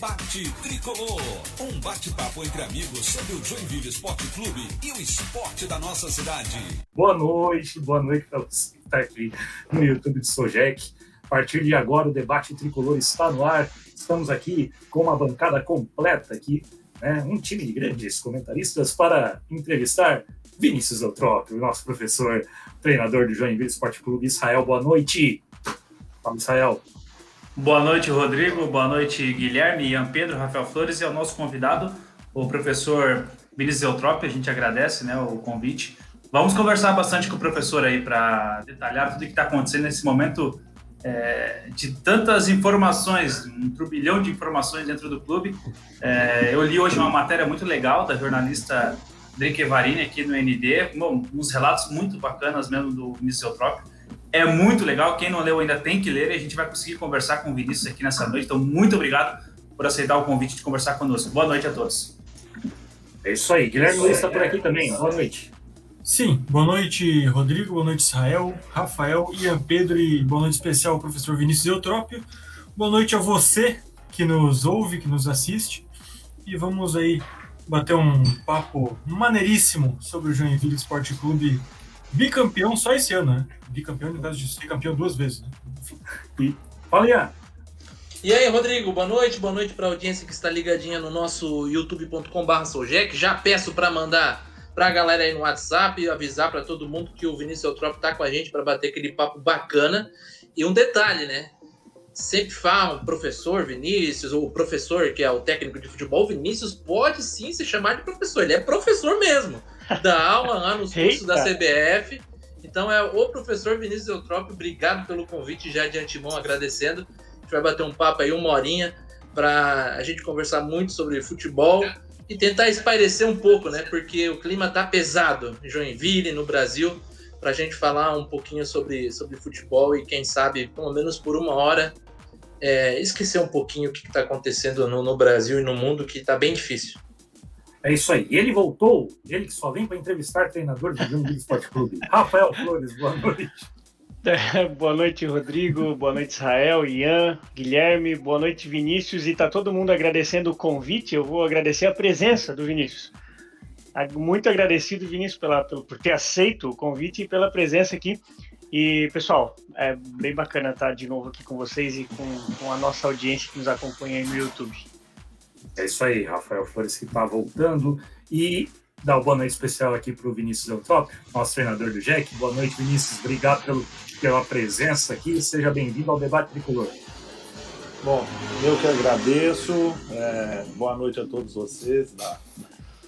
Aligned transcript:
Debate 0.00 0.50
Tricolor. 0.62 1.20
Um 1.60 1.78
bate-papo 1.78 2.42
entre 2.42 2.62
amigos 2.62 3.04
sobre 3.04 3.34
o 3.34 3.44
Joinville 3.44 3.86
Esporte 3.86 4.26
Clube 4.28 4.66
e 4.82 4.92
o 4.92 4.96
esporte 4.98 5.66
da 5.66 5.78
nossa 5.78 6.10
cidade. 6.10 6.56
Boa 6.94 7.12
noite, 7.12 7.78
boa 7.78 8.02
noite 8.02 8.24
para 8.24 8.38
você 8.38 8.78
que 8.78 8.78
está 8.78 8.98
aqui 8.98 9.30
no 9.70 9.84
YouTube 9.84 10.20
do 10.20 10.26
Sojec. 10.26 10.94
A 11.22 11.28
partir 11.28 11.62
de 11.62 11.74
agora, 11.74 12.08
o 12.08 12.14
Debate 12.14 12.54
Tricolor 12.54 12.96
está 12.96 13.30
no 13.30 13.44
ar. 13.44 13.70
Estamos 13.94 14.30
aqui 14.30 14.72
com 14.88 15.02
uma 15.02 15.14
bancada 15.14 15.60
completa 15.60 16.32
aqui, 16.32 16.62
né? 16.98 17.22
um 17.26 17.38
time 17.38 17.66
de 17.66 17.72
grandes 17.74 18.20
comentaristas 18.20 18.94
para 18.94 19.42
entrevistar 19.50 20.24
Vinícius 20.58 21.02
Eutrópio, 21.02 21.58
nosso 21.58 21.84
professor, 21.84 22.42
treinador 22.80 23.26
do 23.26 23.34
Joinville 23.34 23.66
Esporte 23.66 24.02
Clube. 24.02 24.26
Israel, 24.26 24.64
boa 24.64 24.82
noite. 24.82 25.42
Fala, 26.22 26.36
Israel. 26.36 26.80
Boa 27.62 27.84
noite, 27.84 28.10
Rodrigo. 28.10 28.66
Boa 28.68 28.88
noite, 28.88 29.34
Guilherme, 29.34 29.86
Ian 29.86 30.06
Pedro, 30.06 30.38
Rafael 30.38 30.64
Flores 30.64 30.98
e 31.02 31.04
ao 31.04 31.12
nosso 31.12 31.36
convidado, 31.36 31.92
o 32.32 32.48
professor 32.48 33.26
Vinícius 33.54 33.82
Eutrópio. 33.82 34.26
A 34.26 34.32
gente 34.32 34.48
agradece 34.48 35.04
né, 35.04 35.14
o 35.18 35.36
convite. 35.36 35.98
Vamos 36.32 36.54
conversar 36.54 36.94
bastante 36.94 37.28
com 37.28 37.36
o 37.36 37.38
professor 37.38 37.84
aí 37.84 38.00
para 38.00 38.62
detalhar 38.62 39.12
tudo 39.12 39.18
o 39.18 39.24
que 39.26 39.32
está 39.32 39.42
acontecendo 39.42 39.82
nesse 39.82 40.06
momento 40.06 40.58
é, 41.04 41.64
de 41.76 41.92
tantas 41.92 42.48
informações, 42.48 43.44
um 43.44 43.68
turbilhão 43.68 44.22
de 44.22 44.30
informações 44.30 44.86
dentro 44.86 45.10
do 45.10 45.20
clube. 45.20 45.54
É, 46.00 46.54
eu 46.54 46.64
li 46.64 46.80
hoje 46.80 46.98
uma 46.98 47.10
matéria 47.10 47.46
muito 47.46 47.66
legal 47.66 48.06
da 48.06 48.16
jornalista 48.16 48.96
Drique 49.36 49.64
Varini 49.64 50.00
aqui 50.00 50.24
no 50.24 50.34
ND, 50.34 50.96
bom, 50.96 51.26
uns 51.34 51.52
relatos 51.52 51.90
muito 51.90 52.18
bacanas 52.18 52.70
mesmo 52.70 52.90
do 52.90 53.12
Vinícius 53.12 53.42
Eutrópio. 53.42 53.84
É 54.32 54.44
muito 54.44 54.84
legal, 54.84 55.16
quem 55.16 55.28
não 55.30 55.42
leu 55.42 55.58
ainda 55.58 55.78
tem 55.78 56.00
que 56.00 56.10
ler 56.10 56.30
e 56.30 56.34
a 56.34 56.38
gente 56.38 56.54
vai 56.54 56.66
conseguir 56.66 56.96
conversar 56.96 57.38
com 57.38 57.50
o 57.50 57.54
Vinícius 57.54 57.86
aqui 57.86 58.02
nessa 58.02 58.28
noite. 58.28 58.44
Então, 58.44 58.58
muito 58.58 58.94
obrigado 58.94 59.44
por 59.76 59.86
aceitar 59.86 60.16
o 60.18 60.24
convite 60.24 60.56
de 60.56 60.62
conversar 60.62 60.94
conosco. 60.94 61.30
Boa 61.30 61.46
noite 61.46 61.66
a 61.66 61.72
todos. 61.72 62.16
É 63.24 63.32
isso 63.32 63.52
aí. 63.52 63.68
Guilherme 63.68 63.98
Luiz 63.98 64.16
está 64.16 64.28
por 64.28 64.42
aqui 64.42 64.58
também. 64.60 64.92
Boa 64.92 65.12
noite. 65.12 65.50
Sim, 66.02 66.44
boa 66.48 66.64
noite, 66.64 67.26
Rodrigo, 67.26 67.74
boa 67.74 67.84
noite, 67.84 68.00
Israel, 68.00 68.58
Rafael, 68.72 69.30
Ian 69.34 69.58
Pedro 69.58 69.98
e 69.98 70.24
boa 70.24 70.42
noite 70.42 70.54
especial 70.54 70.94
ao 70.94 71.00
professor 71.00 71.36
Vinícius 71.36 71.66
Eutrópio. 71.66 72.24
Boa 72.76 72.90
noite 72.90 73.14
a 73.14 73.18
você 73.18 73.80
que 74.10 74.24
nos 74.24 74.64
ouve, 74.64 74.98
que 74.98 75.08
nos 75.08 75.28
assiste. 75.28 75.86
E 76.46 76.56
vamos 76.56 76.96
aí 76.96 77.20
bater 77.68 77.94
um 77.94 78.22
papo 78.46 78.98
maneiríssimo 79.06 79.98
sobre 80.00 80.30
o 80.30 80.34
Joinville 80.34 80.74
Esporte 80.74 81.14
Clube, 81.14 81.60
bicampeão 82.12 82.74
só 82.76 82.94
esse 82.94 83.12
ano, 83.12 83.34
né? 83.34 83.46
Bicampeão, 83.70 84.12
no 84.12 84.20
caso 84.20 84.38
de 84.38 84.48
ser 84.48 84.66
campeão 84.66 84.94
duas 84.94 85.16
vezes. 85.16 85.42
Né? 85.42 85.48
E 86.40 86.56
fala, 86.90 87.08
Ian. 87.08 87.32
E 88.22 88.32
aí, 88.32 88.48
Rodrigo, 88.48 88.92
boa 88.92 89.06
noite, 89.06 89.40
boa 89.40 89.52
noite 89.52 89.72
para 89.72 89.86
a 89.86 89.90
audiência 89.90 90.26
que 90.26 90.32
está 90.32 90.50
ligadinha 90.50 90.98
no 90.98 91.08
nosso 91.08 91.68
youtube.com.br 91.68 92.64
Soljec. 92.64 93.16
Já 93.16 93.34
peço 93.34 93.72
para 93.72 93.90
mandar 93.90 94.46
para 94.74 94.88
a 94.88 94.90
galera 94.90 95.22
aí 95.22 95.32
no 95.32 95.40
WhatsApp 95.40 96.02
e 96.02 96.10
avisar 96.10 96.50
para 96.50 96.62
todo 96.62 96.88
mundo 96.88 97.12
que 97.14 97.26
o 97.26 97.36
Vinícius 97.36 97.64
Eutrópio 97.64 97.96
está 97.96 98.14
com 98.14 98.22
a 98.22 98.30
gente 98.30 98.50
para 98.50 98.62
bater 98.62 98.88
aquele 98.88 99.12
papo 99.12 99.40
bacana. 99.40 100.10
E 100.56 100.64
um 100.64 100.72
detalhe, 100.72 101.26
né? 101.26 101.50
sempre 102.12 102.50
falam 102.50 103.04
professor 103.04 103.64
Vinícius, 103.64 104.32
ou 104.32 104.50
professor 104.50 105.12
que 105.12 105.22
é 105.22 105.30
o 105.30 105.40
técnico 105.40 105.80
de 105.80 105.88
futebol, 105.88 106.26
Vinícius 106.26 106.74
pode 106.74 107.22
sim 107.22 107.52
se 107.52 107.64
chamar 107.64 107.94
de 107.94 108.02
professor, 108.02 108.42
ele 108.42 108.52
é 108.52 108.60
professor 108.60 109.18
mesmo, 109.18 109.62
dá 110.02 110.22
aula 110.22 110.54
lá 110.54 110.76
nos 110.76 110.92
cursos 110.92 111.24
da 111.24 111.42
CBF, 111.42 112.20
então 112.70 112.90
é 112.90 113.02
o 113.02 113.28
professor 113.30 113.76
Vinícius 113.78 114.06
Eutrópio, 114.06 114.54
obrigado 114.54 115.04
pelo 115.06 115.26
convite 115.26 115.72
já 115.72 115.88
de 115.88 115.98
antemão, 115.98 116.36
agradecendo, 116.36 117.04
a 117.10 117.40
gente 117.40 117.50
vai 117.50 117.60
bater 117.60 117.82
um 117.82 117.92
papo 117.92 118.22
aí, 118.22 118.30
uma 118.30 118.50
horinha, 118.50 118.94
para 119.34 119.96
a 119.96 120.02
gente 120.04 120.22
conversar 120.22 120.60
muito 120.60 120.92
sobre 120.92 121.20
futebol 121.20 121.84
e 122.28 122.38
tentar 122.38 122.68
espairecer 122.68 123.28
um 123.28 123.36
pouco, 123.36 123.70
né, 123.70 123.82
porque 123.82 124.28
o 124.28 124.38
clima 124.38 124.68
tá 124.68 124.86
pesado 124.86 125.58
em 125.64 125.68
Joinville, 125.68 126.30
no 126.30 126.46
Brasil, 126.46 127.00
para 127.40 127.50
a 127.50 127.52
gente 127.52 127.74
falar 127.74 128.16
um 128.16 128.24
pouquinho 128.24 128.64
sobre, 128.64 129.10
sobre 129.10 129.36
futebol 129.36 129.96
e 129.96 130.06
quem 130.06 130.22
sabe, 130.22 130.68
pelo 130.68 130.92
menos 130.92 131.18
por 131.18 131.36
uma 131.36 131.52
hora, 131.52 131.92
é, 132.60 133.00
esquecer 133.00 133.40
um 133.40 133.48
pouquinho 133.48 133.90
o 133.90 133.92
que 133.92 134.06
está 134.06 134.20
acontecendo 134.20 134.86
no, 134.86 135.02
no, 135.02 135.16
Brasil 135.16 135.58
e 135.58 135.62
no 135.62 135.74
mundo, 135.74 136.04
que 136.04 136.18
está 136.18 136.36
bem 136.36 136.52
difícil. 136.52 137.00
É 137.82 137.92
isso 137.92 138.12
aí. 138.12 138.26
Ele 138.30 138.52
voltou, 138.52 139.08
ele 139.28 139.46
que 139.46 139.52
só 139.52 139.70
vem 139.70 139.86
para 139.86 139.96
entrevistar 139.96 140.50
treinador 140.50 140.94
do 140.94 141.02
Joinville 141.02 141.38
Esporte 141.38 141.68
Clube. 141.68 141.98
Rafael 142.10 142.52
Flores, 142.52 142.96
boa 142.98 143.16
noite. 143.16 143.50
É, 144.22 144.68
boa 144.68 144.94
noite, 144.94 145.24
Rodrigo. 145.24 145.94
Boa 145.96 146.12
noite, 146.12 146.32
Israel, 146.32 146.84
Ian, 146.84 147.38
Guilherme. 147.54 148.14
Boa 148.16 148.38
noite, 148.38 148.68
Vinícius. 148.68 149.26
E 149.26 149.34
tá 149.34 149.48
todo 149.48 149.72
mundo 149.72 149.90
agradecendo 149.90 150.50
o 150.50 150.56
convite. 150.56 151.14
Eu 151.14 151.24
vou 151.24 151.42
agradecer 151.42 151.86
a 151.86 151.94
presença 151.94 152.54
do 152.54 152.66
Vinícius. 152.66 153.10
Muito 154.12 154.48
agradecido, 154.48 155.06
Vinícius, 155.06 155.38
pela, 155.38 155.64
pelo, 155.64 155.82
por 155.82 155.98
ter 155.98 156.12
aceito 156.12 156.68
o 156.68 156.76
convite 156.76 157.22
e 157.22 157.28
pela 157.28 157.50
presença 157.50 157.96
aqui. 157.96 158.20
E, 158.70 159.08
pessoal, 159.10 159.56
é 159.74 159.96
bem 159.96 160.34
bacana 160.34 160.70
estar 160.70 160.94
de 160.94 161.08
novo 161.08 161.30
aqui 161.30 161.42
com 161.42 161.56
vocês 161.56 161.96
e 161.96 162.04
com, 162.04 162.54
com 162.58 162.72
a 162.72 162.76
nossa 162.76 163.08
audiência 163.08 163.50
que 163.50 163.58
nos 163.58 163.66
acompanha 163.66 164.18
aí 164.18 164.26
no 164.26 164.36
YouTube. 164.36 164.76
É 165.76 165.84
isso 165.84 166.04
aí, 166.04 166.24
Rafael 166.24 166.64
Flores 166.66 166.96
que 166.96 167.04
está 167.04 167.24
voltando. 167.24 168.00
E 168.30 168.68
dá 169.02 169.16
uma 169.16 169.24
boa 169.24 169.36
noite 169.36 169.50
especial 169.50 169.94
aqui 169.94 170.12
para 170.12 170.28
o 170.28 170.34
Vinícius 170.34 170.68
Eutrópio, 170.68 171.16
nosso 171.34 171.54
treinador 171.54 171.90
do 171.90 172.00
Jack. 172.00 172.34
Boa 172.36 172.52
noite, 172.52 172.76
Vinícius. 172.76 173.20
Obrigado 173.20 173.64
pelo, 173.64 173.86
pela 174.20 174.44
presença 174.44 175.14
aqui. 175.14 175.40
Seja 175.40 175.70
bem-vindo 175.70 176.10
ao 176.10 176.18
Debate 176.18 176.50
Tricolor. 176.52 176.88
Bom, 178.02 178.26
eu 178.64 178.78
que 178.78 178.86
agradeço. 178.86 179.72
É, 180.10 180.64
boa 180.76 180.96
noite 180.96 181.20
a 181.20 181.26
todos 181.26 181.54
vocês. 181.54 182.12
Da, 182.12 182.38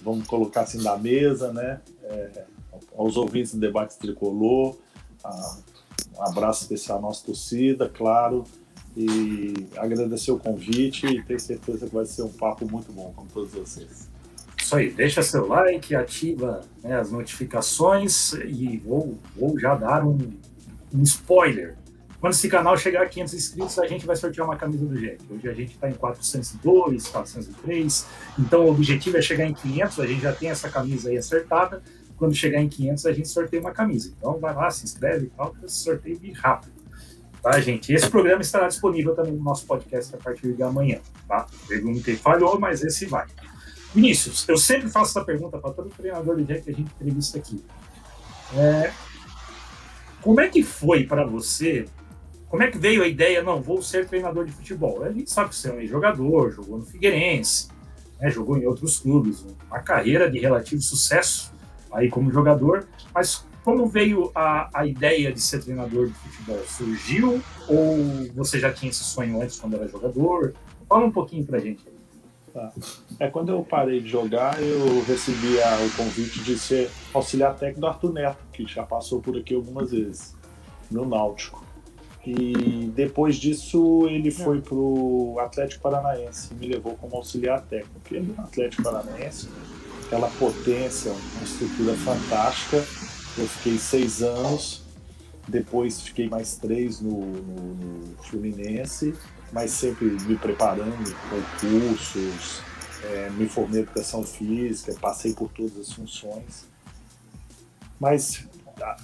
vamos 0.01 0.27
colocar 0.27 0.61
assim 0.61 0.81
da 0.81 0.97
mesa, 0.97 1.51
né? 1.51 1.81
É, 2.03 2.45
aos 2.95 3.17
ouvintes 3.17 3.53
do 3.53 3.59
Debate 3.59 3.97
Tricolor. 3.97 4.77
Um 6.15 6.23
abraço 6.23 6.63
especial 6.63 6.99
à 6.99 7.01
nossa 7.01 7.25
torcida, 7.25 7.89
claro. 7.89 8.43
E 8.95 9.67
agradecer 9.75 10.31
o 10.31 10.37
convite 10.37 11.07
e 11.07 11.23
tenho 11.23 11.39
certeza 11.39 11.87
que 11.87 11.93
vai 11.93 12.05
ser 12.05 12.23
um 12.23 12.31
papo 12.31 12.69
muito 12.69 12.91
bom 12.91 13.11
com 13.15 13.25
todos 13.25 13.51
vocês. 13.51 14.09
Isso 14.61 14.75
aí, 14.75 14.91
deixa 14.91 15.21
seu 15.21 15.47
like, 15.47 15.95
ativa 15.95 16.61
né, 16.83 16.99
as 16.99 17.11
notificações 17.11 18.33
e 18.33 18.77
vou, 18.77 19.17
vou 19.35 19.59
já 19.59 19.75
dar 19.75 20.05
um, 20.05 20.17
um 20.93 21.01
spoiler. 21.03 21.75
Quando 22.23 22.31
esse 22.31 22.47
canal 22.47 22.77
chegar 22.77 23.01
a 23.01 23.05
500 23.05 23.33
inscritos, 23.33 23.77
a 23.77 23.85
gente 23.85 24.05
vai 24.05 24.15
sortear 24.15 24.47
uma 24.47 24.55
camisa 24.55 24.85
do 24.85 24.97
Jack. 24.97 25.19
Hoje 25.29 25.49
a 25.49 25.53
gente 25.53 25.73
está 25.73 25.89
em 25.89 25.93
402, 25.93 27.09
403. 27.09 28.07
Então 28.39 28.65
o 28.65 28.69
objetivo 28.69 29.17
é 29.17 29.21
chegar 29.21 29.45
em 29.45 29.53
500. 29.53 29.99
A 29.99 30.07
gente 30.07 30.21
já 30.21 30.31
tem 30.31 30.49
essa 30.49 30.69
camisa 30.69 31.09
aí 31.09 31.17
acertada. 31.17 31.83
Quando 32.15 32.33
chegar 32.33 32.61
em 32.61 32.69
500, 32.69 33.05
a 33.05 33.11
gente 33.11 33.27
sorteia 33.27 33.59
uma 33.59 33.73
camisa. 33.73 34.13
Então 34.17 34.39
vai 34.39 34.55
lá, 34.55 34.71
se 34.71 34.85
inscreve 34.85 35.25
e 35.25 35.29
tal, 35.31 35.53
sorteio 35.67 36.17
rápido. 36.35 36.72
Tá, 37.43 37.59
gente? 37.59 37.93
Esse 37.93 38.09
programa 38.09 38.41
estará 38.41 38.67
disponível 38.69 39.13
também 39.13 39.33
no 39.33 39.43
nosso 39.43 39.65
podcast 39.65 40.15
a 40.15 40.17
partir 40.17 40.53
de 40.53 40.63
amanhã. 40.63 40.99
Tá? 41.27 41.45
Perguntei, 41.67 42.15
falhou, 42.15 42.57
mas 42.57 42.81
esse 42.81 43.05
vai. 43.05 43.27
Vinícius, 43.93 44.47
eu 44.47 44.57
sempre 44.57 44.89
faço 44.89 45.11
essa 45.11 45.25
pergunta 45.25 45.57
para 45.59 45.71
todo 45.71 45.89
treinador 45.89 46.37
de 46.37 46.45
que 46.45 46.69
a 46.69 46.73
gente 46.73 46.89
entrevista 46.95 47.37
aqui. 47.37 47.63
É, 48.55 48.91
como 50.21 50.39
é 50.39 50.47
que 50.47 50.63
foi 50.63 51.05
para 51.05 51.25
você 51.25 51.85
como 52.53 52.61
é 52.61 52.69
que 52.69 52.77
veio 52.77 53.01
a 53.01 53.07
ideia, 53.07 53.41
não, 53.41 53.59
vou 53.59 53.81
ser 53.81 54.07
treinador 54.07 54.45
de 54.45 54.51
futebol? 54.51 55.03
A 55.03 55.11
gente 55.11 55.31
sabe 55.31 55.49
que 55.49 55.55
você 55.55 55.69
é 55.69 55.73
um 55.73 55.87
jogador, 55.87 56.51
jogou 56.51 56.77
no 56.77 56.85
Figueirense, 56.85 57.67
né, 58.21 58.29
jogou 58.29 58.55
em 58.59 58.67
outros 58.67 58.99
clubes, 58.99 59.43
uma 59.67 59.79
carreira 59.79 60.29
de 60.29 60.37
relativo 60.37 60.79
sucesso 60.79 61.51
aí 61.91 62.11
como 62.11 62.31
jogador, 62.31 62.87
mas 63.11 63.43
como 63.63 63.87
veio 63.87 64.31
a, 64.35 64.69
a 64.73 64.85
ideia 64.85 65.31
de 65.31 65.39
ser 65.39 65.63
treinador 65.63 66.07
de 66.07 66.13
futebol? 66.13 66.59
Surgiu 66.67 67.41
ou 67.67 67.97
você 68.35 68.59
já 68.59 68.71
tinha 68.71 68.89
esse 68.89 69.03
sonho 69.03 69.41
antes 69.41 69.59
quando 69.59 69.75
era 69.75 69.87
jogador? 69.87 70.53
Fala 70.87 71.05
um 71.05 71.11
pouquinho 71.11 71.45
pra 71.45 71.59
gente. 71.59 71.83
Tá. 72.53 72.71
É, 73.19 73.27
quando 73.29 73.49
eu 73.49 73.63
parei 73.63 73.99
de 73.99 74.09
jogar, 74.09 74.61
eu 74.61 75.03
recebi 75.05 75.59
a, 75.61 75.77
o 75.77 75.89
convite 75.97 76.43
de 76.43 76.59
ser 76.59 76.89
auxiliar 77.13 77.55
técnico 77.55 77.81
do 77.81 77.87
Arthur 77.87 78.13
Neto, 78.13 78.37
que 78.51 78.67
já 78.67 78.83
passou 78.83 79.19
por 79.19 79.35
aqui 79.35 79.55
algumas 79.55 79.91
vezes, 79.91 80.35
no 80.91 81.05
Náutico. 81.05 81.63
E 82.25 82.91
depois 82.95 83.35
disso 83.35 84.07
ele 84.07 84.31
foi 84.31 84.61
para 84.61 84.75
o 84.75 85.37
Atlético 85.39 85.83
Paranaense, 85.83 86.53
me 86.53 86.67
levou 86.67 86.95
como 86.95 87.15
auxiliar 87.15 87.61
técnico. 87.63 87.99
E 88.11 88.19
no 88.19 88.39
Atlético 88.39 88.83
Paranaense, 88.83 89.49
aquela 90.05 90.29
potência, 90.29 91.11
uma 91.11 91.43
estrutura 91.43 91.93
fantástica. 91.95 92.85
Eu 93.37 93.47
fiquei 93.47 93.77
seis 93.77 94.21
anos, 94.21 94.83
depois 95.47 96.01
fiquei 96.01 96.29
mais 96.29 96.55
três 96.55 97.01
no, 97.01 97.19
no, 97.19 97.73
no 97.73 98.23
Fluminense, 98.23 99.13
mas 99.51 99.71
sempre 99.71 100.05
me 100.05 100.37
preparando 100.37 101.15
com 101.29 101.67
cursos, 101.67 102.61
é, 103.03 103.29
me 103.31 103.47
formei 103.47 103.81
em 103.81 103.83
educação 103.83 104.23
física, 104.23 104.95
passei 104.99 105.33
por 105.33 105.49
todas 105.49 105.77
as 105.77 105.91
funções. 105.91 106.65
Mas 107.99 108.45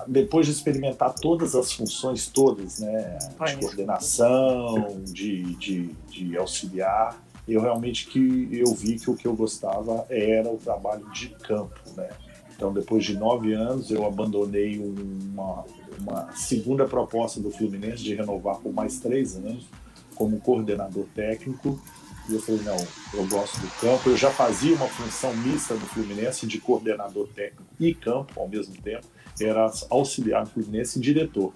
depois 0.08 0.46
de 0.46 0.52
experimentar 0.52 1.14
todas 1.14 1.56
as 1.56 1.72
funções 1.72 2.28
todas, 2.28 2.80
né, 2.80 3.18
de 3.46 3.58
coordenação, 3.58 5.02
de, 5.06 5.56
de, 5.56 5.88
de 6.10 6.38
auxiliar, 6.38 7.22
eu 7.48 7.62
realmente 7.62 8.08
que 8.08 8.50
eu 8.52 8.74
vi 8.74 9.00
que 9.00 9.10
o 9.10 9.16
que 9.16 9.28
eu 9.28 9.36
gostava 9.36 10.06
era 10.10 10.50
o 10.50 10.58
trabalho 10.58 11.10
de 11.12 11.30
campo, 11.30 11.80
né? 11.96 12.10
Então, 12.60 12.74
depois 12.74 13.06
de 13.06 13.18
nove 13.18 13.54
anos, 13.54 13.90
eu 13.90 14.06
abandonei 14.06 14.78
uma, 14.80 15.64
uma 15.98 16.30
segunda 16.36 16.86
proposta 16.86 17.40
do 17.40 17.50
Fluminense 17.50 18.04
de 18.04 18.14
renovar 18.14 18.58
por 18.58 18.74
mais 18.74 19.00
três 19.00 19.38
anos 19.38 19.66
como 20.14 20.42
coordenador 20.42 21.06
técnico. 21.16 21.82
E 22.28 22.34
eu 22.34 22.42
falei, 22.42 22.60
não, 22.64 22.76
eu 23.14 23.26
gosto 23.28 23.62
do 23.62 23.68
campo. 23.80 24.10
Eu 24.10 24.18
já 24.18 24.30
fazia 24.30 24.76
uma 24.76 24.90
função 24.90 25.34
mista 25.38 25.74
no 25.74 25.86
Fluminense 25.86 26.46
de 26.46 26.60
coordenador 26.60 27.30
técnico 27.30 27.64
e 27.80 27.94
campo 27.94 28.38
ao 28.38 28.50
mesmo 28.50 28.76
tempo. 28.82 29.08
Era 29.40 29.72
auxiliar 29.90 30.44
do 30.44 30.50
Fluminense 30.50 31.00
e 31.00 31.02
diretor. 31.02 31.54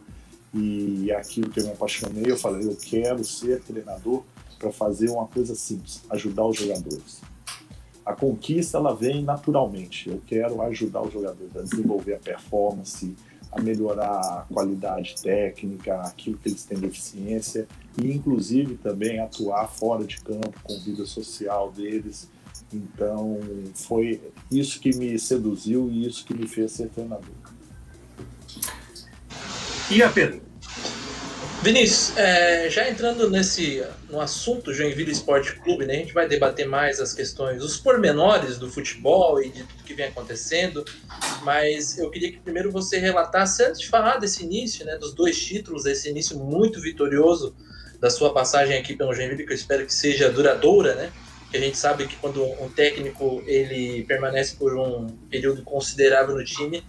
E 0.54 1.12
aquilo 1.12 1.50
que 1.50 1.60
eu 1.60 1.66
me 1.66 1.72
apaixonei, 1.72 2.32
eu 2.32 2.38
falei, 2.38 2.66
eu 2.66 2.78
quero 2.78 3.26
ser 3.26 3.62
treinador 3.62 4.24
para 4.58 4.72
fazer 4.72 5.10
uma 5.10 5.28
coisa 5.28 5.54
simples, 5.54 6.02
ajudar 6.10 6.46
os 6.46 6.58
jogadores. 6.58 7.33
A 8.06 8.14
conquista 8.14 8.78
ela 8.78 8.96
vem 8.96 9.24
naturalmente. 9.24 10.10
Eu 10.10 10.22
quero 10.26 10.62
ajudar 10.64 11.02
os 11.02 11.14
jogadores 11.14 11.56
a 11.56 11.62
desenvolver 11.62 12.16
a 12.16 12.20
performance, 12.20 13.16
a 13.52 13.62
melhorar 13.62 14.20
a 14.20 14.46
qualidade 14.52 15.16
técnica, 15.22 16.02
aquilo 16.02 16.38
que 16.38 16.50
eles 16.50 16.64
têm 16.66 16.80
deficiência 16.80 17.68
e 18.02 18.12
inclusive 18.12 18.76
também 18.78 19.20
atuar 19.20 19.68
fora 19.68 20.04
de 20.04 20.20
campo 20.22 20.54
com 20.64 20.80
vida 20.80 21.06
social 21.06 21.72
deles. 21.72 22.30
Então 22.74 23.40
foi 23.76 24.20
isso 24.52 24.80
que 24.80 24.96
me 24.96 25.18
seduziu 25.20 25.90
e 25.90 26.08
isso 26.08 26.26
que 26.26 26.34
me 26.34 26.48
fez 26.48 26.72
ser 26.72 26.90
treinador. 26.90 27.36
E 29.92 30.02
a 30.02 30.10
Pedro? 30.10 30.53
Vinícius, 31.64 32.18
é, 32.18 32.70
já 32.70 32.90
entrando 32.90 33.30
nesse 33.30 33.82
no 34.10 34.20
assunto 34.20 34.74
Joinville 34.74 35.14
Esporte 35.14 35.56
Clube, 35.62 35.86
né, 35.86 35.94
a 35.94 35.98
gente 36.00 36.14
vai 36.14 36.28
debater 36.28 36.68
mais 36.68 37.00
as 37.00 37.14
questões, 37.14 37.64
os 37.64 37.78
pormenores 37.78 38.58
do 38.58 38.70
futebol 38.70 39.42
e 39.42 39.50
de 39.50 39.64
tudo 39.64 39.84
que 39.86 39.94
vem 39.94 40.08
acontecendo, 40.08 40.84
mas 41.42 41.98
eu 41.98 42.12
queria 42.12 42.34
que 42.34 42.40
primeiro 42.40 42.70
você 42.70 42.98
relatasse, 42.98 43.64
antes 43.64 43.80
de 43.80 43.88
falar 43.88 44.18
desse 44.18 44.44
início, 44.44 44.86
né, 44.86 44.98
dos 44.98 45.14
dois 45.14 45.42
títulos, 45.42 45.84
desse 45.86 46.10
início 46.10 46.38
muito 46.38 46.82
vitorioso 46.82 47.56
da 47.98 48.10
sua 48.10 48.34
passagem 48.34 48.78
aqui 48.78 48.94
pelo 48.94 49.14
Joinville, 49.14 49.46
que 49.46 49.54
eu 49.54 49.56
espero 49.56 49.86
que 49.86 49.94
seja 49.94 50.30
duradoura, 50.30 50.96
né, 50.96 51.14
que 51.50 51.56
a 51.56 51.62
gente 51.62 51.78
sabe 51.78 52.08
que 52.08 52.18
quando 52.18 52.44
um 52.62 52.68
técnico 52.68 53.42
ele 53.46 54.04
permanece 54.04 54.58
por 54.58 54.76
um 54.78 55.08
período 55.30 55.64
considerável 55.64 56.36
no 56.36 56.44
time, 56.44 56.84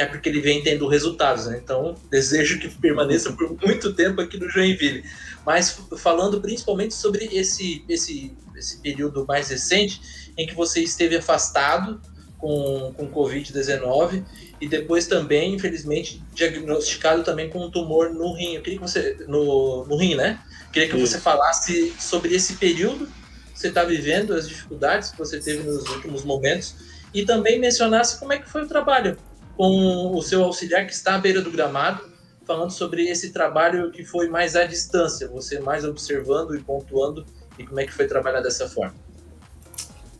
é 0.00 0.06
porque 0.06 0.28
ele 0.28 0.40
vem 0.40 0.62
tendo 0.62 0.88
resultados, 0.88 1.46
né? 1.46 1.60
Então, 1.62 1.94
desejo 2.10 2.58
que 2.58 2.68
permaneça 2.68 3.32
por 3.32 3.50
muito 3.62 3.92
tempo 3.92 4.20
aqui 4.20 4.38
no 4.38 4.48
Joinville. 4.48 5.04
Mas 5.44 5.78
falando 5.98 6.40
principalmente 6.40 6.94
sobre 6.94 7.26
esse, 7.32 7.84
esse, 7.88 8.32
esse 8.56 8.78
período 8.78 9.26
mais 9.26 9.48
recente, 9.48 10.00
em 10.36 10.46
que 10.46 10.54
você 10.54 10.80
esteve 10.80 11.16
afastado 11.16 12.00
com, 12.38 12.94
com 12.96 13.10
Covid-19 13.10 14.24
e 14.60 14.68
depois 14.68 15.06
também, 15.06 15.54
infelizmente, 15.54 16.22
diagnosticado 16.34 17.22
também 17.22 17.50
com 17.50 17.66
um 17.66 17.70
tumor 17.70 18.10
no 18.10 18.32
rim. 18.34 18.54
Eu 18.54 18.62
queria 18.62 18.78
que 18.78 18.84
você. 18.84 19.16
No, 19.28 19.84
no 19.86 19.96
rim, 19.96 20.14
né? 20.14 20.40
Eu 20.66 20.72
queria 20.72 20.88
que 20.88 20.96
você 20.96 21.18
falasse 21.18 21.92
sobre 21.98 22.34
esse 22.34 22.54
período 22.54 23.06
que 23.06 23.60
você 23.60 23.68
está 23.68 23.84
vivendo, 23.84 24.32
as 24.32 24.48
dificuldades 24.48 25.10
que 25.10 25.18
você 25.18 25.38
teve 25.38 25.62
nos 25.62 25.86
últimos 25.90 26.24
momentos, 26.24 26.74
e 27.12 27.24
também 27.24 27.58
mencionasse 27.58 28.18
como 28.18 28.32
é 28.32 28.38
que 28.38 28.48
foi 28.48 28.62
o 28.62 28.68
trabalho 28.68 29.18
com 29.60 30.16
o 30.16 30.22
seu 30.22 30.42
auxiliar 30.42 30.86
que 30.86 30.92
está 30.94 31.16
à 31.16 31.18
beira 31.18 31.42
do 31.42 31.50
gramado, 31.50 32.08
falando 32.46 32.70
sobre 32.70 33.10
esse 33.10 33.30
trabalho 33.30 33.90
que 33.90 34.02
foi 34.02 34.26
mais 34.26 34.56
à 34.56 34.64
distância, 34.64 35.28
você 35.28 35.60
mais 35.60 35.84
observando 35.84 36.56
e 36.56 36.62
pontuando 36.62 37.26
e 37.58 37.66
como 37.66 37.78
é 37.78 37.84
que 37.84 37.92
foi 37.92 38.06
trabalhar 38.06 38.40
dessa 38.40 38.66
forma. 38.66 38.94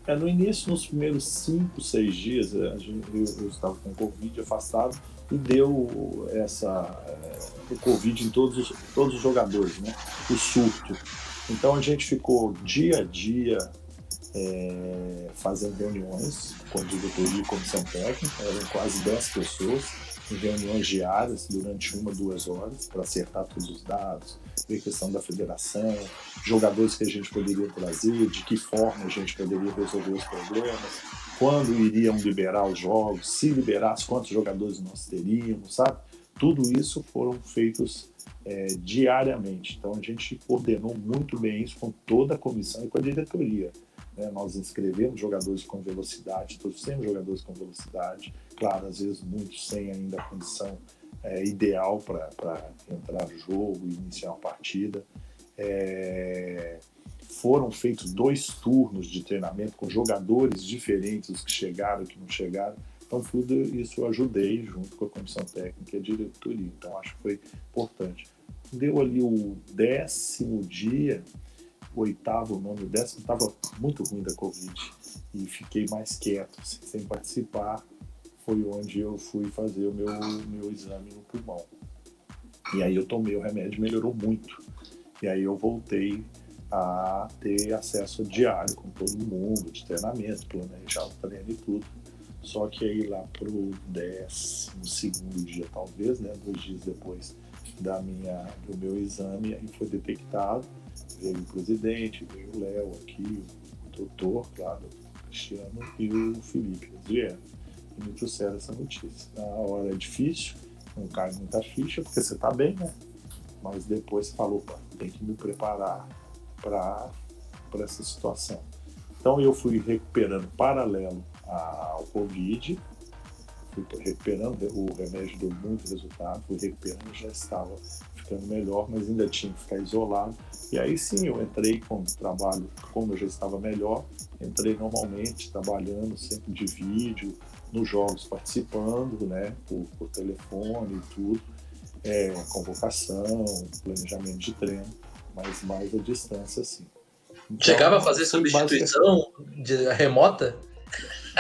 É, 0.07 0.15
no 0.15 0.29
início, 0.29 0.71
nos 0.71 0.87
primeiros 0.87 1.27
cinco, 1.27 1.81
seis 1.81 2.15
dias, 2.15 2.53
eu, 2.53 2.77
eu 3.15 3.49
estava 3.49 3.75
com 3.77 3.95
Covid 3.95 4.43
afastado 4.43 5.01
e 5.33 5.39
deu 5.39 6.29
essa, 6.35 7.03
é, 7.09 7.73
o 7.73 7.79
Covid 7.79 8.23
em 8.23 8.29
todos 8.29 8.59
os, 8.59 8.77
todos 8.95 9.15
os 9.15 9.23
jogadores, 9.23 9.79
né? 9.79 9.95
o 10.29 10.35
surto. 10.35 10.95
Então 11.49 11.75
a 11.75 11.81
gente 11.81 12.05
ficou 12.05 12.53
dia 12.63 12.99
a 12.99 13.05
dia 13.05 13.57
é, 14.35 15.29
fazendo 15.35 15.77
reuniões 15.77 16.55
com 16.71 16.85
diretoria 16.85 17.41
e 17.41 17.47
comissão 17.47 17.83
técnica, 17.85 18.43
eram 18.43 18.67
quase 18.69 19.03
10 19.03 19.29
pessoas, 19.31 19.85
em 20.31 20.37
reuniões 20.37 20.87
diárias 20.87 21.49
durante 21.51 21.97
uma, 21.97 22.13
duas 22.13 22.49
horas, 22.49 22.87
para 22.87 23.03
acertar 23.03 23.45
todos 23.47 23.69
os 23.69 23.83
dados, 23.83 24.39
ver 24.69 24.81
questão 24.81 25.11
da 25.11 25.21
federação, 25.21 25.97
jogadores 26.45 26.95
que 26.95 27.05
a 27.05 27.09
gente 27.09 27.31
poderia 27.31 27.69
trazer, 27.69 28.29
de 28.31 28.45
que 28.45 28.57
forma 28.57 29.05
a 29.05 29.09
gente 29.09 29.37
poderia 29.37 29.73
resolver 29.73 30.13
os 30.13 30.25
problemas, 30.25 30.79
quando 31.39 31.73
iriam 31.75 32.17
liberar 32.17 32.67
os 32.67 32.79
jogos, 32.79 33.29
se 33.29 33.49
liberasse, 33.49 34.05
quantos 34.05 34.29
jogadores 34.29 34.79
nós 34.81 35.07
teríamos, 35.07 35.75
sabe? 35.75 35.99
Tudo 36.39 36.63
isso 36.79 37.03
foram 37.13 37.33
feitos 37.33 38.11
é, 38.45 38.67
diariamente. 38.79 39.77
Então 39.79 39.93
a 39.95 40.01
gente 40.01 40.39
coordenou 40.47 40.95
muito 40.95 41.39
bem 41.39 41.63
isso 41.63 41.77
com 41.79 41.91
toda 42.07 42.35
a 42.35 42.39
comissão 42.39 42.85
e 42.85 42.89
com 42.89 42.99
a 42.99 43.01
diretoria. 43.01 43.71
Né? 44.21 44.31
Nós 44.31 44.55
inscrevemos 44.55 45.19
jogadores 45.19 45.65
com 45.65 45.81
velocidade, 45.81 46.59
trouxemos 46.59 47.07
jogadores 47.07 47.43
com 47.43 47.55
velocidade, 47.55 48.35
claro, 48.57 48.87
às 48.87 49.01
vezes 49.01 49.23
muitos 49.23 49.67
sem 49.67 49.91
ainda 49.91 50.21
a 50.21 50.25
condição 50.25 50.79
é, 51.25 51.43
ideal 51.45 51.99
para 51.99 52.71
entrar 52.91 53.27
no 53.27 53.39
jogo 53.39 53.81
e 53.85 53.95
iniciar 53.95 54.31
uma 54.31 54.39
partida. 54.39 55.05
É, 55.57 56.79
foram 57.31 57.71
feitos 57.71 58.13
dois 58.13 58.49
turnos 58.49 59.07
de 59.07 59.23
treinamento 59.25 59.77
com 59.77 59.89
jogadores 59.89 60.63
diferentes, 60.63 61.31
os 61.31 61.43
que 61.43 61.53
chegaram 61.53 62.03
e 62.03 62.07
que 62.07 62.19
não 62.19 62.29
chegaram. 62.29 62.77
Então, 63.07 63.23
tudo 63.23 63.55
isso 63.55 64.03
eu 64.03 64.07
ajudei 64.09 64.65
junto 64.65 64.97
com 64.97 65.07
a 65.07 65.09
comissão 65.09 65.45
técnica 65.45 65.97
e 65.97 65.99
a 65.99 66.03
diretoria. 66.03 66.67
Então, 66.79 66.97
acho 66.99 67.17
que 67.17 67.23
foi 67.23 67.41
importante. 67.71 68.29
Deu 68.73 69.01
ali 69.01 69.21
o 69.21 69.57
décimo 69.73 70.61
dia, 70.63 71.23
oitavo, 71.95 72.59
nono, 72.61 72.87
décimo, 72.87 73.21
estava 73.21 73.53
muito 73.79 74.03
ruim 74.05 74.23
da 74.23 74.35
Covid 74.35 74.73
e 75.35 75.47
fiquei 75.47 75.87
mais 75.91 76.17
quieto, 76.19 76.59
assim, 76.61 76.79
sem 76.83 77.05
participar. 77.05 77.83
Foi 78.45 78.65
onde 78.65 79.01
eu 79.01 79.19
fui 79.19 79.45
fazer 79.47 79.87
o 79.87 79.95
meu, 79.95 80.09
meu 80.49 80.73
exame 80.73 81.11
no 81.13 81.21
pulmão. 81.23 81.65
E 82.75 82.83
aí 82.83 82.97
eu 82.97 83.05
tomei 83.05 83.37
o 83.37 83.41
remédio, 83.41 83.81
melhorou 83.81 84.15
muito. 84.15 84.63
E 85.23 85.29
aí 85.29 85.43
eu 85.43 85.57
voltei 85.57 86.25
a 86.71 87.29
ter 87.41 87.73
acesso 87.75 88.25
diário 88.25 88.75
com 88.77 88.89
todo 88.91 89.19
mundo, 89.19 89.71
de 89.71 89.85
treinamento, 89.85 90.47
planejar 90.47 91.05
o 91.05 91.11
treino 91.21 91.51
e 91.51 91.55
tudo. 91.55 91.87
Só 92.43 92.69
que 92.69 92.85
aí 92.85 93.07
lá 93.07 93.23
pro 93.33 93.71
décimo 93.89 94.87
segundo 94.87 95.45
dia, 95.45 95.67
talvez, 95.73 96.21
né, 96.21 96.33
dois 96.45 96.63
dias 96.63 96.81
depois 96.83 97.37
da 97.81 98.01
minha, 98.01 98.47
do 98.67 98.79
meu 98.79 98.99
exame, 98.99 99.55
aí 99.55 99.67
foi 99.77 99.89
detectado 99.89 100.67
veio 101.21 101.39
o 101.39 101.45
presidente, 101.45 102.27
veio 102.33 102.51
o 102.55 102.61
Léo 102.61 102.91
aqui, 103.03 103.45
o 103.87 103.97
doutor, 103.97 104.51
claro, 104.55 104.83
o 104.85 105.27
Cristiano 105.27 105.81
e 105.99 106.09
o 106.09 106.43
Felipe, 106.43 106.87
eles 106.87 107.07
vieram 107.07 107.39
e 107.99 108.05
me 108.05 108.13
trouxeram 108.13 108.57
essa 108.57 108.73
notícia. 108.73 109.29
Na 109.37 109.45
hora 109.45 109.91
é 109.91 109.97
difícil, 109.97 110.57
não 110.97 111.07
cai 111.09 111.33
muita 111.33 111.63
ficha, 111.63 112.03
porque 112.03 112.21
você 112.21 112.35
está 112.35 112.51
bem, 112.51 112.75
né? 112.75 112.93
Mas 113.63 113.85
depois 113.85 114.29
você 114.29 114.37
falou, 114.37 114.59
opa, 114.59 114.79
tem 114.99 115.11
que 115.11 115.23
me 115.23 115.35
preparar 115.35 116.09
para 116.63 117.11
essa 117.75 118.03
situação. 118.03 118.63
Então 119.21 119.41
eu 119.41 119.53
fui 119.53 119.79
recuperando 119.79 120.49
paralelo 120.57 121.23
ao 121.45 122.05
Covid, 122.05 122.79
fui 123.73 123.85
recuperando, 124.03 124.63
o 124.75 124.93
remédio 124.95 125.39
deu 125.39 125.51
muito 125.63 125.89
resultado, 125.91 126.43
fui 126.47 126.59
recuperando, 126.59 127.15
já 127.15 127.29
estava 127.29 127.77
ficando 128.31 128.47
melhor, 128.47 128.89
mas 128.89 129.09
ainda 129.09 129.27
tinha 129.27 129.53
que 129.53 129.61
ficar 129.61 129.79
isolado. 129.79 130.37
E 130.73 130.79
aí 130.79 130.97
sim 130.97 131.27
eu 131.27 131.43
entrei 131.43 131.81
com 131.81 131.97
o 131.97 132.05
trabalho, 132.05 132.69
como 132.93 133.13
eu 133.13 133.17
já 133.17 133.27
estava 133.27 133.59
melhor, 133.59 134.05
entrei 134.41 134.77
normalmente, 134.77 135.51
trabalhando 135.51 136.17
sempre 136.17 136.53
de 136.53 136.67
vídeo, 136.67 137.37
nos 137.73 137.89
jogos 137.89 138.25
participando, 138.25 139.27
né, 139.27 139.53
por, 139.67 139.85
por 139.99 140.09
telefone 140.11 140.97
e 140.97 141.15
tudo, 141.15 141.41
é, 142.05 142.33
convocação, 142.49 143.45
planejamento 143.83 144.39
de 144.39 144.53
treino, 144.55 144.87
mas 145.35 145.63
mais 145.65 145.93
à 145.93 145.99
distância, 145.99 146.65
sim. 146.65 146.87
Então, 147.51 147.67
Chegava 147.67 147.97
a 147.97 148.01
fazer 148.01 148.27
substituição 148.27 149.33
de 149.57 149.93
remota? 149.93 150.57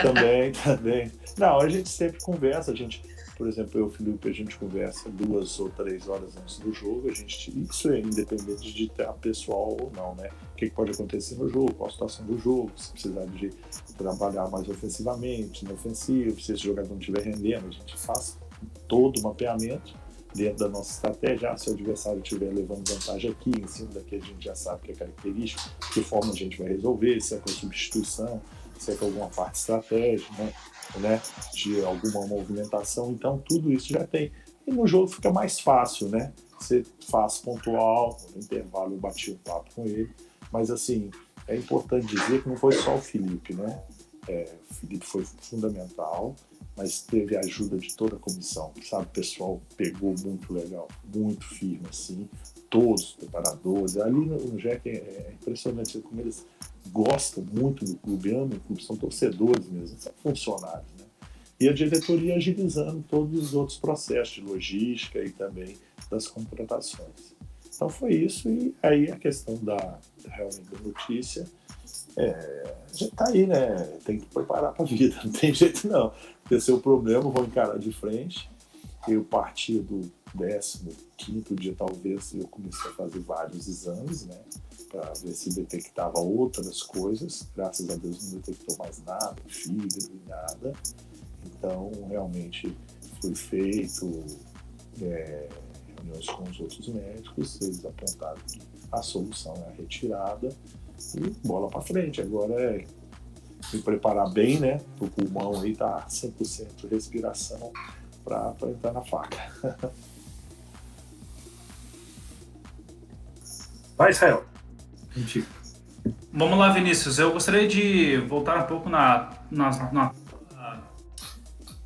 Também, 0.02 0.52
também. 0.64 1.12
Não, 1.38 1.60
a 1.60 1.68
gente 1.68 1.88
sempre 1.88 2.20
conversa, 2.20 2.72
a 2.72 2.74
gente 2.74 3.00
por 3.40 3.48
exemplo, 3.48 3.80
eu 3.80 3.86
e 3.86 3.88
o 3.88 3.90
Felipe, 3.90 4.28
a 4.28 4.32
gente 4.34 4.58
conversa 4.58 5.08
duas 5.08 5.58
ou 5.58 5.70
três 5.70 6.06
horas 6.06 6.36
antes 6.36 6.58
do 6.58 6.74
jogo, 6.74 7.08
a 7.08 7.14
gente, 7.14 7.58
isso 7.58 7.90
é 7.90 7.98
independente 7.98 8.70
de 8.70 8.84
estar 8.84 9.14
pessoal 9.14 9.78
ou 9.80 9.90
não, 9.96 10.14
né? 10.14 10.28
O 10.52 10.56
que, 10.56 10.68
pode 10.68 10.90
acontecer 10.90 11.36
no 11.36 11.48
jogo, 11.48 11.72
qual 11.72 11.88
a 11.88 11.90
situação 11.90 12.26
do 12.26 12.36
jogo, 12.36 12.70
se 12.76 12.92
precisar 12.92 13.24
de 13.24 13.48
trabalhar 13.96 14.46
mais 14.50 14.68
ofensivamente, 14.68 15.64
no 15.64 15.72
ofensivo, 15.72 16.38
se 16.38 16.52
esse 16.52 16.64
jogador 16.64 16.90
não 16.90 16.98
estiver 16.98 17.22
rendendo, 17.22 17.68
a 17.68 17.70
gente 17.70 17.96
faz 17.96 18.38
todo 18.86 19.18
o 19.18 19.22
mapeamento 19.22 19.96
dentro 20.34 20.58
da 20.58 20.68
nossa 20.68 20.92
estratégia. 20.92 21.52
Ah, 21.52 21.56
se 21.56 21.70
o 21.70 21.72
adversário 21.72 22.20
estiver 22.20 22.52
levando 22.52 22.86
vantagem 22.86 23.30
aqui, 23.30 23.52
em 23.58 23.66
cima 23.66 23.88
daqui 23.94 24.16
a 24.16 24.20
gente 24.20 24.44
já 24.44 24.54
sabe 24.54 24.82
que 24.82 24.92
é 24.92 24.94
característico, 24.96 25.62
de 25.80 25.92
que 25.94 26.02
forma 26.02 26.30
a 26.30 26.36
gente 26.36 26.58
vai 26.58 26.68
resolver, 26.68 27.18
se 27.22 27.36
é 27.36 27.38
com 27.38 27.48
substituição, 27.48 28.42
se 28.78 28.92
é 28.92 28.94
com 28.96 29.06
alguma 29.06 29.28
parte 29.28 29.54
estratégica, 29.54 30.30
né? 30.34 30.52
Né? 30.98 31.20
de 31.54 31.84
alguma 31.84 32.26
movimentação. 32.26 33.10
Então, 33.12 33.38
tudo 33.38 33.72
isso 33.72 33.88
já 33.88 34.06
tem. 34.06 34.32
E 34.66 34.72
no 34.72 34.86
jogo 34.86 35.08
fica 35.08 35.32
mais 35.32 35.60
fácil, 35.60 36.08
né? 36.08 36.32
Você 36.58 36.84
faz 37.08 37.38
pontual, 37.38 38.18
no 38.34 38.42
intervalo 38.42 38.94
eu 38.94 38.98
bati 38.98 39.30
um 39.30 39.36
papo 39.36 39.70
com 39.74 39.84
ele, 39.84 40.10
mas 40.52 40.70
assim, 40.70 41.10
é 41.48 41.56
importante 41.56 42.06
dizer 42.06 42.42
que 42.42 42.48
não 42.48 42.56
foi 42.56 42.72
só 42.72 42.96
o 42.96 43.00
Felipe, 43.00 43.54
né? 43.54 43.82
É, 44.28 44.48
o 44.70 44.74
Felipe 44.74 45.06
foi 45.06 45.24
fundamental, 45.24 46.36
mas 46.76 47.00
teve 47.00 47.36
a 47.36 47.40
ajuda 47.40 47.78
de 47.78 47.94
toda 47.96 48.16
a 48.16 48.18
comissão, 48.18 48.72
sabe? 48.82 49.04
O 49.04 49.10
pessoal 49.10 49.60
pegou 49.76 50.14
muito 50.22 50.52
legal, 50.52 50.86
muito 51.12 51.44
firme, 51.46 51.86
assim, 51.88 52.28
todos 52.68 53.02
os 53.02 53.12
preparadores. 53.12 53.96
Ali 53.96 54.26
no, 54.26 54.38
no 54.38 54.60
é, 54.60 54.80
é 54.84 55.34
impressionante 55.40 55.98
como 56.00 56.20
eles 56.20 56.46
gostam 56.88 57.44
muito 57.52 57.84
do 57.84 57.96
clube, 57.96 58.30
amam 58.30 58.56
o 58.56 58.60
clube, 58.60 58.82
são 58.82 58.96
torcedores 58.96 59.68
mesmo, 59.68 59.98
são 59.98 60.12
funcionários, 60.22 60.90
né? 60.98 61.04
E 61.58 61.68
a 61.68 61.72
diretoria 61.72 62.36
agilizando 62.36 63.04
todos 63.08 63.38
os 63.38 63.54
outros 63.54 63.78
processos 63.78 64.34
de 64.34 64.40
logística 64.40 65.22
e 65.22 65.30
também 65.30 65.76
das 66.10 66.26
contratações. 66.26 67.34
Então 67.74 67.88
foi 67.88 68.14
isso, 68.14 68.48
e 68.48 68.74
aí 68.82 69.10
a 69.10 69.16
questão 69.16 69.56
da, 69.56 69.98
realmente 70.26 70.70
da 70.70 70.78
notícia 70.80 71.46
é, 72.16 72.74
já 72.92 73.06
está 73.06 73.28
aí, 73.28 73.46
né? 73.46 73.76
Tem 74.04 74.18
que 74.18 74.26
preparar 74.26 74.72
para 74.72 74.84
a 74.84 74.88
vida, 74.88 75.20
não 75.24 75.32
tem 75.32 75.54
jeito 75.54 75.86
não. 75.88 76.12
Ter 76.48 76.72
o 76.72 76.80
problema, 76.80 77.30
vou 77.30 77.44
encarar 77.44 77.78
de 77.78 77.92
frente. 77.92 78.50
Eu 79.08 79.24
parti 79.24 79.78
do 79.78 80.10
15 81.16 81.54
dia, 81.54 81.74
talvez, 81.76 82.34
eu 82.34 82.46
comecei 82.48 82.90
a 82.90 82.94
fazer 82.94 83.20
vários 83.20 83.68
exames, 83.68 84.26
né? 84.26 84.36
Para 84.90 85.12
ver 85.22 85.32
se 85.32 85.50
detectava 85.50 86.18
outras 86.18 86.82
coisas. 86.82 87.48
Graças 87.54 87.88
a 87.88 87.94
Deus 87.96 88.32
não 88.32 88.40
detectou 88.40 88.76
mais 88.78 89.02
nada, 89.04 89.36
fígado, 89.46 90.10
nada. 90.26 90.72
Então, 91.46 91.90
realmente, 92.08 92.76
foi 93.20 93.34
feito 93.34 94.24
é, 95.00 95.48
reuniões 95.96 96.26
com 96.26 96.42
os 96.44 96.60
outros 96.60 96.88
médicos, 96.88 97.60
eles 97.60 97.84
apontaram 97.84 98.40
que 98.46 98.60
a 98.90 99.02
solução 99.02 99.54
é 99.66 99.68
a 99.68 99.72
retirada 99.72 100.48
e 101.14 101.30
bola 101.46 101.68
para 101.68 101.80
frente. 101.80 102.20
Agora 102.20 102.54
é 102.54 102.84
me 103.72 103.80
preparar 103.82 104.30
bem, 104.30 104.58
né? 104.58 104.80
O 105.00 105.06
pulmão 105.08 105.60
aí 105.60 105.76
tá 105.76 106.04
100% 106.08 106.88
respiração 106.90 107.72
para 108.24 108.54
entrar 108.68 108.92
na 108.92 109.02
faca. 109.02 109.38
Vai, 113.96 114.10
Israel. 114.10 114.49
Vamos 116.32 116.58
lá, 116.58 116.70
Vinícius. 116.70 117.18
Eu 117.18 117.32
gostaria 117.32 117.66
de 117.66 118.18
voltar 118.28 118.58
um 118.58 118.66
pouco 118.66 118.88
na, 118.88 119.30
na, 119.50 119.70
na 119.92 120.12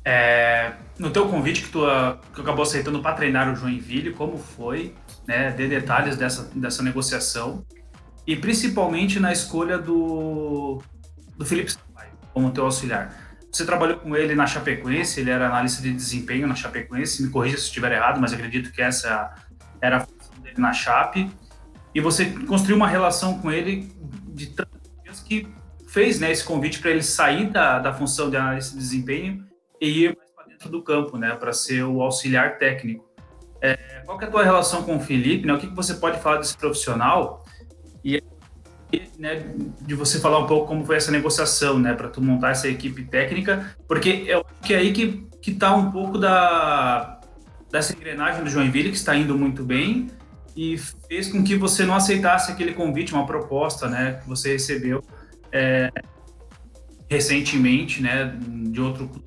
é, 0.05 0.73
no 0.99 1.09
teu 1.09 1.27
convite 1.27 1.63
que 1.63 1.69
tu, 1.69 1.81
que 2.33 2.41
acabou 2.41 2.61
aceitando 2.61 3.01
para 3.01 3.15
treinar 3.15 3.51
o 3.51 3.55
Joinville, 3.55 4.13
como 4.13 4.37
foi, 4.37 4.93
né? 5.27 5.49
Dê 5.51 5.67
detalhes 5.67 6.15
dessa, 6.15 6.49
dessa 6.53 6.83
negociação 6.83 7.65
e 8.27 8.35
principalmente 8.35 9.19
na 9.19 9.31
escolha 9.31 9.77
do, 9.77 10.81
do 11.35 11.45
Felipe 11.45 11.71
Sampaio 11.71 12.11
como 12.33 12.51
teu 12.51 12.65
auxiliar. 12.65 13.13
Você 13.51 13.65
trabalhou 13.65 13.97
com 13.97 14.15
ele 14.15 14.35
na 14.35 14.45
Chapecoense, 14.45 15.21
ele 15.21 15.31
era 15.31 15.47
analista 15.47 15.81
de 15.81 15.91
desempenho 15.93 16.47
na 16.47 16.55
Chapecoense, 16.55 17.23
me 17.23 17.29
corrija 17.29 17.57
se 17.57 17.63
estiver 17.63 17.91
errado, 17.91 18.19
mas 18.19 18.33
acredito 18.33 18.71
que 18.71 18.81
essa 18.81 19.33
era 19.81 19.97
a 19.97 19.99
função 20.01 20.41
dele 20.43 20.59
na 20.59 20.73
Chape. 20.73 21.31
E 21.95 22.01
você 22.01 22.25
construiu 22.25 22.75
uma 22.75 22.89
relação 22.89 23.39
com 23.39 23.49
ele 23.49 23.89
de 24.27 24.47
tantos 24.47 25.21
que 25.21 25.47
fez 25.87 26.19
né, 26.19 26.29
esse 26.29 26.43
convite 26.43 26.79
para 26.79 26.91
ele 26.91 27.01
sair 27.01 27.49
da, 27.49 27.79
da 27.79 27.93
função 27.93 28.29
de 28.29 28.35
analista 28.35 28.73
de 28.73 28.79
desempenho 28.79 29.45
e 29.79 30.03
ir 30.03 30.17
mais 30.17 30.29
para 30.31 30.45
dentro 30.45 30.69
do 30.69 30.83
campo, 30.83 31.17
né, 31.17 31.33
para 31.35 31.53
ser 31.53 31.83
o 31.83 32.01
auxiliar 32.01 32.57
técnico. 32.57 33.09
É, 33.61 33.75
qual 34.05 34.19
é 34.19 34.25
a 34.25 34.29
tua 34.29 34.43
relação 34.43 34.83
com 34.83 34.97
o 34.97 34.99
Felipe? 34.99 35.47
Né? 35.47 35.53
O 35.53 35.57
que, 35.57 35.67
que 35.67 35.75
você 35.75 35.93
pode 35.93 36.19
falar 36.19 36.37
desse 36.37 36.57
profissional? 36.57 37.45
E 38.03 38.21
né, 39.17 39.43
de 39.81 39.95
você 39.95 40.19
falar 40.19 40.39
um 40.39 40.47
pouco 40.47 40.67
como 40.67 40.85
foi 40.85 40.97
essa 40.97 41.11
negociação, 41.11 41.79
né, 41.79 41.93
para 41.93 42.09
tu 42.09 42.21
montar 42.21 42.51
essa 42.51 42.67
equipe 42.67 43.05
técnica, 43.05 43.73
porque 43.87 44.27
acho 44.29 44.61
que 44.61 44.73
é 44.73 44.77
aí 44.77 44.91
que 44.91 45.25
que 45.41 45.51
está 45.51 45.75
um 45.75 45.91
pouco 45.91 46.17
da 46.17 47.19
dessa 47.71 47.93
engrenagem 47.93 48.43
do 48.43 48.49
Joinville 48.49 48.89
que 48.89 48.97
está 48.97 49.15
indo 49.15 49.37
muito 49.37 49.63
bem 49.63 50.07
e 50.55 50.77
fez 50.77 51.31
com 51.31 51.43
que 51.43 51.55
você 51.55 51.85
não 51.85 51.95
aceitasse 51.95 52.51
aquele 52.51 52.73
convite, 52.73 53.13
uma 53.13 53.25
proposta, 53.25 53.87
né, 53.87 54.19
que 54.21 54.27
você 54.27 54.53
recebeu 54.53 55.03
é, 55.51 55.91
recentemente, 57.09 58.01
né, 58.01 58.33
de 58.39 58.79
outro 58.79 59.07
clube. 59.07 59.25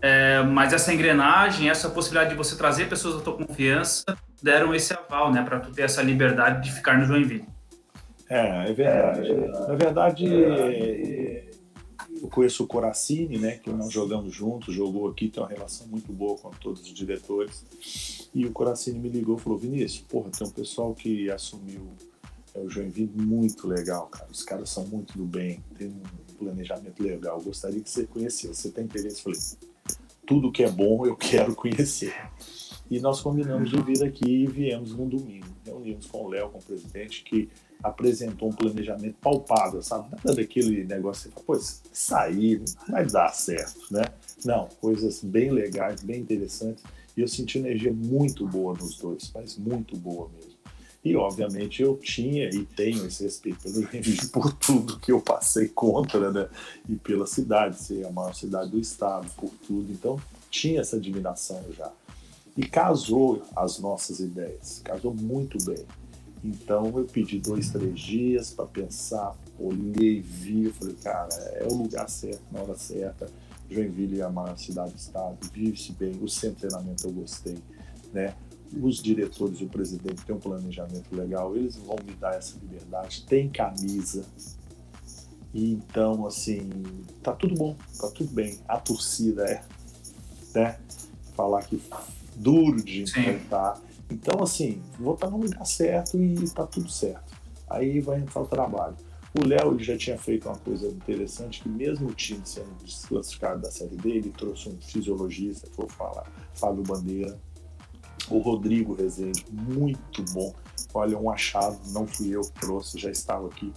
É, 0.00 0.42
mas 0.42 0.72
essa 0.72 0.92
engrenagem, 0.92 1.68
essa 1.68 1.88
possibilidade 1.88 2.30
de 2.30 2.36
você 2.36 2.56
trazer 2.56 2.88
pessoas 2.88 3.16
da 3.16 3.20
tua 3.20 3.36
confiança, 3.36 4.04
deram 4.42 4.74
esse 4.74 4.92
aval, 4.94 5.32
né, 5.32 5.42
para 5.42 5.60
tu 5.60 5.72
ter 5.72 5.82
essa 5.82 6.02
liberdade 6.02 6.64
de 6.64 6.74
ficar 6.74 6.98
no 6.98 7.04
Joinville. 7.04 7.44
É, 8.28 8.70
é 8.70 8.72
verdade. 8.72 9.34
Na 9.68 9.74
verdade, 9.74 11.44
eu 12.26 12.30
conheço 12.30 12.64
o 12.64 12.66
Coracini, 12.66 13.38
né, 13.38 13.52
que 13.52 13.70
nós 13.70 13.92
jogamos 13.92 14.34
juntos, 14.34 14.74
jogou 14.74 15.08
aqui, 15.08 15.28
tem 15.28 15.40
uma 15.40 15.48
relação 15.48 15.86
muito 15.86 16.12
boa 16.12 16.36
com 16.36 16.50
todos 16.50 16.82
os 16.82 16.92
diretores. 16.92 18.28
E 18.34 18.44
o 18.44 18.50
Coracini 18.50 18.98
me 18.98 19.08
ligou 19.08 19.36
e 19.36 19.40
falou: 19.40 19.56
Vinícius, 19.56 20.04
porra, 20.08 20.30
tem 20.30 20.46
um 20.46 20.50
pessoal 20.50 20.92
que 20.92 21.30
assumiu 21.30 21.86
é, 22.52 22.60
o 22.60 22.68
Joinville 22.68 23.12
muito 23.14 23.68
legal, 23.68 24.08
cara. 24.08 24.28
Os 24.30 24.42
caras 24.42 24.70
são 24.70 24.84
muito 24.86 25.16
do 25.16 25.24
bem, 25.24 25.62
tem 25.78 25.88
um 25.88 26.34
planejamento 26.36 27.00
legal. 27.00 27.40
Gostaria 27.40 27.80
que 27.80 27.88
você 27.88 28.04
conhecesse. 28.04 28.48
Você 28.48 28.70
tem 28.70 28.84
interesse? 28.84 29.18
Eu 29.18 29.22
falei: 29.22 29.40
tudo 30.26 30.50
que 30.50 30.64
é 30.64 30.70
bom 30.70 31.06
eu 31.06 31.16
quero 31.16 31.54
conhecer. 31.54 32.14
E 32.90 33.00
nós 33.00 33.20
combinamos 33.20 33.70
de 33.70 33.80
vir 33.82 34.04
aqui 34.04 34.44
e 34.44 34.46
viemos 34.46 34.92
num 34.92 35.08
domingo. 35.08 35.46
Reunimos 35.64 36.06
com 36.06 36.24
o 36.24 36.28
Léo, 36.28 36.50
com 36.50 36.58
o 36.58 36.62
presidente, 36.62 37.22
que 37.22 37.48
apresentou 37.86 38.48
um 38.48 38.52
planejamento 38.52 39.16
palpável, 39.20 39.82
sabe? 39.82 40.10
Nada 40.10 40.34
daquele 40.34 40.84
negócio 40.84 41.30
que 41.30 41.42
pô, 41.42 41.58
sair 41.92 42.62
vai 42.88 43.06
dar 43.06 43.32
certo, 43.32 43.80
né? 43.90 44.02
Não, 44.44 44.68
coisas 44.80 45.22
bem 45.22 45.50
legais, 45.50 46.02
bem 46.02 46.20
interessantes. 46.20 46.84
E 47.16 47.22
eu 47.22 47.28
senti 47.28 47.58
energia 47.58 47.92
muito 47.92 48.46
boa 48.46 48.74
nos 48.74 48.98
dois, 48.98 49.30
mas 49.34 49.56
muito 49.56 49.96
boa 49.96 50.28
mesmo. 50.34 50.56
E, 51.06 51.14
obviamente, 51.14 51.82
eu 51.82 51.96
tinha 51.96 52.50
e 52.50 52.64
tenho 52.64 53.06
esse 53.06 53.22
respeito 53.22 53.60
pelo 53.62 53.82
Joinville 53.86 54.26
por 54.26 54.52
tudo 54.52 54.98
que 54.98 55.12
eu 55.12 55.20
passei 55.20 55.68
contra, 55.68 56.32
né? 56.32 56.48
E 56.88 56.96
pela 56.96 57.26
cidade, 57.28 57.80
ser 57.80 58.04
a 58.04 58.10
maior 58.10 58.34
cidade 58.34 58.70
do 58.72 58.80
estado, 58.80 59.30
por 59.36 59.50
tudo. 59.66 59.92
Então, 59.92 60.20
tinha 60.50 60.80
essa 60.80 60.96
admiração 60.96 61.64
já. 61.72 61.92
E 62.56 62.66
casou 62.66 63.42
as 63.54 63.78
nossas 63.78 64.18
ideias, 64.18 64.80
casou 64.82 65.14
muito 65.14 65.58
bem. 65.64 65.84
Então 66.46 66.96
eu 66.96 67.04
pedi 67.04 67.40
dois, 67.40 67.70
três 67.70 67.98
dias 67.98 68.52
para 68.52 68.66
pensar, 68.66 69.34
olhei, 69.58 70.20
vi, 70.20 70.70
falei, 70.70 70.94
cara, 71.02 71.34
é 71.54 71.66
o 71.68 71.74
lugar 71.74 72.08
certo, 72.08 72.42
na 72.52 72.60
hora 72.60 72.76
certa. 72.76 73.26
Joinville 73.68 74.20
é 74.20 74.22
a 74.22 74.30
maior 74.30 74.56
cidade 74.56 74.92
do 74.92 74.96
estado, 74.96 75.36
vive-se 75.52 75.90
bem, 75.90 76.16
o 76.22 76.28
centro 76.28 76.54
de 76.54 76.68
treinamento 76.68 77.04
eu 77.04 77.12
gostei, 77.12 77.58
né? 78.12 78.32
Os 78.80 79.02
diretores 79.02 79.60
e 79.60 79.64
o 79.64 79.68
presidente 79.68 80.24
têm 80.24 80.36
um 80.36 80.38
planejamento 80.38 81.12
legal, 81.12 81.56
eles 81.56 81.76
vão 81.76 81.96
me 82.06 82.12
dar 82.12 82.36
essa 82.36 82.56
liberdade, 82.60 83.24
tem 83.26 83.48
camisa. 83.48 84.24
E 85.52 85.72
então, 85.72 86.26
assim, 86.26 86.70
tá 87.24 87.32
tudo 87.32 87.56
bom, 87.56 87.74
tá 87.98 88.08
tudo 88.10 88.32
bem. 88.32 88.58
A 88.68 88.78
torcida 88.78 89.44
é, 89.50 89.64
né? 90.54 90.78
Falar 91.34 91.64
que 91.64 91.82
duro 92.36 92.80
de 92.80 93.02
enfrentar. 93.02 93.80
Então, 94.10 94.42
assim, 94.42 94.80
vou 94.98 95.14
estar 95.14 95.30
no 95.30 95.38
lugar 95.38 95.66
certo 95.66 96.16
e 96.18 96.34
está 96.34 96.66
tudo 96.66 96.90
certo. 96.90 97.34
Aí 97.68 98.00
vai 98.00 98.20
entrar 98.20 98.42
o 98.42 98.46
trabalho. 98.46 98.96
O 99.34 99.46
Léo 99.46 99.78
já 99.78 99.98
tinha 99.98 100.16
feito 100.16 100.48
uma 100.48 100.56
coisa 100.56 100.86
interessante, 100.88 101.62
que 101.62 101.68
mesmo 101.68 102.08
o 102.08 102.14
time 102.14 102.40
sendo 102.44 102.72
desclassificado 102.82 103.60
da 103.60 103.70
Série 103.70 103.96
D, 103.96 104.08
ele 104.08 104.30
trouxe 104.30 104.68
um 104.68 104.80
fisiologista, 104.80 105.68
vou 105.76 105.88
falar, 105.88 106.24
Fábio 106.54 106.82
Bandeira, 106.82 107.38
o 108.30 108.38
Rodrigo 108.38 108.94
Rezende, 108.94 109.44
muito 109.50 110.24
bom. 110.32 110.54
Olha, 110.94 111.18
um 111.18 111.28
achado, 111.28 111.78
não 111.90 112.06
fui 112.06 112.34
eu 112.34 112.40
que 112.40 112.52
trouxe, 112.60 112.98
já 112.98 113.10
estava 113.10 113.46
aqui. 113.48 113.72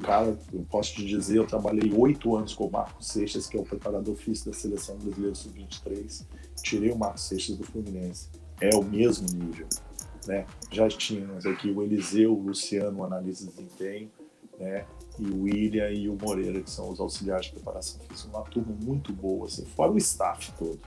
Cara, 0.00 0.36
eu 0.52 0.66
posso 0.68 0.94
te 0.94 1.04
dizer, 1.04 1.38
eu 1.38 1.46
trabalhei 1.46 1.92
oito 1.94 2.34
anos 2.34 2.54
com 2.54 2.66
o 2.66 2.70
Marcos 2.70 3.06
Seixas, 3.06 3.46
que 3.46 3.56
é 3.56 3.60
o 3.60 3.64
preparador 3.64 4.16
físico 4.16 4.50
da 4.50 4.56
Seleção 4.56 4.96
Brasileira 4.96 5.34
Sub-23. 5.34 6.26
Tirei 6.62 6.90
o 6.90 6.98
Marcos 6.98 7.22
Seixas 7.22 7.56
do 7.56 7.64
Fluminense 7.64 8.28
é 8.60 8.74
o 8.76 8.82
mesmo 8.82 9.26
nível. 9.32 9.66
Né? 10.26 10.46
Já 10.70 10.88
tínhamos 10.88 11.46
aqui 11.46 11.70
o 11.70 11.82
Eliseu, 11.82 12.32
o 12.32 12.42
Luciano, 12.42 13.02
o 13.02 13.20
de 13.20 13.32
desempenho, 13.32 14.10
né? 14.58 14.86
e 15.18 15.26
o 15.26 15.42
William 15.42 15.90
e 15.90 16.08
o 16.08 16.16
Moreira, 16.20 16.60
que 16.60 16.70
são 16.70 16.90
os 16.90 17.00
auxiliares 17.00 17.46
de 17.46 17.52
preparação 17.52 18.00
física. 18.00 18.28
Uma 18.28 18.42
turma 18.42 18.74
muito 18.84 19.12
boa, 19.12 19.46
assim, 19.46 19.64
fora 19.64 19.92
o 19.92 19.98
staff 19.98 20.52
todo. 20.58 20.80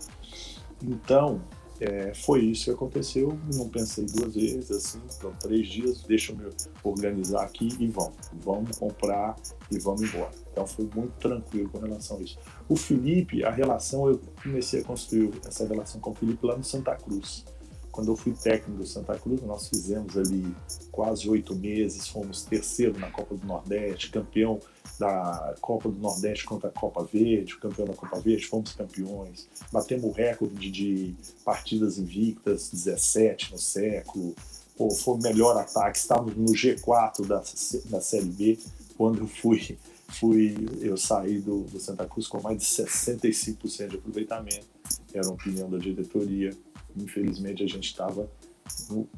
Então, 0.81 1.41
é, 1.79 2.13
foi 2.13 2.45
isso 2.45 2.65
que 2.65 2.71
aconteceu. 2.71 3.37
Não 3.53 3.67
pensei 3.67 4.05
duas 4.05 4.35
vezes, 4.35 4.71
assim, 4.71 5.01
então 5.17 5.33
três 5.39 5.67
dias, 5.67 6.03
deixa 6.03 6.31
eu 6.31 6.37
me 6.37 6.45
organizar 6.83 7.43
aqui 7.43 7.69
e 7.79 7.87
vamos. 7.87 8.17
Vamos 8.41 8.77
comprar 8.77 9.35
e 9.69 9.77
vamos 9.79 10.01
embora. 10.01 10.31
Então 10.51 10.65
foi 10.65 10.89
muito 10.95 11.13
tranquilo 11.19 11.69
com 11.69 11.79
relação 11.79 12.17
a 12.17 12.21
isso. 12.21 12.37
O 12.69 12.75
Felipe, 12.75 13.43
a 13.43 13.51
relação, 13.51 14.07
eu 14.07 14.21
comecei 14.41 14.81
a 14.81 14.83
construir 14.83 15.31
essa 15.45 15.67
relação 15.67 15.99
com 15.99 16.11
o 16.11 16.15
Felipe 16.15 16.45
lá 16.45 16.55
no 16.55 16.63
Santa 16.63 16.95
Cruz. 16.95 17.45
Quando 17.93 18.11
eu 18.11 18.15
fui 18.15 18.33
técnico 18.33 18.81
do 18.81 18.87
Santa 18.87 19.15
Cruz, 19.19 19.39
nós 19.43 19.69
fizemos 19.69 20.17
ali 20.17 20.43
quase 20.91 21.29
oito 21.29 21.55
meses, 21.55 22.07
fomos 22.07 22.41
terceiro 22.41 22.99
na 22.99 23.11
Copa 23.11 23.35
do 23.35 23.45
Nordeste, 23.45 24.09
campeão 24.09 24.59
da 24.99 25.53
Copa 25.61 25.89
do 25.89 25.99
Nordeste 25.99 26.43
contra 26.43 26.69
a 26.69 26.71
Copa 26.71 27.03
Verde, 27.03 27.55
campeão 27.57 27.85
da 27.85 27.93
Copa 27.93 28.19
Verde, 28.19 28.47
fomos 28.47 28.73
campeões, 28.73 29.47
batemos 29.71 30.05
o 30.05 30.11
recorde 30.11 30.71
de 30.71 31.15
partidas 31.45 31.99
invictas, 31.99 32.71
17 32.71 33.51
no 33.51 33.59
século, 33.59 34.35
Pô, 34.75 34.89
foi 34.89 35.13
o 35.13 35.21
melhor 35.21 35.55
ataque, 35.55 35.99
estávamos 35.99 36.35
no 36.35 36.45
G4 36.45 37.27
da, 37.27 37.43
da 37.91 38.01
Série 38.01 38.25
B, 38.25 38.59
quando 38.97 39.19
eu 39.19 39.27
fui, 39.27 39.77
fui 40.07 40.55
eu 40.81 40.97
saí 40.97 41.37
do, 41.37 41.59
do 41.65 41.79
Santa 41.79 42.07
Cruz 42.07 42.27
com 42.27 42.41
mais 42.41 42.57
de 42.57 42.65
65% 42.65 43.87
de 43.87 43.97
aproveitamento, 43.97 44.65
era 45.13 45.27
uma 45.27 45.35
opinião 45.35 45.69
da 45.69 45.77
diretoria, 45.77 46.57
infelizmente 46.95 47.63
a 47.63 47.67
gente 47.67 47.85
estava 47.85 48.29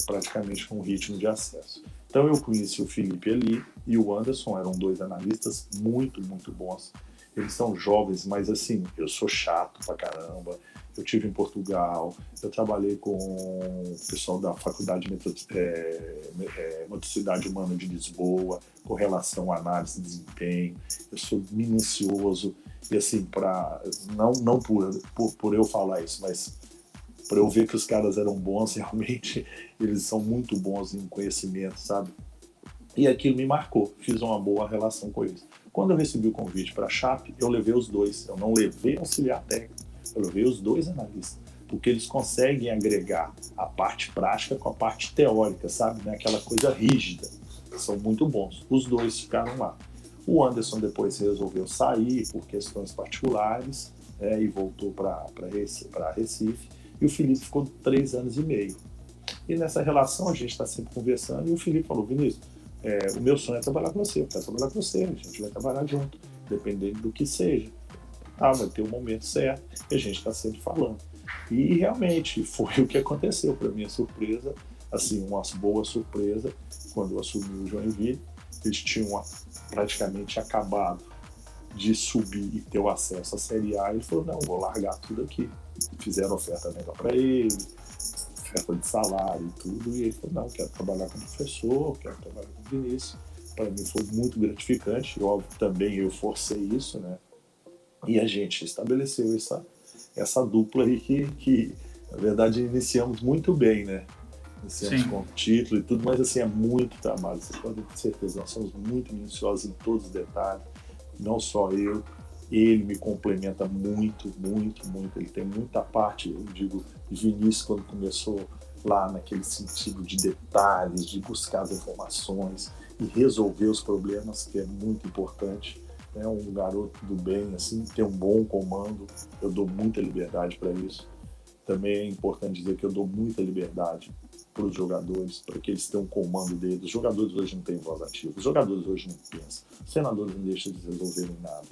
praticamente 0.05 0.67
com 0.67 0.81
ritmo 0.81 1.17
de 1.17 1.27
acesso. 1.27 1.83
Então 2.09 2.27
eu 2.27 2.39
conheci 2.39 2.81
o 2.81 2.87
Felipe 2.87 3.29
ali 3.29 3.63
e 3.85 3.97
o 3.97 4.17
Anderson, 4.17 4.57
eram 4.57 4.71
dois 4.71 5.01
analistas 5.01 5.67
muito, 5.75 6.21
muito 6.21 6.51
bons. 6.51 6.93
Eles 7.35 7.51
são 7.51 7.75
jovens, 7.75 8.25
mas 8.25 8.49
assim, 8.49 8.83
eu 8.97 9.07
sou 9.07 9.27
chato 9.27 9.85
pra 9.85 9.95
caramba. 9.95 10.57
Eu 10.95 11.03
tive 11.03 11.27
em 11.27 11.33
Portugal, 11.33 12.15
eu 12.41 12.49
trabalhei 12.49 12.95
com 12.95 13.17
o 13.17 13.95
pessoal 14.09 14.39
da 14.39 14.53
Faculdade 14.53 15.09
de 15.09 15.47
é, 15.53 16.21
é, 16.55 16.87
Humana 17.49 17.75
de 17.75 17.85
Lisboa, 17.85 18.61
com 18.85 18.93
relação 18.93 19.51
à 19.51 19.57
análise 19.57 19.99
de 19.99 20.07
desempenho. 20.07 20.77
Eu 21.11 21.17
sou 21.17 21.43
minucioso, 21.51 22.55
e 22.89 22.95
assim, 22.95 23.25
para 23.25 23.81
não, 24.15 24.31
não 24.41 24.59
por, 24.59 24.89
por, 25.13 25.33
por 25.33 25.53
eu 25.53 25.65
falar 25.65 26.01
isso, 26.01 26.21
mas 26.21 26.57
para 27.27 27.37
eu 27.37 27.49
ver 27.49 27.67
que 27.67 27.75
os 27.75 27.85
caras 27.85 28.17
eram 28.17 28.35
bons, 28.35 28.75
realmente 28.75 29.45
eles 29.79 30.03
são 30.03 30.19
muito 30.19 30.57
bons 30.57 30.93
em 30.93 31.07
conhecimento, 31.07 31.79
sabe? 31.79 32.11
E 32.95 33.07
aquilo 33.07 33.35
me 33.35 33.45
marcou, 33.45 33.93
fiz 33.99 34.21
uma 34.21 34.39
boa 34.39 34.69
relação 34.69 35.11
com 35.11 35.25
eles. 35.25 35.45
Quando 35.71 35.91
eu 35.91 35.97
recebi 35.97 36.29
o 36.29 36.31
convite 36.31 36.73
para 36.73 36.85
a 36.85 36.89
Chape, 36.89 37.35
eu 37.37 37.49
levei 37.49 37.73
os 37.73 37.89
dois, 37.89 38.25
eu 38.27 38.37
não 38.37 38.53
levei 38.53 38.97
auxiliar 38.97 39.43
técnico, 39.43 39.75
eu 40.15 40.21
levei 40.21 40.45
os 40.45 40.61
dois 40.61 40.87
analistas, 40.87 41.37
porque 41.67 41.89
eles 41.89 42.05
conseguem 42.05 42.69
agregar 42.69 43.33
a 43.57 43.65
parte 43.65 44.11
prática 44.13 44.55
com 44.55 44.69
a 44.69 44.73
parte 44.73 45.13
teórica, 45.13 45.67
sabe? 45.67 46.05
Não 46.05 46.13
é 46.13 46.15
aquela 46.15 46.39
coisa 46.39 46.71
rígida. 46.71 47.27
São 47.77 47.97
muito 47.97 48.25
bons. 48.25 48.65
Os 48.69 48.85
dois 48.85 49.19
ficaram 49.19 49.57
lá. 49.57 49.77
O 50.25 50.41
Anderson 50.41 50.79
depois 50.79 51.19
resolveu 51.19 51.67
sair 51.67 52.25
por 52.31 52.47
questões 52.47 52.93
particulares 52.93 53.91
é, 54.21 54.41
e 54.41 54.47
voltou 54.47 54.91
para 54.91 55.27
Recife 56.15 56.69
e 56.99 57.05
o 57.05 57.09
Felipe 57.09 57.39
ficou 57.39 57.65
três 57.83 58.13
anos 58.13 58.37
e 58.37 58.41
meio. 58.41 58.75
E 59.47 59.55
nessa 59.55 59.81
relação 59.81 60.29
a 60.29 60.33
gente 60.33 60.51
está 60.51 60.65
sempre 60.65 60.93
conversando 60.93 61.49
e 61.49 61.53
o 61.53 61.57
Felipe 61.57 61.87
falou, 61.87 62.05
Vinícius, 62.05 62.41
é, 62.83 62.99
o 63.17 63.21
meu 63.21 63.37
sonho 63.37 63.57
é 63.57 63.61
trabalhar 63.61 63.91
com 63.91 64.03
você, 64.03 64.21
eu 64.21 64.27
quero 64.27 64.43
trabalhar 64.43 64.67
com 64.67 64.81
você, 64.81 65.03
a 65.03 65.07
gente 65.07 65.41
vai 65.41 65.49
trabalhar 65.49 65.85
junto, 65.85 66.19
dependendo 66.49 67.01
do 67.01 67.11
que 67.11 67.25
seja. 67.25 67.69
Ah, 68.37 68.51
vai 68.51 68.67
ter 68.67 68.81
o 68.81 68.85
um 68.85 68.89
momento 68.89 69.25
certo 69.25 69.63
e 69.89 69.95
a 69.95 69.97
gente 69.97 70.17
está 70.17 70.33
sempre 70.33 70.59
falando. 70.61 70.97
E 71.49 71.75
realmente 71.75 72.43
foi 72.43 72.73
o 72.83 72.87
que 72.87 72.97
aconteceu, 72.97 73.55
para 73.55 73.69
minha 73.69 73.89
surpresa, 73.89 74.53
assim, 74.91 75.25
uma 75.25 75.41
boa 75.57 75.83
surpresa, 75.83 76.53
quando 76.93 77.13
eu 77.13 77.19
assumi 77.19 77.63
o 77.63 77.67
Joinville, 77.67 78.21
eles 78.63 78.77
tinham 78.83 79.23
praticamente 79.69 80.39
acabado 80.39 81.03
de 81.75 81.93
subir 81.93 82.55
e 82.55 82.61
ter 82.61 82.79
o 82.79 82.89
acesso 82.89 83.35
à 83.35 83.37
Série 83.37 83.77
A, 83.77 83.91
ele 83.91 84.01
falou, 84.01 84.25
não, 84.25 84.39
vou 84.39 84.59
largar 84.59 84.95
tudo 84.99 85.23
aqui 85.23 85.49
fizeram 85.99 86.35
oferta 86.35 86.71
melhor 86.71 86.95
para 86.95 87.15
ele, 87.15 87.47
oferta 88.39 88.75
de 88.75 88.87
salário 88.87 89.47
e 89.47 89.61
tudo, 89.61 89.95
e 89.95 90.03
ele 90.03 90.11
falou, 90.11 90.43
não, 90.43 90.49
quero 90.49 90.69
trabalhar 90.69 91.09
como 91.09 91.23
professor, 91.23 91.97
quero 91.99 92.15
trabalhar 92.17 92.47
com 92.47 92.61
o 92.61 92.81
Vinícius. 92.81 93.17
Para 93.55 93.69
mim 93.69 93.85
foi 93.85 94.03
muito 94.13 94.39
gratificante, 94.39 95.19
e 95.19 95.23
óbvio 95.23 95.49
também 95.57 95.95
eu 95.95 96.11
forcei 96.11 96.59
isso, 96.59 96.99
né? 96.99 97.17
E 98.07 98.19
a 98.19 98.27
gente 98.27 98.65
estabeleceu 98.65 99.33
essa, 99.35 99.65
essa 100.15 100.45
dupla 100.45 100.83
aí 100.83 100.99
que, 100.99 101.27
que, 101.31 101.73
na 102.11 102.17
verdade, 102.17 102.61
iniciamos 102.61 103.21
muito 103.21 103.53
bem, 103.53 103.85
né? 103.85 104.05
Iniciamos 104.61 105.01
Sim. 105.01 105.09
com 105.09 105.23
título 105.35 105.79
e 105.79 105.83
tudo, 105.83 106.03
mas 106.03 106.19
assim, 106.19 106.39
é 106.39 106.45
muito 106.45 106.99
trabalho, 107.01 107.39
vocês 107.41 107.59
podem 107.59 107.83
ter 107.83 107.97
certeza, 107.97 108.39
nós 108.39 108.49
somos 108.49 108.73
muito 108.73 109.13
minuciosos 109.13 109.65
em 109.65 109.73
todos 109.83 110.05
os 110.05 110.11
detalhes, 110.11 110.63
não 111.19 111.39
só 111.39 111.71
eu, 111.71 112.03
ele 112.51 112.83
me 112.83 112.97
complementa 112.97 113.65
muito, 113.65 114.31
muito, 114.39 114.87
muito. 114.87 115.19
Ele 115.19 115.29
tem 115.29 115.43
muita 115.43 115.81
parte, 115.81 116.29
eu 116.29 116.43
digo, 116.53 116.83
Vinícius, 117.09 117.63
quando 117.63 117.83
começou 117.83 118.47
lá 118.83 119.11
naquele 119.11 119.43
sentido 119.43 120.03
de 120.03 120.17
detalhes, 120.17 121.05
de 121.05 121.19
buscar 121.19 121.61
as 121.61 121.71
informações 121.71 122.71
e 122.99 123.05
resolver 123.05 123.65
os 123.65 123.81
problemas, 123.81 124.45
que 124.45 124.59
é 124.59 124.65
muito 124.65 125.07
importante. 125.07 125.81
É 126.15 126.25
um 126.25 126.53
garoto 126.53 127.05
do 127.05 127.15
bem, 127.15 127.53
assim, 127.53 127.83
tem 127.93 128.05
um 128.05 128.09
bom 128.09 128.45
comando, 128.45 129.05
eu 129.41 129.51
dou 129.51 129.67
muita 129.67 129.99
liberdade 129.99 130.57
para 130.57 130.71
isso. 130.71 131.09
Também 131.65 131.97
é 131.97 132.05
importante 132.05 132.61
dizer 132.61 132.77
que 132.77 132.85
eu 132.85 132.91
dou 132.91 133.05
muita 133.05 133.41
liberdade 133.41 134.11
para 134.53 134.63
os 134.63 134.73
jogadores, 134.73 135.43
para 135.45 135.59
que 135.59 135.71
eles 135.71 135.89
tenham 135.89 136.05
um 136.05 136.07
comando 136.07 136.55
deles. 136.55 136.83
Os 136.83 136.91
jogadores 136.91 137.33
hoje 137.33 137.55
não 137.57 137.63
têm 137.63 137.77
voz 137.77 138.01
ativa, 138.01 138.33
os 138.37 138.43
jogadores 138.43 138.87
hoje 138.87 139.09
não 139.09 139.15
pensam, 139.15 139.65
os 139.85 139.91
senadores 139.91 140.33
não 140.33 140.43
deixam 140.43 140.71
de 140.71 140.85
resolverem 140.85 141.35
nada. 141.41 141.67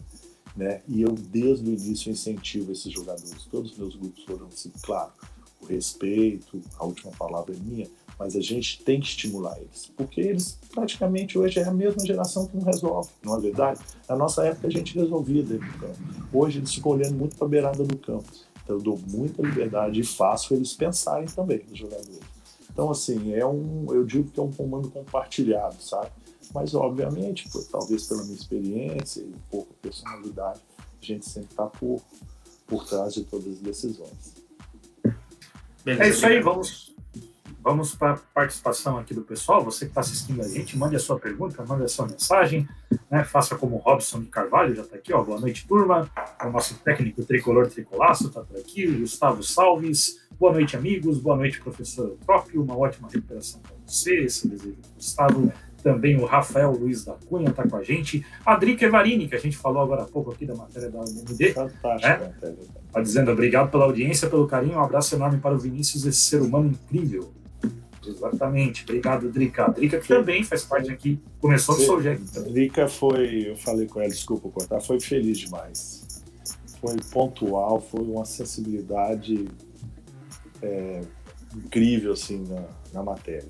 Né? 0.55 0.81
E 0.87 1.01
eu, 1.01 1.13
desde 1.13 1.69
o 1.69 1.73
início, 1.73 2.11
incentivo 2.11 2.71
esses 2.71 2.91
jogadores. 2.91 3.45
Todos 3.49 3.71
os 3.71 3.77
meus 3.77 3.95
grupos 3.95 4.23
foram 4.23 4.47
assim, 4.47 4.71
claro, 4.83 5.11
o 5.59 5.65
respeito, 5.65 6.61
a 6.77 6.85
última 6.85 7.11
palavra 7.11 7.55
é 7.55 7.57
minha, 7.57 7.87
mas 8.19 8.35
a 8.35 8.41
gente 8.41 8.83
tem 8.83 8.99
que 8.99 9.07
estimular 9.07 9.57
eles, 9.59 9.91
porque 9.97 10.21
eles 10.21 10.59
praticamente 10.71 11.37
hoje 11.37 11.59
é 11.59 11.63
a 11.63 11.73
mesma 11.73 12.05
geração 12.05 12.45
que 12.45 12.55
não 12.55 12.63
resolve, 12.63 13.09
não 13.23 13.37
é 13.37 13.41
verdade? 13.41 13.79
Na 14.07 14.15
nossa 14.15 14.45
época 14.45 14.67
a 14.67 14.71
gente 14.71 14.93
resolvia 14.93 15.41
dentro 15.41 15.65
do 15.65 15.79
campo. 15.79 15.97
Hoje 16.31 16.59
eles 16.59 16.73
ficam 16.73 16.91
olhando 16.91 17.15
muito 17.15 17.35
para 17.35 17.47
a 17.47 17.49
beirada 17.49 17.83
do 17.83 17.97
campo. 17.97 18.25
Então 18.63 18.75
eu 18.75 18.81
dou 18.81 18.99
muita 19.09 19.41
liberdade 19.41 19.99
e 19.99 20.03
faço 20.03 20.53
eles 20.53 20.73
pensarem 20.73 21.25
também, 21.25 21.61
os 21.71 21.77
jogadores. 21.77 22.19
Então, 22.71 22.89
assim, 22.89 23.33
é 23.33 23.45
um, 23.45 23.85
eu 23.89 24.03
digo 24.03 24.29
que 24.31 24.39
é 24.39 24.43
um 24.43 24.51
comando 24.51 24.89
compartilhado, 24.89 25.75
sabe? 25.79 26.09
Mas, 26.53 26.75
obviamente, 26.75 27.49
por, 27.49 27.63
talvez 27.65 28.05
pela 28.07 28.23
minha 28.23 28.35
experiência 28.35 29.21
e 29.21 29.29
um 29.29 29.41
pouco 29.49 29.73
personalidade, 29.81 30.61
a 30.79 31.05
gente 31.05 31.27
sempre 31.27 31.49
está 31.49 31.65
por, 31.65 32.01
por 32.67 32.85
trás 32.85 33.13
de 33.13 33.23
todas 33.23 33.47
as 33.47 33.59
decisões. 33.59 34.43
Beleza, 35.83 36.03
é 36.03 36.09
isso 36.09 36.25
aí, 36.25 36.39
vamos, 36.39 36.95
vamos 37.61 37.95
para 37.95 38.13
a 38.13 38.17
participação 38.17 38.97
aqui 38.97 39.13
do 39.13 39.21
pessoal. 39.21 39.63
Você 39.63 39.85
que 39.85 39.91
está 39.91 40.01
assistindo 40.01 40.41
a 40.41 40.47
gente, 40.47 40.77
mande 40.77 40.95
a 40.95 40.99
sua 40.99 41.19
pergunta, 41.19 41.65
mande 41.65 41.83
a 41.83 41.87
sua 41.87 42.07
mensagem, 42.07 42.67
né? 43.09 43.23
faça 43.23 43.57
como 43.57 43.75
o 43.75 43.79
Robson 43.79 44.21
de 44.21 44.27
Carvalho, 44.27 44.75
já 44.75 44.83
está 44.83 44.95
aqui, 44.95 45.11
ó. 45.11 45.23
boa 45.23 45.39
noite, 45.39 45.67
turma. 45.67 46.09
O 46.41 46.49
nosso 46.49 46.75
técnico 46.75 47.25
tricolor 47.25 47.67
tricolaço 47.67 48.27
está 48.27 48.41
por 48.41 48.57
aqui, 48.57 48.87
o 48.87 48.99
Gustavo 48.99 49.43
Salves. 49.43 50.21
Boa 50.39 50.53
noite, 50.53 50.75
amigos. 50.75 51.19
Boa 51.19 51.35
noite, 51.35 51.59
professor 51.59 52.17
Próprio. 52.25 52.61
Uma 52.61 52.77
ótima 52.77 53.09
recuperação 53.09 53.61
para 53.61 53.75
você. 53.85 54.23
Esse 54.23 54.47
desejo 54.47 54.75
do 54.75 54.89
Gustavo 54.95 55.51
também 55.83 56.15
o 56.15 56.25
Rafael 56.25 56.71
Luiz 56.71 57.03
da 57.03 57.13
Cunha 57.27 57.49
está 57.49 57.67
com 57.67 57.75
a 57.75 57.83
gente. 57.83 58.25
A 58.45 58.55
Drica 58.55 58.85
Evarini, 58.85 59.27
que 59.27 59.35
a 59.35 59.39
gente 59.39 59.57
falou 59.57 59.81
agora 59.83 60.03
há 60.03 60.05
pouco 60.05 60.31
aqui 60.31 60.45
da 60.45 60.55
matéria 60.55 60.89
da 60.89 60.99
UND. 60.99 61.53
Fantástico. 61.53 62.23
Né? 62.23 62.55
Está 62.87 63.01
dizendo 63.01 63.31
obrigado 63.31 63.69
pela 63.69 63.83
audiência, 63.83 64.29
pelo 64.29 64.47
carinho. 64.47 64.77
Um 64.77 64.81
abraço 64.81 65.13
enorme 65.13 65.39
para 65.39 65.53
o 65.53 65.59
Vinícius, 65.59 66.05
esse 66.05 66.21
ser 66.21 66.41
humano 66.41 66.69
incrível. 66.69 67.33
Exatamente. 68.05 68.83
Obrigado, 68.83 69.29
Drica. 69.29 69.65
A 69.65 69.69
Drica 69.69 69.99
que 69.99 70.07
também 70.07 70.43
faz 70.43 70.63
parte 70.63 70.89
aqui, 70.89 71.19
começou 71.39 71.77
no 71.77 71.81
Soljec. 71.81 72.21
Drica 72.51 72.87
foi, 72.87 73.49
eu 73.49 73.57
falei 73.57 73.87
com 73.87 73.99
ela, 73.99 74.09
desculpa 74.09 74.49
cortar, 74.49 74.79
foi 74.81 74.99
feliz 74.99 75.37
demais. 75.39 76.23
Foi 76.79 76.95
pontual, 77.11 77.79
foi 77.79 78.01
uma 78.01 78.25
sensibilidade 78.25 79.47
é, 80.61 81.01
incrível 81.55 82.13
assim 82.13 82.43
na, 82.47 82.63
na 82.93 83.03
matéria. 83.03 83.47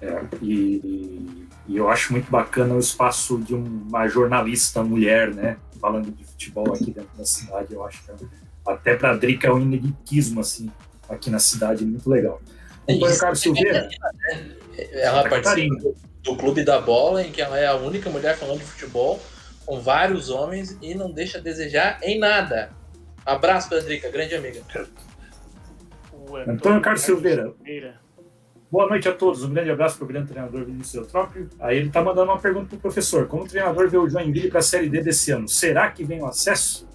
É, 0.00 0.20
e, 0.40 1.46
e, 1.66 1.76
eu 1.76 1.88
acho 1.88 2.12
muito 2.12 2.30
bacana 2.30 2.74
o 2.74 2.78
espaço 2.78 3.38
de 3.38 3.54
uma 3.54 4.06
jornalista 4.08 4.82
mulher, 4.82 5.34
né? 5.34 5.56
Falando 5.80 6.10
de 6.10 6.24
futebol 6.24 6.72
aqui 6.72 6.90
dentro 6.90 7.16
da 7.16 7.24
cidade, 7.24 7.74
eu 7.74 7.84
acho 7.84 8.02
que 8.04 8.10
é, 8.10 8.14
até 8.66 8.96
para 8.96 9.12
a 9.12 9.16
Drica 9.16 9.48
é 9.48 9.52
um 9.52 9.60
ineditismo, 9.60 10.40
assim, 10.40 10.70
aqui 11.08 11.30
na 11.30 11.38
cidade, 11.38 11.84
muito 11.84 12.08
legal. 12.08 12.40
O 12.88 13.18
Carlos 13.18 13.40
Silveira. 13.40 13.88
Ela 14.92 15.20
é 15.20 15.28
participa 15.28 15.74
do, 16.22 16.36
Clube 16.36 16.64
da 16.64 16.80
Bola, 16.80 17.22
em 17.22 17.32
que 17.32 17.42
ela 17.42 17.58
é 17.58 17.66
a 17.66 17.74
única 17.74 18.08
mulher 18.10 18.36
falando 18.36 18.58
de 18.58 18.64
futebol, 18.64 19.20
com 19.66 19.80
vários 19.80 20.30
homens, 20.30 20.78
e 20.80 20.94
não 20.94 21.10
deixa 21.10 21.38
a 21.38 21.40
desejar 21.40 21.98
em 22.02 22.18
nada. 22.18 22.70
Abraço 23.26 23.68
para 23.68 23.78
a 23.78 23.80
Drica, 23.82 24.10
grande 24.10 24.34
amiga. 24.34 24.62
O 26.12 26.36
Antônio 26.36 26.80
Carlos 26.80 27.02
Silveira. 27.02 27.52
Boa 28.70 28.86
noite 28.86 29.08
a 29.08 29.14
todos. 29.14 29.42
Um 29.42 29.50
grande 29.50 29.70
abraço 29.70 29.96
para 29.96 30.04
o 30.04 30.08
grande 30.08 30.28
treinador 30.28 30.62
Vinícius 30.66 30.94
Eutrópio. 31.06 31.48
Aí 31.58 31.78
ele 31.78 31.88
está 31.88 32.02
mandando 32.02 32.30
uma 32.30 32.38
pergunta 32.38 32.66
para 32.66 32.76
o 32.76 32.80
professor. 32.80 33.26
Como 33.26 33.44
o 33.44 33.48
treinador 33.48 33.88
vê 33.88 33.96
o 33.96 34.06
Joinville 34.06 34.50
para 34.50 34.58
a 34.58 34.62
Série 34.62 34.90
D 34.90 35.02
desse 35.02 35.30
ano? 35.30 35.48
Será 35.48 35.90
que 35.90 36.04
vem 36.04 36.20
o 36.20 36.26
acesso? 36.26 36.86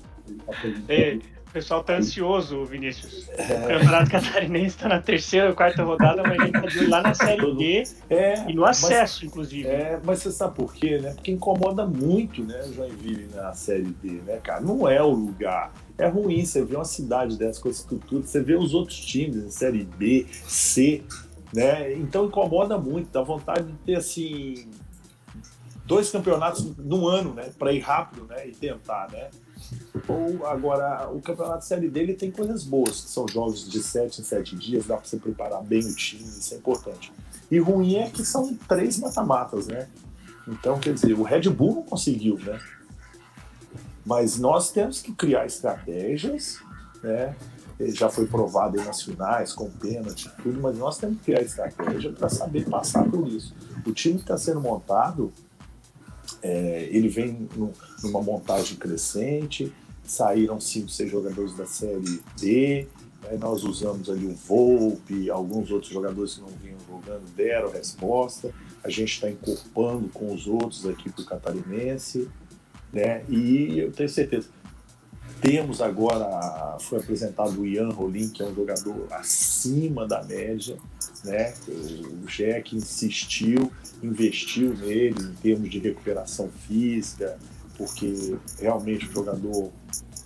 Tá 0.46 0.54
é, 0.88 1.18
o 1.48 1.52
pessoal 1.54 1.82
está 1.82 1.98
ansioso, 1.98 2.64
Vinícius. 2.66 3.28
O 3.28 3.68
Campeonato 3.68 4.12
Catarinense 4.12 4.76
está 4.76 4.88
na 4.88 5.00
terceira 5.00 5.50
ou 5.50 5.56
quarta 5.56 5.84
rodada, 5.84 6.22
mas 6.22 6.40
a 6.40 6.46
gente 6.46 6.84
está 6.84 6.90
lá 6.90 7.02
na 7.02 7.14
Série 7.16 7.56
D 7.56 7.84
é, 8.10 8.50
e 8.50 8.54
no 8.54 8.66
acesso, 8.66 9.20
mas, 9.22 9.32
inclusive. 9.32 9.68
É, 9.68 10.00
mas 10.04 10.20
você 10.20 10.32
sabe 10.32 10.56
por 10.56 10.74
quê, 10.74 11.00
né? 11.00 11.14
Porque 11.14 11.32
incomoda 11.32 11.86
muito, 11.88 12.44
né, 12.44 12.60
o 12.68 12.74
Joinville 12.74 13.30
na 13.34 13.54
Série 13.54 13.84
D, 13.84 14.22
né, 14.26 14.38
cara? 14.44 14.62
Não 14.62 14.88
é 14.88 15.02
o 15.02 15.10
lugar. 15.10 15.72
É 15.98 16.08
ruim 16.08 16.44
você 16.44 16.64
ver 16.64 16.76
uma 16.76 16.86
cidade 16.86 17.38
dessa 17.38 17.62
com 17.62 17.70
essa 17.70 17.82
estrutura, 17.82 18.24
você 18.24 18.42
vê 18.42 18.56
os 18.56 18.74
outros 18.74 19.00
times 19.00 19.44
na 19.44 19.52
Série 19.52 19.84
B, 19.84 20.26
C, 20.46 21.04
né? 21.54 21.94
Então 21.94 22.26
incomoda 22.26 22.78
muito, 22.78 23.12
dá 23.12 23.22
vontade 23.22 23.72
de 23.72 23.78
ter 23.80 23.96
assim 23.96 24.70
dois 25.86 26.10
campeonatos 26.10 26.76
no 26.78 27.08
ano, 27.08 27.34
né, 27.34 27.52
para 27.60 27.74
ir 27.74 27.80
rápido, 27.80 28.26
né, 28.26 28.48
e 28.48 28.52
tentar, 28.52 29.10
né? 29.12 29.30
Ou 30.08 30.46
agora 30.46 31.10
o 31.10 31.22
campeonato 31.22 31.66
série 31.66 31.90
dele 31.90 32.14
tem 32.14 32.32
coisas 32.32 32.64
boas, 32.64 33.02
que 33.02 33.10
são 33.10 33.28
jogos 33.28 33.70
de 33.70 33.82
sete 33.82 34.22
em 34.22 34.24
sete 34.24 34.56
dias, 34.56 34.86
dá 34.86 34.98
para 34.98 35.06
você 35.06 35.18
preparar 35.18 35.62
bem 35.62 35.80
o 35.80 35.96
time, 35.96 36.24
isso 36.24 36.54
é 36.54 36.58
importante. 36.58 37.12
E 37.52 37.60
ruim 37.60 37.96
é 37.96 38.10
que 38.10 38.26
são 38.26 38.56
três 38.68 38.98
mata-matas, 39.00 39.68
né? 39.68 39.88
Então, 40.48 40.80
quer 40.80 40.94
dizer, 40.94 41.14
o 41.14 41.24
Red 41.24 41.50
Bull 41.50 41.76
não 41.76 41.84
conseguiu, 41.84 42.38
né? 42.40 42.60
Mas 44.06 44.38
nós 44.38 44.72
temos 44.72 45.02
que 45.02 45.14
criar 45.14 45.46
estratégias, 45.46 46.60
né? 47.02 47.36
Já 47.80 48.10
foi 48.10 48.28
provado 48.28 48.78
nas 48.84 49.02
finais, 49.02 49.54
com 49.54 49.70
pênalti 49.70 50.30
tudo, 50.42 50.62
mas 50.62 50.78
nós 50.78 50.98
temos 50.98 51.18
que 51.20 51.26
criar 51.26 51.42
estratégia 51.42 52.12
para 52.12 52.30
saber 52.30 52.70
passar 52.70 53.10
por 53.10 53.28
isso. 53.28 53.54
O 53.86 53.92
time 53.92 54.16
que 54.16 54.22
está 54.22 54.38
sendo 54.38 54.62
montado, 54.62 55.32
é, 56.42 56.88
ele 56.92 57.08
vem 57.08 57.50
no, 57.56 57.74
numa 58.04 58.22
montagem 58.22 58.78
crescente, 58.78 59.74
saíram 60.04 60.60
cinco, 60.60 60.90
seis 60.90 61.10
jogadores 61.10 61.56
da 61.56 61.66
Série 61.66 62.22
D, 62.38 62.88
né, 63.24 63.38
nós 63.40 63.64
usamos 63.64 64.10
ali 64.10 64.26
o 64.26 64.36
Volpe, 64.36 65.30
alguns 65.30 65.72
outros 65.72 65.92
jogadores 65.92 66.36
que 66.36 66.42
não 66.42 66.50
vinham 66.50 66.78
jogando 66.88 67.24
deram 67.36 67.72
resposta, 67.72 68.54
a 68.84 68.90
gente 68.90 69.14
está 69.14 69.30
incorporando 69.30 70.10
com 70.10 70.34
os 70.34 70.46
outros 70.46 70.86
aqui 70.86 71.10
para 71.10 71.22
o 71.22 71.26
Catarinense, 71.26 72.30
né, 72.92 73.24
e 73.30 73.80
eu 73.80 73.92
tenho 73.92 74.10
certeza, 74.10 74.50
temos 75.44 75.82
agora, 75.82 76.78
foi 76.80 77.00
apresentado 77.00 77.60
o 77.60 77.68
Ian 77.68 77.90
Rolim, 77.90 78.30
que 78.30 78.42
é 78.42 78.46
um 78.46 78.56
jogador 78.56 79.08
acima 79.12 80.08
da 80.08 80.24
média, 80.24 80.78
né? 81.26 81.54
O 81.68 82.26
Jack 82.28 82.74
insistiu, 82.74 83.70
investiu 84.02 84.74
nele 84.74 85.22
em 85.22 85.34
termos 85.34 85.70
de 85.70 85.80
recuperação 85.80 86.50
física, 86.66 87.38
porque 87.78 88.38
realmente 88.58 89.06
o 89.06 89.12
jogador 89.12 89.70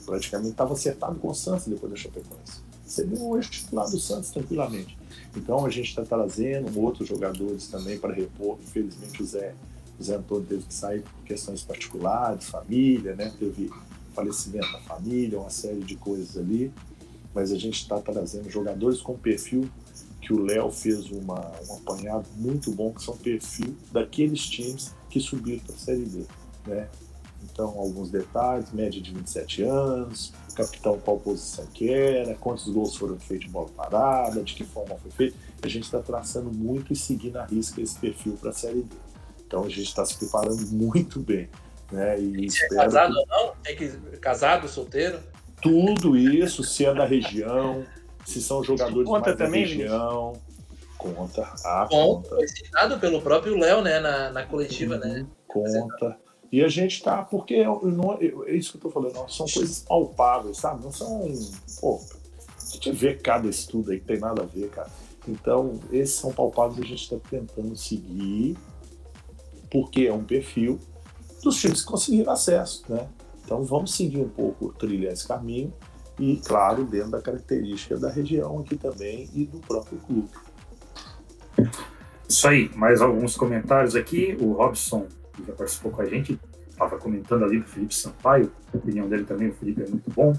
praticamente 0.06 0.52
estava 0.52 0.74
acertado 0.74 1.16
com 1.16 1.30
o 1.30 1.34
Santos 1.34 1.66
depois 1.66 1.92
da 1.92 1.98
Chapecoense. 1.98 2.62
Seria 2.86 3.20
hoje 3.20 3.50
titular 3.50 3.90
do 3.90 4.00
Santos 4.00 4.30
tranquilamente. 4.30 4.96
Então 5.36 5.66
a 5.66 5.70
gente 5.72 5.90
está 5.90 6.04
trazendo 6.04 6.80
outros 6.80 7.10
jogadores 7.10 7.68
também 7.68 7.98
para 7.98 8.14
repor. 8.14 8.60
Infelizmente 8.62 9.24
o 9.24 9.26
Zé, 9.26 9.56
o 10.00 10.04
Zé 10.04 10.16
Antônio 10.16 10.46
teve 10.46 10.64
que 10.64 10.74
sair 10.74 11.02
por 11.02 11.24
questões 11.26 11.64
particulares, 11.64 12.46
família, 12.50 13.16
né? 13.16 13.34
Teve 13.40 13.72
falecimento 14.18 14.72
da 14.72 14.80
família, 14.80 15.40
uma 15.40 15.52
série 15.52 15.82
de 15.82 15.96
coisas 15.96 16.36
ali, 16.36 16.74
mas 17.36 17.52
a 17.52 17.58
gente 17.58 17.82
está 17.82 18.02
trazendo 18.02 18.50
jogadores 18.50 19.00
com 19.00 19.16
perfil 19.16 19.70
que 20.20 20.34
o 20.34 20.44
Léo 20.44 20.72
fez 20.72 21.12
uma, 21.12 21.52
um 21.70 21.76
apanhado 21.76 22.28
muito 22.36 22.72
bom, 22.72 22.92
que 22.92 23.04
são 23.04 23.16
perfil 23.16 23.76
daqueles 23.92 24.42
times 24.50 24.94
que 25.08 25.20
subiram 25.20 25.60
para 25.60 25.76
a 25.76 25.78
Série 25.78 26.06
B. 26.06 26.26
Né? 26.66 26.90
Então, 27.44 27.68
alguns 27.78 28.10
detalhes, 28.10 28.72
média 28.74 29.00
de 29.00 29.14
27 29.14 29.62
anos, 29.62 30.34
capitão 30.56 31.00
qual 31.00 31.20
posição 31.20 31.66
que 31.68 31.90
era, 31.90 32.34
quantos 32.36 32.68
gols 32.68 32.96
foram 32.96 33.20
feitos 33.20 33.46
de 33.46 33.52
bola 33.52 33.70
parada, 33.70 34.42
de 34.42 34.56
que 34.56 34.64
forma 34.64 34.96
foi 34.96 35.12
feito. 35.12 35.38
A 35.62 35.68
gente 35.68 35.84
está 35.84 36.00
traçando 36.00 36.52
muito 36.52 36.92
e 36.92 36.96
seguindo 36.96 37.38
a 37.38 37.46
risca 37.46 37.80
esse 37.80 37.98
perfil 37.98 38.34
para 38.34 38.50
a 38.50 38.54
Série 38.54 38.82
B. 38.82 38.96
Então, 39.46 39.64
a 39.64 39.70
gente 39.70 39.84
está 39.84 40.04
se 40.04 40.18
preparando 40.18 40.66
muito 40.74 41.20
bem. 41.20 41.48
Né? 41.92 42.20
E 42.20 42.50
se 42.50 42.66
é 42.66 42.68
casado 42.70 43.14
que... 43.14 43.20
ou 43.20 43.28
não? 43.28 43.54
Tem 43.64 43.76
que 43.76 43.90
casado, 44.18 44.68
solteiro? 44.68 45.20
Tudo 45.62 46.16
isso, 46.16 46.64
se 46.64 46.86
é 46.86 46.94
da 46.94 47.06
região, 47.06 47.86
se 48.26 48.42
são 48.42 48.64
jogadores 48.64 49.08
conta 49.08 49.28
mais 49.28 49.38
também, 49.38 49.64
da 49.64 49.70
região. 49.70 50.34
Conta. 50.98 51.54
Ah, 51.64 51.88
conta. 51.90 52.30
Foi 52.30 52.48
citado 52.48 53.00
pelo 53.00 53.22
próprio 53.22 53.58
Léo, 53.58 53.82
né, 53.82 54.00
na, 54.00 54.32
na 54.32 54.44
coletiva, 54.46 54.96
uhum, 54.96 55.00
né? 55.00 55.28
Conta. 55.48 56.18
E 56.52 56.64
a 56.64 56.68
gente 56.68 57.04
tá, 57.04 57.24
porque 57.24 57.64
não, 57.64 58.18
é 58.46 58.54
isso 58.54 58.72
que 58.72 58.78
eu 58.78 58.82
tô 58.82 58.90
falando, 58.90 59.14
não, 59.14 59.28
são 59.28 59.46
coisas 59.46 59.80
palpáveis, 59.80 60.58
sabe? 60.58 60.84
Não 60.84 60.92
são. 60.92 61.28
Pô, 61.80 62.02
a 62.62 62.74
gente 62.74 62.92
vê 62.92 63.16
cada 63.16 63.48
estudo 63.48 63.92
aí 63.92 64.00
que 64.00 64.06
tem 64.06 64.20
nada 64.20 64.44
a 64.44 64.46
ver, 64.46 64.70
cara. 64.70 64.90
Então, 65.28 65.80
esses 65.92 66.16
são 66.16 66.32
palpáveis 66.32 66.78
e 66.78 66.82
a 66.82 66.88
gente 66.88 67.04
está 67.04 67.18
tentando 67.30 67.76
seguir, 67.76 68.58
porque 69.70 70.08
é 70.08 70.14
um 70.14 70.24
perfil 70.24 70.80
dos 71.44 71.60
times 71.60 71.82
que 71.82 71.88
conseguiram 71.88 72.32
acesso, 72.32 72.84
né? 72.90 73.08
Então 73.44 73.64
vamos 73.64 73.96
seguir 73.96 74.20
um 74.20 74.30
pouco, 74.30 74.74
trilhar 74.74 75.14
esse 75.14 75.28
caminho 75.28 75.74
e, 76.20 76.38
claro, 76.38 76.84
dentro 76.84 77.12
da 77.12 77.22
característica 77.22 77.98
da 77.98 78.10
região 78.10 78.60
aqui 78.60 78.76
também 78.76 79.30
e 79.34 79.46
do 79.46 79.60
próprio 79.60 79.98
clube. 80.00 80.30
Isso 82.28 82.48
aí, 82.48 82.70
mais 82.76 83.02
alguns 83.02 83.38
comentários 83.38 83.96
aqui. 83.96 84.38
O 84.42 84.52
Robson, 84.52 85.08
que 85.34 85.46
já 85.46 85.54
participou 85.54 85.92
com 85.92 86.02
a 86.02 86.06
gente, 86.06 86.38
estava 86.70 86.98
comentando 86.98 87.44
ali 87.46 87.60
do 87.60 87.66
Felipe 87.66 87.96
Sampaio, 87.96 88.52
a 88.74 88.78
opinião 88.78 89.08
dele 89.08 89.24
também, 89.24 89.50
o 89.50 89.54
Felipe 89.54 89.82
é 89.82 89.88
muito 89.88 90.12
bom, 90.12 90.34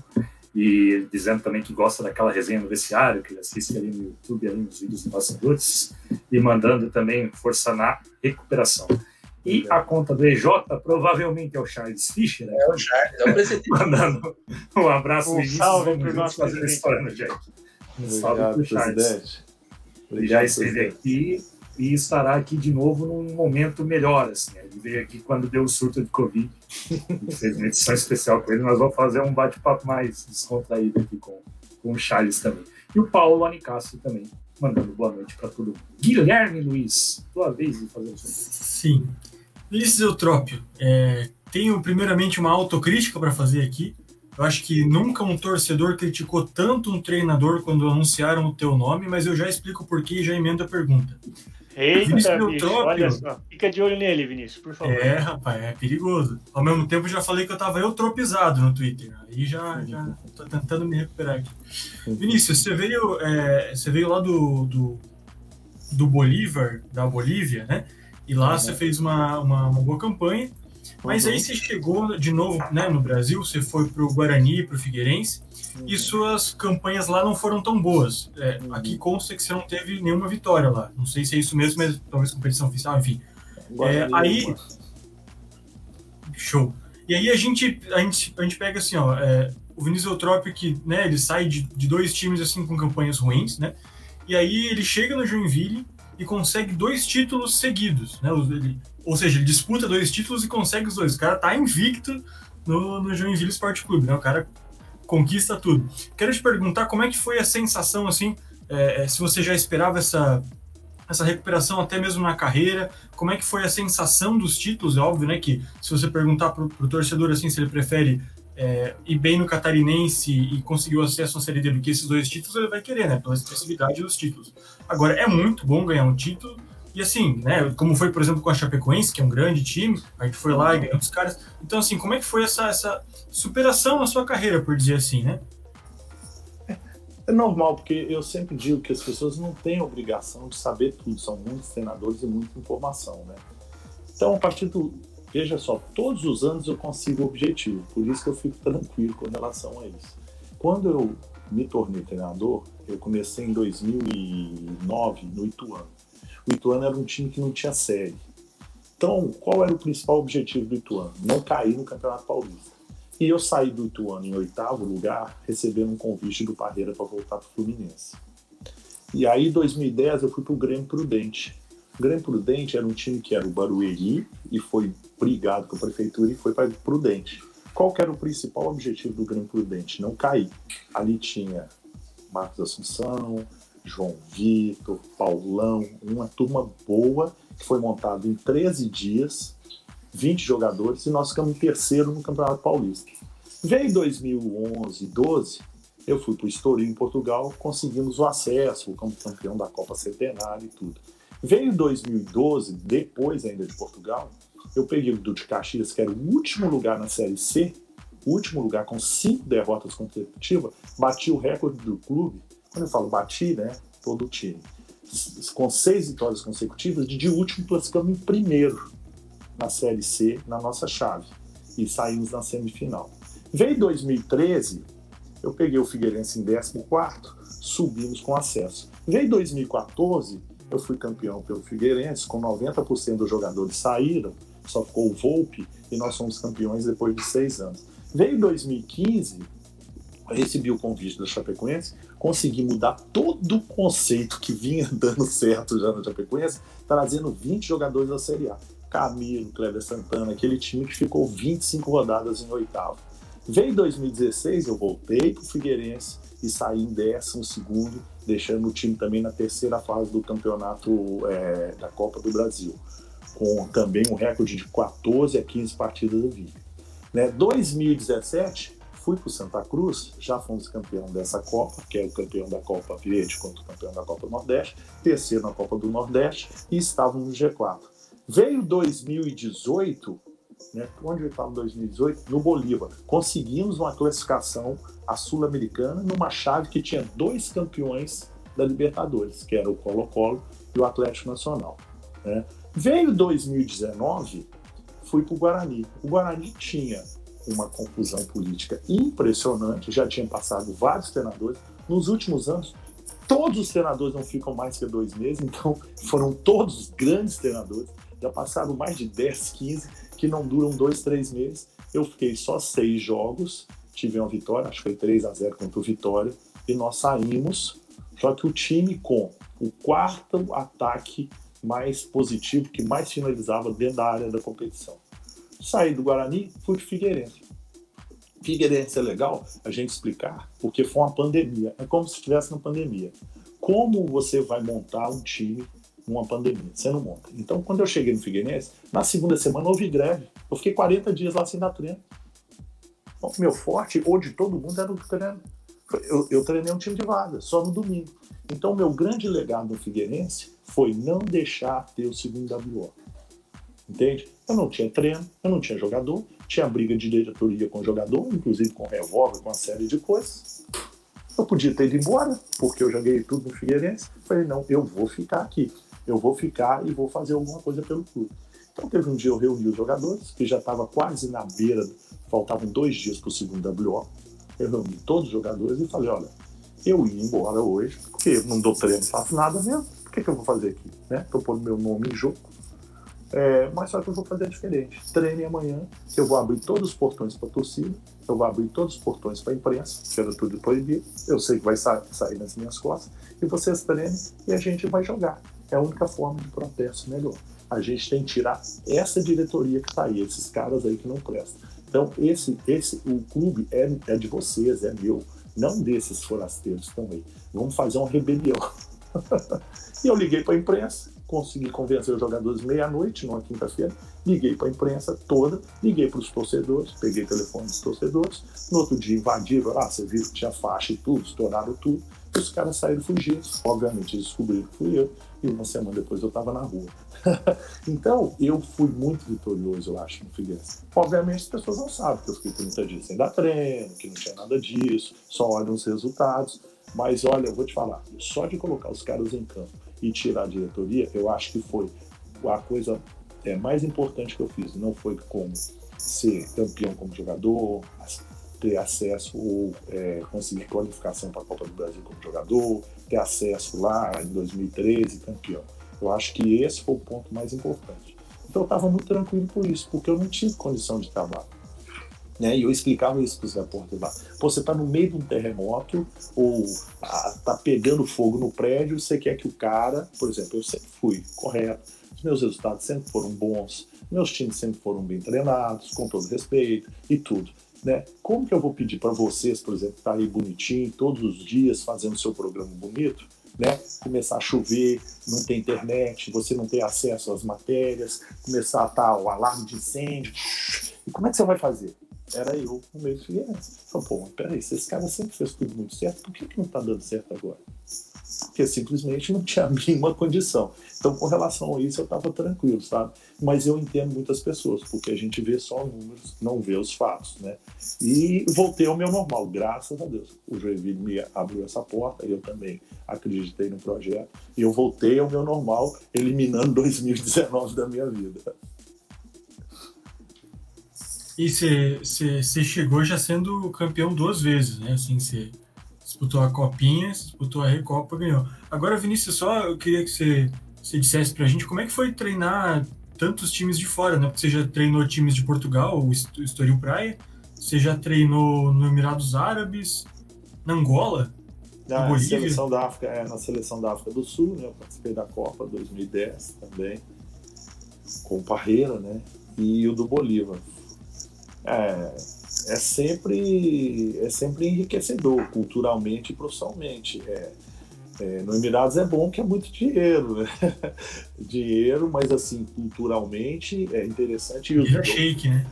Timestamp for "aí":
59.29-59.45, 71.33-71.41, 84.13-84.55, 87.15-87.31, 94.37-94.67, 169.27-169.49, 400.05-400.23, 400.87-400.97, 406.97-407.23, 480.17-480.27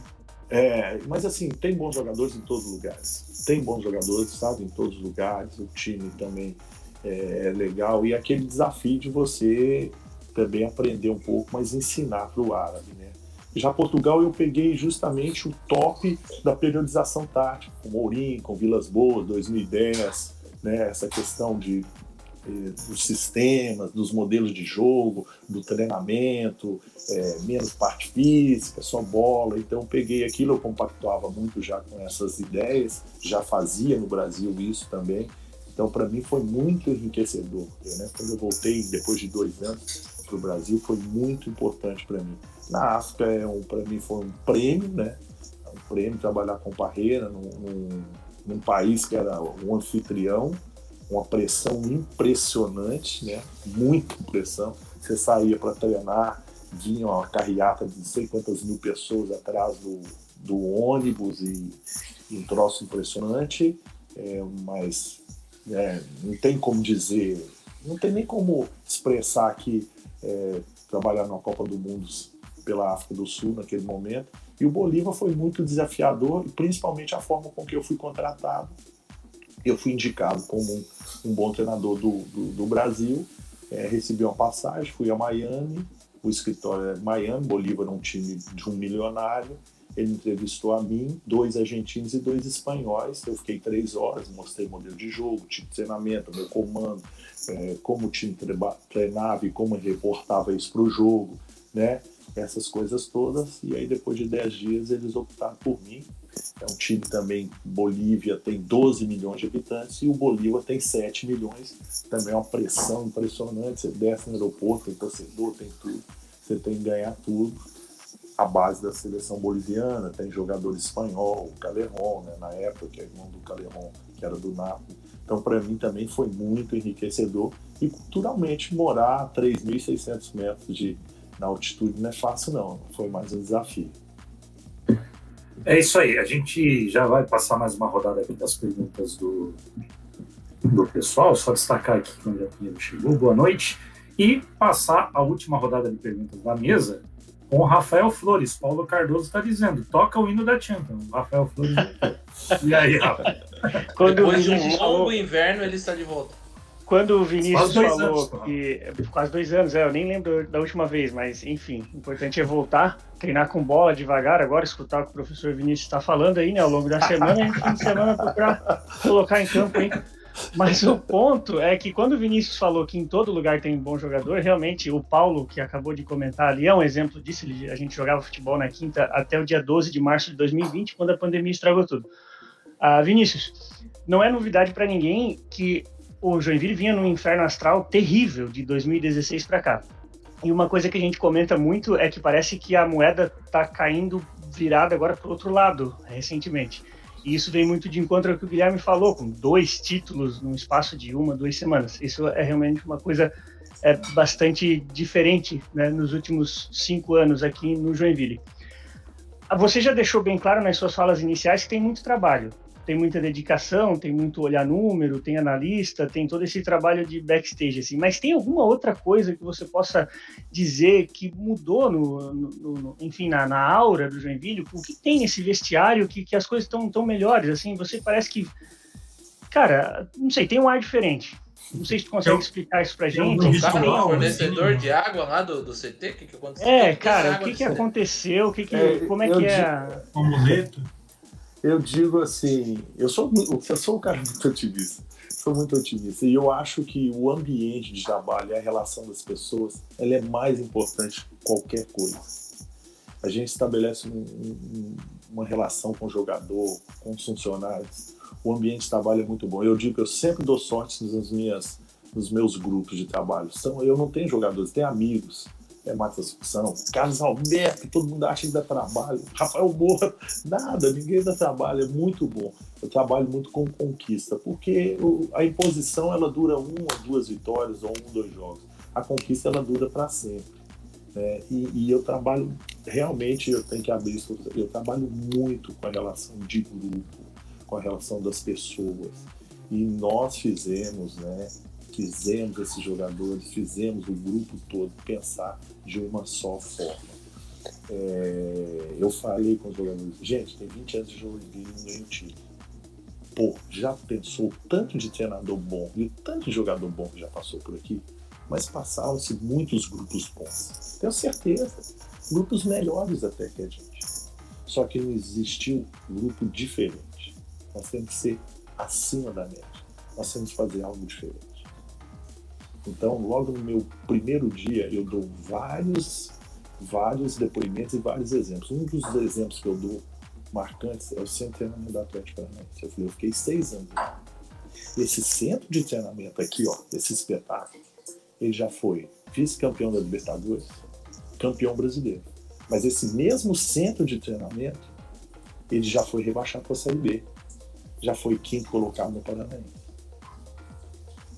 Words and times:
É, 0.48 0.98
mas 1.08 1.24
assim, 1.24 1.48
tem 1.48 1.74
bons 1.74 1.94
jogadores 1.94 2.36
em 2.36 2.40
todos 2.40 2.66
os 2.66 2.72
lugares. 2.72 3.42
Tem 3.44 3.60
bons 3.60 3.82
jogadores, 3.82 4.30
sabe, 4.30 4.64
em 4.64 4.68
todos 4.68 4.96
os 4.96 5.02
lugares. 5.02 5.58
O 5.58 5.66
time 5.74 6.10
também 6.16 6.56
é, 7.04 7.48
é 7.48 7.52
legal. 7.52 8.06
E 8.06 8.14
aquele 8.14 8.44
desafio 8.44 8.98
de 8.98 9.10
você 9.10 9.90
também 10.34 10.64
aprender 10.64 11.10
um 11.10 11.18
pouco, 11.18 11.50
mas 11.52 11.74
ensinar 11.74 12.26
para 12.26 12.42
o 12.42 12.54
árabe, 12.54 12.92
né? 12.96 13.10
Já 13.56 13.72
Portugal 13.72 14.22
eu 14.22 14.30
peguei 14.30 14.76
justamente 14.76 15.48
o 15.48 15.54
top 15.66 16.18
da 16.44 16.54
periodização 16.54 17.26
tática, 17.26 17.72
com 17.82 17.88
Mourinho, 17.88 18.42
com 18.42 18.54
Vilas 18.54 18.86
Boas, 18.86 19.26
2010, 19.26 20.34
né, 20.62 20.90
essa 20.90 21.08
questão 21.08 21.58
de, 21.58 21.82
eh, 22.46 22.70
dos 22.86 23.02
sistemas, 23.02 23.90
dos 23.92 24.12
modelos 24.12 24.52
de 24.52 24.62
jogo, 24.62 25.26
do 25.48 25.62
treinamento, 25.62 26.78
é, 27.08 27.38
menos 27.44 27.72
parte 27.72 28.10
física, 28.10 28.82
só 28.82 29.00
bola. 29.00 29.58
Então 29.58 29.80
eu 29.80 29.86
peguei 29.86 30.22
aquilo, 30.24 30.56
eu 30.56 30.60
compactuava 30.60 31.30
muito 31.30 31.62
já 31.62 31.80
com 31.80 31.98
essas 32.00 32.38
ideias, 32.38 33.02
já 33.22 33.40
fazia 33.40 33.98
no 33.98 34.06
Brasil 34.06 34.54
isso 34.58 34.86
também. 34.90 35.28
Então 35.72 35.90
para 35.90 36.06
mim 36.06 36.20
foi 36.20 36.42
muito 36.42 36.90
enriquecedor. 36.90 37.66
Né? 37.82 38.10
Quando 38.14 38.32
eu 38.32 38.36
voltei 38.36 38.82
depois 38.82 39.18
de 39.18 39.28
dois 39.28 39.62
anos 39.62 40.02
para 40.26 40.36
o 40.36 40.38
Brasil 40.38 40.78
foi 40.84 40.96
muito 40.96 41.48
importante 41.48 42.04
para 42.04 42.18
mim 42.18 42.36
na 42.70 42.96
África 42.96 43.24
é 43.24 43.46
um, 43.46 43.62
para 43.62 43.78
mim 43.78 44.00
foi 44.00 44.24
um 44.24 44.30
prêmio, 44.44 44.88
né? 44.88 45.16
É 45.64 45.68
um 45.68 45.88
prêmio 45.88 46.18
trabalhar 46.18 46.58
com 46.58 46.70
Parreira 46.70 47.28
num, 47.28 47.40
num, 47.40 48.04
num, 48.44 48.60
país 48.60 49.04
que 49.04 49.16
era 49.16 49.40
um 49.40 49.74
anfitrião, 49.74 50.52
uma 51.10 51.24
pressão 51.24 51.80
impressionante, 51.82 53.24
né? 53.24 53.42
Muita 53.66 54.16
pressão. 54.24 54.74
Você 55.00 55.16
saía 55.16 55.58
para 55.58 55.74
treinar, 55.74 56.44
vinha 56.72 57.06
uma 57.06 57.26
carreata 57.28 57.86
de 57.86 57.96
não 57.96 58.04
sei 58.04 58.26
quantas 58.26 58.62
mil 58.62 58.78
pessoas 58.78 59.30
atrás 59.30 59.78
do, 59.78 60.00
do 60.36 60.74
ônibus 60.74 61.40
e, 61.40 61.72
um 62.28 62.42
troço 62.42 62.82
impressionante, 62.82 63.78
é, 64.16 64.44
mas 64.64 65.20
é, 65.70 66.02
não 66.24 66.36
tem 66.36 66.58
como 66.58 66.82
dizer, 66.82 67.40
não 67.84 67.96
tem 67.96 68.10
nem 68.10 68.26
como 68.26 68.66
expressar 68.84 69.54
que 69.54 69.88
é, 70.24 70.60
trabalhar 70.90 71.28
na 71.28 71.38
Copa 71.38 71.62
do 71.62 71.78
Mundo 71.78 72.08
pela 72.66 72.92
África 72.92 73.14
do 73.14 73.24
Sul 73.24 73.54
naquele 73.54 73.84
momento. 73.84 74.26
E 74.60 74.66
o 74.66 74.70
Bolívar 74.70 75.14
foi 75.14 75.34
muito 75.34 75.64
desafiador, 75.64 76.44
principalmente 76.56 77.14
a 77.14 77.20
forma 77.20 77.48
com 77.50 77.64
que 77.64 77.76
eu 77.76 77.82
fui 77.82 77.96
contratado. 77.96 78.68
Eu 79.64 79.78
fui 79.78 79.92
indicado 79.92 80.42
como 80.42 80.74
um, 80.74 80.84
um 81.26 81.32
bom 81.32 81.52
treinador 81.52 81.98
do, 81.98 82.18
do, 82.18 82.52
do 82.52 82.66
Brasil, 82.66 83.24
é, 83.70 83.86
recebi 83.86 84.24
uma 84.24 84.34
passagem, 84.34 84.92
fui 84.92 85.10
a 85.10 85.16
Miami, 85.16 85.84
o 86.22 86.28
escritório 86.28 86.90
é 86.90 86.96
Miami, 86.96 87.46
Bolívar 87.46 87.86
é 87.86 87.90
um 87.90 87.98
time 87.98 88.34
de 88.34 88.68
um 88.68 88.72
milionário. 88.72 89.56
Ele 89.96 90.12
entrevistou 90.12 90.72
a 90.74 90.82
mim, 90.82 91.20
dois 91.24 91.56
argentinos 91.56 92.12
e 92.12 92.18
dois 92.18 92.44
espanhóis. 92.44 93.22
Eu 93.26 93.34
fiquei 93.36 93.58
três 93.58 93.94
horas, 93.96 94.28
mostrei 94.28 94.68
modelo 94.68 94.94
de 94.94 95.08
jogo, 95.08 95.40
tipo 95.48 95.68
de 95.68 95.76
treinamento, 95.76 96.30
meu 96.34 96.46
comando, 96.48 97.02
é, 97.48 97.76
como 97.82 98.08
o 98.08 98.10
time 98.10 98.36
treinava 98.90 99.46
e 99.46 99.50
como 99.50 99.74
reportava 99.76 100.52
isso 100.52 100.70
para 100.70 100.82
o 100.82 100.90
jogo, 100.90 101.38
né? 101.72 102.02
Essas 102.34 102.68
coisas 102.68 103.06
todas. 103.06 103.60
E 103.62 103.74
aí, 103.74 103.86
depois 103.86 104.16
de 104.16 104.26
10 104.26 104.52
dias, 104.52 104.90
eles 104.90 105.14
optaram 105.14 105.56
por 105.56 105.78
mim. 105.82 106.04
É 106.60 106.64
um 106.70 106.76
time 106.76 107.00
também, 107.00 107.50
Bolívia 107.64 108.36
tem 108.36 108.60
12 108.60 109.06
milhões 109.06 109.40
de 109.40 109.46
habitantes 109.46 110.02
e 110.02 110.08
o 110.08 110.12
Bolívar 110.12 110.62
tem 110.62 110.78
7 110.78 111.26
milhões. 111.26 111.74
Também 112.10 112.32
é 112.32 112.36
uma 112.36 112.44
pressão 112.44 113.06
impressionante. 113.06 113.80
Você 113.80 113.88
desce 113.88 114.28
no 114.28 114.34
aeroporto, 114.34 114.86
tem 114.86 114.94
torcedor, 114.94 115.54
tem 115.54 115.70
tudo. 115.80 116.02
Você 116.42 116.56
tem 116.56 116.76
que 116.76 116.84
ganhar 116.84 117.16
tudo. 117.24 117.54
A 118.36 118.44
base 118.44 118.82
da 118.82 118.92
seleção 118.92 119.38
boliviana 119.38 120.10
tem 120.10 120.30
jogador 120.30 120.76
espanhol, 120.76 121.50
o 121.54 121.58
Calerron, 121.58 122.22
né, 122.22 122.34
na 122.38 122.52
época, 122.52 122.86
que 122.88 123.00
é 123.00 123.04
irmão 123.04 123.28
do 123.30 123.38
Calerron, 123.38 123.90
que 124.18 124.24
era 124.24 124.36
do 124.36 124.52
Napoli. 124.52 124.96
Então, 125.24 125.40
para 125.40 125.60
mim 125.60 125.76
também 125.76 126.06
foi 126.06 126.28
muito 126.28 126.76
enriquecedor. 126.76 127.52
E 127.80 127.88
culturalmente, 127.88 128.74
morar 128.74 129.22
a 129.22 129.28
3.600 129.28 130.34
metros 130.34 130.76
de, 130.76 130.96
na 131.38 131.46
altitude 131.46 132.00
não 132.00 132.10
é 132.10 132.12
fácil, 132.12 132.52
não. 132.52 132.80
Foi 132.94 133.08
mais 133.08 133.32
um 133.32 133.40
desafio. 133.40 133.90
É 135.64 135.78
isso 135.78 135.98
aí. 135.98 136.18
A 136.18 136.24
gente 136.24 136.88
já 136.88 137.06
vai 137.06 137.24
passar 137.24 137.58
mais 137.58 137.74
uma 137.74 137.86
rodada 137.86 138.20
aqui 138.20 138.32
das 138.32 138.54
perguntas 138.56 139.16
do, 139.16 139.54
do 140.62 140.86
pessoal. 140.86 141.34
Só 141.34 141.52
destacar 141.52 141.98
aqui 141.98 142.16
que 142.16 142.28
o 142.28 142.32
André 142.32 142.48
Pinheiro 142.56 142.80
chegou. 142.80 143.16
Boa 143.16 143.34
noite. 143.34 143.78
E 144.18 144.40
passar 144.58 145.10
a 145.12 145.22
última 145.22 145.58
rodada 145.58 145.90
de 145.90 145.96
perguntas 145.96 146.40
da 146.40 146.54
mesa 146.54 147.02
com 147.50 147.58
o 147.58 147.64
Rafael 147.64 148.10
Flores. 148.10 148.56
Paulo 148.56 148.86
Cardoso 148.86 149.24
está 149.24 149.40
dizendo: 149.40 149.84
toca 149.84 150.18
o 150.18 150.28
hino 150.28 150.44
da 150.44 150.58
Champions. 150.58 151.10
Rafael 151.12 151.50
Flores. 151.54 151.76
e 152.62 152.74
aí, 152.74 152.98
Rafa? 152.98 153.36
Depois 154.14 154.44
de 154.44 154.50
um 154.50 154.76
longo 154.76 155.12
inverno, 155.12 155.64
ele 155.64 155.76
está 155.76 155.94
de 155.94 156.04
volta. 156.04 156.45
Quando 156.86 157.20
o 157.20 157.24
Vinícius 157.24 157.74
falou 157.74 158.30
anos, 158.30 158.30
que. 158.44 158.80
Quase 159.10 159.32
dois 159.32 159.52
anos, 159.52 159.74
é, 159.74 159.82
eu 159.82 159.92
nem 159.92 160.06
lembro 160.06 160.46
da 160.46 160.60
última 160.60 160.86
vez, 160.86 161.12
mas 161.12 161.44
enfim, 161.44 161.84
o 161.92 161.98
importante 161.98 162.40
é 162.40 162.44
voltar, 162.44 162.96
treinar 163.18 163.48
com 163.48 163.60
bola 163.62 163.92
devagar, 163.92 164.40
agora 164.40 164.64
escutar 164.64 165.02
o 165.02 165.04
que 165.04 165.10
o 165.10 165.14
professor 165.14 165.52
Vinícius 165.52 165.86
está 165.86 166.00
falando 166.00 166.38
aí, 166.38 166.52
né, 166.52 166.60
ao 166.60 166.70
longo 166.70 166.88
da 166.88 167.00
semana, 167.00 167.40
e 167.40 167.48
no 167.48 167.54
fim 167.54 167.72
de 167.72 167.78
semana 167.80 168.16
procurar 168.16 168.84
colocar 169.02 169.42
em 169.42 169.46
campo, 169.46 169.80
hein? 169.80 169.90
Mas 170.54 170.84
o 170.84 170.96
ponto 170.96 171.58
é 171.60 171.76
que 171.76 171.92
quando 171.92 172.12
o 172.12 172.18
Vinícius 172.18 172.56
falou 172.56 172.86
que 172.86 172.96
em 172.96 173.06
todo 173.06 173.32
lugar 173.32 173.60
tem 173.60 173.74
um 173.74 173.80
bom 173.80 173.98
jogador, 173.98 174.40
realmente 174.40 174.88
o 174.88 175.02
Paulo, 175.02 175.44
que 175.44 175.60
acabou 175.60 175.92
de 175.92 176.04
comentar 176.04 176.50
ali, 176.50 176.68
é 176.68 176.74
um 176.74 176.82
exemplo 176.82 177.20
disso. 177.20 177.46
A 177.70 177.74
gente 177.74 177.96
jogava 177.96 178.22
futebol 178.22 178.56
na 178.56 178.68
quinta 178.68 179.04
até 179.12 179.40
o 179.40 179.44
dia 179.44 179.60
12 179.62 179.90
de 179.90 180.00
março 180.00 180.30
de 180.30 180.36
2020, 180.36 180.94
quando 180.94 181.10
a 181.10 181.16
pandemia 181.16 181.50
estragou 181.50 181.84
tudo. 181.84 182.08
Ah, 182.78 183.00
Vinícius, 183.00 183.52
não 184.06 184.22
é 184.22 184.30
novidade 184.30 184.72
para 184.72 184.86
ninguém 184.86 185.40
que 185.50 185.84
o 186.28 186.40
Joinville 186.40 186.74
vinha 186.74 186.92
num 186.92 187.06
inferno 187.06 187.44
astral 187.44 187.84
terrível 187.84 188.48
de 188.48 188.64
2016 188.64 189.46
para 189.46 189.62
cá. 189.62 189.82
E 190.42 190.50
uma 190.50 190.68
coisa 190.68 190.88
que 190.88 190.98
a 190.98 191.00
gente 191.00 191.18
comenta 191.18 191.56
muito 191.56 191.96
é 191.96 192.08
que 192.08 192.18
parece 192.18 192.58
que 192.58 192.74
a 192.74 192.84
moeda 192.84 193.32
está 193.44 193.64
caindo 193.64 194.20
virada 194.50 194.92
agora 194.92 195.16
para 195.16 195.28
o 195.28 195.30
outro 195.30 195.50
lado, 195.50 195.96
recentemente. 196.04 196.82
E 197.24 197.32
isso 197.32 197.52
vem 197.52 197.64
muito 197.64 197.88
de 197.88 198.00
encontro 198.00 198.32
ao 198.32 198.38
que 198.38 198.44
o 198.44 198.48
Guilherme 198.48 198.78
falou, 198.78 199.14
com 199.14 199.30
dois 199.30 199.80
títulos 199.80 200.42
no 200.42 200.52
espaço 200.52 200.98
de 200.98 201.14
uma, 201.14 201.36
duas 201.36 201.56
semanas. 201.56 202.00
Isso 202.00 202.26
é 202.26 202.42
realmente 202.42 202.84
uma 202.84 202.98
coisa 202.98 203.32
é, 203.84 203.96
bastante 204.12 204.80
diferente 204.92 205.62
né, 205.72 205.90
nos 205.90 206.12
últimos 206.12 206.68
cinco 206.72 207.14
anos 207.14 207.44
aqui 207.44 207.76
no 207.76 207.94
Joinville. 207.94 208.40
Você 209.58 209.80
já 209.80 209.92
deixou 209.92 210.24
bem 210.24 210.38
claro 210.38 210.60
nas 210.60 210.76
suas 210.76 210.92
falas 210.92 211.20
iniciais 211.20 211.62
que 211.62 211.68
tem 211.68 211.80
muito 211.80 212.02
trabalho 212.02 212.50
tem 212.86 212.96
muita 212.96 213.20
dedicação, 213.20 213.98
tem 213.98 214.12
muito 214.12 214.40
olhar 214.40 214.64
número, 214.64 215.20
tem 215.20 215.36
analista, 215.36 216.06
tem 216.06 216.28
todo 216.28 216.44
esse 216.44 216.62
trabalho 216.62 217.04
de 217.04 217.20
backstage, 217.20 217.80
assim. 217.80 217.96
Mas 217.96 218.20
tem 218.20 218.32
alguma 218.32 218.64
outra 218.64 218.94
coisa 218.94 219.34
que 219.34 219.42
você 219.42 219.64
possa 219.64 220.08
dizer 220.50 221.08
que 221.08 221.34
mudou, 221.34 221.90
no, 221.90 222.32
no, 222.32 222.74
no 222.74 222.96
enfim, 223.00 223.28
na, 223.28 223.46
na, 223.48 223.60
aura 223.60 224.08
do 224.08 224.20
Joinville? 224.20 224.64
O 224.72 224.80
que 224.80 224.94
tem 224.94 225.18
nesse 225.18 225.42
vestiário 225.42 226.06
que, 226.06 226.24
que 226.24 226.36
as 226.36 226.46
coisas 226.46 226.64
estão 226.64 226.88
tão 226.88 227.04
melhores, 227.04 227.50
assim? 227.50 227.74
Você 227.74 228.00
parece 228.00 228.30
que, 228.30 228.48
cara, 229.50 230.08
não 230.16 230.30
sei, 230.30 230.46
tem 230.46 230.60
um 230.60 230.68
ar 230.68 230.78
diferente. 230.78 231.36
Não 231.74 231.84
sei 231.84 231.98
se 231.98 232.04
tu 232.04 232.12
consegue 232.12 232.36
eu, 232.36 232.40
explicar 232.40 232.82
isso 232.82 232.96
pra 232.96 233.08
gente. 233.08 233.44
Um 233.44 233.60
tá 233.60 233.74
um 233.74 234.02
fornecedor 234.02 234.68
assim. 234.68 234.78
de 234.78 234.92
água 234.92 235.24
lá 235.24 235.42
do, 235.42 235.64
do 235.64 235.72
CT? 235.72 236.10
O 236.10 236.14
que, 236.14 236.26
que 236.26 236.36
aconteceu? 236.36 236.68
É, 236.68 236.94
cara, 236.94 237.32
o 237.32 237.44
que, 237.44 237.54
que 237.54 237.64
aconteceu? 237.64 238.46
O 238.46 238.52
que 238.52 238.64
que, 238.64 238.76
é, 238.76 238.98
como 239.00 239.24
é 239.24 239.28
que 239.28 239.44
é? 239.44 240.02
O 240.14 240.20
amuleto 240.20 240.80
eu 241.62 241.78
digo 241.78 242.20
assim, 242.20 242.78
eu 242.96 243.08
sou, 243.08 243.30
eu 243.68 243.76
sou 243.76 243.96
um 243.96 244.00
cara 244.00 244.18
muito 244.24 244.48
otimista, 244.48 245.02
sou 245.30 245.54
muito 245.54 245.76
otimista 245.76 246.26
e 246.26 246.34
eu 246.34 246.50
acho 246.50 246.82
que 246.84 247.10
o 247.14 247.30
ambiente 247.30 247.92
de 247.92 248.02
trabalho, 248.04 248.56
a 248.56 248.60
relação 248.60 249.06
das 249.06 249.22
pessoas, 249.22 249.82
ela 249.98 250.14
é 250.14 250.20
mais 250.20 250.60
importante 250.60 251.24
que 251.24 251.36
qualquer 251.44 251.86
coisa. 251.86 252.18
A 253.22 253.28
gente 253.28 253.48
estabelece 253.48 254.08
um, 254.08 254.20
um, 254.20 254.96
uma 255.32 255.44
relação 255.44 255.92
com 255.92 256.06
o 256.06 256.10
jogador, 256.10 256.78
com 257.00 257.10
os 257.10 257.24
funcionários. 257.24 258.14
O 258.44 258.54
ambiente 258.54 258.82
de 258.82 258.90
trabalho 258.90 259.22
é 259.22 259.26
muito 259.26 259.48
bom. 259.48 259.64
Eu 259.64 259.76
digo 259.76 259.94
que 259.94 260.00
eu 260.00 260.06
sempre 260.06 260.44
dou 260.44 260.58
sorte 260.58 261.04
nas 261.04 261.30
minhas, 261.30 261.80
nos 262.14 262.30
meus 262.30 262.56
grupos 262.56 262.96
de 262.96 263.06
trabalho. 263.06 263.50
São, 263.50 263.82
eu 263.82 263.96
não 263.96 264.08
tenho 264.08 264.28
jogadores, 264.28 264.70
tenho 264.70 264.86
amigos 264.86 265.48
é 265.86 265.94
Matos 265.94 266.36
Assunção, 266.42 266.74
Carlos 266.92 267.20
Alberto, 267.20 267.88
todo 267.88 268.08
mundo 268.08 268.24
acha 268.24 268.46
que 268.46 268.52
dá 268.52 268.60
trabalho, 268.60 269.20
Rafael 269.34 269.72
Moura, 269.72 270.14
nada, 270.44 270.92
ninguém 270.92 271.22
dá 271.22 271.34
trabalho, 271.34 271.84
é 271.84 271.86
muito 271.86 272.26
bom. 272.26 272.52
Eu 272.82 272.88
trabalho 272.88 273.28
muito 273.28 273.50
com 273.50 273.66
conquista, 273.66 274.36
porque 274.36 274.98
a 275.32 275.44
imposição 275.44 276.12
ela 276.12 276.30
dura 276.30 276.58
uma, 276.58 276.88
duas 277.04 277.28
vitórias 277.28 277.82
ou 277.82 277.90
um, 277.90 278.12
dois 278.12 278.32
jogos. 278.34 278.60
A 278.94 279.02
conquista 279.02 279.48
ela 279.48 279.62
dura 279.62 279.88
para 279.88 280.08
sempre. 280.08 280.56
Né? 281.14 281.40
E, 281.50 281.70
e, 281.72 281.90
eu 281.90 282.02
trabalho, 282.02 282.52
realmente, 282.84 283.50
eu 283.50 283.62
tenho 283.62 283.82
que 283.82 283.90
abrir 283.90 284.16
isso, 284.16 284.38
eu 284.54 284.68
trabalho 284.68 285.08
muito 285.10 285.72
com 285.74 285.86
a 285.86 285.90
relação 285.90 286.36
de 286.40 286.62
grupo, 286.62 287.16
com 287.66 287.76
a 287.76 287.80
relação 287.80 288.20
das 288.20 288.40
pessoas. 288.40 289.12
E 289.70 289.84
nós 289.84 290.36
fizemos, 290.36 291.16
né? 291.16 291.48
Fizemos 291.96 292.58
esses 292.58 292.84
jogadores, 292.84 293.48
fizemos 293.48 294.06
o 294.06 294.12
grupo 294.12 294.56
todo 294.68 294.92
pensar 295.04 295.58
de 295.84 295.98
uma 295.98 296.26
só 296.26 296.60
forma. 296.60 297.16
É, 297.90 298.96
eu 298.98 299.10
falei 299.10 299.56
com 299.56 299.70
os 299.70 299.76
jogadores, 299.76 300.14
gente, 300.20 300.58
tem 300.58 300.68
20 300.68 300.96
anos 300.98 301.08
de 301.08 301.18
jogo 301.18 301.38
de 301.38 301.58
não. 301.58 302.46
Pô, 303.34 303.54
já 303.70 303.94
pensou 303.94 304.52
tanto 304.68 304.96
de 304.98 305.10
treinador 305.10 305.56
bom 305.56 305.90
e 305.96 306.04
o 306.04 306.10
tanto 306.10 306.46
de 306.46 306.52
jogador 306.52 306.90
bom 306.90 307.06
que 307.08 307.20
já 307.20 307.28
passou 307.28 307.60
por 307.60 307.74
aqui? 307.74 308.00
Mas 308.48 308.66
passaram-se 308.68 309.34
muitos 309.34 309.88
grupos 309.88 310.28
bons. 310.28 310.98
Tenho 311.00 311.12
certeza. 311.12 311.74
Grupos 312.30 312.64
melhores 312.64 313.24
até 313.24 313.48
que 313.48 313.62
a 313.62 313.68
gente. 313.68 314.00
Só 314.64 314.84
que 314.84 315.00
não 315.00 315.12
existiu 315.12 315.84
grupo 316.08 316.44
diferente. 316.46 317.36
Nós 317.74 317.90
temos 317.90 318.08
que 318.08 318.14
ser 318.14 318.40
acima 318.76 319.32
da 319.32 319.44
média. 319.44 319.64
Nós 320.16 320.32
temos 320.32 320.50
que 320.50 320.56
fazer 320.56 320.82
algo 320.82 321.04
diferente. 321.04 321.45
Então, 322.86 323.18
logo 323.18 323.52
no 323.52 323.64
meu 323.64 323.86
primeiro 324.06 324.48
dia, 324.48 324.88
eu 324.92 325.04
dou 325.04 325.28
vários, 325.42 326.30
vários 326.80 327.36
depoimentos 327.36 327.94
e 327.94 327.98
vários 327.98 328.32
exemplos. 328.32 328.70
Um 328.70 328.84
dos 328.84 329.14
exemplos 329.16 329.60
que 329.60 329.66
eu 329.66 329.76
dou 329.76 330.02
marcantes 330.52 331.12
é 331.12 331.20
o 331.20 331.26
centro 331.26 331.52
de 331.52 331.58
treinamento 331.58 331.92
da 331.92 332.02
Atlético 332.02 332.42
Paranaense. 332.42 332.82
Eu 332.82 332.90
falei, 332.90 333.06
eu 333.06 333.12
fiquei 333.12 333.32
seis 333.32 333.72
anos 333.72 333.88
lá. 333.94 334.22
Esse 334.96 335.22
centro 335.22 335.68
de 335.70 335.84
treinamento 335.84 336.40
aqui, 336.40 336.66
ó, 336.68 336.76
esse 336.92 337.12
espetáculo, 337.12 337.82
ele 338.40 338.52
já 338.52 338.68
foi 338.68 339.08
vice-campeão 339.32 339.90
da 339.90 339.98
Libertadores, 339.98 340.68
campeão 341.38 341.74
brasileiro. 341.74 342.22
Mas 342.68 342.84
esse 342.84 343.14
mesmo 343.14 343.54
centro 343.54 344.04
de 344.04 344.18
treinamento, 344.18 344.80
ele 345.70 345.82
já 345.82 346.02
foi 346.02 346.22
rebaixado 346.22 346.64
para 346.64 346.72
a 346.72 346.76
Série 346.76 346.96
B. 346.96 347.24
Já 348.00 348.14
foi 348.14 348.38
quinto 348.38 348.70
colocado 348.70 349.12
no 349.12 349.22
Paranaense. 349.22 349.74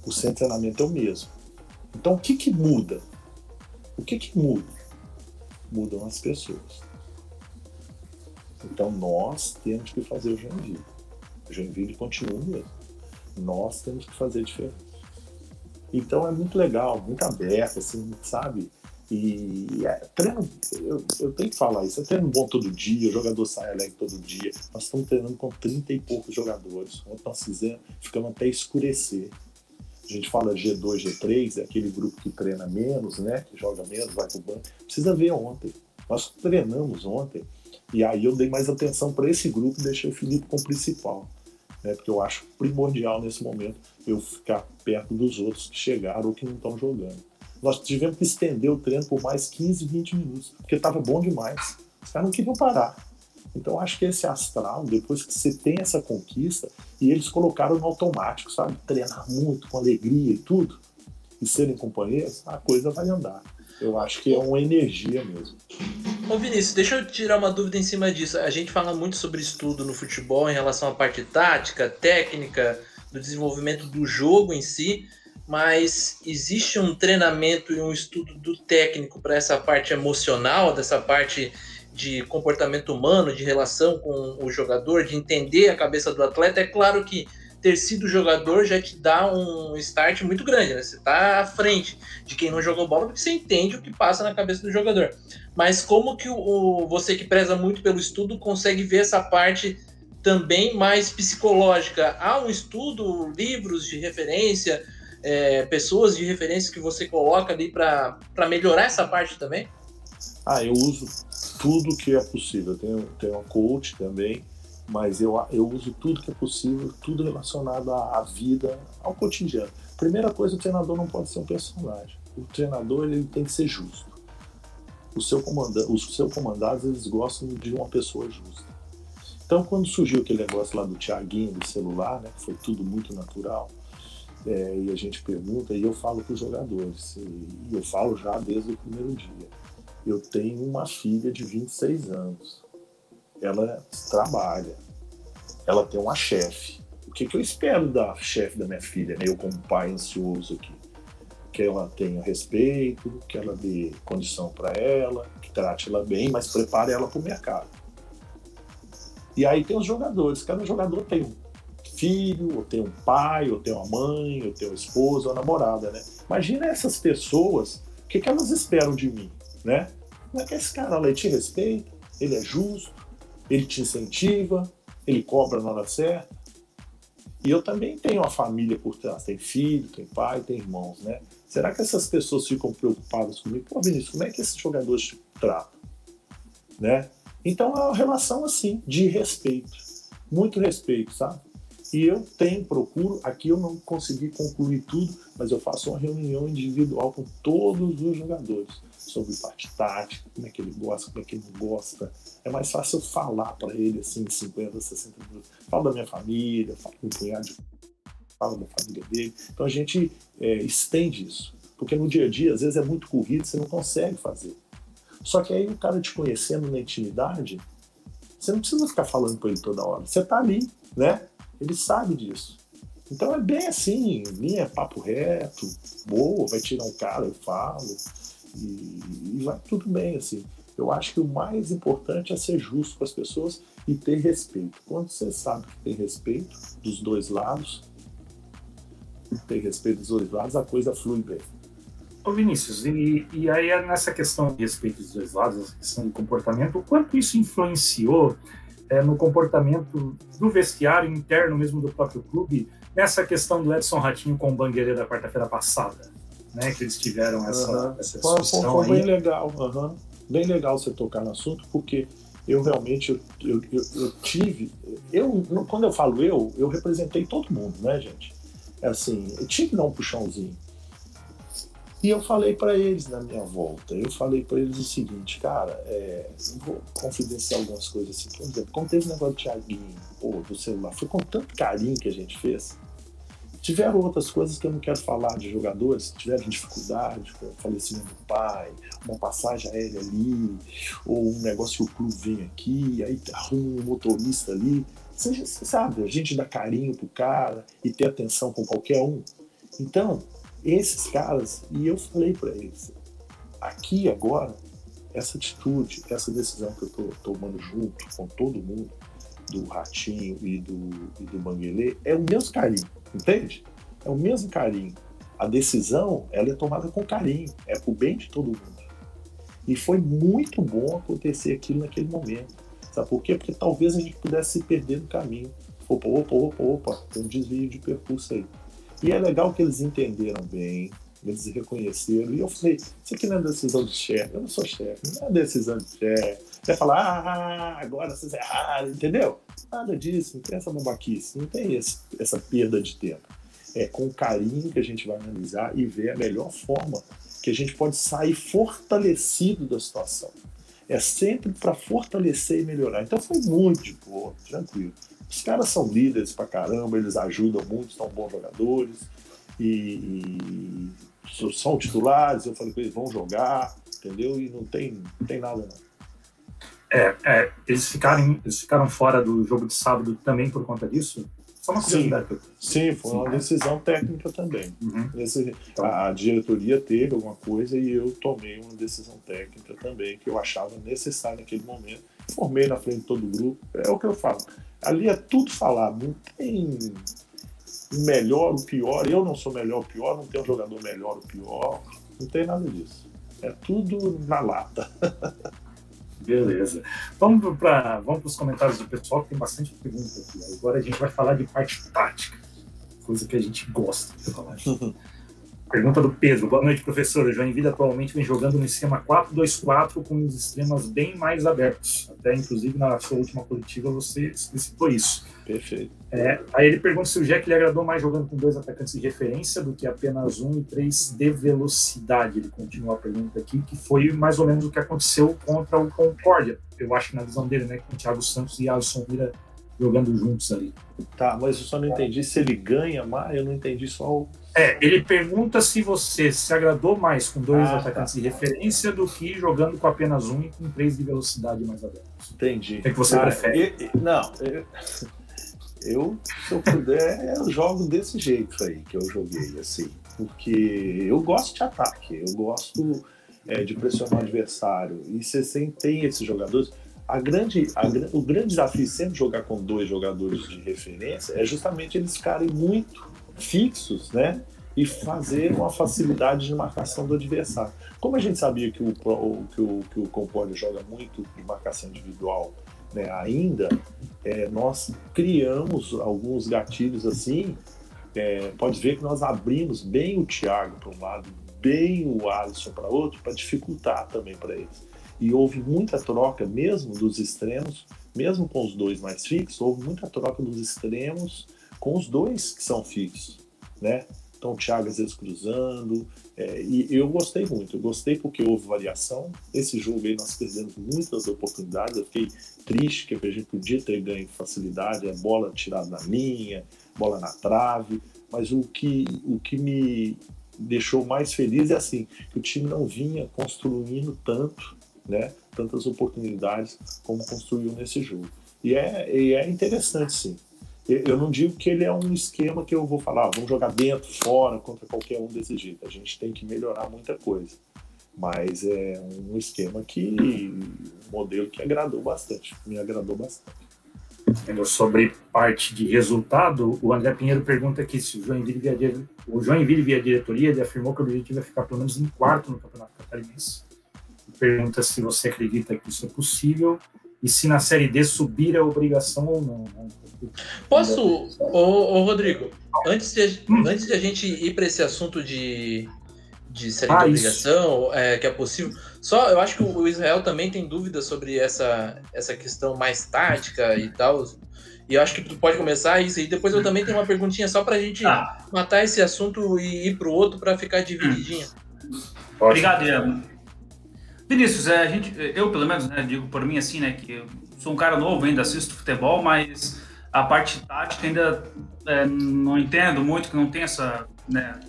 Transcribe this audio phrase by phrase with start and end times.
[0.05, 1.38] O centro de treinamento é o mesmo.
[1.99, 3.01] Então, o que, que muda?
[3.97, 4.65] O que, que muda?
[5.71, 6.81] Mudam as pessoas.
[8.65, 10.85] Então, nós temos que fazer o Joinville.
[11.51, 12.71] O Joinville continua mesmo.
[13.37, 14.77] Nós temos que fazer diferente.
[15.93, 18.71] Então, é muito legal, muito aberto, assim, sabe?
[19.11, 23.13] E é, treino, eu, eu, tenho que falar isso, é treino bom todo dia, o
[23.13, 24.51] jogador sai alegre todo dia.
[24.73, 27.03] Nós estamos treinando com 30 e poucos jogadores.
[27.07, 29.31] Ontem nós fizemos, ficamos até escurecer
[30.15, 33.45] a gente fala G2, G3, é aquele grupo que treina menos, né?
[33.51, 34.63] Que joga menos, vai pro banco.
[34.85, 35.73] Precisa ver ontem.
[36.09, 37.43] Nós treinamos ontem
[37.93, 41.29] e aí eu dei mais atenção para esse grupo deixei o Felipe como principal.
[41.83, 46.35] Né, porque eu acho primordial nesse momento eu ficar perto dos outros que chegaram ou
[46.35, 47.23] que não estão jogando.
[47.63, 51.77] Nós tivemos que estender o treino por mais 15, 20 minutos, porque estava bom demais.
[52.03, 53.08] Os caras não queriam parar.
[53.55, 56.69] Então acho que esse astral, depois que você tem essa conquista,
[57.01, 58.77] e eles colocaram no automático, sabe?
[58.87, 60.79] Treinar muito, com alegria e tudo,
[61.41, 63.43] e serem companheiros, a coisa vai andar.
[63.81, 65.57] Eu acho que é uma energia mesmo.
[66.29, 68.39] Ô Vinícius, deixa eu tirar uma dúvida em cima disso.
[68.39, 72.79] A gente fala muito sobre estudo no futebol em relação à parte tática, técnica,
[73.13, 75.09] do desenvolvimento do jogo em si,
[75.47, 81.53] mas existe um treinamento e um estudo do técnico para essa parte emocional, dessa parte
[81.99, 86.67] de comportamento humano, de relação com o jogador, de entender a cabeça do atleta, é
[86.67, 87.27] claro que
[87.61, 90.81] ter sido jogador já te dá um start muito grande, né?
[90.81, 94.23] Você está à frente de quem não jogou bola porque você entende o que passa
[94.23, 95.13] na cabeça do jogador.
[95.57, 99.77] Mas como que o, o você que preza muito pelo estudo consegue ver essa parte
[100.23, 102.17] também mais psicológica?
[102.21, 104.85] Há um estudo, livros de referência,
[105.21, 109.69] é, pessoas de referência que você coloca ali para melhorar essa parte também?
[110.49, 111.07] Ah, eu uso
[111.61, 112.73] tudo que é possível.
[112.73, 114.45] Eu tenho, tenho uma coach também
[114.89, 119.71] mas eu, eu uso tudo que é possível, tudo relacionado à, à vida, ao cotidiano.
[119.97, 122.17] Primeira coisa, o treinador não pode ser um personagem.
[122.37, 124.09] O treinador ele tem que ser justo.
[125.15, 128.67] O seu comanda os seus comandados eles gostam de uma pessoa justa.
[129.45, 133.15] Então, quando surgiu aquele negócio lá do Tiaguinho, do celular, né, que foi tudo muito
[133.15, 133.69] natural,
[134.47, 138.39] é, e a gente pergunta, e eu falo para os jogadores, e eu falo já
[138.39, 139.49] desde o primeiro dia.
[140.09, 142.69] Eu tenho uma filha de 26 anos
[143.41, 144.75] ela trabalha,
[145.67, 146.81] ela tem uma chefe.
[147.07, 149.25] O que, que eu espero da chefe da minha filha, né?
[149.27, 150.73] eu como pai ansioso aqui?
[151.53, 156.49] Que ela tenha respeito, que ela dê condição para ela, que trate ela bem, mas
[156.49, 157.69] prepare ela para o mercado.
[159.37, 161.35] E aí tem os jogadores, cada jogador tem um
[161.97, 165.41] filho, ou tem um pai, ou tem uma mãe, ou tem uma esposa, ou uma
[165.41, 166.03] namorada, né?
[166.27, 169.31] Imagina essas pessoas, o que, que elas esperam de mim,
[169.65, 169.89] né?
[170.31, 172.93] Como é que esse cara, ela te respeita, ele é justo,
[173.49, 174.71] ele te incentiva,
[175.07, 176.37] ele cobra na hora certa.
[177.45, 181.21] E eu também tenho uma família por trás, tem filho, tem pai, tem irmãos, né?
[181.47, 183.65] Será que essas pessoas ficam preocupadas comigo?
[183.69, 185.79] Pô, Vinícius, como é que esses jogadores te tratam?
[186.79, 187.09] Né?
[187.45, 189.71] Então é uma relação assim, de respeito.
[190.31, 191.41] Muito respeito, sabe?
[191.93, 196.47] E eu tenho, procuro, aqui eu não consegui concluir tudo, mas eu faço uma reunião
[196.47, 198.69] individual com todos os jogadores
[198.99, 202.13] sobre parte tática, como é que ele gosta, como é que ele não gosta.
[202.45, 205.51] É mais fácil eu falar para ele assim, 50, 60 minutos.
[205.71, 207.49] Falo da minha família, falo do cunhado,
[208.39, 209.35] falo da família dele.
[209.51, 211.55] Então a gente é, estende isso.
[211.79, 214.55] Porque no dia a dia, às vezes é muito corrido, você não consegue fazer.
[215.23, 217.59] Só que aí o cara te conhecendo na intimidade,
[218.39, 220.05] você não precisa ficar falando com ele toda hora.
[220.05, 221.23] Você tá ali, né?
[221.61, 222.59] Ele sabe disso.
[223.11, 225.67] Então é bem assim, linha papo reto,
[226.07, 227.97] boa, vai tirar um cara, eu falo,
[228.55, 229.01] e,
[229.35, 230.45] e vai tudo bem, assim.
[230.77, 234.79] Eu acho que o mais importante é ser justo com as pessoas e ter respeito.
[234.87, 237.83] Quando você sabe que tem respeito dos dois lados,
[239.49, 241.39] tem respeito dos dois lados, a coisa flui bem.
[242.25, 246.13] Ô Vinícius, e, e aí nessa questão de respeito dos dois lados, essa questão de
[246.13, 248.37] comportamento, o quanto isso influenciou
[248.91, 254.37] é, no comportamento do vestiário interno mesmo do próprio clube, nessa questão do Edson Ratinho
[254.37, 256.11] com o Bangueira da quarta-feira passada?
[256.55, 258.01] Né, que eles tiveram essa, uhum.
[258.01, 259.95] essa discussão foi, foi bem legal, uhum.
[260.29, 262.09] bem legal você tocar no assunto, porque
[262.49, 264.73] eu realmente eu, eu, eu, tive,
[265.13, 268.35] eu quando eu falo eu, eu representei todo mundo, né, gente?
[268.81, 270.57] É assim, eu tive que dar um puxãozinho.
[272.01, 275.73] E eu falei para eles na minha volta, eu falei para eles o seguinte, cara,
[275.87, 276.31] é,
[276.65, 278.29] vou confidenciar algumas coisas assim.
[278.37, 281.97] Por exemplo, como teve o negócio do Thiaguinho, pô, do celular, foi com tanto carinho
[281.97, 282.79] que a gente fez.
[283.61, 288.07] Tiveram outras coisas que eu não quero falar de jogadores tiveram dificuldade, com o falecimento
[288.07, 288.73] do pai,
[289.07, 290.57] uma passagem aérea ali,
[291.05, 294.87] ou um negócio que o clube vem aqui, aí arruma um motorista ali.
[295.15, 299.21] Você, sabe, a gente dá carinho pro cara e ter atenção com qualquer um.
[299.81, 300.23] Então,
[300.65, 302.93] esses caras, e eu falei para eles,
[303.61, 304.55] aqui agora,
[305.15, 308.91] essa atitude, essa decisão que eu tô tomando junto com todo mundo,
[309.51, 313.65] do Ratinho e do, e do Manguelê, é o mesmo carinho, entende?
[314.05, 314.95] É o mesmo carinho.
[315.39, 318.79] A decisão, ela é tomada com carinho, é pro bem de todo mundo.
[319.67, 322.55] E foi muito bom acontecer aquilo naquele momento.
[322.93, 323.37] Sabe por quê?
[323.37, 325.53] Porque talvez a gente pudesse se perder no caminho.
[325.89, 328.47] Opa, opa, opa, opa, tem um desvio de percurso aí.
[329.03, 330.91] E é legal que eles entenderam bem,
[331.25, 332.33] eles reconheceram.
[332.33, 335.29] E eu falei, isso aqui não é decisão de chefe, eu não sou chefe, não
[335.29, 336.43] é decisão de chefe.
[336.63, 339.39] Você falar, ah, agora vocês erraram, entendeu?
[339.71, 343.29] Nada disso, não tem essa babaquice, não tem esse, essa perda de tempo.
[343.75, 347.03] É com carinho que a gente vai analisar e ver a melhor forma
[347.43, 350.31] que a gente pode sair fortalecido da situação.
[350.89, 353.03] É sempre para fortalecer e melhorar.
[353.03, 354.93] Então foi muito de boa, tranquilo.
[355.29, 358.97] Os caras são líderes pra caramba, eles ajudam muito, são bons jogadores
[359.61, 360.91] e,
[361.35, 362.47] e são titulares.
[362.47, 364.41] Eu falei que eles vão jogar, entendeu?
[364.41, 365.89] E não tem, não tem nada não.
[366.91, 371.29] É, é, eles, ficaram, eles ficaram fora do jogo de sábado também por conta disso?
[371.61, 371.91] Só uma Sim.
[372.09, 372.39] curiosidade.
[372.59, 374.75] Sim, foi uma decisão técnica também.
[374.83, 375.11] Uhum.
[375.13, 380.31] Nesse- a, a diretoria teve alguma coisa e eu tomei uma decisão técnica também que
[380.31, 382.03] eu achava necessária naquele momento.
[382.35, 383.59] Formei na frente de todo o grupo.
[383.75, 384.39] É o que eu falo.
[384.83, 386.79] Ali é tudo falado, não tem
[387.93, 389.07] o melhor, o pior.
[389.07, 391.83] Eu não sou melhor ou pior, não tem um jogador melhor ou pior.
[392.21, 393.09] Não tem nada disso.
[393.43, 394.91] É tudo na lata.
[396.21, 396.83] Beleza.
[397.19, 400.55] Vamos para vamos os comentários do pessoal, que tem bastante pergunta aqui.
[400.55, 402.39] Agora a gente vai falar de parte tática,
[403.05, 404.57] coisa que a gente gosta de falar.
[405.71, 406.49] Pergunta do Pedro.
[406.49, 407.27] Boa noite, professor.
[407.27, 412.11] O Joinville atualmente vem jogando no esquema 4-2-4 com os extremas bem mais abertos.
[412.19, 415.27] Até, inclusive, na sua última coletiva você citou isso.
[415.45, 415.93] Perfeito.
[416.11, 419.01] É, aí ele pergunta se o Jack lhe agradou mais jogando com dois atacantes de
[419.01, 422.39] referência do que apenas um e três de velocidade.
[422.39, 425.91] Ele continua a pergunta aqui, que foi mais ou menos o que aconteceu contra o
[425.91, 426.59] Concórdia.
[426.79, 429.33] Eu acho que na visão dele, né, com o Thiago Santos e Alisson Vira
[429.79, 430.75] jogando juntos ali.
[431.17, 434.29] Tá, mas eu só não entendi se ele ganha mais, eu não entendi só o.
[434.59, 438.21] É, ele pergunta se você se agradou mais com dois Ah, atacantes tá.
[438.21, 442.33] de referência do que jogando com apenas um e com três de velocidade mais abertos.
[442.33, 442.79] Entendi.
[442.79, 443.75] O que, é que você prefere?
[443.79, 444.65] e- e- não, eu,
[445.83, 449.89] eu, se eu puder, eu jogo desse jeito aí que eu joguei, assim.
[450.17, 450.51] Porque
[451.07, 453.05] eu gosto de ataque, eu gosto
[453.47, 455.01] é, de pressionar o adversário.
[455.07, 456.71] E você sempre tem esses jogadores.
[457.07, 461.45] A grande, a o grande desafio de sempre jogar com dois jogadores de referência é
[461.45, 463.08] justamente eles ficarem muito
[463.39, 464.43] fixos, né?
[464.77, 467.73] E fazer uma facilidade de marcação do adversário.
[468.01, 471.91] Como a gente sabia que o, que o, que o Concórdia joga muito de marcação
[471.91, 472.53] individual
[472.95, 473.69] né, ainda,
[474.25, 477.57] é, nós criamos alguns gatilhos assim.
[478.15, 481.29] é, pode ver que nós abrimos bem o Thiago para um lado,
[481.61, 484.87] bem o Alisson para outro, para dificultar também para eles.
[485.21, 490.09] E houve muita troca, mesmo dos extremos, mesmo com os dois mais fixos, houve muita
[490.09, 491.47] troca dos extremos
[491.79, 493.39] com os dois que são fixos,
[493.81, 494.05] né?
[494.39, 496.07] Então o Thiago às vezes cruzando,
[496.37, 499.33] é, e eu gostei muito, eu gostei porque houve variação.
[499.53, 502.29] Esse jogo aí nós perdemos muitas oportunidades, eu fiquei
[502.65, 506.65] triste que a gente podia ter ganho facilidade, a bola tirada na linha,
[506.97, 508.01] bola na trave,
[508.31, 510.17] mas o que, o que me
[510.57, 514.77] deixou mais feliz é assim, que o time não vinha construindo tanto,
[515.09, 518.29] né, tantas oportunidades como construiu nesse jogo.
[518.63, 520.37] E é, e é interessante sim.
[520.89, 523.71] Eu não digo que ele é um esquema que eu vou falar, ah, vamos jogar
[523.71, 525.87] dentro, fora, contra qualquer um desse jeito.
[525.87, 527.57] A gente tem que melhorar muita coisa.
[528.17, 530.17] Mas é um esquema que.
[530.19, 532.57] um modelo que agradou bastante.
[532.67, 533.57] Me agradou bastante.
[534.65, 539.41] Sobre parte de resultado, o André Pinheiro pergunta aqui se o Joinville via, dire- o
[539.41, 542.59] Joinville via diretoria, ele afirmou que o objetivo é ficar pelo menos em quarto no
[542.59, 543.63] Campeonato Catarinense.
[544.39, 546.79] Pergunta se você acredita que isso é possível
[547.23, 549.65] e se na Série D subir é obrigação ou não.
[549.75, 549.89] né?
[550.69, 552.51] Posso, ô, ô, Rodrigo,
[552.87, 553.65] antes de, a- Hum.
[553.67, 555.89] antes de a gente ir para esse assunto de,
[556.51, 560.23] de série Ah, de obrigação, é, que é possível, só eu acho que o Israel
[560.23, 564.25] também tem dúvidas sobre essa, essa questão mais tática e tal.
[564.89, 566.19] E eu acho que tu pode começar isso.
[566.19, 568.47] E depois eu também tenho uma perguntinha só pra gente Tá.
[568.51, 571.47] matar esse assunto e ir pro outro pra ficar divididinho.
[572.39, 572.53] Pode.
[572.61, 573.23] Obrigado, Ian.
[574.29, 577.27] Vinícius, é, a gente, eu pelo menos, né, digo por mim assim, né, que eu
[577.59, 581.45] sou um cara novo ainda, assisto futebol, mas a parte tática ainda
[581.87, 584.61] é, não entendo muito, que não tem essa, né,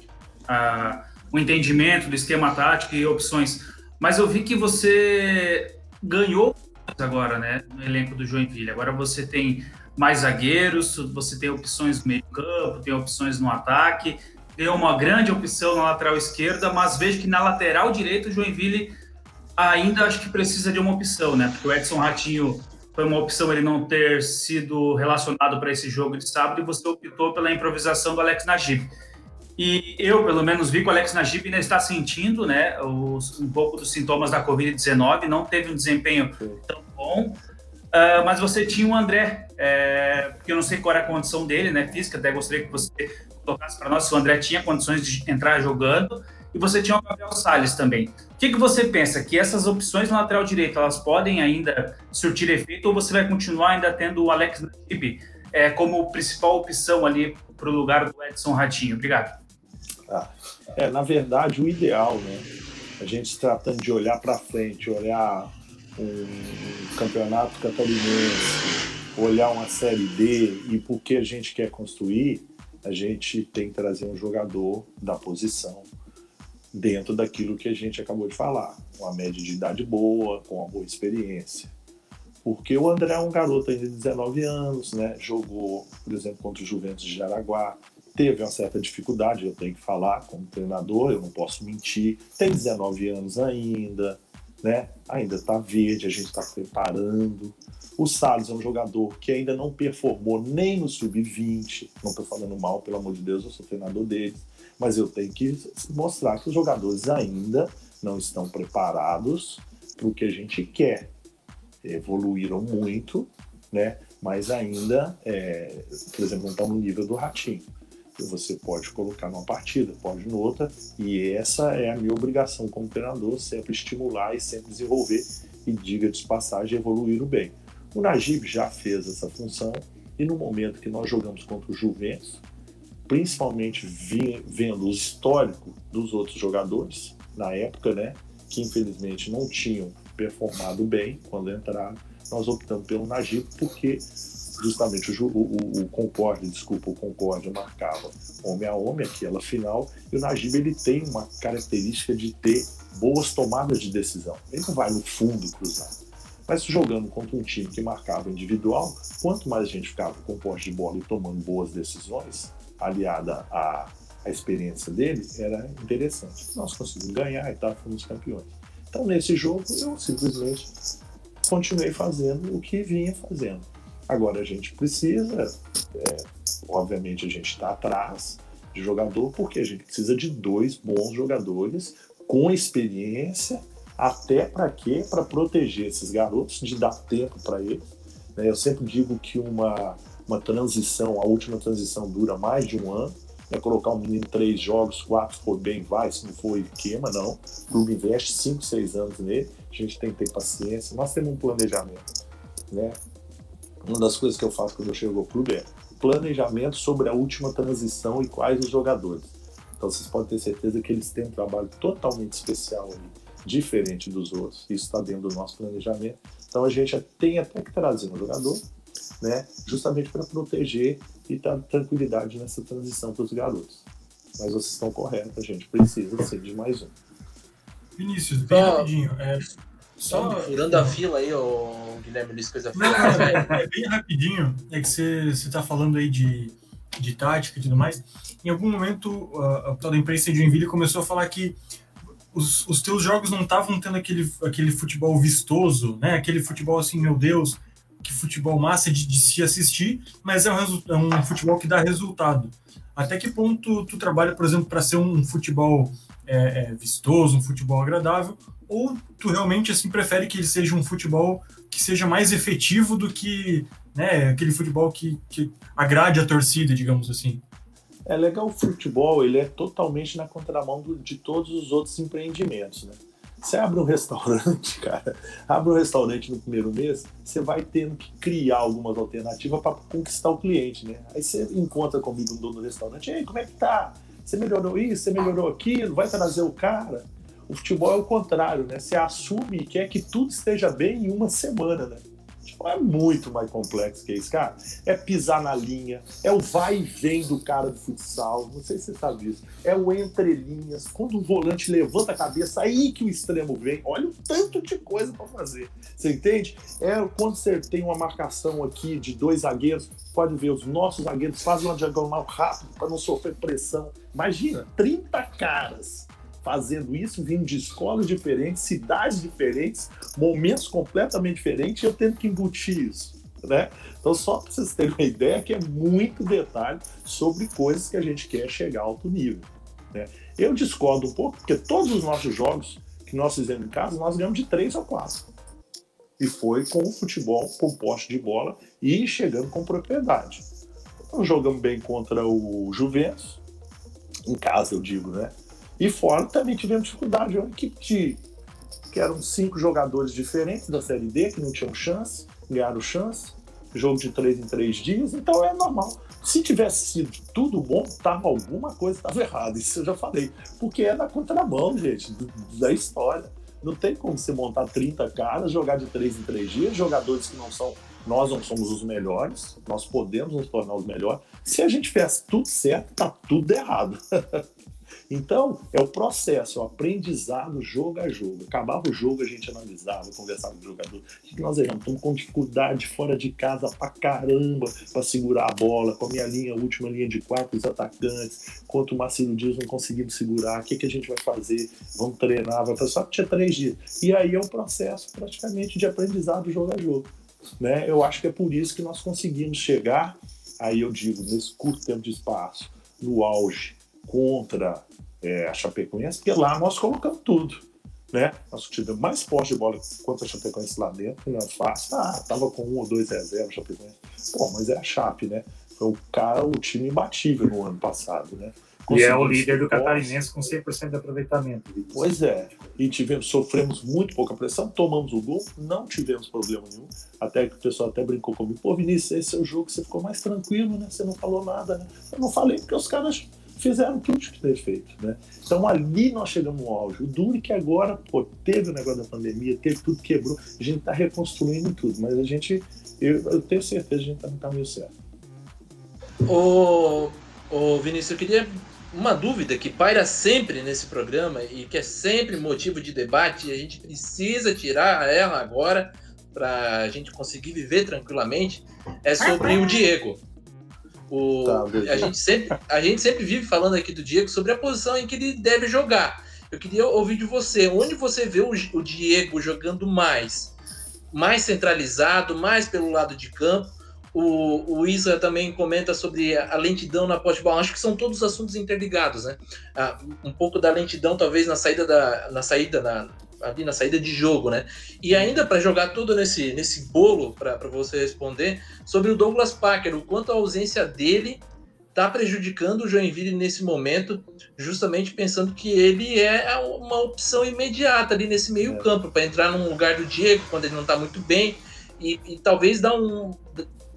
[0.47, 3.65] a, o entendimento do esquema tático e opções.
[3.99, 6.55] Mas eu vi que você ganhou
[6.97, 8.71] agora, né, no elenco do Joinville.
[8.71, 9.65] Agora você tem
[9.97, 14.17] mais zagueiros, você tem opções no meio campo, tem opções no ataque,
[14.55, 18.97] tem uma grande opção na lateral esquerda, mas vejo que na lateral direita o Joinville
[19.67, 21.49] ainda acho que precisa de uma opção, né?
[21.51, 22.59] Porque o Edson Ratinho
[22.93, 26.87] foi uma opção ele não ter sido relacionado para esse jogo de sábado e você
[26.87, 28.89] optou pela improvisação do Alex Najib.
[29.57, 33.49] E eu, pelo menos, vi que o Alex Najib ainda está sentindo, né, os, um
[33.51, 36.31] pouco dos sintomas da Covid-19, não teve um desempenho
[36.65, 37.33] tão bom,
[37.89, 41.47] Uh, mas você tinha o André, é, porque eu não sei qual era a condição
[41.47, 42.91] dele, né, física, até gostaria que você
[43.43, 47.01] tocasse para nós se o André tinha condições de entrar jogando, e você tinha o
[47.01, 48.13] Gabriel Salles também.
[48.39, 49.21] O que, que você pensa?
[49.21, 53.71] Que essas opções no lateral direito, elas podem ainda surtir efeito, ou você vai continuar
[53.71, 55.19] ainda tendo o Alex Najib
[55.51, 58.95] é, como principal opção ali para o lugar do Edson Ratinho?
[58.95, 59.37] Obrigado.
[60.77, 62.41] É, na verdade, o ideal, né?
[63.01, 65.51] A gente tratando de olhar para frente, olhar
[65.99, 68.87] um campeonato catarinense,
[69.17, 72.47] olhar uma série D e por que a gente quer construir,
[72.85, 75.83] a gente tem que trazer um jogador da posição
[76.73, 80.67] dentro daquilo que a gente acabou de falar, uma média de idade boa, com uma
[80.67, 81.69] boa experiência.
[82.43, 85.15] Porque o André é um garoto ainda de 19 anos, né?
[85.19, 87.77] Jogou, por exemplo, contra o Juventus de Jaraguá,
[88.15, 92.17] teve uma certa dificuldade, eu tenho que falar como treinador, eu não posso mentir.
[92.37, 94.19] Tem 19 anos ainda,
[94.63, 94.89] né?
[95.07, 97.53] Ainda está verde, a gente está preparando.
[97.97, 101.89] O Salles é um jogador que ainda não performou nem no sub-20.
[102.03, 104.39] Não estou falando mal, pelo amor de Deus, eu sou treinador deles.
[104.79, 107.69] Mas eu tenho que mostrar que os jogadores ainda
[108.01, 109.59] não estão preparados
[109.97, 111.09] para o que a gente quer.
[111.83, 113.27] Evoluíram muito,
[113.71, 113.97] né?
[114.21, 115.83] mas ainda, é,
[116.15, 117.61] por exemplo, não estão no nível do Ratinho.
[118.19, 123.39] Você pode colocar numa partida, pode noutra, e essa é a minha obrigação como treinador,
[123.39, 125.25] sempre estimular e sempre desenvolver,
[125.65, 127.53] e diga de passagem, evoluir bem.
[127.95, 129.71] O Najib já fez essa função,
[130.17, 132.41] e no momento que nós jogamos contra o Juventus,
[133.09, 138.13] principalmente vendo o histórico dos outros jogadores, na época, né,
[138.47, 141.97] que infelizmente não tinham performado bem quando entraram,
[142.31, 143.97] nós optamos pelo Najib porque
[144.61, 148.11] justamente o, o, o Concorde, desculpa, o Concorde marcava
[148.43, 152.63] homem a homem, aquela final, e o Najib ele tem uma característica de ter
[152.97, 154.35] boas tomadas de decisão.
[154.51, 155.89] Ele não vai no fundo cruzar.
[156.47, 160.69] Mas jogando contra um time que marcava individual, quanto mais a gente ficava com poste
[160.69, 163.89] de bola e tomando boas decisões, aliada à,
[164.23, 166.55] à experiência dele, era interessante.
[166.55, 168.45] Nós conseguimos ganhar e tal, fomos campeões.
[168.89, 170.67] Então, nesse jogo, eu simplesmente
[171.47, 173.61] continuei fazendo o que vinha fazendo.
[174.07, 175.55] Agora, a gente precisa,
[175.95, 176.17] é,
[176.67, 178.39] obviamente, a gente está atrás
[178.73, 181.95] de jogador, porque a gente precisa de dois bons jogadores
[182.27, 183.61] com experiência,
[183.97, 185.05] até para quê?
[185.09, 187.83] Para proteger esses garotos, de dar tempo para eles.
[188.35, 188.49] Né?
[188.49, 189.97] Eu sempre digo que uma
[190.29, 193.13] uma transição, a última transição dura mais de um ano.
[193.51, 197.31] É colocar um menino três jogos, quatro for bem, vai, se não ele queima, não.
[197.31, 201.33] O clube investe cinco, seis anos nele, a gente tem que ter paciência, nós temos
[201.33, 202.27] um planejamento.
[202.71, 202.93] Né?
[203.87, 205.65] Uma das coisas que eu faço quando eu chego ao clube é
[205.99, 209.23] planejamento sobre a última transição e quais os jogadores.
[209.75, 213.09] Então vocês podem ter certeza que eles têm um trabalho totalmente especial ali,
[213.43, 214.67] diferente dos outros.
[214.69, 216.19] Isso está dentro do nosso planejamento.
[216.47, 218.59] Então a gente tem até que trazer um jogador
[219.21, 219.47] né?
[219.65, 220.99] justamente para proteger
[221.29, 223.83] e dar tranquilidade nessa transição para os garotos.
[224.39, 226.87] Mas vocês estão corretos, a gente precisa ser de mais um.
[227.97, 229.11] Vinícius, bem rapidinho.
[229.19, 229.39] É,
[229.97, 234.79] só furando a fila aí, o Guilherme Luiz, coisa Não, é, é, bem rapidinho, é
[234.79, 236.51] que você está falando aí de,
[236.99, 238.01] de tática e tudo mais.
[238.43, 241.55] Em algum momento, a, a da imprensa de Joinville começou a falar que
[242.33, 246.13] os, os teus jogos não estavam tendo aquele, aquele futebol vistoso, né?
[246.13, 247.57] Aquele futebol assim, meu Deus,
[248.03, 251.81] que futebol massa de, de se assistir, mas é um, é um, futebol que dá
[251.81, 252.49] resultado.
[252.95, 255.91] Até que ponto tu trabalha, por exemplo, para ser um futebol
[256.25, 258.37] é, é, vistoso, um futebol agradável,
[258.67, 263.09] ou tu realmente assim prefere que ele seja um futebol que seja mais efetivo do
[263.09, 267.41] que né, aquele futebol que, que agrade a torcida, digamos assim?
[268.05, 272.93] É legal o futebol, ele é totalmente na contramão de todos os outros empreendimentos, né?
[273.41, 275.15] Você abre um restaurante, cara,
[275.47, 280.29] abre um restaurante no primeiro mês, você vai tendo que criar algumas alternativas para conquistar
[280.29, 280.99] o cliente, né?
[281.15, 283.93] Aí você encontra comigo no dono do restaurante, ei, como é que tá?
[284.25, 287.03] Você melhorou isso, você melhorou aquilo, vai trazer o cara.
[287.47, 288.77] O futebol é o contrário, né?
[288.77, 291.97] Você assume e quer que tudo esteja bem em uma semana, né?
[292.65, 294.55] É muito mais complexo que isso, cara.
[294.85, 298.77] É pisar na linha, é o vai e vem do cara do futsal, não sei
[298.77, 299.43] se você sabe disso.
[299.63, 303.81] É o entre linhas, quando o volante levanta a cabeça, aí que o extremo vem.
[303.85, 305.69] Olha o tanto de coisa para fazer.
[305.95, 306.57] Você entende?
[306.81, 311.41] É quando você tem uma marcação aqui de dois zagueiros, pode ver, os nossos zagueiros
[311.41, 313.91] fazem uma diagonal rápido para não sofrer pressão.
[314.13, 316.08] Imagina, 30 caras
[316.49, 319.87] fazendo isso, vindo de escolas diferentes, cidades diferentes,
[320.17, 323.21] momentos completamente diferentes, e eu tendo que embutir isso.
[323.43, 323.69] Né?
[323.99, 328.01] Então, só para vocês terem uma ideia, que é muito detalhe sobre coisas que a
[328.01, 329.41] gente quer chegar a alto nível.
[329.93, 330.07] Né?
[330.39, 334.17] Eu discordo um pouco, porque todos os nossos jogos que nós fizemos em casa, nós
[334.17, 335.25] ganhamos de três ou quatro.
[336.19, 340.43] E foi com o futebol, com poste de bola e chegando com propriedade.
[341.05, 343.39] Então, jogamos bem contra o Juventus,
[344.27, 345.29] em casa eu digo, né?
[345.79, 347.37] E fora também tivemos dificuldade.
[347.37, 348.17] Uma equipe de,
[348.91, 353.31] que eram cinco jogadores diferentes da Série D, que não tinham chance, ganharam chance.
[353.73, 356.01] Jogo de três em três dias, então é normal.
[356.23, 359.59] Se tivesse sido tudo bom, tava alguma coisa estava errada.
[359.59, 360.31] Isso eu já falei.
[360.59, 362.11] Porque é na contramão, gente,
[362.59, 363.31] da história.
[363.61, 367.37] Não tem como você montar 30 caras, jogar de três em três dias, jogadores que
[367.37, 367.73] não são
[368.07, 371.19] Nós não somos os melhores, nós podemos nos tornar os melhores.
[371.43, 373.99] Se a gente fez tudo certo, tá tudo errado.
[375.09, 378.43] Então, é o processo, é o aprendizado jogo a jogo.
[378.47, 380.97] Acabava o jogo, a gente analisava, conversava com o jogador.
[380.97, 381.79] O que nós erramos?
[381.79, 386.27] Estamos com dificuldade fora de casa pra caramba para segurar a bola, com a minha
[386.27, 388.63] linha, última linha de quatro, os atacantes.
[388.67, 391.69] Quanto o Marcelo Dias não conseguimos segurar, o que, que a gente vai fazer?
[391.95, 393.77] Vamos treinar, vai fazer só que tinha três dias.
[394.01, 397.07] E aí é o processo praticamente de aprendizado jogo a jogo.
[397.59, 397.89] Né?
[397.89, 400.17] Eu acho que é por isso que nós conseguimos chegar,
[400.59, 402.69] aí eu digo, nesse curto tempo de espaço,
[403.01, 403.75] no auge,
[404.09, 404.83] contra
[405.21, 407.55] é, a Chapecoense, porque lá nós colocamos tudo.
[408.11, 408.31] Né?
[408.51, 411.95] Nós tivemos mais posse de bola contra a Chapecoense lá dentro, não é fácil.
[411.95, 413.95] Ah, tava com um ou dois reservas Chapecoense.
[414.33, 415.43] Pô, mas é a Chape, né?
[415.77, 418.51] Foi o cara, o time imbatível no ano passado, né?
[418.91, 421.71] E é o líder do catarinense com 100% de aproveitamento.
[421.93, 422.49] Pois é.
[422.77, 426.87] E tivemos, sofremos muito pouca pressão, tomamos o gol, não tivemos problema nenhum.
[427.19, 428.59] Até que o pessoal até brincou comigo.
[428.59, 430.87] Pô, Vinícius, esse é o jogo que você ficou mais tranquilo, né?
[430.89, 431.87] Você não falou nada, né?
[432.11, 433.27] Eu não falei porque os caras
[433.59, 435.17] fizeram tudo que ter feito, né?
[435.45, 437.03] Então ali nós chegamos ao auge.
[437.03, 440.79] O duro que agora, pô, teve o negócio da pandemia, teve tudo quebrou, a gente
[440.79, 442.63] está reconstruindo tudo, mas a gente,
[442.99, 444.97] eu, eu tenho certeza a gente está no caminho certo.
[446.27, 447.09] Ô,
[447.51, 448.47] ô Vinícius, eu queria
[448.93, 453.51] uma dúvida que paira sempre nesse programa e que é sempre motivo de debate e
[453.51, 455.93] a gente precisa tirar ela agora
[456.33, 458.63] para a gente conseguir viver tranquilamente
[459.03, 460.17] é sobre o Diego.
[461.09, 464.57] O, tá, a, gente sempre, a gente sempre vive falando aqui do Diego sobre a
[464.57, 466.23] posição em que ele deve jogar.
[466.51, 470.55] Eu queria ouvir de você, onde você vê o, o Diego jogando mais?
[471.11, 473.69] Mais centralizado, mais pelo lado de campo?
[474.13, 477.61] O, o Isa também comenta sobre a lentidão na poste bola.
[477.61, 479.37] Acho que são todos assuntos interligados, né?
[479.75, 482.31] Ah, um pouco da lentidão, talvez, na saída da.
[482.31, 483.09] Na saída, na,
[483.41, 484.65] ali na saída de jogo, né?
[485.01, 489.95] E ainda para jogar tudo nesse, nesse bolo, para você responder, sobre o Douglas Parker,
[489.95, 491.39] o quanto a ausência dele
[491.89, 494.23] está prejudicando o Joinville nesse momento,
[494.57, 498.77] justamente pensando que ele é uma opção imediata ali nesse meio é.
[498.77, 501.57] campo, para entrar no lugar do Diego quando ele não está muito bem,
[501.99, 503.31] e, e talvez dar um,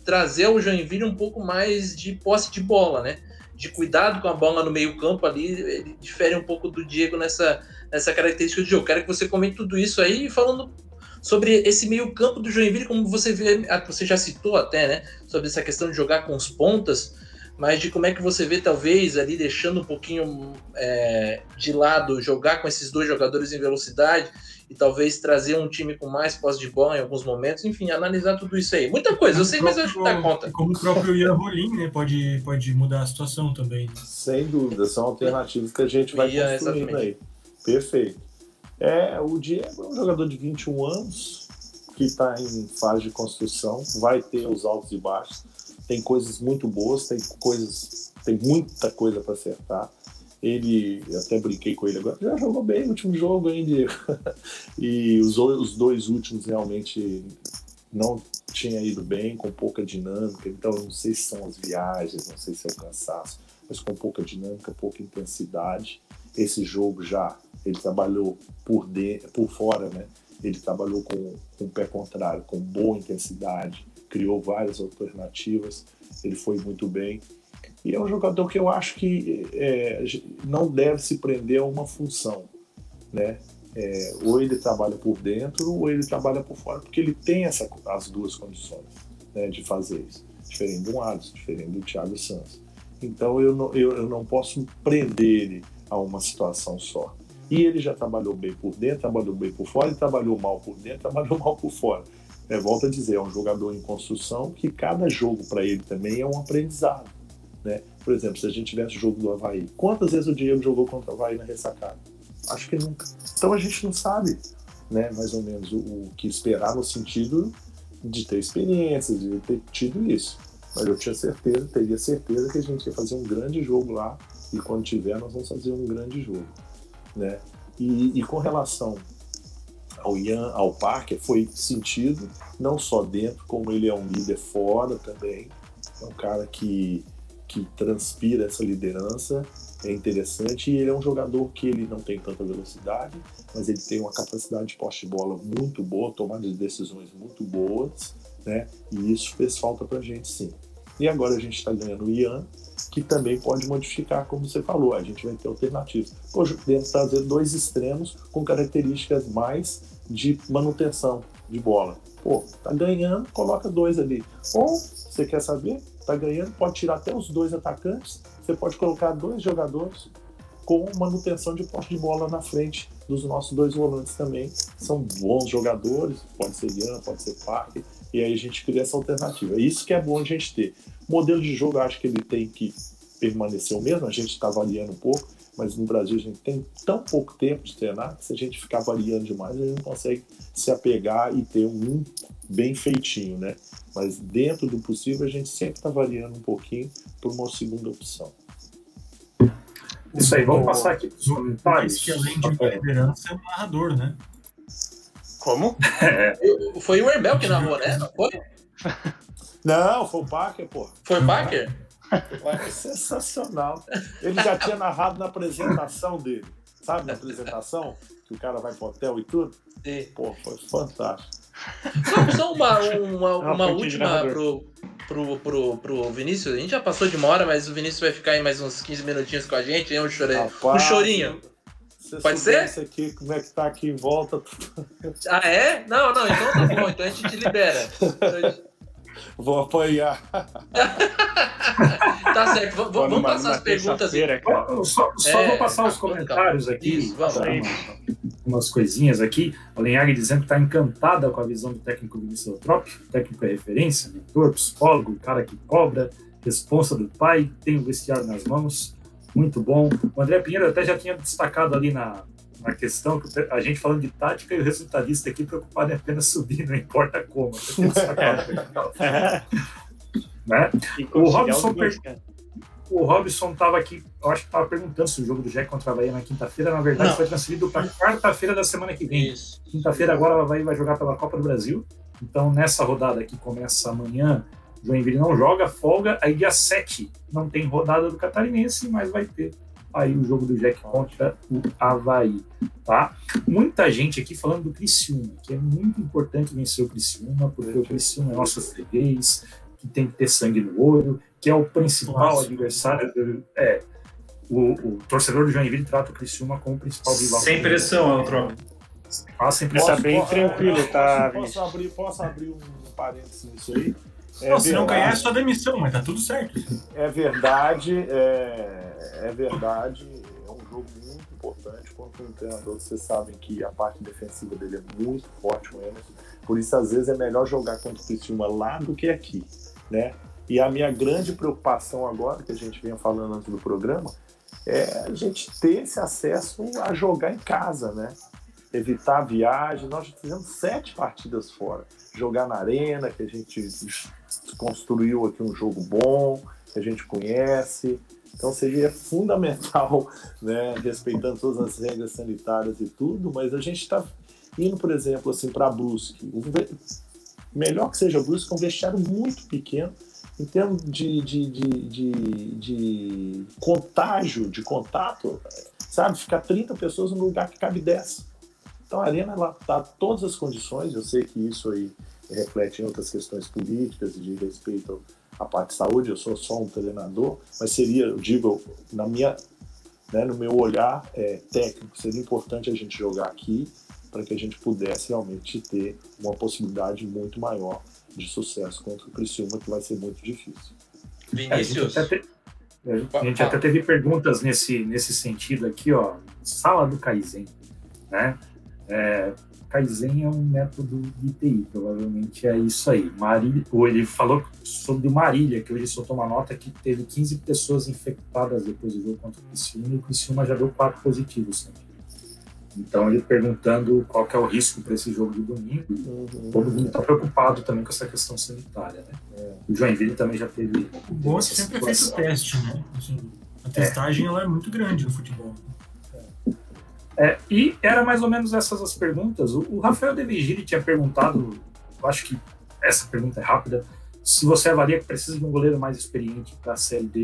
[0.04, 3.18] trazer ao Joinville um pouco mais de posse de bola, né?
[3.54, 7.16] De cuidado com a bola no meio campo ali, ele difere um pouco do Diego
[7.16, 7.62] nessa,
[7.92, 8.86] nessa característica de jogo.
[8.86, 10.72] Quero que você comente tudo isso aí, falando
[11.20, 15.02] sobre esse meio campo do Joinville, como você vê, ah, você já citou até, né?
[15.28, 17.14] Sobre essa questão de jogar com os pontas,
[17.56, 22.20] mas de como é que você vê, talvez, ali deixando um pouquinho é, de lado,
[22.20, 24.30] jogar com esses dois jogadores em velocidade
[24.68, 28.36] e talvez trazer um time com mais posse de bola em alguns momentos, enfim, analisar
[28.36, 28.90] tudo isso aí.
[28.90, 30.50] Muita coisa, eu sei, mas eu acho que dá conta.
[30.50, 33.88] Como o próprio Ian Rolim, né, pode, pode mudar a situação também.
[33.94, 37.06] Sem dúvida, são alternativas que a gente vai Ian, construindo exatamente.
[37.20, 37.31] aí.
[37.64, 38.20] Perfeito.
[38.78, 41.48] É, o Diego é um jogador de 21 anos
[41.96, 45.44] que está em fase de construção, vai ter os altos e baixos,
[45.86, 49.90] tem coisas muito boas, tem coisas, tem muita coisa para acertar
[50.42, 53.92] ele, até brinquei com ele agora, já jogou bem no último jogo, hein, Diego?
[54.76, 57.24] e os, os dois últimos realmente
[57.92, 58.20] não
[58.52, 62.54] tinha ido bem, com pouca dinâmica, então não sei se são as viagens, não sei
[62.54, 63.38] se é o cansaço,
[63.68, 66.02] mas com pouca dinâmica, pouca intensidade.
[66.36, 70.06] Esse jogo já, ele trabalhou por, dentro, por fora, né?
[70.42, 75.84] Ele trabalhou com, com o pé contrário, com boa intensidade, criou várias alternativas,
[76.24, 77.20] ele foi muito bem.
[77.84, 80.04] E é um jogador que eu acho que é,
[80.44, 82.44] não deve se prender a uma função,
[83.12, 83.38] né?
[83.74, 87.66] É, ou ele trabalha por dentro ou ele trabalha por fora, porque ele tem essa,
[87.86, 88.84] as duas condições
[89.34, 90.24] né, de fazer isso.
[90.46, 92.60] Diferente do Alisson, diferente do Thiago Santos.
[93.00, 97.16] Então eu não, eu, eu não posso prender ele a uma situação só.
[97.50, 100.76] E ele já trabalhou bem por dentro, trabalhou bem por fora, e trabalhou mal por
[100.76, 102.04] dentro, trabalhou mal por fora.
[102.48, 106.20] É, volto a dizer, é um jogador em construção que cada jogo para ele também
[106.20, 107.08] é um aprendizado.
[107.64, 107.82] Né?
[108.04, 110.86] Por exemplo, se a gente tivesse o jogo do Havaí, quantas vezes o Diego jogou
[110.86, 111.96] contra o Havaí na ressacada?
[112.50, 113.06] Acho que nunca.
[113.36, 114.36] Então a gente não sabe,
[114.90, 117.52] né, mais ou menos, o, o que esperar no sentido
[118.02, 120.38] de ter experiência, de ter tido isso.
[120.74, 124.18] Mas eu tinha certeza, teria certeza que a gente ia fazer um grande jogo lá
[124.52, 126.44] e quando tiver nós vamos fazer um grande jogo,
[127.14, 127.38] né?
[127.78, 128.96] E, e com relação
[129.98, 134.96] ao Ian, ao Parker, foi sentido não só dentro, como ele é um líder fora
[134.96, 135.48] também.
[136.00, 137.04] É um cara que
[137.52, 139.44] que transpira essa liderança
[139.84, 143.20] é interessante e ele é um jogador que ele não tem tanta velocidade,
[143.54, 147.44] mas ele tem uma capacidade de poste de bola muito boa, tomada de decisões muito
[147.44, 148.14] boas,
[148.46, 148.66] né?
[148.90, 150.50] E isso fez falta pra gente sim.
[151.00, 152.44] E agora a gente está ganhando o Ian,
[152.90, 156.12] que também pode modificar, como você falou, a gente vai ter alternativas.
[156.32, 163.68] Podemos trazer dois extremos com características mais de manutenção de bola, Pô, tá ganhando, coloca
[163.68, 164.24] dois ali.
[164.54, 165.82] Ou, você quer saber?
[166.06, 170.08] Tá ganhando, pode tirar até os dois atacantes, você pode colocar dois jogadores
[170.64, 174.50] com manutenção de posse de bola na frente dos nossos dois volantes também.
[174.78, 178.96] São bons jogadores, pode ser Ian, pode ser Parque, e aí a gente cria essa
[178.96, 179.60] alternativa.
[179.60, 180.74] Isso que é bom a gente ter.
[181.08, 182.74] O modelo de jogo, eu acho que ele tem que
[183.18, 186.64] permanecer o mesmo, a gente está variando um pouco, mas no Brasil a gente tem
[186.84, 189.84] tão pouco tempo de treinar que se a gente ficar variando demais, a gente não
[189.84, 192.02] consegue se apegar e ter um
[192.48, 193.54] bem feitinho, né?
[193.94, 196.90] Mas dentro do possível, a gente sempre está variando um pouquinho
[197.20, 198.32] por uma segunda opção.
[200.14, 201.98] Isso aí, vamos passar aqui os comentários.
[201.98, 204.16] que além de liderança é um narrador, né?
[205.42, 205.76] Como?
[206.80, 207.96] Foi o Herbel que narrou, né?
[207.96, 208.30] Não foi?
[209.64, 210.88] Não, foi o Parker, pô.
[211.02, 211.68] Foi o Parker?
[212.12, 213.84] É sensacional.
[214.20, 216.44] Ele já tinha narrado na apresentação dele.
[216.80, 217.96] Sabe, na apresentação?
[218.26, 219.54] Que o cara vai pro hotel e tudo?
[219.84, 220.04] Sim.
[220.14, 221.30] Pô, foi fantástico.
[222.08, 224.64] Só, só uma, uma, uma última pro,
[225.08, 226.54] pro, pro, pro Vinícius.
[226.54, 228.80] A gente já passou de uma hora, mas o Vinícius vai ficar aí mais uns
[228.80, 230.00] 15 minutinhos com a gente, hein?
[230.00, 230.36] Um, chore...
[230.36, 231.40] um chorinho.
[232.16, 234.42] Se Pode soubesse aqui como é que tá aqui em volta,
[235.30, 235.84] Ah, é?
[235.88, 236.88] Não, não, então tá bom.
[236.90, 237.88] Então a gente te libera.
[238.00, 238.62] Então a gente-
[239.38, 240.22] vou apanhar.
[242.34, 242.76] Tá certo.
[242.76, 243.98] V- vamos numa- passar numa as perguntas.
[244.10, 244.66] terça-feira, cara.
[244.78, 246.98] Ó, Só, só É, vou passar os tá, comentários aqui.
[246.98, 247.36] Isso, vamos.
[247.36, 249.54] uma- umas coisinhas aqui.
[249.76, 252.58] O Lenhag dizendo que está encantada com a visão do técnico Vinícius.
[252.58, 256.10] O técnico é referência, mentor, psicólogo, cara que cobra,
[256.44, 258.94] responsa do pai, tem o vestiário nas mãos.
[259.34, 259.88] Muito bom.
[260.14, 262.22] O André Pinheiro até já tinha destacado ali na,
[262.60, 266.26] na questão que a gente falando de tática e o resultadista aqui preocupado em apenas
[266.26, 267.50] subir, não importa como.
[267.50, 268.52] Destacado,
[270.46, 270.70] né?
[271.12, 271.74] O Robson.
[272.90, 275.92] O Robson estava aqui, eu acho que estava perguntando se o jogo do Jack contra
[275.92, 277.16] a Bahia na quinta-feira, na verdade, Não.
[277.16, 279.32] foi transferido para quarta-feira da semana que vem.
[279.64, 281.86] Quinta-feira agora ela vai, vai jogar pela Copa do Brasil.
[282.22, 284.44] Então, nessa rodada que começa amanhã,
[284.82, 286.18] Joinville não joga, folga.
[286.22, 289.52] Aí, dia 7, não tem rodada do Catarinense, mas vai ter
[289.94, 292.42] aí o jogo do Jack contra o Havaí.
[292.84, 293.14] Tá?
[293.46, 297.82] Muita gente aqui falando do Criciúma, que é muito importante vencer o Criciúma, porque o
[297.82, 299.44] Criciúma é nosso freguês,
[299.78, 302.52] que tem que ter sangue no olho, que é o principal Clássico.
[302.54, 303.12] adversário.
[303.14, 303.80] Do, é,
[304.48, 307.40] o, o torcedor do Joinville trata o Criciúma como o principal rival.
[307.40, 308.56] Sem pressão, Eutrópio.
[309.36, 310.00] Passa sem Tá pressão.
[310.00, 312.58] bem tranquilo, tá, Posso, posso, abrir, posso abrir um
[312.96, 313.94] parênteses nisso aí?
[314.40, 316.58] É Não, se não ganhar é só demissão, mas tá tudo certo.
[316.94, 320.08] É verdade, é, é verdade,
[320.46, 324.76] é um jogo muito importante contra treinador que vocês sabem que a parte defensiva dele
[324.78, 326.12] é muito forte, o Emerson.
[326.46, 329.44] Por isso, às vezes, é melhor jogar contra o Criciúma lá do que aqui,
[329.90, 330.14] né?
[330.48, 334.12] E a minha grande preocupação agora, que a gente vinha falando antes do programa,
[334.66, 338.12] é a gente ter esse acesso a jogar em casa, né?
[338.72, 339.88] Evitar a viagem.
[339.88, 341.86] Nós já fizemos sete partidas fora.
[342.14, 343.60] Jogar na arena, que a gente
[344.62, 346.40] construiu aqui um jogo bom,
[346.72, 347.98] que a gente conhece.
[348.32, 350.08] Então seria fundamental,
[350.40, 354.04] né, respeitando todas as regras sanitárias e tudo, mas a gente está
[354.56, 356.30] indo, por exemplo, assim, para Brusque.
[356.32, 356.42] O
[357.52, 359.92] melhor que seja Brusque, é um vestiário muito pequeno,
[360.38, 365.40] em termos de, de, de, de, de contágio, de contato,
[365.90, 366.18] sabe?
[366.18, 368.24] Ficar 30 pessoas num lugar que cabe 10.
[368.86, 371.90] Então a arena ela tá todas as condições, eu sei que isso aí
[372.32, 375.02] reflete em outras questões políticas e de respeito
[375.38, 378.62] à parte de saúde, eu sou só um treinador, mas seria, eu digo,
[378.92, 379.36] na minha,
[380.12, 383.66] né, no meu olhar é, técnico, seria importante a gente jogar aqui
[384.10, 387.82] para que a gente pudesse realmente ter uma possibilidade muito maior
[388.14, 390.74] de sucesso contra o Criciúma, que vai ser muito difícil.
[391.34, 391.96] É, a gente Vinícius.
[391.96, 392.28] até, te-
[393.16, 396.16] a gente até teve perguntas nesse, nesse sentido aqui, ó.
[396.42, 397.46] Sala do Kaizen,
[398.10, 398.38] né?
[398.86, 399.32] É,
[399.72, 403.10] Kaizen é um método de TI, provavelmente é isso aí.
[403.18, 407.88] Marília, ou ele falou sobre Marília, que hoje soltou uma nota que teve 15 pessoas
[407.88, 411.66] infectadas depois do jogo contra o Criciúma, e o Criciúma já deu quatro positivos.
[411.66, 411.72] Né?
[412.76, 415.84] Então, ele perguntando qual que é o risco para esse jogo de domingo.
[416.52, 419.54] Todo mundo está preocupado também com essa questão sanitária, né?
[419.68, 420.88] O Joinville também já teve.
[421.08, 422.24] O bom é sempre é feito o situação.
[422.24, 422.84] teste, né?
[422.96, 423.18] Assim,
[423.64, 425.54] a testagem ela é muito grande no futebol.
[427.16, 429.52] É, e era mais ou menos essas as perguntas.
[429.54, 431.58] O, o Rafael De Vigili tinha perguntado,
[432.02, 432.38] eu acho que
[432.82, 433.84] essa pergunta é rápida,
[434.24, 437.20] se você avalia que precisa de um goleiro mais experiente para a Série D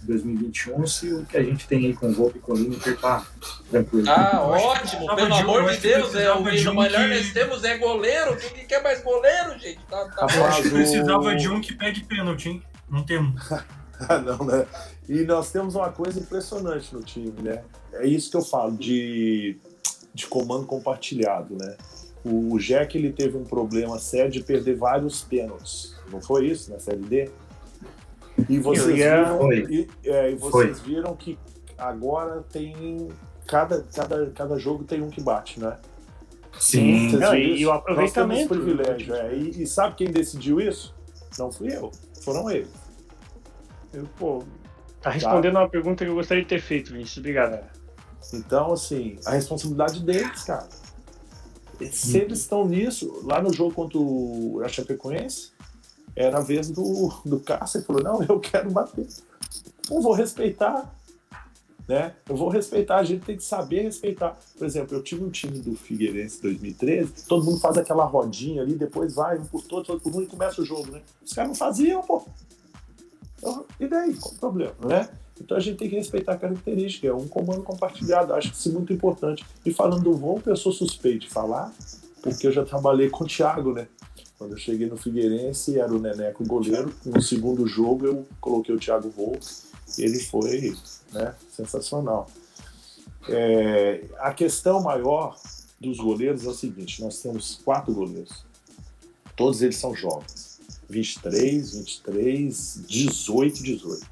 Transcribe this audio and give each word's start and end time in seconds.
de 0.00 0.06
2021, 0.06 0.86
se 0.86 1.12
o 1.12 1.26
que 1.26 1.36
a 1.36 1.42
gente 1.42 1.68
tem 1.68 1.86
aí 1.86 1.94
com 1.94 2.08
o 2.08 2.12
Volpe 2.12 2.38
e 2.38 2.40
com 2.40 2.52
o 2.52 2.56
Lineker 2.56 2.98
tá 2.98 3.24
tranquilo. 3.70 4.08
Ah, 4.10 4.40
ótimo, 4.42 5.14
pelo 5.14 5.28
de 5.28 5.32
um- 5.32 5.36
amor 5.36 5.70
de 5.70 5.76
Deus, 5.78 6.14
é 6.14 6.32
o, 6.32 6.42
de 6.42 6.68
o 6.68 6.72
um 6.72 6.80
melhor 6.80 7.02
que- 7.08 7.14
nós 7.14 7.32
temos 7.32 7.64
é 7.64 7.76
goleiro. 7.76 8.36
Quem 8.36 8.50
que 8.50 8.64
quer 8.64 8.82
mais 8.82 9.02
goleiro, 9.02 9.58
gente? 9.58 9.80
Tá, 9.90 10.08
tá 10.08 10.26
Eu 10.34 10.44
acho 10.46 10.62
que 10.62 10.70
precisava 10.70 11.36
de 11.36 11.48
um 11.48 11.60
que 11.60 11.74
pede 11.74 12.02
pênalti, 12.04 12.48
hein? 12.48 12.62
Não 12.88 13.04
temos. 13.04 13.38
Ah, 14.08 14.18
não, 14.20 14.38
né? 14.44 14.66
E 15.08 15.22
nós 15.22 15.50
temos 15.50 15.74
uma 15.74 15.90
coisa 15.90 16.18
impressionante 16.20 16.94
no 16.94 17.02
time, 17.02 17.34
né? 17.42 17.62
É 17.92 18.06
isso 18.06 18.30
que 18.30 18.36
eu 18.36 18.42
falo 18.42 18.72
de, 18.76 19.58
de 20.14 20.26
comando 20.26 20.66
compartilhado, 20.66 21.56
né? 21.56 21.76
O, 22.24 22.54
o 22.54 22.58
Jack 22.58 22.96
ele 22.96 23.12
teve 23.12 23.36
um 23.36 23.44
problema 23.44 23.98
sério 23.98 24.30
de 24.30 24.42
perder 24.42 24.76
vários 24.76 25.22
pênaltis. 25.22 25.94
Não 26.12 26.20
foi 26.20 26.46
isso 26.46 26.70
na 26.70 26.78
Série 26.78 26.98
D? 26.98 27.30
E 28.48 28.58
vocês, 28.58 28.96
ia- 28.98 29.24
viram, 29.24 29.52
e, 29.52 29.88
é, 30.04 30.30
e 30.30 30.34
vocês 30.34 30.80
viram 30.80 31.14
que 31.14 31.38
agora 31.76 32.42
tem. 32.50 33.08
Cada, 33.46 33.82
cada, 33.94 34.30
cada 34.30 34.58
jogo 34.58 34.84
tem 34.84 35.02
um 35.02 35.08
que 35.10 35.20
bate, 35.20 35.58
né? 35.60 35.76
Sim. 36.58 37.12
Não, 37.16 37.34
e- 37.34 37.60
e 37.60 37.66
o 37.66 37.72
aproveitamento, 37.72 38.54
Nós 38.54 38.64
temos 38.64 38.76
privilégio, 38.76 39.14
é. 39.14 39.34
E, 39.34 39.62
e 39.62 39.66
sabe 39.66 39.96
quem 39.96 40.08
decidiu 40.10 40.60
isso? 40.60 40.94
Não 41.38 41.50
fui 41.50 41.74
eu, 41.74 41.90
foram 42.22 42.50
eles. 42.50 42.68
Eu, 43.92 44.06
pô, 44.18 44.44
tá 45.00 45.10
respondendo 45.10 45.56
uma 45.56 45.68
pergunta 45.68 46.04
que 46.04 46.10
eu 46.10 46.14
gostaria 46.14 46.42
de 46.42 46.48
ter 46.48 46.60
feito, 46.60 46.92
Vinícius. 46.92 47.18
Obrigado. 47.18 47.64
Então, 48.32 48.72
assim, 48.72 49.18
a 49.24 49.32
responsabilidade 49.32 50.02
deles, 50.02 50.42
cara. 50.44 50.68
Se 51.90 52.18
eles 52.18 52.40
estão 52.40 52.66
nisso, 52.66 53.22
lá 53.24 53.40
no 53.40 53.52
jogo 53.52 53.74
contra 53.74 53.98
o 53.98 54.62
Chapecoense, 54.68 55.52
era 56.14 56.38
a 56.38 56.42
vez 56.42 56.70
do, 56.70 57.12
do 57.24 57.40
Cássio, 57.40 57.78
ele 57.78 57.86
falou, 57.86 58.02
não, 58.02 58.22
eu 58.22 58.38
quero 58.38 58.70
bater. 58.70 59.06
Não 59.88 60.02
vou 60.02 60.12
respeitar. 60.12 60.94
Né? 61.88 62.14
Eu 62.28 62.36
vou 62.36 62.48
respeitar, 62.48 62.98
a 62.98 63.02
gente 63.02 63.24
tem 63.24 63.36
que 63.36 63.42
saber 63.42 63.82
respeitar. 63.82 64.38
Por 64.56 64.64
exemplo, 64.64 64.96
eu 64.96 65.02
tive 65.02 65.24
um 65.24 65.30
time 65.30 65.58
do 65.58 65.74
Figueirense 65.74 66.38
em 66.38 66.42
2013, 66.42 67.26
todo 67.26 67.44
mundo 67.44 67.58
faz 67.58 67.76
aquela 67.78 68.04
rodinha 68.04 68.62
ali, 68.62 68.76
depois 68.76 69.14
vai 69.14 69.38
um 69.38 69.44
por 69.44 69.62
todos, 69.62 69.88
outro 69.88 70.08
por 70.08 70.16
um 70.16 70.22
e 70.22 70.26
começa 70.26 70.62
o 70.62 70.64
jogo, 70.64 70.92
né? 70.92 71.02
Os 71.24 71.32
caras 71.32 71.48
não 71.48 71.54
faziam, 71.56 72.00
pô. 72.02 72.24
Então, 73.40 73.64
e 73.80 73.88
daí? 73.88 74.14
Qual 74.14 74.34
o 74.34 74.38
problema, 74.38 74.74
né? 74.84 75.08
Então 75.40 75.56
a 75.56 75.60
gente 75.60 75.78
tem 75.78 75.88
que 75.88 75.96
respeitar 75.96 76.32
a 76.34 76.36
característica, 76.36 77.06
é 77.06 77.14
um 77.14 77.26
comando 77.26 77.62
compartilhado, 77.62 78.34
acho 78.34 78.50
que 78.50 78.56
isso 78.56 78.68
é 78.68 78.72
muito 78.72 78.92
importante. 78.92 79.44
E 79.64 79.72
falando 79.72 80.04
do 80.04 80.12
Volpe, 80.12 80.50
eu 80.50 80.56
sou 80.56 80.70
suspeito 80.70 81.20
de 81.20 81.30
falar, 81.30 81.72
porque 82.22 82.46
eu 82.46 82.52
já 82.52 82.62
trabalhei 82.62 83.08
com 83.08 83.24
o 83.24 83.26
Thiago, 83.26 83.72
né? 83.72 83.88
Quando 84.36 84.52
eu 84.52 84.58
cheguei 84.58 84.86
no 84.86 84.96
Figueirense, 84.96 85.78
era 85.78 85.92
o 85.92 85.98
Neneco 85.98 86.46
goleiro. 86.46 86.92
No 87.04 87.20
segundo 87.22 87.66
jogo, 87.66 88.06
eu 88.06 88.26
coloquei 88.40 88.74
o 88.74 88.78
Thiago 88.78 89.10
Volpe. 89.10 89.46
Ele 89.98 90.18
foi 90.18 90.74
né, 91.12 91.34
sensacional. 91.50 92.26
É, 93.28 94.04
a 94.18 94.32
questão 94.32 94.82
maior 94.82 95.36
dos 95.78 95.98
goleiros 95.98 96.44
é 96.44 96.48
o 96.48 96.54
seguinte: 96.54 97.02
nós 97.02 97.20
temos 97.20 97.60
quatro 97.64 97.92
goleiros. 97.92 98.44
Todos 99.36 99.62
eles 99.62 99.76
são 99.76 99.94
jovens. 99.94 100.49
23, 100.90 101.74
23, 101.74 102.80
18, 102.86 103.62
18. 103.62 104.06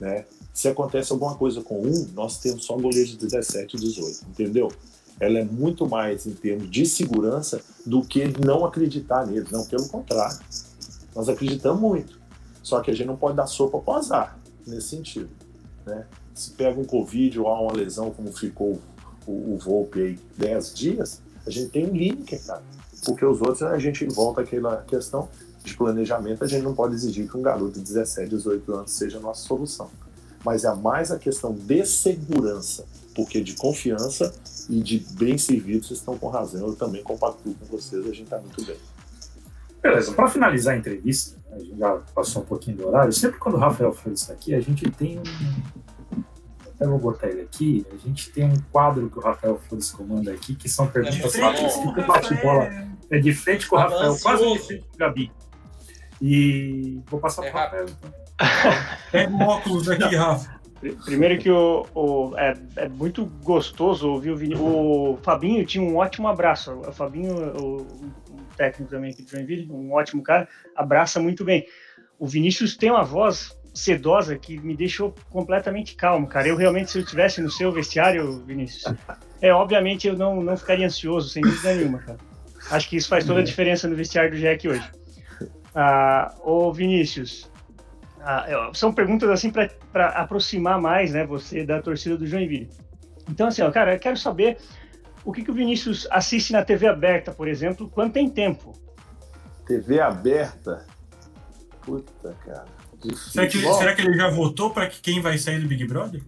Né? 0.00 0.24
Se 0.52 0.68
acontece 0.68 1.12
alguma 1.12 1.34
coisa 1.36 1.62
com 1.62 1.80
um, 1.82 2.08
nós 2.14 2.38
temos 2.38 2.64
só 2.64 2.76
goleiro 2.76 3.08
de 3.08 3.16
17 3.16 3.76
e 3.76 3.80
18, 3.80 4.26
entendeu? 4.30 4.70
Ela 5.18 5.38
é 5.38 5.44
muito 5.44 5.88
mais 5.88 6.26
em 6.26 6.32
termos 6.32 6.70
de 6.70 6.84
segurança 6.84 7.62
do 7.84 8.02
que 8.02 8.24
não 8.44 8.64
acreditar 8.64 9.26
neles. 9.26 9.50
Não, 9.50 9.64
pelo 9.66 9.88
contrário. 9.88 10.38
Nós 11.14 11.28
acreditamos 11.28 11.80
muito. 11.80 12.20
Só 12.62 12.80
que 12.80 12.90
a 12.90 12.94
gente 12.94 13.06
não 13.06 13.16
pode 13.16 13.36
dar 13.36 13.46
sopa 13.46 13.78
para 13.78 13.98
azar 13.98 14.38
nesse 14.66 14.88
sentido. 14.88 15.30
Né? 15.86 16.04
Se 16.34 16.50
pega 16.50 16.78
um 16.78 16.84
Covid 16.84 17.40
ou 17.40 17.48
há 17.48 17.60
uma 17.60 17.72
lesão, 17.72 18.10
como 18.10 18.30
ficou 18.32 18.78
o, 19.26 19.54
o 19.54 19.58
Volpe 19.58 20.02
aí 20.02 20.18
10 20.36 20.74
dias, 20.74 21.22
a 21.46 21.50
gente 21.50 21.70
tem 21.70 21.86
um 21.86 21.94
link, 21.94 22.36
cara. 22.40 22.62
Porque 23.04 23.24
os 23.24 23.40
outros, 23.40 23.62
a 23.62 23.78
gente 23.78 24.04
volta 24.06 24.40
àquela 24.40 24.82
questão 24.82 25.28
de 25.66 25.76
planejamento, 25.76 26.42
a 26.44 26.46
gente 26.46 26.62
não 26.62 26.74
pode 26.74 26.94
exigir 26.94 27.28
que 27.28 27.36
um 27.36 27.42
garoto 27.42 27.72
de 27.72 27.80
17, 27.80 28.30
18 28.30 28.72
anos 28.74 28.90
seja 28.92 29.18
a 29.18 29.20
nossa 29.20 29.46
solução. 29.46 29.90
Mas 30.44 30.64
é 30.64 30.74
mais 30.74 31.10
a 31.10 31.18
questão 31.18 31.52
de 31.52 31.84
segurança, 31.84 32.86
porque 33.14 33.40
de 33.40 33.54
confiança 33.54 34.32
e 34.68 34.80
de 34.80 34.98
bem 35.12 35.36
servido, 35.36 35.84
vocês 35.84 35.98
estão 35.98 36.16
com 36.16 36.28
razão. 36.28 36.66
Eu 36.66 36.74
também 36.76 37.02
compactuo 37.02 37.54
com 37.54 37.66
vocês, 37.66 38.02
a 38.04 38.08
gente 38.08 38.22
está 38.24 38.38
muito 38.38 38.64
bem. 38.64 38.76
Beleza, 39.82 40.12
para 40.12 40.28
finalizar 40.28 40.74
a 40.74 40.76
entrevista, 40.78 41.36
a 41.52 41.58
gente 41.58 41.78
já 41.78 41.96
passou 42.14 42.42
um 42.42 42.44
pouquinho 42.46 42.76
do 42.78 42.88
horário. 42.88 43.12
Sempre 43.12 43.38
quando 43.38 43.54
o 43.54 43.58
Rafael 43.58 43.92
Flores 43.92 44.20
está 44.20 44.32
aqui, 44.32 44.54
a 44.54 44.60
gente 44.60 44.90
tem 44.90 45.18
um. 45.18 45.22
Eu 46.78 46.90
vou 46.90 46.98
botar 46.98 47.28
ele 47.28 47.40
aqui. 47.40 47.86
A 47.92 47.96
gente 47.96 48.30
tem 48.30 48.44
um 48.44 48.54
quadro 48.70 49.08
que 49.08 49.18
o 49.18 49.22
Rafael 49.22 49.58
Flores 49.68 49.90
comanda 49.90 50.30
aqui, 50.32 50.54
que 50.54 50.68
são 50.68 50.86
perguntas 50.86 51.34
É 51.34 51.40
rápidas. 51.40 51.76
muito 51.76 51.94
que 51.94 52.02
bate-bola 52.02 52.68
é 53.10 53.18
de 53.18 53.32
frente 53.32 53.66
com 53.68 53.76
o 53.76 53.78
Rafael, 53.78 54.16
quase 54.20 54.52
de 54.52 54.58
frente 54.58 54.82
com 54.82 54.94
o 54.94 54.98
Gabi. 54.98 55.32
E 56.20 57.00
vou 57.06 57.20
passar 57.20 57.44
É 57.46 57.50
para 57.50 57.60
o 57.60 57.62
Rafael. 57.64 57.86
então. 57.86 58.12
Pega 59.10 59.32
o 59.34 59.40
óculos 59.42 59.88
aqui, 59.88 60.14
Rafa. 60.16 60.56
Pr- 60.80 60.92
Primeiro 61.04 61.38
que 61.38 61.50
o, 61.50 61.86
o- 61.94 62.36
é, 62.38 62.54
é 62.76 62.88
muito 62.88 63.26
gostoso 63.42 64.08
ouvir 64.10 64.30
o 64.30 64.36
Vini. 64.36 64.54
O 64.56 65.18
Fabinho 65.22 65.64
tinha 65.64 65.82
um 65.84 65.96
ótimo 65.96 66.28
abraço. 66.28 66.72
O 66.72 66.92
Fabinho, 66.92 67.34
o, 67.58 67.76
o 67.82 68.40
técnico 68.56 68.90
também 68.90 69.10
aqui 69.10 69.22
de 69.22 69.30
Joinville, 69.30 69.68
um 69.70 69.92
ótimo 69.92 70.22
cara, 70.22 70.48
abraça 70.74 71.18
muito 71.20 71.44
bem. 71.44 71.66
O 72.18 72.26
Vinícius 72.26 72.76
tem 72.76 72.90
uma 72.90 73.04
voz 73.04 73.54
sedosa 73.74 74.36
que 74.38 74.58
me 74.58 74.74
deixou 74.74 75.14
completamente 75.30 75.94
calmo, 75.96 76.26
cara. 76.26 76.48
Eu 76.48 76.56
realmente, 76.56 76.90
se 76.90 76.98
eu 76.98 77.02
estivesse 77.02 77.42
no 77.42 77.50
seu 77.50 77.70
vestiário, 77.70 78.42
Vinícius, 78.46 78.94
é 79.42 79.52
obviamente 79.52 80.08
eu 80.08 80.16
não, 80.16 80.42
não 80.42 80.56
ficaria 80.56 80.86
ansioso, 80.86 81.28
sem 81.28 81.42
dúvida 81.42 81.74
nenhuma, 81.74 81.98
cara. 81.98 82.18
Acho 82.70 82.88
que 82.88 82.96
isso 82.96 83.08
faz 83.08 83.24
toda 83.26 83.40
a 83.40 83.44
diferença 83.44 83.86
no 83.86 83.94
vestiário 83.94 84.30
do 84.30 84.38
Jack 84.38 84.66
hoje. 84.66 84.90
Ah, 85.78 86.34
ô 86.42 86.72
Vinícius, 86.72 87.50
ah, 88.22 88.46
eu- 88.48 88.72
são 88.74 88.92
perguntas 88.92 89.28
assim 89.28 89.50
para 89.50 90.06
aproximar 90.08 90.80
mais, 90.80 91.12
né, 91.12 91.26
você 91.26 91.64
da 91.66 91.82
torcida 91.82 92.16
do 92.16 92.26
Joinville. 92.26 92.70
Então, 93.28 93.48
assim, 93.48 93.60
ó, 93.62 93.70
cara, 93.70 93.94
eu 93.94 93.98
quero 94.00 94.16
saber 94.16 94.56
o 95.24 95.32
que, 95.32 95.44
que 95.44 95.50
o 95.50 95.54
Vinícius 95.54 96.08
assiste 96.10 96.52
na 96.52 96.64
TV 96.64 96.86
aberta, 96.86 97.30
por 97.32 97.46
exemplo, 97.46 97.90
quando 97.90 98.12
tem 98.12 98.30
tempo. 98.30 98.72
TV 99.66 100.00
aberta. 100.00 100.86
Puta, 101.82 102.34
cara. 102.44 102.64
Será 103.14 103.46
que, 103.46 103.58
será 103.74 103.94
que 103.94 104.00
ele 104.02 104.16
já 104.16 104.30
votou 104.30 104.70
para 104.70 104.86
que 104.88 105.00
quem 105.00 105.20
vai 105.20 105.36
sair 105.36 105.60
do 105.60 105.68
Big 105.68 105.86
Brother? 105.86 106.22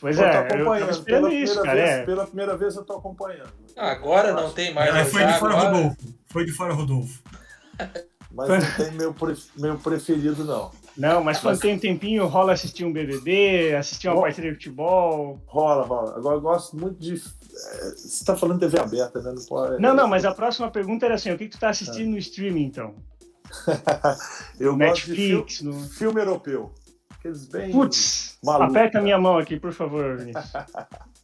Pois 0.00 0.16
eu 0.16 0.22
tô 0.24 0.28
é, 0.30 0.30
eu 0.30 0.32
tava 0.48 0.54
acompanhando. 0.54 0.90
esperando 0.90 1.22
Pela 1.28 1.34
isso, 1.34 1.52
primeira, 1.60 1.62
cara. 1.76 1.86
vez, 1.86 1.90
é. 2.00 2.04
pela 2.06 2.26
primeira 2.26 2.56
vez 2.56 2.76
eu 2.76 2.84
tô 2.84 2.92
acompanhando. 2.94 3.50
Agora 3.76 4.32
não 4.32 4.50
tem 4.50 4.72
mais. 4.72 4.94
É, 4.94 5.04
foi 5.04 5.26
de 5.26 5.32
fora, 5.38 5.52
agora- 5.54 5.68
Rodolfo. 5.76 5.96
Foi 6.28 6.44
de 6.46 6.52
fora, 6.52 6.72
Rodolfo. 6.72 7.22
Mas 8.32 8.48
não 8.48 8.76
tem 8.76 8.92
meu, 8.92 9.14
meu 9.56 9.78
preferido, 9.78 10.44
não. 10.44 10.70
Não, 10.96 11.24
mas 11.24 11.40
quando 11.40 11.58
tem 11.58 11.74
um 11.74 11.78
tempinho, 11.78 12.26
rola 12.26 12.52
assistir 12.52 12.84
um 12.84 12.92
BBB, 12.92 13.74
assistir 13.74 14.08
uma 14.08 14.16
Bom. 14.16 14.22
partida 14.22 14.48
de 14.48 14.54
futebol. 14.54 15.40
Rola, 15.46 15.84
rola. 15.84 16.16
Agora 16.16 16.36
eu 16.36 16.40
gosto 16.40 16.76
muito 16.76 16.98
de. 16.98 17.14
é, 17.14 17.90
Você 17.96 18.24
tá 18.24 18.36
falando 18.36 18.60
TV 18.60 18.78
aberta, 18.78 19.20
né? 19.20 19.32
Não, 19.34 19.44
pode... 19.44 19.82
Não, 19.82 19.94
não, 19.94 20.06
mas 20.08 20.24
a 20.24 20.34
próxima 20.34 20.70
pergunta 20.70 21.06
era 21.06 21.14
assim: 21.14 21.32
o 21.32 21.38
que, 21.38 21.46
que 21.46 21.56
tu 21.56 21.60
tá 21.60 21.70
assistindo 21.70 22.10
no 22.10 22.18
streaming, 22.18 22.64
então? 22.64 22.94
Eu 24.60 24.76
gosto 24.76 25.06
de 25.06 25.14
filme, 25.16 25.34
Netflix, 25.40 25.62
no. 25.62 25.72
filme 25.88 26.20
europeu. 26.20 26.72
Aqueles 27.10 27.46
bem. 27.46 27.72
Putz, 27.72 28.38
aperta 28.46 28.92
cara. 28.92 29.04
minha 29.04 29.18
mão 29.18 29.38
aqui, 29.38 29.58
por 29.58 29.72
favor, 29.72 30.16
Vinícius. 30.16 30.52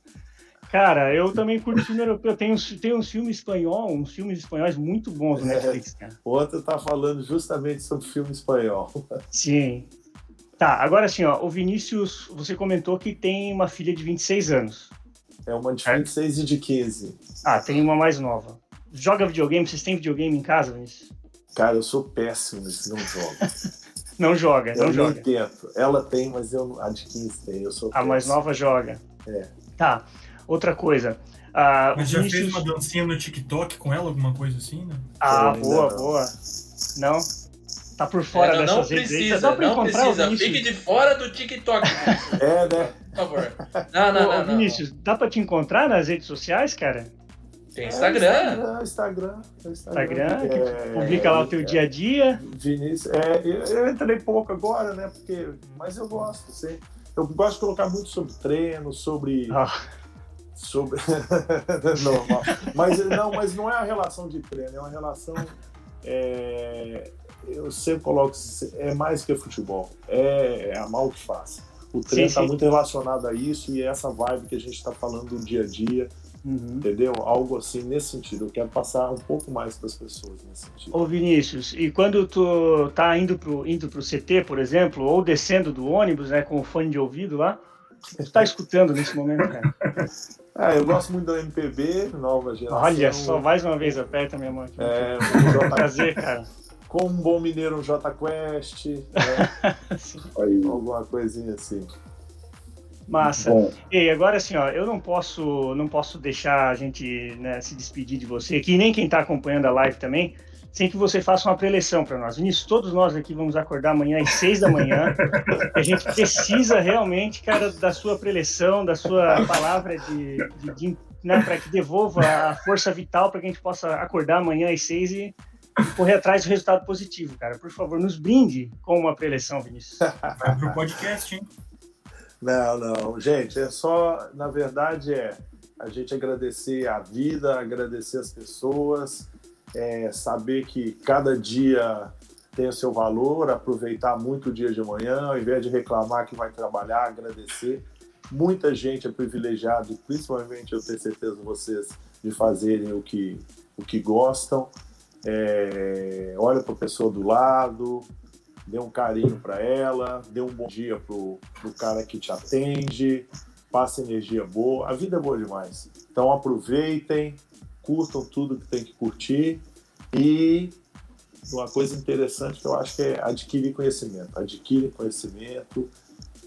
Cara, 0.70 1.14
eu 1.14 1.32
também 1.32 1.60
curto 1.60 1.84
filme 1.84 2.00
europeu. 2.02 2.36
Tem 2.36 2.52
uns, 2.52 2.70
tem 2.80 2.94
uns 2.94 3.10
filmes 3.10 3.36
espanhol, 3.38 3.92
uns 3.94 4.12
filmes 4.12 4.38
espanhóis 4.40 4.76
muito 4.76 5.10
bons 5.10 5.42
no 5.42 5.50
É. 5.50 5.54
Netflix, 5.54 5.94
cara. 5.94 6.12
Outra 6.24 6.60
tá 6.60 6.78
falando 6.78 7.22
justamente 7.22 7.82
sobre 7.82 8.06
filme 8.06 8.32
espanhol. 8.32 8.90
Sim. 9.30 9.86
Tá, 10.58 10.74
agora 10.82 11.06
assim, 11.06 11.22
ó, 11.24 11.42
o 11.44 11.50
Vinícius, 11.50 12.28
você 12.34 12.54
comentou 12.54 12.98
que 12.98 13.14
tem 13.14 13.52
uma 13.52 13.68
filha 13.68 13.94
de 13.94 14.02
26 14.02 14.50
anos. 14.52 14.90
É 15.46 15.54
uma 15.54 15.74
de 15.74 15.84
26 15.84 16.38
e 16.38 16.44
de 16.44 16.56
15. 16.58 17.18
Ah, 17.44 17.60
tem 17.60 17.80
uma 17.80 17.94
mais 17.94 18.18
nova. 18.18 18.58
Joga 18.92 19.26
videogame? 19.26 19.66
Vocês 19.66 19.82
têm 19.82 19.96
videogame 19.96 20.36
em 20.36 20.42
casa, 20.42 20.72
Vinícius? 20.72 21.12
Cara, 21.54 21.76
eu 21.76 21.82
sou 21.82 22.04
péssimo 22.04 22.62
nesse 22.62 22.88
não 22.90 22.98
jogo. 22.98 23.36
Não 24.18 24.34
joga, 24.34 24.72
eu 24.72 24.86
não 24.86 24.92
joga. 24.94 25.20
tento. 25.20 25.70
Ela 25.76 26.02
tem, 26.02 26.30
mas 26.30 26.54
eu, 26.54 26.80
a 26.80 26.88
de 26.88 27.04
15 27.04 27.38
tem. 27.44 27.62
Eu 27.62 27.70
sou 27.70 27.90
A 27.92 28.02
mais 28.02 28.26
nova 28.26 28.54
joga. 28.54 28.98
É. 29.26 29.46
Tá. 29.76 30.06
Outra 30.46 30.74
coisa. 30.74 31.16
Ah, 31.52 31.94
Mas 31.96 32.10
já 32.10 32.18
Vinícius... 32.18 32.42
fez 32.42 32.54
uma 32.54 32.64
dancinha 32.74 33.06
no 33.06 33.16
TikTok 33.16 33.78
com 33.78 33.92
ela, 33.92 34.08
alguma 34.08 34.34
coisa 34.34 34.58
assim, 34.58 34.84
né? 34.84 34.94
Ah, 35.18 35.52
boa, 35.52 35.90
não. 35.90 35.96
boa. 35.96 36.26
Não? 36.98 37.18
Tá 37.96 38.06
por 38.06 38.22
fora 38.22 38.52
É, 38.52 38.56
não, 38.58 38.66
não 38.66 38.76
dessas 38.76 38.90
redes 38.90 39.10
aí. 39.10 39.16
precisa, 39.16 39.40
Dá 39.40 39.52
pra 39.56 39.66
não 39.66 39.72
encontrar 39.72 40.00
precisa. 40.02 40.30
o? 40.30 40.36
Fique 40.36 40.60
de 40.62 40.74
fora 40.74 41.14
do 41.16 41.32
TikTok, 41.32 41.88
É, 42.40 42.68
né? 42.68 42.92
por 43.10 43.16
favor. 43.16 43.52
Não, 43.94 44.12
não, 44.12 44.20
Ô, 44.20 44.32
não, 44.32 44.38
não. 44.38 44.46
Vinícius, 44.46 44.92
dá 45.02 45.16
pra 45.16 45.30
te 45.30 45.40
encontrar 45.40 45.88
nas 45.88 46.08
redes 46.08 46.26
sociais, 46.26 46.74
cara? 46.74 47.06
Tem 47.74 47.88
Instagram. 47.88 48.26
É, 48.26 48.82
Instagram. 48.82 49.34
Instagram. 49.66 49.70
Instagram, 49.72 50.48
que 50.48 50.54
É, 50.56 50.92
publica 50.92 51.30
lá 51.30 51.40
o 51.40 51.46
teu 51.46 51.60
é, 51.60 51.62
dia 51.64 51.82
a 51.82 51.88
dia. 51.88 52.40
Vinícius, 52.54 53.14
é, 53.14 53.40
eu, 53.44 53.60
eu 53.64 53.88
entrei 53.90 54.18
pouco 54.20 54.52
agora, 54.52 54.92
né? 54.94 55.08
Porque, 55.08 55.48
mas 55.78 55.96
eu 55.96 56.06
gosto, 56.06 56.52
sim. 56.52 56.78
Eu 57.16 57.26
gosto 57.26 57.54
de 57.54 57.60
colocar 57.60 57.88
muito 57.88 58.08
sobre 58.10 58.32
treino, 58.34 58.92
sobre. 58.92 59.48
Ah, 59.50 59.72
sobre... 60.56 60.98
Normal. 62.02 62.42
Mas 62.74 62.98
não, 63.06 63.30
mas 63.30 63.54
não 63.54 63.70
é 63.70 63.74
a 63.74 63.82
relação 63.84 64.28
de 64.28 64.40
treino, 64.40 64.76
é 64.76 64.80
uma 64.80 64.90
relação. 64.90 65.34
é, 66.04 67.10
Eu 67.46 67.70
sempre 67.70 68.02
coloco, 68.02 68.34
é 68.78 68.94
mais 68.94 69.24
que 69.24 69.34
futebol, 69.36 69.90
é, 70.08 70.70
é 70.74 70.78
amar 70.78 71.04
o 71.04 71.10
que 71.10 71.24
faz. 71.24 71.62
O 71.92 72.00
treino 72.00 72.26
está 72.26 72.42
muito 72.42 72.64
relacionado 72.64 73.26
a 73.26 73.32
isso 73.32 73.74
e 73.74 73.82
é 73.82 73.86
essa 73.86 74.10
vibe 74.10 74.46
que 74.46 74.56
a 74.56 74.60
gente 74.60 74.74
está 74.74 74.92
falando 74.92 75.36
do 75.36 75.44
dia 75.44 75.62
a 75.62 75.66
dia, 75.66 76.08
Uhum. 76.46 76.76
Entendeu? 76.76 77.12
Algo 77.18 77.56
assim 77.56 77.82
nesse 77.82 78.10
sentido. 78.10 78.44
Eu 78.44 78.50
quero 78.50 78.68
passar 78.68 79.10
um 79.10 79.16
pouco 79.16 79.50
mais 79.50 79.76
para 79.76 79.86
as 79.86 79.96
pessoas 79.96 80.44
nesse 80.44 80.66
sentido. 80.66 80.96
Ô 80.96 81.04
Vinícius, 81.04 81.74
e 81.76 81.90
quando 81.90 82.24
tu 82.24 82.88
tá 82.94 83.18
indo 83.18 83.36
pro, 83.36 83.66
indo 83.66 83.88
pro 83.88 84.00
CT, 84.00 84.44
por 84.46 84.60
exemplo, 84.60 85.02
ou 85.04 85.22
descendo 85.22 85.72
do 85.72 85.88
ônibus, 85.88 86.30
né, 86.30 86.42
com 86.42 86.60
o 86.60 86.62
fone 86.62 86.88
de 86.88 87.00
ouvido 87.00 87.36
lá, 87.36 87.58
tu 88.16 88.30
tá 88.30 88.44
escutando 88.44 88.92
nesse 88.92 89.16
momento, 89.16 89.48
cara? 89.48 89.74
Ah, 90.58 90.74
eu 90.74 90.86
gosto 90.86 91.12
muito 91.12 91.26
do 91.26 91.36
MPB, 91.36 92.12
nova 92.14 92.54
geração. 92.54 92.82
Olha 92.82 93.12
só, 93.12 93.40
mais 93.40 93.62
uma 93.62 93.76
vez, 93.76 93.98
aperta 93.98 94.38
minha 94.38 94.50
mão 94.50 94.64
aqui. 94.64 94.76
É, 94.78 95.18
um 95.66 95.68
prazer, 95.68 96.14
cara. 96.14 96.44
Com 96.88 97.08
um 97.08 97.12
bom 97.12 97.38
mineiro, 97.38 97.78
um 97.78 97.82
J 97.82 98.10
Quest, 98.12 98.86
né? 98.86 99.74
alguma 100.66 101.04
coisinha 101.04 101.54
assim. 101.54 101.86
Massa. 103.06 103.50
Bom. 103.50 103.70
E 103.92 104.08
agora 104.08 104.38
assim, 104.38 104.56
ó, 104.56 104.70
eu 104.70 104.86
não 104.86 104.98
posso, 104.98 105.74
não 105.74 105.86
posso 105.86 106.18
deixar 106.18 106.70
a 106.70 106.74
gente 106.74 107.36
né, 107.38 107.60
se 107.60 107.74
despedir 107.74 108.18
de 108.18 108.24
você 108.24 108.56
aqui, 108.56 108.78
nem 108.78 108.92
quem 108.92 109.04
está 109.04 109.20
acompanhando 109.20 109.66
a 109.66 109.70
live 109.70 109.98
também, 109.98 110.34
sem 110.76 110.90
que 110.90 110.96
você 110.96 111.22
faça 111.22 111.48
uma 111.48 111.56
preleção 111.56 112.04
para 112.04 112.18
nós. 112.18 112.36
Vinícius, 112.36 112.66
todos 112.66 112.92
nós 112.92 113.16
aqui 113.16 113.32
vamos 113.32 113.56
acordar 113.56 113.92
amanhã 113.92 114.20
às 114.20 114.28
seis 114.34 114.60
da 114.60 114.68
manhã. 114.68 115.16
a 115.74 115.80
gente 115.80 116.04
precisa 116.04 116.80
realmente, 116.80 117.42
cara, 117.42 117.72
da 117.72 117.94
sua 117.94 118.18
preleção, 118.18 118.84
da 118.84 118.94
sua 118.94 119.46
palavra 119.46 119.96
de, 119.96 120.36
de, 120.36 120.74
de 120.74 120.98
né, 121.24 121.40
para 121.40 121.56
que 121.56 121.70
devolva 121.70 122.20
a 122.20 122.56
força 122.56 122.92
vital 122.92 123.30
para 123.30 123.40
que 123.40 123.46
a 123.46 123.50
gente 123.50 123.62
possa 123.62 123.94
acordar 123.94 124.36
amanhã 124.36 124.70
às 124.70 124.82
seis 124.82 125.12
e 125.12 125.34
correr 125.96 126.12
atrás 126.12 126.44
do 126.44 126.50
resultado 126.50 126.84
positivo, 126.84 127.38
cara. 127.38 127.56
Por 127.56 127.70
favor, 127.70 127.98
nos 127.98 128.18
brinde 128.18 128.70
com 128.82 129.00
uma 129.00 129.16
preleção, 129.16 129.62
Vinícius. 129.62 129.98
Vai 129.98 130.58
pro 130.58 130.74
podcast, 130.74 131.36
hein? 131.36 131.48
Não, 132.42 132.78
não. 132.78 133.18
Gente, 133.18 133.58
é 133.58 133.70
só, 133.70 134.28
na 134.34 134.48
verdade, 134.48 135.14
é 135.14 135.34
a 135.80 135.88
gente 135.88 136.14
agradecer 136.14 136.86
a 136.86 136.98
vida, 136.98 137.58
agradecer 137.58 138.18
as 138.18 138.30
pessoas, 138.30 139.28
é, 139.74 140.10
saber 140.12 140.66
que 140.66 140.92
cada 140.92 141.36
dia 141.36 142.12
tem 142.54 142.68
o 142.68 142.72
seu 142.72 142.92
valor, 142.92 143.50
aproveitar 143.50 144.18
muito 144.18 144.48
o 144.48 144.52
dia 144.52 144.72
de 144.72 144.82
manhã, 144.82 145.26
ao 145.26 145.38
invés 145.38 145.62
de 145.62 145.68
reclamar 145.68 146.26
que 146.26 146.34
vai 146.34 146.50
trabalhar, 146.50 147.04
agradecer. 147.04 147.84
Muita 148.32 148.74
gente 148.74 149.06
é 149.06 149.10
privilegiada, 149.10 149.94
principalmente 150.06 150.72
eu 150.72 150.82
tenho 150.82 150.98
certeza 150.98 151.36
vocês, 151.36 151.88
de 152.24 152.30
fazerem 152.30 152.92
o 152.92 153.02
que, 153.02 153.38
o 153.76 153.84
que 153.84 154.00
gostam. 154.00 154.68
É, 155.24 156.34
olha 156.38 156.62
para 156.62 156.72
a 156.72 156.76
pessoa 156.76 157.12
do 157.12 157.26
lado, 157.26 158.00
dê 158.66 158.78
um 158.78 158.90
carinho 158.90 159.38
para 159.38 159.60
ela, 159.60 160.22
dê 160.30 160.40
um 160.40 160.48
bom 160.48 160.66
dia 160.66 160.98
pro, 160.98 161.38
pro 161.60 161.72
cara 161.72 162.02
que 162.04 162.18
te 162.18 162.32
atende, 162.32 163.26
passe 163.70 164.00
energia 164.00 164.44
boa. 164.44 164.88
A 164.88 164.94
vida 164.94 165.18
é 165.18 165.20
boa 165.20 165.36
demais. 165.36 165.90
Então 166.10 166.32
aproveitem, 166.32 167.34
curtam 167.86 168.24
tudo 168.24 168.56
que 168.56 168.66
tem 168.66 168.84
que 168.84 168.92
curtir 168.94 169.60
e 170.12 170.70
uma 171.52 171.68
coisa 171.68 171.94
interessante 171.94 172.60
que 172.60 172.66
eu 172.66 172.74
acho 172.74 172.96
que 172.96 173.02
é 173.02 173.20
adquirir 173.22 173.72
conhecimento. 173.72 174.36
Adquire 174.36 174.88
conhecimento, 174.88 175.88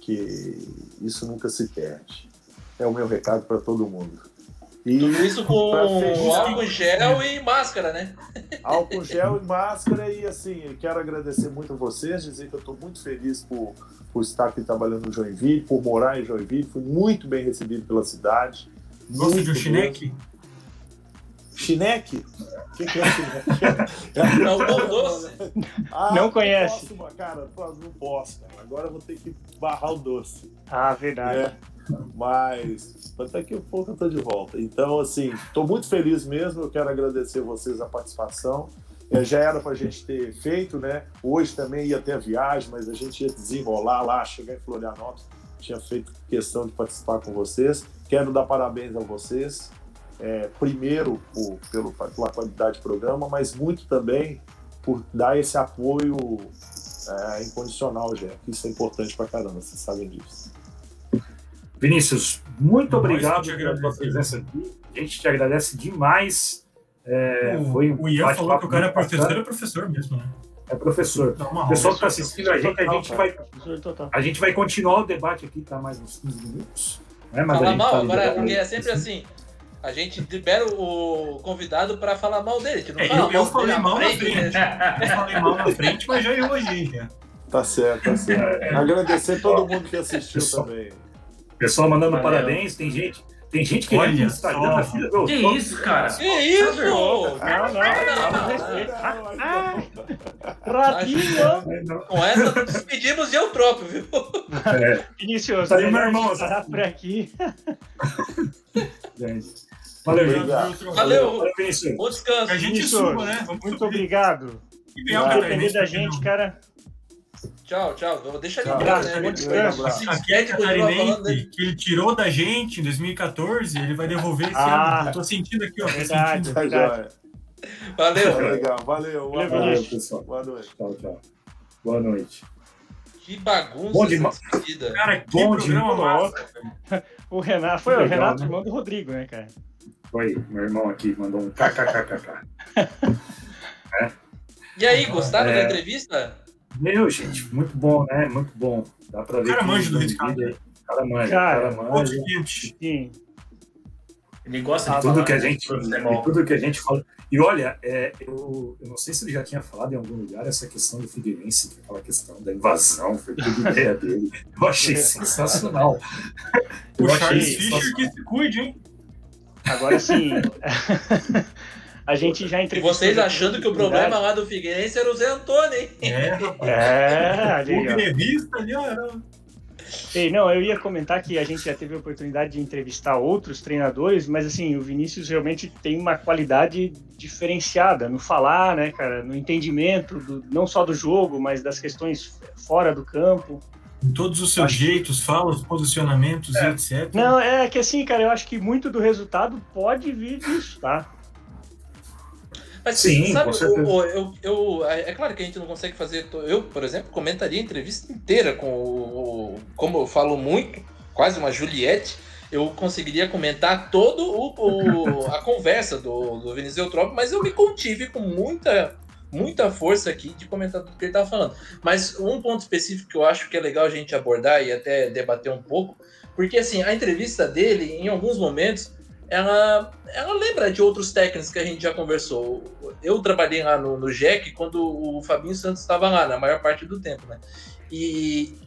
que 0.02 0.68
isso 1.02 1.26
nunca 1.26 1.50
se 1.50 1.70
perde. 1.70 2.30
É 2.78 2.86
o 2.86 2.94
meu 2.94 3.08
recado 3.08 3.46
para 3.46 3.58
todo 3.58 3.88
mundo. 3.88 4.20
E 4.86 4.98
Tudo 4.98 5.26
isso 5.26 5.46
com 5.46 5.74
álcool 5.76 6.66
gel 6.66 7.22
e 7.22 7.42
máscara, 7.44 7.92
né? 7.94 8.16
Álcool 8.64 9.04
gel 9.04 9.40
e 9.42 9.46
máscara 9.46 10.12
e 10.12 10.26
assim, 10.26 10.76
quero 10.80 11.00
agradecer 11.00 11.50
muito 11.50 11.74
a 11.74 11.76
vocês, 11.76 12.24
dizer 12.24 12.48
que 12.48 12.56
eu 12.56 12.60
estou 12.60 12.78
muito 12.82 13.02
feliz 13.04 13.44
por, 13.44 13.74
por 14.12 14.22
estar 14.22 14.48
aqui 14.48 14.62
trabalhando 14.62 15.06
no 15.06 15.12
Joinville, 15.12 15.62
por 15.62 15.82
morar 15.84 16.20
em 16.20 16.26
Joinville, 16.26 16.64
fui 16.64 16.82
muito 16.82 17.28
bem 17.28 17.44
recebido 17.44 17.86
pela 17.86 18.04
cidade. 18.04 18.70
Gosta 19.10 19.42
de 19.42 19.52
um 19.52 19.56
chineque? 19.56 20.14
Chineque? 21.60 22.18
O 22.18 22.78
que, 22.78 22.86
que 22.86 23.00
é 23.00 23.12
chineque? 23.12 24.40
Não, 24.40 24.58
não 24.58 24.88
doce. 24.88 25.30
Ah, 25.92 26.14
não 26.16 26.32
conhece. 26.32 26.88
Não 26.90 26.98
posso, 26.98 27.16
cara, 27.16 27.48
não 27.56 27.92
posso, 27.92 28.40
cara. 28.40 28.54
Agora 28.62 28.88
eu 28.88 28.92
vou 28.92 29.02
ter 29.02 29.18
que 29.18 29.36
barrar 29.60 29.92
o 29.92 29.98
doce. 29.98 30.50
Ah, 30.72 30.94
verdade. 30.94 31.40
É. 31.40 31.56
Mas 32.16 33.14
daqui 33.32 33.56
a 33.56 33.60
pouco 33.60 33.92
eu 33.92 33.98
tô 33.98 34.08
de 34.08 34.22
volta. 34.22 34.60
Então, 34.60 35.00
assim, 35.00 35.34
estou 35.34 35.68
muito 35.68 35.88
feliz 35.90 36.26
mesmo. 36.26 36.62
Eu 36.62 36.70
quero 36.70 36.88
agradecer 36.88 37.42
vocês 37.42 37.82
a 37.82 37.86
participação. 37.86 38.70
É, 39.12 39.24
já 39.24 39.40
era 39.40 39.60
para 39.60 39.72
a 39.72 39.76
gente 39.76 40.06
ter 40.06 40.32
feito, 40.34 40.78
né? 40.78 41.04
Hoje 41.22 41.56
também 41.56 41.88
ia 41.88 42.00
ter 42.00 42.14
a 42.14 42.20
viagem, 42.20 42.70
mas 42.72 42.88
a 42.88 42.94
gente 42.94 43.22
ia 43.24 43.30
desenrolar 43.30 44.02
lá, 44.04 44.24
chegar 44.24 44.54
em 44.54 44.60
Florianópolis. 44.60 45.26
Tinha 45.60 45.80
feito 45.80 46.14
questão 46.30 46.66
de 46.66 46.72
participar 46.72 47.20
com 47.20 47.34
vocês. 47.34 47.84
Quero 48.08 48.32
dar 48.32 48.46
parabéns 48.46 48.96
a 48.96 49.00
vocês. 49.00 49.72
É, 50.20 50.50
primeiro 50.60 51.22
por, 51.34 51.60
pelo, 51.72 51.94
pela 51.94 52.30
qualidade 52.30 52.80
do 52.80 52.84
programa, 52.84 53.30
mas 53.30 53.56
muito 53.56 53.86
também 53.88 54.42
por 54.82 55.04
dar 55.14 55.38
esse 55.38 55.58
apoio 55.58 56.18
é, 57.10 57.44
incondicional, 57.44 58.16
já. 58.16 58.28
Isso 58.48 58.68
é 58.68 58.70
importante 58.70 59.16
para 59.16 59.28
caramba, 59.28 59.62
vocês 59.62 59.80
sabem 59.80 60.10
disso. 60.10 60.52
Vinícius, 61.80 62.42
muito 62.60 62.92
Nós 62.92 63.00
obrigado 63.00 63.46
pela 63.46 63.78
sua 63.78 63.96
presença 63.96 64.38
aqui. 64.38 64.80
A 64.96 65.00
gente 65.00 65.20
te 65.20 65.28
agradece 65.28 65.78
demais. 65.78 66.66
É, 67.06 67.58
o, 67.58 67.72
foi 67.72 67.92
um 67.92 68.04
o 68.04 68.10
Ian 68.10 68.36
falou 68.36 68.60
que 68.60 68.66
o 68.66 68.70
cara 68.70 68.88
é 68.88 68.92
professor, 68.92 69.32
é 69.32 69.42
professor 69.42 69.90
mesmo, 69.90 70.18
né? 70.18 70.26
É 70.70 70.76
professor. 70.76 71.36
O 71.40 71.68
pessoal 71.68 71.94
que 71.94 71.98
está 71.98 72.08
assistindo 72.08 72.52
a 72.52 72.58
gente, 72.60 72.80
a 72.80 72.94
gente, 72.94 73.16
vai, 73.16 73.36
a 74.12 74.22
gente 74.22 74.40
vai 74.40 74.54
continuar 74.54 75.00
o 75.00 75.06
debate 75.06 75.46
aqui, 75.46 75.62
tá? 75.62 75.80
Mais 75.80 76.00
uns 76.00 76.20
15 76.20 76.46
minutos. 76.46 77.02
Né? 77.32 77.44
Mas 77.44 77.58
falar 77.58 77.76
mal, 77.76 77.92
tá 77.92 78.00
agora, 78.00 78.34
porque 78.34 78.52
é 78.52 78.64
sempre 78.66 78.92
assim. 78.92 79.24
A 79.82 79.92
gente 79.94 80.20
libera 80.30 80.66
o 80.66 81.40
convidado 81.42 81.98
para 81.98 82.18
falar 82.18 82.44
mal 82.44 82.62
dele. 82.62 82.84
Que 82.84 82.92
não 82.92 83.00
é, 83.00 83.08
fala 83.08 83.22
eu, 83.22 83.32
eu 83.32 83.46
falei 83.46 83.78
mal 83.78 84.00
na 84.00 84.10
frente. 84.10 84.20
frente. 84.20 84.58
eu 85.02 85.08
falei 85.08 85.40
mal 85.40 85.56
na 85.56 85.72
frente, 85.72 86.08
mas 86.08 86.24
já 86.24 86.34
elogiei. 86.34 86.86
Já. 86.88 87.08
Tá 87.50 87.64
certo, 87.64 88.04
tá 88.04 88.18
certo. 88.18 88.76
Agradecer 88.76 89.42
todo 89.42 89.68
mundo 89.68 89.90
que 89.90 89.98
assistiu 89.98 90.42
também. 90.52 90.90
Pessoal 91.58 91.90
mandando 91.90 92.18
Valeu. 92.18 92.24
parabéns, 92.24 92.76
tem 92.76 92.92
gente. 92.92 93.24
Tem 93.52 93.66
gente 93.66 93.88
que 93.88 93.98
Olha 93.98 94.26
Instagram 94.26 94.76
da 94.76 94.84
filha 94.84 95.10
do. 95.10 95.26
Que 95.26 95.34
isso, 95.34 95.82
cara? 95.82 96.14
Que 96.14 96.24
isso? 96.24 96.76
Não, 96.84 97.24
não, 97.24 97.74
não. 99.36 99.84
Ratinho! 100.62 102.04
Com 102.08 102.24
essa, 102.24 102.64
despedimos 102.66 103.32
de 103.32 103.38
Eutrópio, 103.38 103.88
viu? 103.88 104.08
É. 104.66 105.04
Inicioso. 105.20 105.70
Tá 105.70 105.78
aí, 105.78 105.92
meu 105.92 106.02
irmão. 106.02 106.38
Tá 106.38 106.64
por 106.70 106.80
aqui. 106.80 107.34
Gente. 109.18 109.69
Valeu, 110.10 110.48
Valeu. 110.48 110.94
Valeu. 110.94 111.54
Bom 111.98 112.10
descanso. 112.10 112.52
A 112.52 112.58
gente 112.58 112.84
suba, 112.84 113.26
né? 113.26 113.46
Muito 113.64 113.86
obrigado. 113.86 114.62
Se 114.88 115.04
depender 115.04 115.72
da 115.72 115.86
gente, 115.86 116.20
cara. 116.22 116.60
Tchau, 117.64 117.94
tchau. 117.94 118.40
Deixa 118.40 118.62
ele 118.62 118.72
entrar, 118.72 119.04
né? 119.04 119.34
Aqui 120.08 120.34
é 120.34 120.44
catarinense 120.44 121.50
que 121.52 121.62
ele 121.64 121.76
tirou 121.76 122.16
da 122.16 122.30
gente 122.30 122.82
em 122.82 122.84
2014, 122.84 123.78
ele 123.78 123.94
vai 123.94 124.08
devolver 124.08 124.48
esse 124.48 124.58
ah, 124.58 125.02
ano. 125.02 125.10
Eu 125.10 125.14
tô 125.14 125.24
sentindo 125.24 125.64
aqui, 125.64 125.82
ó. 125.82 125.88
Verdade, 125.88 126.52
verdade. 126.52 127.10
Valeu. 127.96 128.34
Tá 128.34 128.40
legal, 128.40 128.78
valeu. 128.86 129.30
Valeu, 129.30 129.50
valeu 129.50 129.84
pessoal. 129.84 130.24
Boa 130.24 130.44
noite. 130.44 130.70
Tchau, 130.76 130.96
tchau. 130.96 131.22
Boa 131.84 132.00
noite. 132.00 132.44
Que 133.22 133.38
bagunça 133.38 133.94
Bom 133.94 134.06
demais. 134.08 134.40
Cara, 134.96 135.20
que 135.20 135.32
Bom 135.32 135.56
programa 135.56 135.96
massa. 135.96 136.46
O 137.30 137.42
Renato, 137.42 137.84
foi 137.84 137.96
legal, 137.96 138.08
o 138.08 138.10
Renato, 138.10 138.40
né? 138.40 138.46
irmão 138.48 138.64
do 138.64 138.72
Rodrigo, 138.72 139.12
né, 139.12 139.28
cara? 139.28 139.48
Foi, 140.12 140.36
meu 140.50 140.64
irmão 140.64 140.90
aqui 140.90 141.16
mandou 141.18 141.42
um 141.42 141.52
kkkkk. 141.52 142.46
é. 144.02 144.12
E 144.78 144.86
aí, 144.86 145.06
gostaram 145.06 145.50
é... 145.50 145.56
da 145.56 145.64
entrevista? 145.66 146.36
Meu, 146.80 147.10
gente, 147.10 147.54
muito 147.54 147.76
bom, 147.78 148.06
né? 148.06 148.28
Muito 148.28 148.52
bom. 148.56 148.84
Dá 149.10 149.24
pra 149.24 149.42
ver. 149.42 149.52
O 149.52 149.54
cara 149.54 149.64
manja 149.64 149.92
do 149.92 150.00
Ricardo. 150.00 150.58
Cara 150.88 151.06
manja, 151.06 151.30
cara, 151.30 151.76
cara 151.76 151.92
manja. 151.92 152.14
Sim. 152.46 153.12
Ele 154.46 154.62
gosta 154.62 154.92
de 154.96 155.02
tudo 155.02 155.24
que 155.24 155.34
a 155.34 155.38
gente, 155.38 155.68
de 155.68 156.24
tudo 156.24 156.44
que 156.44 156.54
a 156.54 156.58
gente 156.58 156.82
fala. 156.82 157.06
E 157.32 157.40
olha, 157.40 157.78
é, 157.84 158.12
eu, 158.20 158.76
eu 158.82 158.90
não 158.90 158.98
sei 158.98 159.14
se 159.14 159.24
ele 159.24 159.32
já 159.32 159.44
tinha 159.44 159.62
falado 159.62 159.94
em 159.94 159.96
algum 159.96 160.16
lugar 160.16 160.48
essa 160.48 160.66
questão 160.66 161.00
do 161.00 161.08
Figueirense, 161.08 161.70
que 161.70 161.80
é 161.80 161.84
aquela 161.84 162.02
questão 162.02 162.42
da 162.42 162.52
invasão, 162.52 163.16
foi 163.16 163.36
tudo 163.36 163.70
ideia 163.70 163.94
dele. 163.94 164.32
Eu 164.60 164.68
achei 164.68 164.96
sensacional. 164.96 166.00
Eu 166.98 167.06
o 167.06 167.10
Charles 167.10 167.56
Fischer 167.56 167.96
que 167.96 168.10
se 168.10 168.24
cuide, 168.24 168.60
hein? 168.62 168.82
Agora 169.66 170.00
sim. 170.00 170.34
A 172.10 172.16
gente 172.16 172.48
já 172.48 172.60
entrevistou. 172.64 172.92
E 172.92 172.96
vocês 172.96 173.18
achando 173.20 173.62
que 173.62 173.68
o 173.68 173.74
problema 173.74 174.18
lá 174.18 174.34
do 174.34 174.44
Figueirense 174.44 174.98
era 174.98 175.12
o 175.12 175.16
Zé 175.16 175.30
Antônio, 175.30 175.80
hein? 175.80 175.90
É, 176.02 176.30
rapaz. 176.30 177.70
É, 177.70 177.78
o 177.78 177.84
grevista 177.84 178.58
ali, 178.58 178.74
ó. 178.74 179.12
Ei, 180.16 180.32
não, 180.32 180.52
eu 180.52 180.62
ia 180.62 180.80
comentar 180.80 181.22
que 181.22 181.38
a 181.38 181.44
gente 181.44 181.64
já 181.66 181.74
teve 181.74 181.94
a 181.94 181.98
oportunidade 181.98 182.54
de 182.54 182.60
entrevistar 182.60 183.18
outros 183.18 183.62
treinadores, 183.62 184.28
mas 184.28 184.46
assim, 184.46 184.76
o 184.76 184.82
Vinícius 184.82 185.30
realmente 185.30 185.72
tem 185.84 186.00
uma 186.00 186.18
qualidade 186.18 186.92
diferenciada 187.16 188.10
no 188.10 188.18
falar, 188.18 188.76
né, 188.76 188.92
cara, 188.92 189.24
no 189.24 189.36
entendimento, 189.36 190.20
do, 190.20 190.44
não 190.52 190.66
só 190.66 190.84
do 190.84 190.94
jogo, 190.94 191.40
mas 191.40 191.62
das 191.62 191.80
questões 191.80 192.40
fora 192.56 192.94
do 192.94 193.06
campo. 193.06 193.62
Em 194.02 194.12
todos 194.14 194.42
os 194.42 194.54
seus 194.54 194.66
Acho- 194.68 194.76
jeitos, 194.76 195.20
falas, 195.20 195.62
posicionamentos 195.62 196.56
e 196.56 196.66
etc. 196.68 197.14
Não, 197.14 197.38
é 197.40 197.68
que 197.68 197.78
assim, 197.80 198.06
cara, 198.06 198.24
eu 198.24 198.32
acho 198.32 198.48
que 198.48 198.58
muito 198.58 198.90
do 198.90 199.00
resultado 199.00 199.62
pode 199.74 200.12
vir 200.12 200.40
disso, 200.40 200.80
tá? 200.80 201.12
Mas 202.84 202.98
Sim, 203.00 203.34
sabe, 203.34 203.52
o- 203.52 203.84
o- 203.98 204.04
eu, 204.06 204.34
eu, 204.42 204.86
é 204.90 205.10
é 205.10 205.14
claro 205.14 205.36
que 205.36 205.44
a 205.44 205.46
gente 205.46 205.60
não 205.60 205.66
consegue 205.66 205.96
fazer. 205.98 206.28
Eu, 206.46 206.64
por 206.64 206.84
exemplo, 206.84 207.12
comentaria 207.12 207.60
a 207.60 207.62
entrevista 207.64 208.12
inteira 208.12 208.54
com 208.54 208.68
o. 208.72 209.56
o- 209.56 209.60
Como 209.76 209.98
eu 210.00 210.08
falo 210.08 210.38
muito, 210.38 210.82
quase 211.14 211.38
uma 211.38 211.52
Juliette, 211.52 212.18
eu 212.50 212.68
conseguiria 212.70 213.28
comentar 213.28 213.92
todo 213.92 214.24
o, 214.24 214.56
o- 215.20 215.26
a 215.28 215.42
conversa 215.42 215.98
do, 216.00 216.40
do 216.40 216.56
Vinícius 216.56 216.78
Eutrópio, 216.78 217.14
mas 217.14 217.34
eu 217.34 217.44
me 217.44 217.52
contive 217.52 218.08
com 218.08 218.22
muita. 218.22 218.96
Muita 219.32 219.72
força 219.72 220.10
aqui 220.10 220.30
de 220.30 220.48
comentar 220.48 220.82
tudo 220.82 220.98
que 220.98 221.06
ele 221.06 221.12
estava 221.12 221.30
falando. 221.30 221.56
Mas 221.84 222.20
um 222.20 222.42
ponto 222.42 222.62
específico 222.62 223.10
que 223.10 223.18
eu 223.18 223.26
acho 223.26 223.50
que 223.50 223.58
é 223.58 223.60
legal 223.60 223.86
a 223.86 223.90
gente 223.90 224.16
abordar 224.16 224.64
e 224.64 224.72
até 224.72 225.10
debater 225.10 225.52
um 225.52 225.62
pouco, 225.62 225.98
porque 226.36 226.58
assim, 226.58 226.82
a 226.82 226.94
entrevista 226.94 227.48
dele, 227.48 227.86
em 227.94 228.08
alguns 228.08 228.38
momentos, 228.38 228.92
ela, 229.30 229.92
ela 230.08 230.34
lembra 230.34 230.72
de 230.72 230.82
outros 230.82 231.12
técnicos 231.12 231.52
que 231.52 231.60
a 231.60 231.64
gente 231.64 231.84
já 231.84 231.94
conversou. 231.94 232.64
Eu 233.04 233.22
trabalhei 233.22 233.62
lá 233.62 233.78
no, 233.78 233.98
no 233.98 234.12
JEC 234.12 234.52
quando 234.52 234.82
o 234.82 235.22
Fabinho 235.22 235.54
Santos 235.54 235.82
estava 235.82 236.10
lá, 236.10 236.28
na 236.28 236.40
maior 236.40 236.62
parte 236.62 236.86
do 236.86 237.00
tempo, 237.00 237.28
né? 237.28 237.40
E 237.92 238.58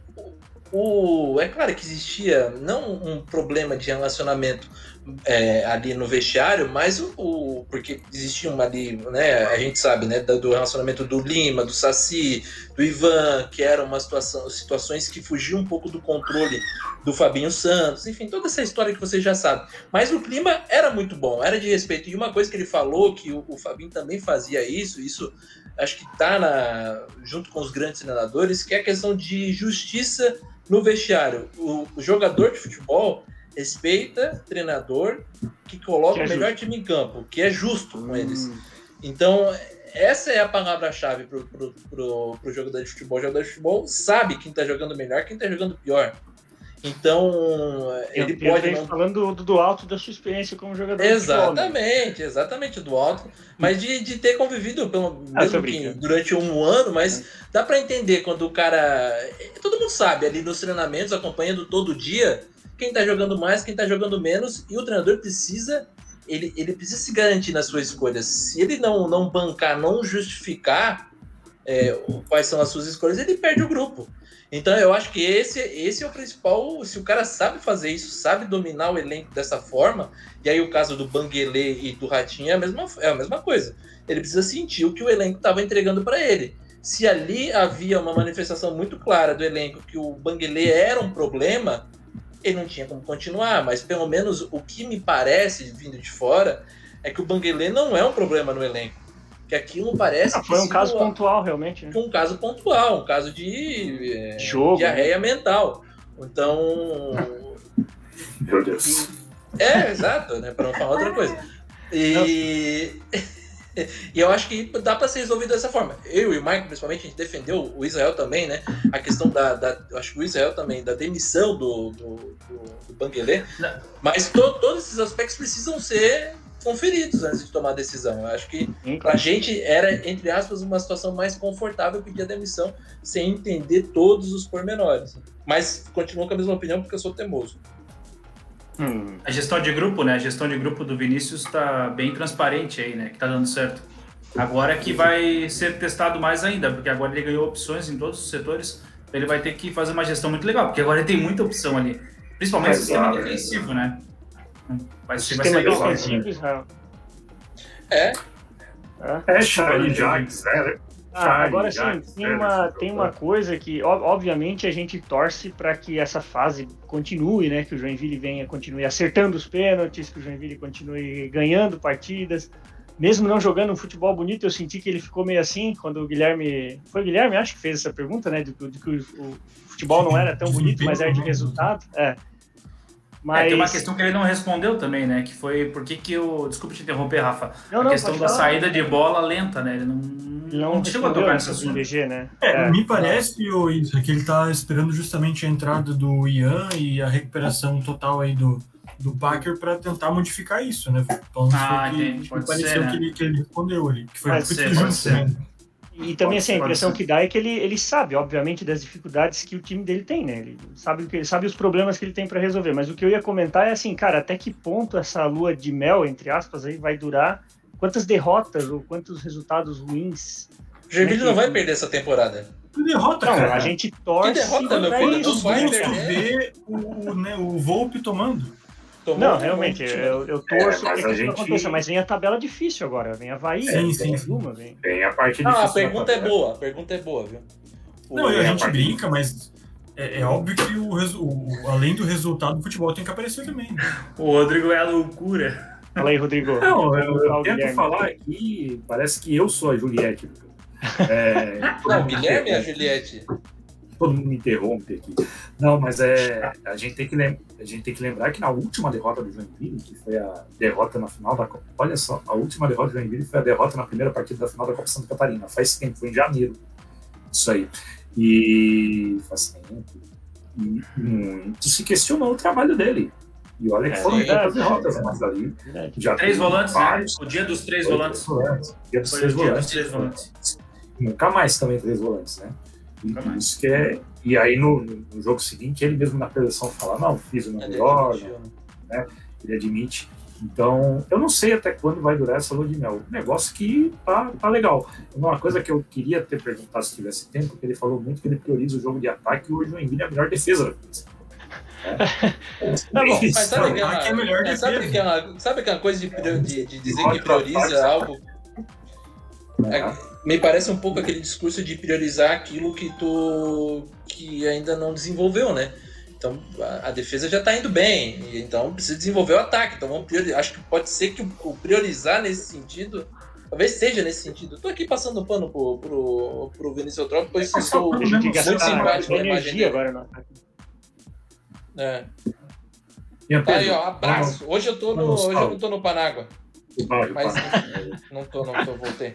o, 0.71 1.41
é 1.41 1.49
claro 1.49 1.75
que 1.75 1.85
existia 1.85 2.51
não 2.51 2.95
um 2.95 3.21
problema 3.21 3.77
de 3.77 3.91
relacionamento 3.91 4.71
é, 5.25 5.65
ali 5.65 5.95
no 5.95 6.07
vestiário, 6.07 6.69
mas 6.69 7.01
o, 7.01 7.13
o- 7.17 7.67
porque 7.71 8.01
existiam 8.13 8.61
ali, 8.61 8.97
né? 9.11 9.45
A 9.47 9.59
gente 9.59 9.79
sabe, 9.79 10.07
né? 10.07 10.21
Do 10.21 10.51
relacionamento 10.51 11.05
do 11.05 11.21
Lima, 11.21 11.65
do 11.65 11.73
Saci, 11.73 12.45
do 12.77 12.83
Ivan, 12.83 13.49
que 13.51 13.63
eram 13.63 13.85
uma 13.87 13.99
situação, 13.99 14.49
situações 14.49 15.09
que 15.09 15.23
fugiam 15.23 15.61
um 15.61 15.67
pouco 15.67 15.89
do 15.89 16.01
controle 16.01 16.61
do 17.05 17.13
Fabinho 17.13 17.51
Santos, 17.51 18.07
enfim, 18.07 18.29
toda 18.29 18.47
essa 18.47 18.63
história 18.63 18.95
que 18.95 19.01
você 19.01 19.21
já 19.21 19.35
sabe. 19.35 19.69
Mas 19.93 20.13
o 20.13 20.21
clima 20.21 20.63
era 20.69 20.91
muito 20.91 21.17
bom, 21.17 21.43
era 21.43 21.59
de 21.59 21.69
respeito. 21.69 22.09
E 22.09 22.15
uma 22.15 22.33
coisa 22.33 22.49
que 22.51 22.57
ele 22.57 22.67
falou, 22.67 23.15
que 23.15 23.33
o, 23.33 23.45
o 23.49 23.59
Fabinho 23.59 23.91
também 23.91 24.21
fazia 24.21 24.63
isso, 24.69 25.01
isso 25.01 25.33
acho 25.79 25.99
que 25.99 26.17
tá 26.17 26.39
na, 26.39 27.07
junto 27.25 27.51
com 27.51 27.61
os 27.61 27.71
grandes 27.71 28.01
treinadores, 28.03 28.63
que 28.63 28.75
é 28.75 28.79
a 28.79 28.85
questão 28.85 29.17
de 29.17 29.53
justiça 29.53 30.37
no 30.71 30.83
vestiário. 30.83 31.49
O, 31.57 31.89
o 31.97 32.01
jogador 32.03 32.53
de 32.53 32.59
futebol 32.59 33.25
respeita 33.57 34.43
treinador 34.49 35.23
que 35.69 35.79
coloca 35.85 36.15
Que 36.15 36.21
é 36.21 36.25
o 36.27 36.29
melhor 36.29 36.55
time 36.55 36.77
em 36.77 36.83
campo, 36.85 37.25
que 37.31 37.41
é 37.43 37.51
justo 37.51 37.99
com 38.03 38.17
eles. 38.17 38.51
Então, 39.03 39.53
essa 39.95 40.31
é 40.33 40.41
a 40.41 40.49
palavra-chave 40.49 41.25
pro, 41.25 41.45
pro, 41.47 41.75
pro, 41.91 42.39
pro 42.43 42.53
jogador 42.53 42.83
de 42.83 42.91
futebol. 42.91 43.19
O 43.19 43.23
jogador 43.23 43.43
de 43.43 43.49
futebol 43.49 43.87
sabe 43.89 44.39
quem 44.39 44.53
tá 44.53 44.65
jogando 44.65 44.97
melhor, 44.97 45.25
quem 45.25 45.37
tá 45.39 45.49
jogando 45.49 45.77
pior. 45.77 46.15
Então, 46.85 47.31
ele 48.13 48.33
Eu- 48.33 48.39
eu 48.49 48.53
pode 48.53 48.63
venho 48.67 48.79
não 48.79 48.87
falando 48.89 49.35
do, 49.35 49.45
do 49.45 49.61
alto 49.61 49.87
da 49.87 49.97
sua 49.97 50.11
experiência 50.11 50.57
como 50.57 50.75
jogador 50.75 50.97
de 51.01 51.09
né? 51.09 51.15
Exatamente, 51.15 52.23
exatamente, 52.23 52.81
do 52.81 52.97
alto. 52.97 53.31
Mas 53.57 53.81
de, 53.81 54.01
de 54.01 54.19
ter 54.19 54.35
convivido, 54.37 54.91
pelo 54.91 55.25
Ah, 55.37 55.45
durante 55.95 56.35
um 56.35 56.63
ano, 56.65 56.93
mas 56.93 57.25
dá 57.53 57.63
pra 57.63 57.79
entender 57.79 58.23
quando 58.23 58.43
o 58.47 58.51
cara. 58.51 59.13
Todo 59.61 59.79
mundo 59.79 59.91
sabe 59.91 60.27
ali 60.27 60.43
nos 60.43 60.59
treinamentos, 60.59 61.13
acompanhando 61.13 61.67
todo 61.67 61.95
dia, 61.95 62.43
quem 62.77 62.93
tá 62.93 63.05
jogando 63.05 63.39
mais, 63.39 63.63
quem 63.63 63.75
tá 63.75 63.87
jogando 63.87 64.21
menos, 64.21 64.65
e 64.71 64.77
o 64.77 64.85
treinador 64.85 65.19
precisa. 65.19 65.89
Ele, 66.29 66.53
ele 66.57 66.73
precisa 66.73 67.01
se 67.01 67.13
garantir 67.13 67.53
nas 67.53 67.67
suas 67.67 67.89
escolhas. 67.89 68.27
Se 68.27 68.61
ele 68.61 68.79
não, 68.79 69.09
não 69.09 69.29
bancar, 69.29 69.79
não 69.79 70.05
justificar 70.05 71.11
é, 71.67 71.93
quais 72.29 72.47
são 72.47 72.61
as 72.61 72.69
suas 72.69 72.87
escolhas, 72.87 73.19
ele 73.19 73.37
perde 73.37 73.63
o 73.63 73.69
grupo. 73.69 74.09
Então 74.51 74.77
eu 74.77 74.93
acho 74.93 75.11
que 75.11 75.25
esse, 75.25 75.59
esse 75.61 76.05
é 76.05 76.07
o 76.07 76.11
principal. 76.11 76.85
Se 76.85 76.99
o 76.99 77.03
cara 77.03 77.25
sabe 77.25 77.59
fazer 77.59 77.91
isso, 77.91 78.11
sabe 78.11 78.45
dominar 78.45 78.91
o 78.91 78.99
elenco 78.99 79.35
dessa 79.35 79.59
forma, 79.59 80.11
e 80.45 80.51
aí 80.51 80.61
o 80.61 80.69
caso 80.69 80.95
do 80.95 81.09
Banguelê 81.09 81.73
e 81.81 81.93
do 81.93 82.07
Ratinho 82.07 82.51
é 82.51 82.53
a 82.53 82.59
mesma, 82.59 82.85
é 83.01 83.09
a 83.09 83.15
mesma 83.15 83.41
coisa. 83.41 83.75
Ele 84.07 84.21
precisa 84.21 84.43
sentir 84.43 84.85
o 84.85 84.93
que 84.93 85.03
o 85.03 85.09
elenco 85.09 85.39
estava 85.39 85.63
entregando 85.63 86.05
para 86.05 86.21
ele. 86.21 86.55
Se 86.83 87.07
ali 87.07 87.51
havia 87.51 87.99
uma 87.99 88.13
manifestação 88.13 88.77
muito 88.77 88.99
clara 88.99 89.35
do 89.35 89.43
elenco 89.43 89.83
que 89.87 89.97
o 89.97 90.13
Banguelê 90.13 90.69
era 90.69 91.01
um 91.01 91.13
problema, 91.13 91.89
ele 92.45 92.57
não 92.57 92.67
tinha 92.67 92.87
como 92.87 93.01
continuar. 93.03 93.65
Mas 93.65 93.83
pelo 93.83 94.07
menos 94.07 94.43
o 94.51 94.61
que 94.61 94.87
me 94.87 94.99
parece, 95.01 95.65
vindo 95.73 95.99
de 95.99 96.11
fora, 96.11 96.65
é 97.03 97.11
que 97.11 97.21
o 97.21 97.25
Banguelê 97.25 97.69
não 97.69 97.97
é 97.97 98.05
um 98.05 98.13
problema 98.13 98.53
no 98.53 98.63
elenco. 98.63 99.01
Que 99.49 99.55
aquilo 99.55 99.97
parece 99.97 100.37
Ah, 100.37 100.41
que 100.41 100.47
foi 100.47 100.61
um 100.61 100.69
caso 100.69 100.97
pontual, 100.97 101.43
realmente. 101.43 101.85
Né? 101.85 101.93
um 101.95 102.09
caso 102.09 102.39
pontual, 102.39 103.03
um 103.03 103.05
caso 103.05 103.33
de 103.33 104.13
é, 104.17 104.39
Jogo, 104.39 104.77
diarreia 104.79 105.19
mental. 105.19 105.85
Então, 106.19 107.13
Meu 108.41 108.63
Deus. 108.65 109.09
é, 109.59 109.91
exato, 109.91 110.39
né? 110.39 110.53
Para 110.53 110.67
não 110.69 110.75
falar 110.75 110.91
outra 110.93 111.13
coisa. 111.13 111.37
E, 111.93 113.01
e 114.15 114.21
eu 114.21 114.31
acho 114.31 114.49
que 114.49 114.65
dá 114.81 114.95
para 114.95 115.09
ser 115.09 115.21
resolvido 115.21 115.51
dessa 115.51 115.69
forma. 115.69 115.97
Eu 116.05 116.33
e 116.35 116.39
o 116.39 116.45
Mike, 116.45 116.67
principalmente, 116.67 117.01
a 117.01 117.03
gente 117.05 117.17
defendeu 117.17 117.73
o 117.77 117.85
Israel 117.85 118.15
também, 118.15 118.47
né? 118.47 118.63
A 118.93 118.99
questão 118.99 119.29
da. 119.29 119.55
da 119.55 119.79
eu 119.91 119.99
acho 119.99 120.13
que 120.13 120.19
o 120.19 120.23
Israel 120.23 120.55
também, 120.55 120.83
da 120.85 120.95
demissão 120.95 121.57
do, 121.57 121.91
do, 121.91 122.17
do, 122.49 122.65
do 122.89 122.95
Banguelê. 122.95 123.43
Mas 124.03 124.29
to- 124.31 124.59
todos 124.61 124.85
esses 124.85 124.99
aspectos 124.99 125.37
precisam 125.37 125.79
ser 125.81 126.35
conferidos 126.63 127.25
antes 127.25 127.45
de 127.47 127.51
tomar 127.51 127.71
a 127.71 127.75
decisão. 127.75 128.21
Eu 128.21 128.27
acho 128.29 128.49
que 128.49 128.69
Pra 129.01 129.17
gente 129.17 129.61
era, 129.63 130.09
entre 130.09 130.31
aspas, 130.31 130.63
uma 130.63 130.79
situação 130.79 131.13
mais 131.13 131.35
confortável 131.37 132.01
pedir 132.03 132.23
a 132.23 132.27
demissão 132.27 132.73
sem 133.03 133.31
entender 133.31 133.85
todos 133.95 134.33
os 134.33 134.47
pormenores. 134.47 135.17
Mas 135.45 135.85
continuo 135.93 136.29
com 136.29 136.35
a 136.35 136.37
mesma 136.37 136.55
opinião 136.55 136.81
porque 136.81 136.95
eu 136.95 136.99
sou 137.01 137.13
teimoso. 137.13 137.59
Hum, 138.79 139.19
A 139.25 139.31
gestão 139.31 139.61
de 139.61 139.73
grupo, 139.73 140.03
né? 140.03 140.15
A 140.15 140.19
gestão 140.19 140.49
de 140.49 140.59
grupo 140.59 140.85
do 140.85 140.97
Vinícius 140.97 141.45
tá 141.45 141.89
bem 141.91 142.13
transparente 142.15 142.81
aí, 142.81 142.97
né? 142.97 143.11
Que 143.11 143.19
tá 143.19 143.27
dando 143.27 143.47
certo. 143.47 143.83
Agora 144.37 144.73
é 144.73 144.77
que 144.77 144.93
vai 144.93 145.49
ser 145.51 145.79
testado 145.79 146.19
mais 146.19 146.43
ainda, 146.43 146.73
porque 146.73 146.89
agora 146.89 147.13
ele 147.13 147.23
ganhou 147.23 147.47
opções 147.47 147.89
em 147.89 147.99
todos 147.99 148.19
os 148.19 148.31
setores. 148.31 148.83
Ele 149.13 149.27
vai 149.27 149.41
ter 149.41 149.53
que 149.55 149.71
fazer 149.73 149.93
uma 149.93 150.05
gestão 150.05 150.31
muito 150.31 150.47
legal, 150.47 150.69
porque 150.69 150.81
agora 150.81 151.01
ele 151.01 151.07
tem 151.07 151.19
muita 151.19 151.43
opção 151.43 151.77
ali. 151.77 152.01
Principalmente 152.39 152.73
o 152.73 152.79
sistema 152.79 153.11
Exato. 153.11 153.23
defensivo, 153.23 153.75
né? 153.75 154.01
Vai 154.69 154.79
ser, 154.79 154.87
vai 155.07 155.19
sistema 155.19 155.45
ser 155.45 155.57
legal. 155.57 155.89
defensivo, 155.89 156.29
Israel. 156.29 156.67
É, 157.91 158.13
É. 159.03 159.23
É 159.27 159.43
Charlie 159.43 159.93
Jax, 159.93 160.47
é. 160.47 160.79
Ah, 161.15 161.45
agora 161.45 161.71
sim, 161.71 162.01
tem 162.17 162.25
é, 162.25 162.35
uma, 162.35 162.73
tem 162.73 162.91
uma 162.91 163.09
é. 163.09 163.13
coisa 163.13 163.57
que, 163.59 163.83
ob- 163.83 164.03
obviamente, 164.03 164.67
a 164.67 164.71
gente 164.71 165.01
torce 165.01 165.51
para 165.51 165.77
que 165.77 165.99
essa 165.99 166.21
fase 166.21 166.67
continue, 166.87 167.49
né? 167.49 167.65
Que 167.65 167.75
o 167.75 167.79
Joinville 167.79 168.17
venha, 168.19 168.47
continue 168.47 168.85
acertando 168.85 169.37
os 169.37 169.47
pênaltis, 169.47 170.09
que 170.11 170.19
o 170.19 170.23
Joinville 170.23 170.57
continue 170.57 171.29
ganhando 171.29 171.79
partidas. 171.79 172.51
Mesmo 172.99 173.27
não 173.27 173.41
jogando 173.41 173.73
um 173.73 173.77
futebol 173.77 174.15
bonito, 174.15 174.47
eu 174.47 174.51
senti 174.51 174.79
que 174.79 174.89
ele 174.89 175.01
ficou 175.01 175.25
meio 175.25 175.41
assim 175.41 175.75
quando 175.75 175.99
o 175.99 176.07
Guilherme. 176.07 176.81
Foi 176.87 177.03
o 177.03 177.05
Guilherme, 177.05 177.37
acho 177.37 177.55
que 177.55 177.61
fez 177.61 177.81
essa 177.81 177.93
pergunta, 177.93 178.31
né? 178.31 178.43
De, 178.43 178.53
de 178.53 178.79
que 178.79 178.91
o, 178.91 178.99
o 179.19 179.37
futebol 179.69 180.05
não 180.05 180.17
era 180.17 180.37
tão 180.37 180.51
bonito, 180.53 180.85
mas 180.85 181.01
era 181.01 181.13
de 181.13 181.21
resultado. 181.21 181.85
É. 181.95 182.17
Mas. 183.23 183.41
É, 183.41 183.45
tem 183.47 183.55
uma 183.55 183.69
questão 183.69 183.95
que 183.95 184.03
ele 184.03 184.13
não 184.13 184.23
respondeu 184.23 184.77
também, 184.79 185.07
né? 185.07 185.23
Que 185.23 185.33
foi 185.35 185.67
por 185.67 185.85
que 185.85 185.97
que 185.97 186.19
o. 186.19 186.49
Desculpa 186.49 186.75
te 186.75 186.83
interromper, 186.83 187.21
Rafa. 187.21 187.53
Não, 187.71 187.81
a 187.81 187.85
não, 187.85 187.91
questão 187.91 188.13
da 188.19 188.27
falar. 188.27 188.29
saída 188.39 188.71
de 188.71 188.83
bola 188.83 189.21
lenta, 189.21 189.63
né? 189.63 189.77
Ele 189.77 189.85
não, 189.85 189.95
não, 189.97 190.75
não 190.77 190.85
chegou 190.85 191.09
a 191.11 191.13
tocar 191.15 191.33
nessa 191.35 191.51
nesse 191.51 191.65
do 191.65 191.71
assunto. 191.71 191.75
BG, 191.75 192.07
né? 192.07 192.29
É, 192.41 192.71
me 192.71 192.85
parece, 192.85 193.49
ô, 193.51 193.71
Isa, 193.71 194.01
que 194.01 194.11
ele 194.11 194.25
tá 194.25 194.51
esperando 194.51 194.93
justamente 194.93 195.47
a 195.47 195.49
entrada 195.49 195.95
do 195.95 196.27
Ian 196.27 196.69
e 196.77 197.01
a 197.01 197.09
recuperação 197.09 197.81
total 197.81 198.21
aí 198.21 198.35
do, 198.35 198.59
do 198.99 199.13
Packer 199.17 199.57
para 199.59 199.77
tentar 199.77 200.11
modificar 200.11 200.63
isso, 200.63 200.91
né? 200.93 201.05
Então, 201.09 201.49
Ah, 201.55 201.89
foi 201.91 201.91
o 201.91 201.95
que, 201.95 202.03
entendi. 202.09 202.23
que 202.25 202.29
Pode 202.29 202.47
pareceu 202.47 202.69
ser, 202.69 202.81
né? 202.81 202.91
que, 202.91 202.97
ele, 202.97 203.13
que 203.13 203.25
ele 203.25 203.39
respondeu 203.39 203.89
ali. 203.89 204.05
Que 204.13 204.19
foi 204.21 204.31
Pode 204.33 204.47
ser, 204.47 204.75
pode 204.77 204.95
ser. 204.95 205.13
né? 205.13 205.37
E 205.95 206.17
também 206.17 206.39
assim, 206.39 206.55
a 206.55 206.57
impressão 206.59 206.91
ser. 206.91 206.97
que 206.97 207.07
dá 207.07 207.23
é 207.23 207.27
que 207.29 207.37
ele, 207.37 207.51
ele 207.51 207.77
sabe, 207.77 208.15
obviamente, 208.17 208.65
das 208.65 208.81
dificuldades 208.81 209.43
que 209.45 209.55
o 209.57 209.61
time 209.61 209.85
dele 209.85 210.03
tem, 210.05 210.25
né? 210.25 210.39
Ele 210.39 210.59
sabe, 210.75 211.03
o 211.05 211.07
que, 211.07 211.17
ele 211.17 211.25
sabe 211.25 211.47
os 211.47 211.55
problemas 211.55 211.99
que 211.99 212.05
ele 212.05 212.13
tem 212.13 212.27
para 212.27 212.41
resolver. 212.41 212.73
Mas 212.73 212.89
o 212.89 212.95
que 212.95 213.05
eu 213.05 213.09
ia 213.11 213.21
comentar 213.23 213.67
é 213.69 213.73
assim, 213.73 213.95
cara, 213.95 214.19
até 214.19 214.37
que 214.37 214.53
ponto 214.53 214.97
essa 214.97 215.25
lua 215.27 215.55
de 215.55 215.71
mel, 215.71 216.05
entre 216.07 216.31
aspas, 216.31 216.65
aí 216.65 216.77
vai 216.79 216.97
durar? 216.97 217.45
Quantas 217.79 218.07
derrotas 218.07 218.69
ou 218.71 218.81
quantos 218.81 219.23
resultados 219.23 219.81
ruins? 219.81 220.49
o 220.89 220.95
Joinville 220.95 221.19
Como 221.21 221.31
é 221.31 221.35
não 221.35 221.41
que- 221.41 221.47
vai 221.47 221.51
perder 221.51 221.73
essa 221.73 221.89
temporada. 221.89 222.49
Que 222.73 222.83
derrota, 222.85 223.27
Não, 223.27 223.37
cara. 223.37 223.55
a 223.55 223.59
gente 223.59 223.93
torce 224.03 224.33
derrota, 224.33 224.81
meu 224.81 224.93
filho? 224.93 225.41
vai 225.41 225.63
Gosto 225.63 225.79
perder. 225.83 226.07
ver 226.07 226.53
o, 226.67 227.11
o, 227.11 227.15
né, 227.15 227.37
o 227.37 227.59
Volpe 227.59 228.01
tomando. 228.01 228.47
Tomou 229.05 229.19
Não, 229.21 229.37
realmente, 229.37 229.83
monte, 229.83 229.95
eu, 229.95 230.27
eu 230.29 230.39
torço 230.41 230.87
É, 230.87 230.91
mas 230.91 231.01
que 231.01 231.07
a 231.07 231.11
isso 231.11 231.15
gente- 231.17 231.31
aconteça, 231.31 231.69
mas 231.71 231.87
vem 231.87 231.99
a 231.99 232.05
tabela 232.05 232.39
difícil 232.39 232.87
agora, 232.87 233.15
vem 233.15 233.31
Havaí, 233.31 233.63
Sim, 233.65 233.73
vem 233.73 233.93
sim, 233.95 234.17
sim. 234.17 234.27
Duma, 234.29 234.53
vem. 234.53 234.77
Tem 234.81 235.03
a 235.03 235.13
parte 235.13 235.43
Não, 235.43 235.51
a 235.51 235.55
difícil 235.55 235.75
da 235.75 235.89
pergunta 235.89 236.13
é 236.13 236.21
boa, 236.21 236.53
a 236.53 236.57
pergunta 236.57 236.95
é 236.95 236.99
boa, 236.99 237.27
viu? 237.27 237.41
O- 238.09 238.17
Não, 238.17 238.29
a 238.29 238.35
é 238.35 238.39
a 238.41 238.43
gente 238.45 238.61
parte- 238.61 238.73
brinca, 238.73 239.11
mas 239.11 239.53
é, 239.97 240.21
é 240.21 240.25
óbvio 240.25 240.55
que 240.55 240.77
o, 240.79 240.93
resu- 240.95 241.21
o- 241.25 241.69
além 241.69 241.95
do 241.97 242.05
resultado, 242.05 242.61
o 242.61 242.63
futebol 242.63 242.95
tem 242.95 243.03
que 243.05 243.11
aparecer 243.11 243.45
também. 243.45 243.73
né? 243.73 243.83
O 244.19 244.31
Rodrigo 244.33 244.71
é 244.71 244.79
a 244.79 244.85
loucura. 244.85 245.81
Fala 245.95 246.11
aí, 246.11 246.17
Rodrigo. 246.17 246.53
Não, 246.61 246.97
eu, 246.97 247.05
eu 247.25 247.33
o 247.35 247.43
tento 247.43 247.57
Guilherme. 247.57 247.75
falar 247.75 248.05
aqui, 248.07 248.81
parece 248.87 249.21
que 249.21 249.35
eu 249.35 249.49
sou 249.49 249.73
a 249.73 249.77
Juliette. 249.77 250.31
É, 251.09 251.61
Não, 251.87 252.01
o 252.01 252.05
Guilherme 252.05 252.51
e 252.51 252.55
a 252.55 252.61
Juliette. 252.61 253.25
Todo 253.99 254.13
mundo 254.15 254.29
me 254.29 254.37
interrompe 254.37 254.95
aqui. 254.95 255.15
Não, 255.61 255.81
mas 255.81 256.01
é, 256.01 256.53
a, 256.65 256.77
gente 256.77 256.95
tem 256.95 257.07
que 257.09 257.15
a 257.23 257.65
gente 257.65 257.83
tem 257.83 257.95
que 257.95 258.03
lembrar 258.03 258.31
que 258.33 258.41
na 258.41 258.51
última 258.51 258.91
derrota 258.91 259.23
do 259.23 259.33
Joinville, 259.33 259.81
que 259.81 259.95
foi 259.95 260.17
a 260.19 260.45
derrota 260.59 260.99
na 260.99 261.07
final 261.09 261.37
da 261.37 261.47
Copa, 261.47 261.65
olha 261.79 261.97
só, 261.97 262.23
a 262.27 262.35
última 262.35 262.67
derrota 262.69 262.93
do 262.93 262.99
Joinville 262.99 263.25
foi 263.25 263.41
a 263.41 263.43
derrota 263.43 263.77
na 263.77 263.85
primeira 263.85 264.11
partida 264.13 264.41
da 264.41 264.49
final 264.49 264.67
da 264.67 264.73
Copa 264.75 264.89
Santa 264.89 265.07
Catarina. 265.09 265.47
Faz 265.49 265.77
tempo, 265.79 265.99
foi 265.99 266.11
em 266.11 266.15
janeiro. 266.15 266.55
Isso 267.33 267.51
aí. 267.51 267.69
E 268.17 269.19
faz 269.29 269.51
tempo. 269.69 269.85
E 270.59 270.83
muito 270.99 271.69
se 271.69 271.83
questionou 271.83 272.33
o 272.33 272.37
trabalho 272.37 272.77
dele. 272.77 273.11
E 273.61 273.71
olha 273.73 273.91
que 273.91 273.97
É 273.99 274.03
foram 274.03 274.17
verdade. 274.19 274.41
poucas 274.43 274.55
derrotas, 274.55 274.97
né? 274.97 275.03
mas 275.05 275.23
ali 275.23 275.55
Verdade. 275.65 275.93
já 275.97 276.15
Três 276.17 276.37
volantes, 276.37 276.75
né? 276.75 276.81
vários- 276.81 277.17
O 277.21 277.25
dia 277.25 277.45
dos 277.45 277.65
três 277.65 277.87
volantes. 277.87 278.25
volantes. 278.27 278.77
Dia 278.91 279.01
dos 279.01 279.11
Foi 279.11 279.19
três 279.21 279.33
o 279.33 279.37
dia 279.37 279.45
dos 279.45 279.51
volantes. 279.53 279.71
três 279.71 279.91
volantes. 279.91 280.59
Nunca 281.01 281.31
mais 281.31 281.59
também 281.59 281.79
três 281.81 282.01
volantes, 282.01 282.39
né? 282.39 282.51
E 283.03 283.09
Nunca 283.09 283.23
mais. 283.23 283.45
isso 283.45 283.61
que 283.61 283.67
é. 283.67 284.01
E 284.25 284.37
aí 284.37 284.57
no, 284.57 284.85
no 284.85 285.23
jogo 285.23 285.41
seguinte, 285.41 285.85
ele 285.85 285.97
mesmo 285.97 286.19
na 286.19 286.27
preleção 286.27 286.71
fala, 286.71 286.99
não, 286.99 287.19
fiz 287.19 287.47
o 287.47 287.53
meu 287.53 287.69
melhor, 287.69 288.13
admitiu, 288.13 288.39
né? 288.89 289.07
ele 289.45 289.57
admite. 289.57 290.09
Então, 290.43 291.07
eu 291.09 291.19
não 291.19 291.29
sei 291.29 291.53
até 291.53 291.71
quando 291.71 292.01
vai 292.01 292.17
durar 292.17 292.37
essa 292.37 292.53
lua 292.53 292.67
de 292.67 292.77
mel. 292.77 293.03
Um 293.09 293.13
negócio 293.13 293.55
que 293.55 293.95
tá, 294.05 294.33
tá 294.41 294.49
legal. 294.49 294.91
Uma 295.15 295.39
coisa 295.39 295.63
que 295.63 295.71
eu 295.71 295.85
queria 295.89 296.21
ter 296.21 296.43
perguntado 296.43 296.85
se 296.85 296.97
tivesse 296.97 297.29
tempo, 297.29 297.57
que 297.57 297.65
ele 297.65 297.77
falou 297.77 298.01
muito 298.01 298.21
que 298.21 298.27
ele 298.27 298.37
prioriza 298.37 298.77
o 298.77 298.81
jogo 298.81 298.99
de 298.99 299.09
ataque 299.09 299.53
e 299.53 299.55
o 299.55 299.65
Joinville 299.65 300.03
é 300.03 300.07
a 300.07 300.11
melhor 300.11 300.29
defesa 300.29 300.65
da 300.65 300.73
coisa. 300.73 301.05
Tá 302.93 303.05
bom, 303.05 303.19
Mas 303.21 303.39
sabe 303.49 303.81
é 303.81 304.09
é 304.09 304.15
melhor 304.15 304.47
é, 304.47 304.55
sabe 304.55 304.89
que 304.89 304.97
é 304.97 305.03
uma, 305.03 305.41
sabe 305.41 305.65
que 305.65 305.71
é 305.71 305.73
uma 305.73 305.81
coisa 305.81 305.99
de, 305.99 306.09
de, 306.09 306.65
de 306.65 306.79
dizer 306.79 307.11
que 307.11 307.21
prioriza 307.21 307.85
algo? 307.85 308.17
É, 309.65 310.12
me 310.25 310.39
parece 310.39 310.71
um 310.71 310.77
pouco 310.77 311.01
aquele 311.01 311.21
discurso 311.21 311.63
de 311.65 311.77
priorizar 311.77 312.31
aquilo 312.33 312.75
que 312.75 312.91
tu 312.99 313.87
que 314.07 314.47
ainda 314.47 314.77
não 314.77 314.95
desenvolveu, 314.95 315.53
né? 315.53 315.73
Então 316.17 316.41
a, 316.61 316.89
a 316.89 316.91
defesa 316.93 317.29
já 317.29 317.43
tá 317.43 317.57
indo 317.57 317.69
bem, 317.69 318.21
e 318.31 318.41
então 318.41 318.73
precisa 318.73 318.97
desenvolver 318.97 319.35
o 319.35 319.41
ataque. 319.41 319.77
Então 319.77 319.89
vamos 319.89 320.07
priorizar. 320.07 320.39
Acho 320.39 320.55
que 320.55 320.61
pode 320.61 320.89
ser 320.89 321.13
que 321.15 321.23
o, 321.23 321.33
o 321.43 321.57
priorizar 321.57 322.23
nesse 322.23 322.53
sentido, 322.53 323.09
talvez 323.51 323.73
seja 323.73 324.03
nesse 324.03 324.23
sentido. 324.23 324.61
Tô 324.61 324.69
aqui 324.69 324.87
passando 324.87 325.27
pano 325.27 325.51
pro, 325.51 325.79
pro, 325.79 326.53
pro 326.57 326.75
Vinícius 326.75 327.09
pois 327.33 327.53
eu 327.53 327.63
sou 327.63 327.91
pano 327.91 327.99
Deixa 327.99 328.19
de 328.21 328.27
Muito 328.27 328.61
simpático 328.61 329.15
a 329.15 329.17
imagem 329.17 329.29
energia 329.29 329.53
dele. 329.53 329.65
agora 329.65 329.93
no 329.93 329.99
ataque. 330.01 330.35
é. 331.77 332.05
E 333.29 333.43
Tá 333.43 333.57
aí, 333.57 333.71
ó, 333.71 333.85
abraço. 333.85 334.45
Hoje 334.47 334.69
eu 334.69 334.79
tô 334.79 334.95
no, 334.95 335.15
hoje 335.15 335.35
eu 335.35 335.51
não 335.51 335.59
tô 335.59 335.69
no 335.71 335.81
Panágua, 335.81 336.29
o 336.79 337.15
mas 337.15 337.33
pá. 337.35 337.65
não 338.11 338.25
tô, 338.25 338.45
não 338.45 338.65
tô, 338.65 338.75
voltei. 338.75 339.15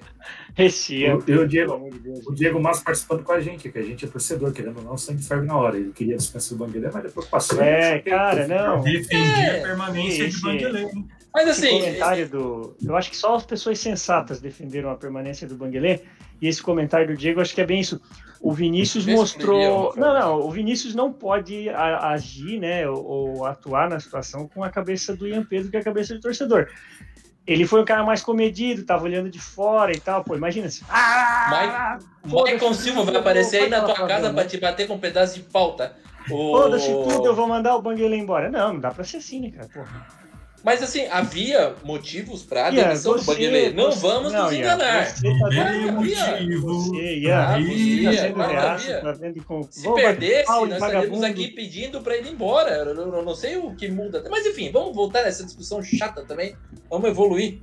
Esse 0.57 1.01
eu, 1.03 1.19
pelo 1.19 1.47
Diego. 1.47 1.89
O 2.27 2.33
Diego 2.33 2.59
Massa 2.59 2.83
participando 2.83 3.23
com 3.23 3.31
a 3.31 3.39
gente, 3.39 3.69
que 3.69 3.77
a 3.77 3.83
gente 3.83 4.05
é 4.05 4.07
torcedor, 4.07 4.51
querendo 4.51 4.77
ou 4.77 4.83
não, 4.83 4.93
o 4.93 4.97
sangue 4.97 5.23
ferve 5.23 5.45
na 5.45 5.55
hora. 5.57 5.77
Ele 5.77 5.91
queria 5.91 6.17
dispensar 6.17 6.53
o 6.53 6.57
Banguelê, 6.57 6.89
mas 6.91 7.03
depois 7.03 7.27
passou. 7.27 7.61
É, 7.61 7.99
cara, 7.99 8.47
não. 8.47 8.81
Defendi 8.81 9.15
É, 9.41 9.59
a 9.59 9.63
permanência 9.63 10.23
esse- 10.25 10.41
de? 10.41 11.17
Mas 11.33 11.47
Esse 11.49 11.67
assim, 11.67 11.79
comentário 11.79 12.29
do. 12.29 12.75
Eu 12.83 12.95
acho 12.95 13.11
que 13.11 13.17
só 13.17 13.35
as 13.35 13.45
pessoas 13.45 13.77
sensatas 13.79 14.39
defenderam 14.41 14.89
a 14.89 14.95
permanência 14.95 15.47
do 15.47 15.55
Banguelê. 15.55 15.99
E 16.41 16.47
esse 16.47 16.61
comentário 16.63 17.07
do 17.07 17.15
Diego, 17.15 17.41
acho 17.41 17.53
que 17.53 17.61
é 17.61 17.65
bem 17.65 17.79
isso. 17.79 18.01
O 18.41 18.51
Vinícius 18.53 19.05
mostrou. 19.05 19.57
brilhou, 19.57 19.93
Não, 19.97 20.13
não, 20.19 20.39
o 20.47 20.51
Vinícius 20.51 20.95
não 20.95 21.11
pode 21.11 21.69
a- 21.69 22.09
agir, 22.11 22.59
né, 22.59 22.87
ou, 22.89 23.03
ou 23.05 23.45
atuar 23.45 23.89
na 23.89 23.99
situação 23.99 24.47
com 24.47 24.63
a 24.63 24.69
cabeça 24.69 25.15
do 25.15 25.27
Ian 25.27 25.43
Pedro, 25.43 25.69
que 25.69 25.77
é 25.77 25.79
a 25.79 25.83
cabeça 25.83 26.13
do 26.15 26.21
torcedor. 26.21 26.67
Ele 27.47 27.65
foi 27.65 27.81
um 27.81 27.85
cara 27.85 28.03
mais 28.03 28.21
comedido, 28.21 28.83
tava 28.83 29.05
olhando 29.05 29.29
de 29.29 29.39
fora 29.39 29.93
e 29.93 29.99
tal. 29.99 30.21
Pô, 30.23 30.35
imagina 30.35 30.67
assim. 30.67 30.83
Ah, 30.89 31.97
Maicon 32.25 32.73
Silva 32.73 33.03
vai 33.03 33.15
aparecer 33.15 33.63
aí 33.63 33.69
na 33.69 33.81
tua 33.81 33.95
casa 34.05 34.25
tudo, 34.25 34.35
pra 34.35 34.45
te 34.45 34.57
bater 34.57 34.85
com 34.85 34.95
um 34.95 34.99
pedaço 34.99 35.35
de 35.35 35.43
pauta. 35.43 35.95
Foda-se 36.27 36.91
tudo, 36.91 37.25
eu 37.25 37.33
vou 37.33 37.47
mandar 37.47 37.77
o 37.77 37.81
Banguelê 37.81 38.17
embora. 38.17 38.49
Não, 38.49 38.73
não 38.73 38.79
dá 38.81 38.91
pra 38.91 39.05
ser 39.05 39.17
assim, 39.17 39.39
né, 39.39 39.51
cara? 39.51 39.69
Porra. 39.69 40.26
Mas 40.63 40.81
assim, 40.83 41.05
havia 41.07 41.75
motivos 41.83 42.43
pra 42.43 42.69
Ian, 42.71 42.83
demissão 42.89 43.13
do 43.13 43.19
você- 43.21 43.31
Banguelê. 43.31 43.71
Não 43.71 43.91
você- 43.91 43.99
vamos 44.01 44.33
não, 44.33 44.43
nos 44.45 44.51
Ian, 44.53 44.59
enganar. 44.59 45.05
Você 45.05 45.39
tá 45.39 45.45
havia. 45.45 45.91
motivo. 45.91 46.73
Você, 46.81 47.31
Havia, 47.31 48.33
tá 48.33 48.73
havia. 48.73 49.01
tá 49.01 49.11
vendo 49.13 49.43
com. 49.43 49.63
Se 49.69 49.83
Vou 49.83 49.95
perdesse, 49.95 50.49
nós 50.51 50.71
estaríamos 50.73 51.23
aqui 51.23 51.47
pedindo 51.49 52.01
pra 52.01 52.17
ele 52.17 52.29
ir 52.29 52.33
embora. 52.33 52.71
Eu, 52.71 52.85
eu- 52.95 53.15
eu 53.15 53.23
não 53.23 53.35
sei 53.35 53.55
o 53.57 53.73
que 53.75 53.87
muda. 53.87 54.23
Mas 54.29 54.45
enfim, 54.45 54.71
vamos 54.71 54.95
voltar 54.95 55.23
nessa 55.23 55.45
discussão 55.45 55.81
chata 55.83 56.23
também. 56.25 56.55
Vamos 56.89 57.07
evoluir. 57.09 57.59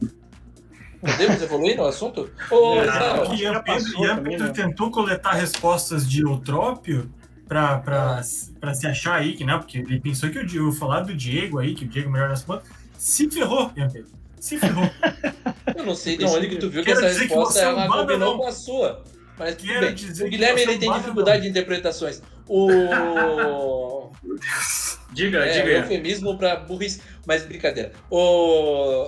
Podemos 1.00 1.42
evoluir 1.42 1.76
no 1.76 1.84
assunto? 1.84 2.30
Ô, 2.50 2.76
Não, 2.76 3.26
que 3.36 3.42
Ian 3.42 3.52
já 3.52 3.60
Pedro, 3.60 4.22
né? 4.46 4.52
tentou 4.54 4.90
coletar 4.90 5.32
respostas 5.32 6.08
de 6.08 6.22
Eutrópio 6.22 7.10
pra 7.46 8.22
se 8.22 8.86
achar 8.86 9.16
aí, 9.16 9.34
que 9.34 9.44
não, 9.44 9.58
porque 9.58 9.78
ele 9.78 10.00
pensou 10.00 10.30
que 10.30 10.38
o 10.38 10.46
Diego, 10.46 10.72
falar 10.72 11.00
do 11.00 11.14
Diego 11.14 11.58
aí, 11.58 11.74
que 11.74 11.84
o 11.84 11.88
Diego 11.88 12.08
é 12.08 12.12
melhor 12.12 12.28
nas 12.30 12.42
pontas, 12.42 12.66
se 13.04 13.28
ferrou, 13.30 13.70
Ian 13.76 13.90
Pedro. 13.90 14.10
Se 14.40 14.56
ferrou. 14.58 14.90
eu 15.76 15.84
não 15.84 15.94
sei 15.94 16.16
de 16.16 16.24
onde 16.24 16.48
que 16.48 16.56
tu 16.56 16.70
viu 16.70 16.82
que 16.82 16.90
Quero 16.90 17.04
essa 17.04 17.18
que 17.20 17.26
resposta 17.26 17.52
você 17.52 17.58
é 17.60 17.68
ela 17.68 17.86
combinou 17.86 18.38
com 18.38 18.46
a 18.46 18.52
sua. 18.52 19.04
Mas 19.38 19.56
tudo 19.56 19.68
Quero 19.68 19.86
bem. 19.86 19.94
dizer 19.94 20.22
O 20.24 20.30
que 20.30 20.30
Guilherme 20.30 20.60
é 20.60 20.62
ele 20.62 20.78
tem 20.78 20.90
dificuldade 20.90 21.42
de 21.42 21.48
interpretações. 21.50 22.22
O. 22.48 24.10
Diga, 25.12 25.44
É, 25.44 25.60
diga. 25.60 25.70
eufemismo 25.80 26.38
pra 26.38 26.56
burrice. 26.56 27.02
Mas 27.26 27.44
brincadeira. 27.44 27.92
O. 28.10 29.06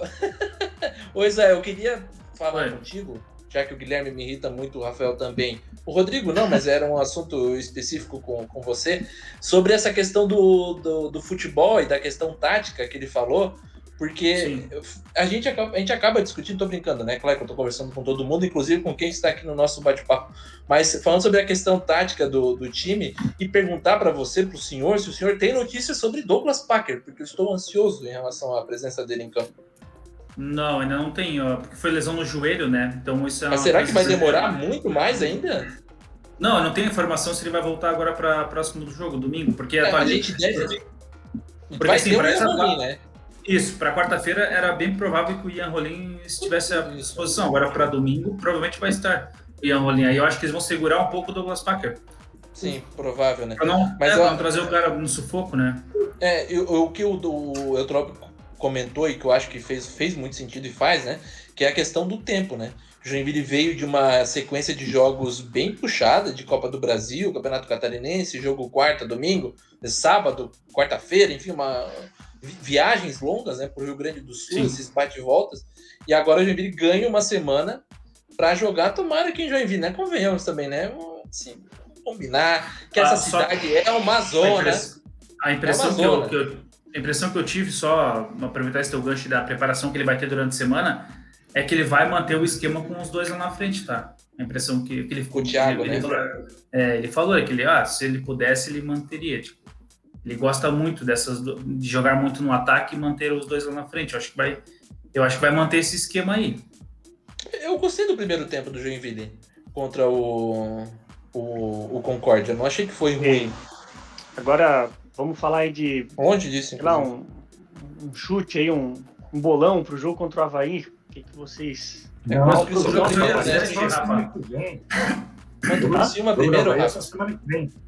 Ô 1.14 1.24
Israel, 1.24 1.56
eu 1.56 1.62
queria 1.62 2.04
falar 2.34 2.64
Oi. 2.64 2.72
contigo, 2.72 3.18
já 3.48 3.64
que 3.64 3.72
o 3.72 3.78
Guilherme 3.78 4.10
me 4.10 4.24
irrita 4.24 4.50
muito, 4.50 4.78
o 4.78 4.82
Rafael 4.82 5.16
também. 5.16 5.58
O 5.86 5.92
Rodrigo 5.92 6.34
não, 6.34 6.46
mas 6.48 6.66
era 6.66 6.84
um 6.86 6.98
assunto 6.98 7.56
específico 7.56 8.20
com, 8.20 8.46
com 8.46 8.60
você, 8.60 9.06
sobre 9.40 9.72
essa 9.72 9.90
questão 9.92 10.28
do, 10.28 10.74
do, 10.74 11.08
do 11.10 11.22
futebol 11.22 11.80
e 11.80 11.86
da 11.86 11.98
questão 11.98 12.34
tática 12.34 12.86
que 12.86 12.96
ele 12.98 13.06
falou. 13.06 13.56
Porque 13.98 14.36
Sim. 14.36 14.68
a 15.16 15.24
gente, 15.24 15.48
acaba, 15.48 15.74
a 15.74 15.78
gente 15.78 15.92
acaba 15.92 16.22
discutindo, 16.22 16.58
tô 16.58 16.66
brincando, 16.66 17.02
né? 17.02 17.18
Claro 17.18 17.38
que 17.38 17.44
eu 17.44 17.48
tô 17.48 17.54
conversando 17.54 17.92
com 17.94 18.02
todo 18.02 18.24
mundo, 18.24 18.44
inclusive 18.44 18.82
com 18.82 18.94
quem 18.94 19.08
está 19.08 19.30
aqui 19.30 19.46
no 19.46 19.54
nosso 19.54 19.80
bate-papo. 19.80 20.34
Mas 20.68 21.00
falando 21.02 21.22
sobre 21.22 21.40
a 21.40 21.46
questão 21.46 21.80
tática 21.80 22.28
do, 22.28 22.56
do 22.56 22.70
time 22.70 23.16
e 23.40 23.48
perguntar 23.48 23.98
para 23.98 24.10
você, 24.10 24.44
para 24.44 24.56
o 24.56 24.60
senhor, 24.60 24.98
se 24.98 25.08
o 25.08 25.12
senhor 25.12 25.38
tem 25.38 25.54
notícias 25.54 25.96
sobre 25.96 26.22
Douglas 26.22 26.60
Packer, 26.60 27.02
porque 27.02 27.22
eu 27.22 27.24
estou 27.24 27.54
ansioso 27.54 28.06
em 28.06 28.10
relação 28.10 28.54
à 28.54 28.66
presença 28.66 29.06
dele 29.06 29.22
em 29.22 29.30
campo. 29.30 29.64
Não, 30.36 30.80
ainda 30.80 30.98
não 30.98 31.10
tem, 31.10 31.40
ó, 31.40 31.56
porque 31.56 31.76
foi 31.76 31.90
lesão 31.90 32.12
no 32.12 32.24
joelho, 32.24 32.68
né? 32.68 33.00
Então 33.00 33.26
isso 33.26 33.46
é 33.46 33.48
Mas 33.48 33.60
será 33.60 33.82
que 33.82 33.92
vai 33.92 34.04
demorar 34.04 34.52
muito 34.52 34.90
mais 34.90 35.22
ainda? 35.22 35.66
Não, 36.38 36.58
eu 36.58 36.64
não 36.64 36.74
tenho 36.74 36.88
informação 36.88 37.32
se 37.32 37.42
ele 37.42 37.50
vai 37.50 37.62
voltar 37.62 37.88
agora 37.88 38.12
para 38.12 38.44
próximo 38.44 38.84
do 38.84 38.90
jogo, 38.90 39.16
domingo, 39.16 39.54
porque 39.54 39.78
É, 39.78 39.90
a 39.90 40.04
gente 40.04 40.36
deve. 40.36 40.82
Porque, 41.70 41.86
vai 41.86 41.96
assim, 41.96 42.10
ter 42.10 42.18
um 42.18 42.24
erro 42.26 42.76
né? 42.76 42.98
Isso, 43.46 43.76
para 43.76 43.94
quarta-feira 43.94 44.42
era 44.44 44.72
bem 44.72 44.94
provável 44.96 45.38
que 45.38 45.46
o 45.46 45.50
Ian 45.50 45.68
Rolim 45.68 46.18
estivesse 46.24 46.74
à 46.74 46.80
disposição. 46.82 47.46
Agora 47.46 47.70
para 47.70 47.86
domingo 47.86 48.34
provavelmente 48.36 48.80
vai 48.80 48.90
estar 48.90 49.32
o 49.62 49.66
Ian 49.66 49.78
Rolim. 49.80 50.04
Aí 50.04 50.16
eu 50.16 50.24
acho 50.24 50.38
que 50.38 50.44
eles 50.46 50.52
vão 50.52 50.60
segurar 50.60 51.00
um 51.00 51.06
pouco 51.08 51.30
o 51.30 51.34
Douglas 51.34 51.62
Packer. 51.62 51.98
Sim, 52.52 52.82
provável, 52.96 53.46
né? 53.46 53.54
Para 53.54 53.66
não, 53.66 53.96
Mas 54.00 54.12
é, 54.12 54.16
pra 54.16 54.30
não 54.30 54.36
trazer 54.38 54.60
o 54.60 54.66
cara 54.68 54.88
no 54.88 55.06
sufoco, 55.06 55.56
né? 55.56 55.82
É, 56.20 56.44
eu- 56.52 56.64
eu- 56.64 56.82
o 56.84 56.90
que 56.90 57.04
o, 57.04 57.20
o 57.22 57.78
Eutrópico 57.78 58.30
comentou 58.58 59.08
e 59.08 59.14
que 59.16 59.24
eu 59.26 59.30
acho 59.32 59.48
que 59.50 59.60
fez, 59.60 59.86
fez 59.86 60.16
muito 60.16 60.34
sentido 60.34 60.66
e 60.66 60.72
faz, 60.72 61.04
né? 61.04 61.20
Que 61.54 61.64
é 61.64 61.68
a 61.68 61.72
questão 61.72 62.08
do 62.08 62.16
tempo, 62.16 62.56
né? 62.56 62.72
O 63.04 63.08
Joinville 63.08 63.42
veio 63.42 63.76
de 63.76 63.84
uma 63.84 64.24
sequência 64.24 64.74
de 64.74 64.84
jogos 64.90 65.40
bem 65.40 65.72
puxada, 65.74 66.32
de 66.32 66.42
Copa 66.44 66.68
do 66.68 66.80
Brasil, 66.80 67.32
Campeonato 67.32 67.68
Catarinense, 67.68 68.40
jogo 68.40 68.68
quarta, 68.70 69.06
domingo, 69.06 69.54
sábado, 69.84 70.50
quarta-feira, 70.72 71.32
enfim, 71.32 71.50
uma 71.52 71.86
viagens 72.62 73.20
longas, 73.20 73.58
né, 73.58 73.68
pro 73.68 73.84
Rio 73.84 73.96
Grande 73.96 74.20
do 74.20 74.32
Sul, 74.34 74.58
Sim. 74.58 74.66
esses 74.66 74.88
bate-voltas. 74.90 75.64
E 76.06 76.14
agora 76.14 76.40
o 76.40 76.44
Joinville 76.44 76.70
ganha 76.70 77.08
uma 77.08 77.20
semana 77.20 77.82
para 78.36 78.54
jogar, 78.54 78.90
tomara 78.90 79.32
que 79.32 79.42
em 79.42 79.48
Joinville, 79.48 79.80
né? 79.80 79.92
Convenhamos 79.92 80.44
também, 80.44 80.68
né? 80.68 80.92
Assim, 81.28 81.56
combinar 82.04 82.88
que 82.92 83.00
essa 83.00 83.14
Ah, 83.14 83.16
só- 83.16 83.42
cidade 83.42 83.76
é 83.76 83.90
uma 83.92 84.20
zona. 84.20 84.60
impress- 84.60 85.00
a 85.42 85.52
impressão, 85.52 85.86
É 85.86 85.90
uma 85.90 85.96
que 85.98 86.04
eu, 86.04 86.28
que 86.28 86.34
eu- 86.52 86.56
a 86.94 86.98
impressão 86.98 87.30
que 87.30 87.38
eu 87.38 87.44
tive, 87.44 87.70
só 87.72 88.30
aproveitar 88.42 88.80
esse 88.80 88.90
teu 88.90 89.02
gancho 89.02 89.28
da 89.28 89.42
preparação 89.42 89.90
que 89.90 89.96
ele 89.98 90.04
vai 90.04 90.16
ter 90.18 90.28
durante 90.28 90.50
a 90.50 90.56
semana, 90.56 91.08
é 91.54 91.62
que 91.62 91.74
ele 91.74 91.84
vai 91.84 92.08
manter 92.08 92.36
o 92.36 92.44
esquema 92.44 92.82
com 92.82 93.00
os 93.00 93.08
dois 93.10 93.28
lá 93.28 93.36
na 93.38 93.50
frente, 93.50 93.84
tá? 93.84 94.14
A 94.38 94.42
impressão 94.42 94.84
que, 94.84 95.04
que 95.04 95.14
ele 95.14 95.24
ficou. 95.24 95.40
O 95.40 95.44
Thiago, 95.44 95.82
ele, 95.82 95.90
né? 95.96 96.00
falou, 96.02 96.16
é, 96.72 96.96
ele 96.98 97.08
falou 97.08 97.42
que 97.44 97.52
ele, 97.52 97.64
ah, 97.64 97.84
se 97.86 98.04
ele 98.04 98.20
pudesse, 98.20 98.70
ele 98.70 98.82
manteria. 98.82 99.40
Tipo, 99.40 99.58
ele 100.26 100.34
gosta 100.34 100.72
muito 100.72 101.04
dessas 101.04 101.40
de 101.40 101.88
jogar 101.88 102.20
muito 102.20 102.42
no 102.42 102.52
ataque 102.52 102.96
e 102.96 102.98
manter 102.98 103.32
os 103.32 103.46
dois 103.46 103.64
lá 103.64 103.72
na 103.72 103.84
frente. 103.84 104.12
Eu 104.12 104.18
acho 104.18 104.32
que 104.32 104.36
vai, 104.36 104.58
eu 105.14 105.22
acho 105.22 105.36
que 105.36 105.40
vai 105.40 105.52
manter 105.52 105.76
esse 105.76 105.94
esquema 105.94 106.34
aí. 106.34 106.58
Eu 107.62 107.78
gostei 107.78 108.08
do 108.08 108.16
primeiro 108.16 108.44
tempo 108.46 108.68
do 108.68 108.82
Joinville 108.82 109.38
contra 109.72 110.08
o, 110.08 110.82
o, 111.32 111.96
o 111.96 112.02
Concórdia. 112.02 112.54
Não 112.54 112.66
achei 112.66 112.88
que 112.88 112.92
foi 112.92 113.14
ruim. 113.14 113.52
Agora, 114.36 114.90
vamos 115.16 115.38
falar 115.38 115.58
aí 115.58 115.72
de, 115.72 116.08
Onde 116.16 116.50
disse? 116.50 116.70
sei 116.70 116.82
lá, 116.82 116.98
um, 116.98 117.24
um 118.02 118.12
chute 118.12 118.58
aí, 118.58 118.68
um, 118.68 118.94
um 119.32 119.40
bolão 119.40 119.84
pro 119.84 119.96
jogo 119.96 120.18
contra 120.18 120.40
o 120.40 120.44
Havaí. 120.44 120.86
O 121.08 121.12
que, 121.12 121.22
que 121.22 121.36
vocês. 121.36 122.10
É, 122.28 122.34
isso 122.72 122.90
jogo 122.90 123.06
é 123.06 123.08
primeiro, 123.08 123.44
né, 123.44 123.60
que 123.60 123.74
jogo 123.74 123.88
da 126.24 126.34
primeiro, 126.34 126.72
é 126.72 126.80
Rafa. 126.80 127.00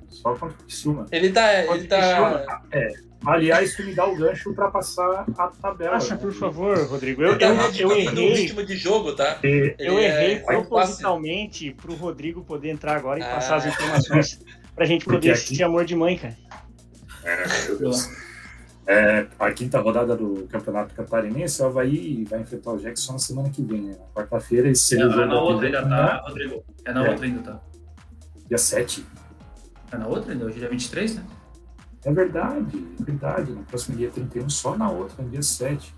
Só 0.09 0.35
contra 0.35 0.57
o. 0.87 1.07
Ele 1.13 1.31
tá. 1.31 1.65
Ele 1.75 1.87
tá... 1.87 2.63
É. 2.73 2.93
Aliás, 3.27 3.71
isso 3.71 3.85
me 3.85 3.93
dá 3.95 4.07
o 4.07 4.17
gancho 4.17 4.55
para 4.55 4.71
passar 4.71 5.27
a 5.37 5.49
tabela. 5.49 5.93
Passa, 5.95 6.15
né? 6.15 6.21
por 6.21 6.33
favor, 6.33 6.79
Rodrigo. 6.87 7.21
Eu, 7.23 7.33
eu, 7.33 7.39
eu 7.41 7.89
no 7.89 7.95
errei. 7.97 8.35
ritmo 8.35 8.65
de 8.65 8.77
jogo, 8.77 9.13
tá? 9.13 9.39
E- 9.43 9.75
Eu 9.79 9.99
errei 9.99 10.35
é- 10.35 10.39
propositalmente 10.39 11.73
pro 11.73 11.95
Rodrigo 11.97 12.45
poder 12.45 12.71
entrar 12.71 12.97
agora 12.97 13.19
e 13.19 13.23
Ah. 13.25 13.35
passar 13.35 13.57
as 13.57 13.67
informações 13.67 14.41
pra 14.75 14.85
gente 14.87 15.05
Porque 15.05 15.17
poder 15.19 15.31
aqui- 15.33 15.39
assistir 15.41 15.63
Amor 15.65 15.85
de 15.85 15.97
Mãe, 15.97 16.17
cara. 16.17 16.37
Meu 17.67 17.79
Deus. 17.79 18.09
É, 18.87 19.27
a 19.39 19.51
quinta 19.53 19.81
rodada 19.81 20.17
do 20.17 20.47
Campeonato 20.49 20.95
Catarinense, 20.95 21.61
o 21.61 21.67
Havaí 21.67 22.25
vai 22.25 22.41
enfrentar 22.41 22.71
o 22.73 22.79
Jackson 22.79 23.13
na 23.15 23.19
semana 23.19 23.51
que 23.51 23.63
vem, 23.63 23.83
né? 23.83 23.97
Na 23.99 24.07
quarta-feira, 24.23 24.69
esse 24.71 24.97
É, 24.99 25.05
o 25.05 25.11
é 25.21 25.27
na 25.27 25.43
outra 25.43 25.67
TV, 25.67 25.77
ainda, 25.77 25.89
tá, 25.91 26.23
Rodrigo? 26.27 26.65
É 26.87 26.93
na 26.93 27.05
É. 27.07 27.11
outra 27.11 27.27
ainda, 27.27 27.43
tá? 27.43 27.61
Dia 28.49 28.57
7. 28.59 29.05
É 29.91 29.97
na 29.97 30.07
outra 30.07 30.33
ainda? 30.33 30.45
Hoje 30.45 30.57
é 30.57 30.61
dia 30.61 30.69
23, 30.71 31.17
né? 31.17 31.25
É 32.05 32.13
verdade, 32.13 32.87
é 33.01 33.03
verdade. 33.05 33.53
No 33.53 33.65
próximo 33.65 33.97
dia 33.97 34.11
31, 34.11 34.49
só 34.49 34.77
na 34.77 34.91
outra, 34.91 35.23
no 35.23 35.31
dia 35.31 35.43
7. 35.43 35.95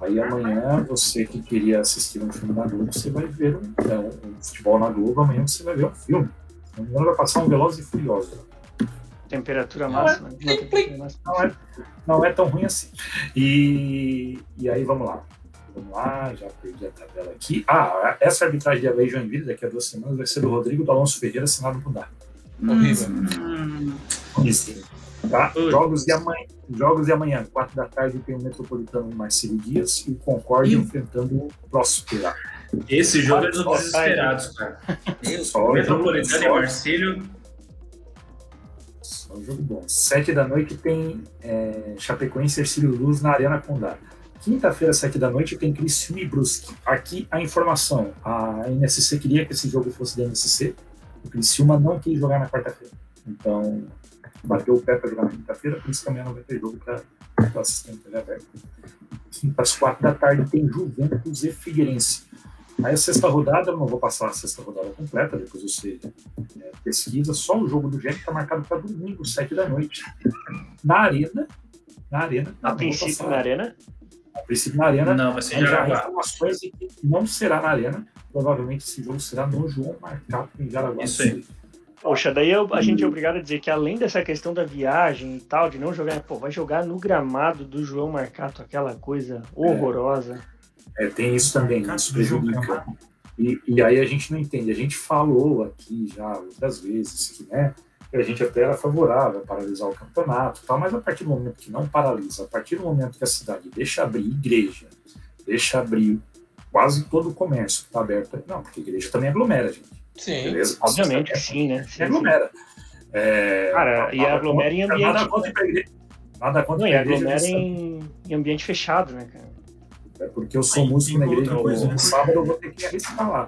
Aí 0.00 0.18
amanhã, 0.18 0.82
você 0.88 1.26
que 1.26 1.42
queria 1.42 1.80
assistir 1.80 2.22
um 2.22 2.32
filme 2.32 2.54
na 2.54 2.66
Globo, 2.66 2.90
você 2.90 3.10
vai 3.10 3.26
ver 3.26 3.56
um, 3.56 3.74
é, 3.90 3.98
um 3.98 4.34
futebol 4.40 4.78
na 4.78 4.88
Globo, 4.88 5.20
amanhã 5.20 5.46
você 5.46 5.62
vai 5.62 5.76
ver 5.76 5.86
um 5.86 5.94
filme. 5.94 6.28
Não 6.76 6.84
engano, 6.84 7.04
vai 7.06 7.16
passar 7.16 7.42
um 7.42 7.48
Veloz 7.48 7.78
e 7.78 7.82
Furioso. 7.82 8.46
Temperatura 9.28 9.86
Não, 9.88 9.92
máxima. 9.92 10.28
né? 10.30 10.36
plim, 10.38 10.56
Temperatura 10.56 10.98
máxima. 10.98 11.22
Não 11.26 11.42
é, 11.44 11.52
não 12.06 12.24
é 12.24 12.32
tão 12.32 12.46
ruim 12.46 12.64
assim. 12.64 12.88
E, 13.36 14.38
e 14.58 14.70
aí, 14.70 14.84
vamos 14.84 15.06
lá. 15.06 15.22
Vamos 15.74 15.92
lá, 15.92 16.34
já 16.34 16.48
perdi 16.62 16.86
a 16.86 16.90
tabela 16.90 17.30
aqui. 17.32 17.64
Ah, 17.68 18.16
essa 18.20 18.46
arbitragem 18.46 18.80
de 18.80 18.88
Havaí 18.88 19.08
Joinville 19.08 19.44
daqui 19.44 19.66
a 19.66 19.68
duas 19.68 19.84
semanas 19.86 20.16
vai 20.16 20.26
ser 20.26 20.40
do 20.40 20.48
Rodrigo 20.48 20.82
do 20.82 20.90
Alonso 20.90 21.20
Ferreira, 21.20 21.44
assinado 21.44 21.80
por 21.80 21.92
Dar. 21.92 22.10
Horrível. 22.68 23.08
Hum. 23.08 23.96
Tá? 25.30 25.52
Jogos 25.70 26.04
de 26.04 26.12
amanhã. 26.12 26.46
Jogos 26.72 27.06
de 27.06 27.12
amanhã, 27.12 27.44
quatro 27.52 27.74
da 27.76 27.84
tarde, 27.86 28.18
tem 28.20 28.34
o 28.36 28.42
Metropolitano 28.42 29.10
Marcelo 29.14 29.58
Dias 29.58 30.04
e 30.06 30.12
o 30.12 30.14
Concorde 30.14 30.72
E 30.72 30.76
o- 30.76 30.80
enfrentando 30.80 31.34
o 31.36 31.48
Próspera. 31.70 32.34
esse 32.88 33.20
jogo 33.22 33.46
é 33.46 33.50
dos 33.50 33.64
desesperados, 33.64 34.48
cara. 34.56 34.78
Só 35.42 35.72
Metropolitano 35.72 36.44
e 36.44 36.48
Marcílio. 36.48 37.22
Só 39.02 39.34
um 39.34 39.44
jogo 39.44 39.62
bom. 39.62 39.84
Sete 39.88 40.32
da 40.32 40.46
noite 40.46 40.76
tem 40.76 41.22
é, 41.42 41.94
Chapecoense 41.98 42.60
e 42.60 42.62
Ercílio 42.62 42.90
Luz 42.94 43.20
na 43.20 43.30
Arena 43.32 43.58
Condá. 43.60 43.96
Quinta-feira, 44.40 44.92
sete 44.94 45.18
da 45.18 45.28
noite, 45.28 45.56
tem 45.56 45.72
Criciúma 45.72 46.20
e 46.22 46.26
Brusque. 46.26 46.72
Aqui 46.86 47.26
a 47.30 47.40
informação. 47.42 48.12
A 48.24 48.64
NSC 48.70 49.18
queria 49.18 49.44
que 49.44 49.52
esse 49.52 49.68
jogo 49.68 49.90
fosse 49.90 50.16
da 50.16 50.24
NSC. 50.24 50.74
O 51.24 51.30
Criciúma 51.30 51.78
não 51.78 51.98
quis 51.98 52.18
jogar 52.18 52.40
na 52.40 52.48
quarta-feira. 52.48 52.92
Então, 53.26 53.84
bateu 54.44 54.74
o 54.74 54.82
pé 54.82 54.96
para 54.96 55.10
jogar 55.10 55.24
na 55.24 55.30
quinta-feira, 55.30 55.80
por 55.80 55.90
isso 55.90 56.02
que 56.02 56.08
amanhã 56.08 56.24
não 56.24 56.34
vai 56.34 56.42
ter 56.42 56.58
jogo 56.58 56.78
para 56.78 57.02
assistir 57.60 57.92
na 57.92 57.96
TV 57.98 58.18
aberta. 58.18 58.46
Quinta 59.30 59.62
às 59.62 59.76
quatro 59.76 60.02
da 60.02 60.14
tarde 60.14 60.50
tem 60.50 60.66
Juventus 60.66 61.44
e 61.44 61.52
Figueirense. 61.52 62.24
Aí 62.82 62.94
a 62.94 62.96
sexta 62.96 63.28
rodada, 63.28 63.70
eu 63.70 63.76
não 63.76 63.86
vou 63.86 63.98
passar 63.98 64.28
a 64.28 64.32
sexta 64.32 64.62
rodada 64.62 64.88
completa, 64.90 65.36
depois 65.36 65.62
você 65.62 66.00
é, 66.60 66.72
pesquisa. 66.82 67.34
Só 67.34 67.60
o 67.60 67.68
jogo 67.68 67.88
do 67.88 67.98
Jack 67.98 68.18
está 68.18 68.32
marcado 68.32 68.62
para 68.66 68.78
domingo, 68.78 69.24
sete 69.24 69.54
da 69.54 69.68
noite. 69.68 70.02
Na 70.82 71.00
Arena. 71.00 71.46
Na 72.10 72.20
Arena. 72.20 72.54
A 72.62 72.74
princípio, 72.74 73.16
passar. 73.16 73.30
na 73.30 73.36
arena. 73.36 73.76
A 74.34 74.40
princípio 74.42 74.78
na 74.78 74.86
Arena. 74.86 75.14
Não, 75.14 75.32
vai 75.32 75.42
ser 75.42 75.60
já 75.66 75.88
informações 75.88 76.60
de 76.60 76.70
que 76.70 76.88
não 77.02 77.26
será 77.26 77.60
na 77.60 77.68
Arena. 77.68 78.06
Provavelmente 78.32 78.84
esse 78.84 79.02
jogo 79.02 79.18
será 79.20 79.46
no 79.46 79.68
João 79.68 79.96
Marcado 80.00 80.48
em 80.58 80.68
Jaraguá. 80.70 81.04
Isso 81.04 81.22
aí. 81.22 81.44
Poxa, 82.02 82.32
daí 82.32 82.50
eu- 82.50 82.72
a 82.72 82.80
gente 82.80 83.02
é 83.04 83.06
obrigado 83.06 83.36
a 83.36 83.42
dizer 83.42 83.60
que 83.60 83.70
além 83.70 83.98
dessa 83.98 84.22
questão 84.22 84.54
da 84.54 84.64
viagem 84.64 85.36
e 85.36 85.40
tal, 85.40 85.68
de 85.68 85.78
não 85.78 85.92
jogar, 85.92 86.20
pô, 86.22 86.36
vai 86.36 86.50
jogar 86.50 86.84
no 86.86 86.98
gramado 86.98 87.64
do 87.64 87.84
João 87.84 88.10
Marcato, 88.12 88.62
aquela 88.62 88.94
coisa 88.94 89.42
horrorosa. 89.54 90.40
É, 90.98 91.08
tem 91.08 91.34
isso 91.36 91.52
também, 91.52 91.82
isso 91.94 92.12
prejudica. 92.12 92.84
E, 93.38 93.60
e 93.66 93.82
aí 93.82 93.98
a 94.00 94.04
gente 94.04 94.32
não 94.32 94.38
entende. 94.38 94.70
A 94.70 94.74
gente 94.74 94.96
falou 94.96 95.62
aqui 95.64 96.06
já 96.14 96.36
outras 96.38 96.80
vezes 96.80 97.28
que, 97.36 97.44
né, 97.52 97.74
que 98.10 98.16
a 98.16 98.22
gente 98.22 98.42
até 98.42 98.62
era 98.62 98.74
favorável 98.74 99.40
a 99.40 99.46
paralisar 99.46 99.88
o 99.88 99.94
campeonato, 99.94 100.60
e 100.62 100.66
tal, 100.66 100.78
mas 100.78 100.92
a 100.94 100.98
partir 101.00 101.24
do 101.24 101.30
momento 101.30 101.54
que 101.56 101.70
não 101.70 101.86
paralisa, 101.86 102.44
a 102.44 102.46
partir 102.48 102.76
do 102.76 102.82
momento 102.82 103.16
que 103.16 103.24
a 103.24 103.26
cidade 103.26 103.68
deixa 103.74 104.02
abrir 104.02 104.20
igreja, 104.26 104.86
deixa 105.46 105.78
abrir 105.80 106.18
quase 106.72 107.04
todo 107.04 107.28
o 107.28 107.34
comércio 107.34 107.82
que 107.82 107.88
está 107.88 108.00
aberto, 108.00 108.42
não, 108.46 108.62
porque 108.62 108.80
igreja 108.80 109.10
também 109.10 109.30
aglomera, 109.30 109.72
gente. 109.72 109.88
Sim. 110.16 110.42
Beleza? 110.44 110.76
Obviamente 110.80 111.38
sim, 111.38 111.68
né? 111.68 111.82
Sim, 111.84 111.88
sim. 111.88 112.02
aglomera. 112.02 112.50
É, 113.12 113.70
Cara, 113.72 114.14
e 114.14 114.18
nada 114.18 114.34
aglomera 114.34 114.74
em 114.74 114.82
ambiente- 114.82 115.02
Nada 115.02 115.28
contra 115.28 115.48
a 115.50 115.64
igreja. 115.64 115.88
Nada 116.40 116.62
contra 116.62 116.84
Não, 116.86 116.92
e 116.92 116.96
a 116.96 117.00
igreja. 117.02 117.16
aglomera 117.24 117.46
em, 117.46 118.00
em 118.28 118.34
ambiente 118.34 118.64
fechado, 118.64 119.12
né, 119.12 119.26
cara? 119.32 119.50
É 120.20 120.26
porque 120.28 120.56
eu 120.56 120.62
sou 120.62 120.82
Aí, 120.84 120.88
músico 120.90 121.18
na 121.18 121.26
igreja, 121.26 121.50
outra 121.50 121.62
coisa, 121.62 121.84
no 121.86 121.90
né? 121.92 121.98
sábado 121.98 122.32
eu 122.32 122.44
vou 122.44 122.54
ter 122.56 122.72
que 122.72 122.84
arriscar 122.86 123.30
lá. 123.30 123.46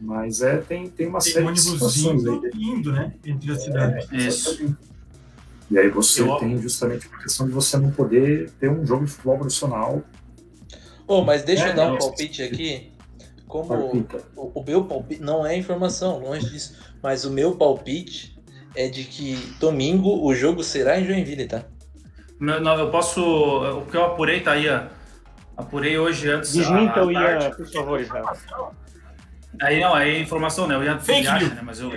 Mas 0.00 0.42
é, 0.42 0.58
tem, 0.58 0.88
tem 0.88 1.06
uma 1.06 1.18
Tem 1.20 1.32
série 1.32 1.44
de 1.44 1.50
ônibus 1.50 1.64
situações 1.72 2.22
indo, 2.22 2.44
aí. 2.44 2.50
indo, 2.54 2.92
né? 2.92 3.14
Entre 3.24 3.52
a 3.52 3.56
cidade. 3.56 4.06
Isso. 4.12 4.50
Exatamente. 4.50 4.76
E 5.70 5.78
aí 5.78 5.88
você 5.88 6.20
Eu- 6.22 6.36
tem 6.36 6.58
justamente 6.60 7.08
a 7.12 7.18
questão 7.22 7.46
de 7.46 7.52
você 7.52 7.76
não 7.78 7.90
poder 7.90 8.50
ter 8.60 8.70
um 8.70 8.84
jogo 8.84 9.04
de 9.06 9.10
futebol 9.12 9.38
profissional. 9.38 10.02
Ô, 11.06 11.22
mas 11.22 11.42
deixa 11.42 11.66
É, 11.68 11.70
eu 11.70 11.76
dar 11.76 11.86
um 11.88 11.90
não. 11.92 11.98
palpite 11.98 12.42
aqui. 12.42 12.92
Como 13.46 13.68
Palpita. 13.68 14.18
o, 14.36 14.60
o 14.60 14.64
meu 14.64 14.84
palpite 14.84 15.22
não 15.22 15.46
é 15.46 15.56
informação, 15.56 16.18
longe 16.18 16.48
disso. 16.50 16.76
Mas 17.02 17.24
o 17.24 17.30
meu 17.30 17.54
palpite 17.56 18.36
é 18.74 18.88
de 18.88 19.04
que 19.04 19.36
domingo 19.60 20.24
o 20.26 20.34
jogo 20.34 20.62
será 20.64 20.98
em 20.98 21.06
Joinville, 21.06 21.46
tá? 21.46 21.64
Não, 22.40 22.58
não, 22.60 22.76
eu 22.78 22.90
posso. 22.90 23.20
O 23.22 23.86
que 23.86 23.96
eu 23.96 24.04
apurei 24.04 24.40
tá 24.40 24.52
aí, 24.52 24.68
ó. 24.68 24.86
Apurei 25.56 25.96
hoje 25.96 26.28
antes. 26.28 26.52
Desminta 26.52 27.04
o. 27.04 27.12
Ian, 27.12 27.50
por 27.52 27.66
favor, 27.70 28.00
Israel. 28.00 28.26
Aí 29.62 29.80
não, 29.80 29.94
aí 29.94 30.16
é 30.16 30.20
informação, 30.20 30.66
né? 30.66 30.76
O 30.76 30.82
Ian 30.82 30.98
Fake 30.98 31.20
ele 31.20 31.28
acha, 31.28 31.54
né? 31.54 31.60
Mas 31.64 31.80
eu, 31.80 31.90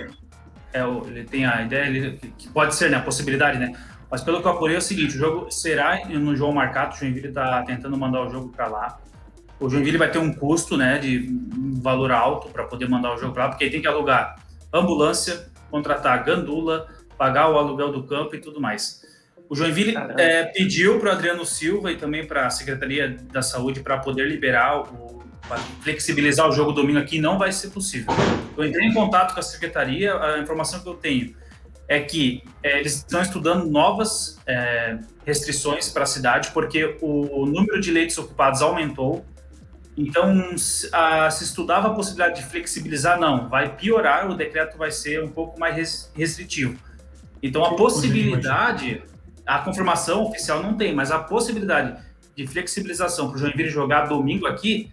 é, 0.72 0.84
o- 0.84 1.06
ele 1.06 1.24
tem 1.24 1.44
a 1.46 1.62
ideia 1.62 1.86
ele, 1.86 2.18
que 2.38 2.48
pode 2.48 2.74
ser, 2.74 2.90
né? 2.90 2.96
A 2.96 3.02
possibilidade, 3.02 3.58
né? 3.58 3.72
Mas 4.10 4.22
pelo 4.22 4.40
que 4.40 4.46
eu 4.46 4.52
apurei 4.52 4.76
é 4.76 4.78
o 4.78 4.82
seguinte: 4.82 5.14
o 5.16 5.18
jogo 5.18 5.50
será 5.50 6.04
no 6.06 6.34
João 6.36 6.52
Marcato. 6.52 6.96
O 6.96 6.98
Joinville 6.98 7.32
tá 7.32 7.62
tentando 7.62 7.96
mandar 7.96 8.22
o 8.22 8.30
jogo 8.30 8.48
para 8.48 8.66
lá. 8.66 8.98
O 9.60 9.68
Joinville 9.68 9.98
vai 9.98 10.10
ter 10.10 10.18
um 10.18 10.32
custo, 10.32 10.76
né? 10.76 10.98
De 10.98 11.28
um 11.56 11.80
valor 11.80 12.10
alto 12.12 12.48
para 12.48 12.64
poder 12.64 12.88
mandar 12.88 13.14
o 13.14 13.18
jogo 13.18 13.32
para 13.34 13.44
lá, 13.44 13.48
porque 13.50 13.64
aí 13.64 13.70
tem 13.70 13.80
que 13.82 13.88
alugar 13.88 14.36
ambulância, 14.72 15.48
contratar 15.70 16.24
gandula, 16.24 16.86
pagar 17.16 17.50
o 17.50 17.58
aluguel 17.58 17.90
do 17.92 18.04
campo 18.04 18.34
e 18.36 18.40
tudo 18.40 18.60
mais. 18.60 19.02
O 19.48 19.56
Joinville 19.56 19.94
é, 20.18 20.44
pediu 20.44 21.00
para 21.00 21.12
Adriano 21.12 21.44
Silva 21.44 21.90
e 21.90 21.96
também 21.96 22.26
para 22.26 22.46
a 22.46 22.50
Secretaria 22.50 23.16
da 23.32 23.40
Saúde 23.42 23.80
para 23.80 23.96
poder 23.98 24.28
liberar 24.28 24.82
o 24.82 25.17
flexibilizar 25.82 26.48
o 26.48 26.52
jogo 26.52 26.72
domingo 26.72 26.98
aqui 26.98 27.20
não 27.20 27.38
vai 27.38 27.52
ser 27.52 27.68
possível. 27.70 28.12
Eu 28.56 28.64
entrei 28.64 28.86
em 28.88 28.92
contato 28.92 29.34
com 29.34 29.40
a 29.40 29.42
secretaria, 29.42 30.14
a 30.14 30.38
informação 30.38 30.80
que 30.80 30.88
eu 30.88 30.94
tenho 30.94 31.34
é 31.86 32.00
que 32.00 32.42
é, 32.62 32.78
eles 32.80 32.96
estão 32.96 33.22
estudando 33.22 33.64
novas 33.64 34.38
é, 34.46 34.98
restrições 35.24 35.88
para 35.88 36.02
a 36.02 36.06
cidade, 36.06 36.50
porque 36.52 36.98
o 37.00 37.46
número 37.46 37.80
de 37.80 37.90
leitos 37.90 38.18
ocupados 38.18 38.60
aumentou. 38.60 39.24
Então, 39.96 40.56
se, 40.58 40.88
a- 40.92 41.30
se 41.30 41.44
estudava 41.44 41.88
a 41.88 41.90
possibilidade 41.94 42.40
de 42.42 42.46
flexibilizar, 42.48 43.18
não, 43.18 43.48
vai 43.48 43.74
piorar, 43.74 44.30
o 44.30 44.34
decreto 44.34 44.76
vai 44.76 44.90
ser 44.92 45.24
um 45.24 45.28
pouco 45.28 45.58
mais 45.58 45.74
res- 45.74 46.12
restritivo. 46.14 46.76
Então, 47.42 47.64
a 47.64 47.74
possibilidade, 47.74 49.02
a 49.46 49.58
confirmação 49.60 50.24
oficial 50.24 50.62
não 50.62 50.74
tem, 50.76 50.94
mas 50.94 51.10
a 51.10 51.18
possibilidade 51.18 51.96
de 52.36 52.46
flexibilização 52.46 53.28
para 53.28 53.36
o 53.36 53.38
Joinville 53.40 53.70
jogar 53.70 54.06
domingo 54.06 54.46
aqui 54.46 54.92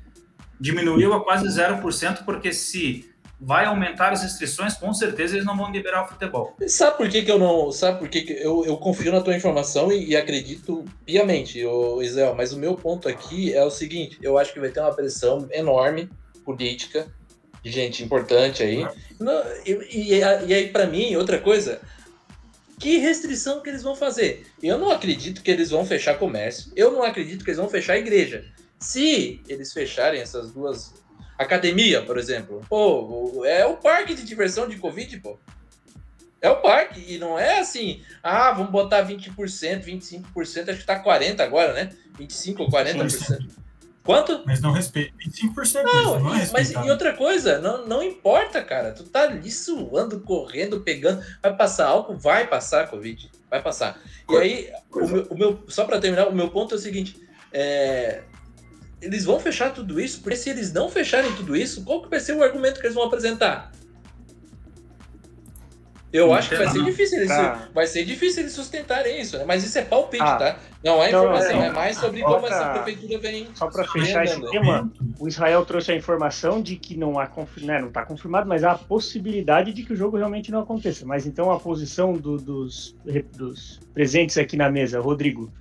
diminuiu 0.59 1.13
a 1.13 1.23
quase 1.23 1.45
0%, 1.47 2.23
porque 2.23 2.53
se 2.53 3.09
vai 3.39 3.65
aumentar 3.65 4.13
as 4.13 4.23
restrições, 4.23 4.75
com 4.75 4.93
certeza 4.93 5.35
eles 5.35 5.45
não 5.45 5.57
vão 5.57 5.71
liberar 5.71 6.05
o 6.05 6.07
futebol. 6.07 6.55
Sabe 6.67 6.97
por 6.97 7.09
que, 7.09 7.21
que 7.21 7.31
eu 7.31 7.37
não. 7.37 7.71
Sabe 7.71 7.99
por 7.99 8.07
que, 8.07 8.21
que 8.21 8.33
eu, 8.33 8.65
eu 8.65 8.77
confio 8.77 9.11
na 9.11 9.21
tua 9.21 9.35
informação 9.35 9.91
e, 9.91 10.09
e 10.09 10.15
acredito 10.15 10.85
piamente, 11.05 11.63
ô, 11.65 12.01
Israel? 12.01 12.33
Mas 12.35 12.53
o 12.53 12.59
meu 12.59 12.75
ponto 12.75 13.07
aqui 13.07 13.53
é 13.53 13.63
o 13.63 13.69
seguinte: 13.69 14.17
eu 14.21 14.37
acho 14.37 14.53
que 14.53 14.59
vai 14.59 14.69
ter 14.69 14.79
uma 14.79 14.93
pressão 14.93 15.47
enorme 15.51 16.09
política 16.43 17.07
de 17.63 17.71
gente 17.71 18.03
importante 18.03 18.63
aí. 18.63 18.87
Não, 19.19 19.43
e, 19.65 19.71
e, 19.91 20.19
e 20.19 20.53
aí, 20.53 20.69
para 20.69 20.87
mim, 20.87 21.15
outra 21.15 21.39
coisa. 21.39 21.81
Que 22.77 22.97
restrição 22.97 23.61
que 23.61 23.69
eles 23.69 23.83
vão 23.83 23.95
fazer? 23.95 24.45
Eu 24.61 24.77
não 24.77 24.91
acredito 24.91 25.41
que 25.41 25.49
eles 25.49 25.69
vão 25.69 25.85
fechar 25.85 26.19
comércio. 26.19 26.73
Eu 26.75 26.91
não 26.91 27.03
acredito 27.03 27.43
que 27.43 27.49
eles 27.49 27.57
vão 27.57 27.69
fechar 27.69 27.97
igreja. 27.97 28.45
Se 28.79 29.41
eles 29.47 29.71
fecharem 29.73 30.21
essas 30.21 30.51
duas. 30.51 30.93
Academia, 31.37 32.01
por 32.01 32.17
exemplo. 32.17 32.61
Pô, 32.69 33.43
é 33.45 33.65
o 33.65 33.75
parque 33.75 34.13
de 34.13 34.23
diversão 34.23 34.69
de 34.69 34.77
Covid, 34.77 35.19
pô. 35.19 35.37
É 36.41 36.49
o 36.49 36.57
parque. 36.61 37.03
E 37.13 37.17
não 37.17 37.37
é 37.37 37.59
assim, 37.59 38.01
ah, 38.23 38.51
vamos 38.51 38.71
botar 38.71 39.03
20%, 39.05 39.83
25%, 39.83 40.69
acho 40.69 40.79
que 40.79 40.85
tá 40.85 41.01
40% 41.03 41.41
agora, 41.41 41.73
né? 41.73 41.91
25% 42.17 42.59
ou 42.59 42.69
40%. 42.69 43.49
Quanto? 44.03 44.43
Mas 44.45 44.61
não 44.61 44.71
respeita. 44.71 45.11
25%, 45.17 45.83
Não, 45.83 46.19
mas 46.19 46.23
não 46.23 46.35
é 46.35 46.45
e- 46.45 46.51
mas 46.53 46.71
e 46.71 46.89
outra 46.91 47.11
coisa, 47.13 47.57
não, 47.59 47.87
não 47.87 48.03
importa, 48.03 48.63
cara. 48.63 48.91
Tu 48.93 49.03
tá 49.03 49.23
ali 49.23 49.49
suando, 49.51 50.19
correndo, 50.21 50.81
pegando. 50.81 51.21
Vai 51.41 51.55
passar 51.57 51.87
álcool? 51.87 52.15
Vai 52.15 52.45
passar 52.47 52.87
Covid. 52.87 53.31
Vai 53.49 53.61
passar. 53.63 53.99
E 54.29 54.35
aí, 54.37 54.71
o 54.91 55.07
meu, 55.07 55.23
o 55.31 55.35
meu- 55.37 55.63
só 55.67 55.85
pra 55.85 55.99
terminar, 55.99 56.27
o 56.27 56.35
meu 56.35 56.49
ponto 56.51 56.75
é 56.75 56.77
o 56.77 56.79
seguinte: 56.81 57.19
é, 57.51 58.21
eles 59.05 59.23
vão 59.25 59.39
fechar 59.39 59.71
tudo 59.73 59.99
isso, 59.99 60.21
porque 60.21 60.35
se 60.35 60.49
eles 60.49 60.73
não 60.73 60.89
fecharem 60.89 61.31
tudo 61.33 61.55
isso, 61.55 61.83
qual 61.83 62.01
que 62.01 62.09
vai 62.09 62.19
ser 62.19 62.33
o 62.33 62.43
argumento 62.43 62.79
que 62.79 62.85
eles 62.85 62.95
vão 62.95 63.05
apresentar? 63.05 63.71
Eu 66.13 66.27
Não 66.27 66.33
acho 66.33 66.47
que 66.47 66.55
vai 66.55 66.69
ser 66.69 66.77
não. 66.77 66.85
difícil 66.85 67.17
eles, 67.17 67.27
Tá. 67.29 67.67
vai 67.73 67.85
ser 67.87 68.05
difícil 68.05 68.43
eles 68.43 68.53
sustentarem 68.53 69.19
isso, 69.19 69.37
né? 69.37 69.43
Mas 69.45 69.65
isso 69.65 69.77
é 69.77 69.81
palpite, 69.81 70.23
Ah. 70.23 70.37
tá? 70.37 70.59
Não 70.81 71.03
é 71.03 71.09
informação, 71.09 71.61
é, 71.61 71.67
é 71.67 71.71
mais 71.71 71.97
sobre 71.97 72.23
outra- 72.23 72.35
como 72.35 72.47
essa 72.47 72.69
prefeitura 72.69 73.19
vem. 73.19 73.49
Só 73.53 73.67
para 73.69 73.85
fechar 73.85 74.23
esse 74.23 74.35
andando. 74.35 74.49
tema, 74.51 74.91
o 75.19 75.27
Israel 75.27 75.65
trouxe 75.65 75.91
a 75.91 75.95
informação 75.95 76.61
de 76.61 76.77
que 76.77 76.95
não 76.95 77.19
há 77.19 77.29
né, 77.57 77.81
não 77.81 77.89
está 77.89 78.05
confirmado, 78.05 78.47
mas 78.47 78.63
há 78.63 78.71
a 78.71 78.77
possibilidade 78.77 79.73
de 79.73 79.83
que 79.83 79.91
o 79.91 79.95
jogo 79.95 80.15
realmente 80.15 80.51
não 80.53 80.59
aconteça. 80.61 81.05
Mas 81.05 81.25
então 81.25 81.51
a 81.51 81.59
posição 81.59 82.13
do- 82.13 82.37
dos, 82.37 82.95
dos 83.35 83.81
presentes 83.93 84.37
aqui 84.37 84.55
na 84.55 84.69
mesa, 84.71 85.01
Rodrigo, 85.01 85.51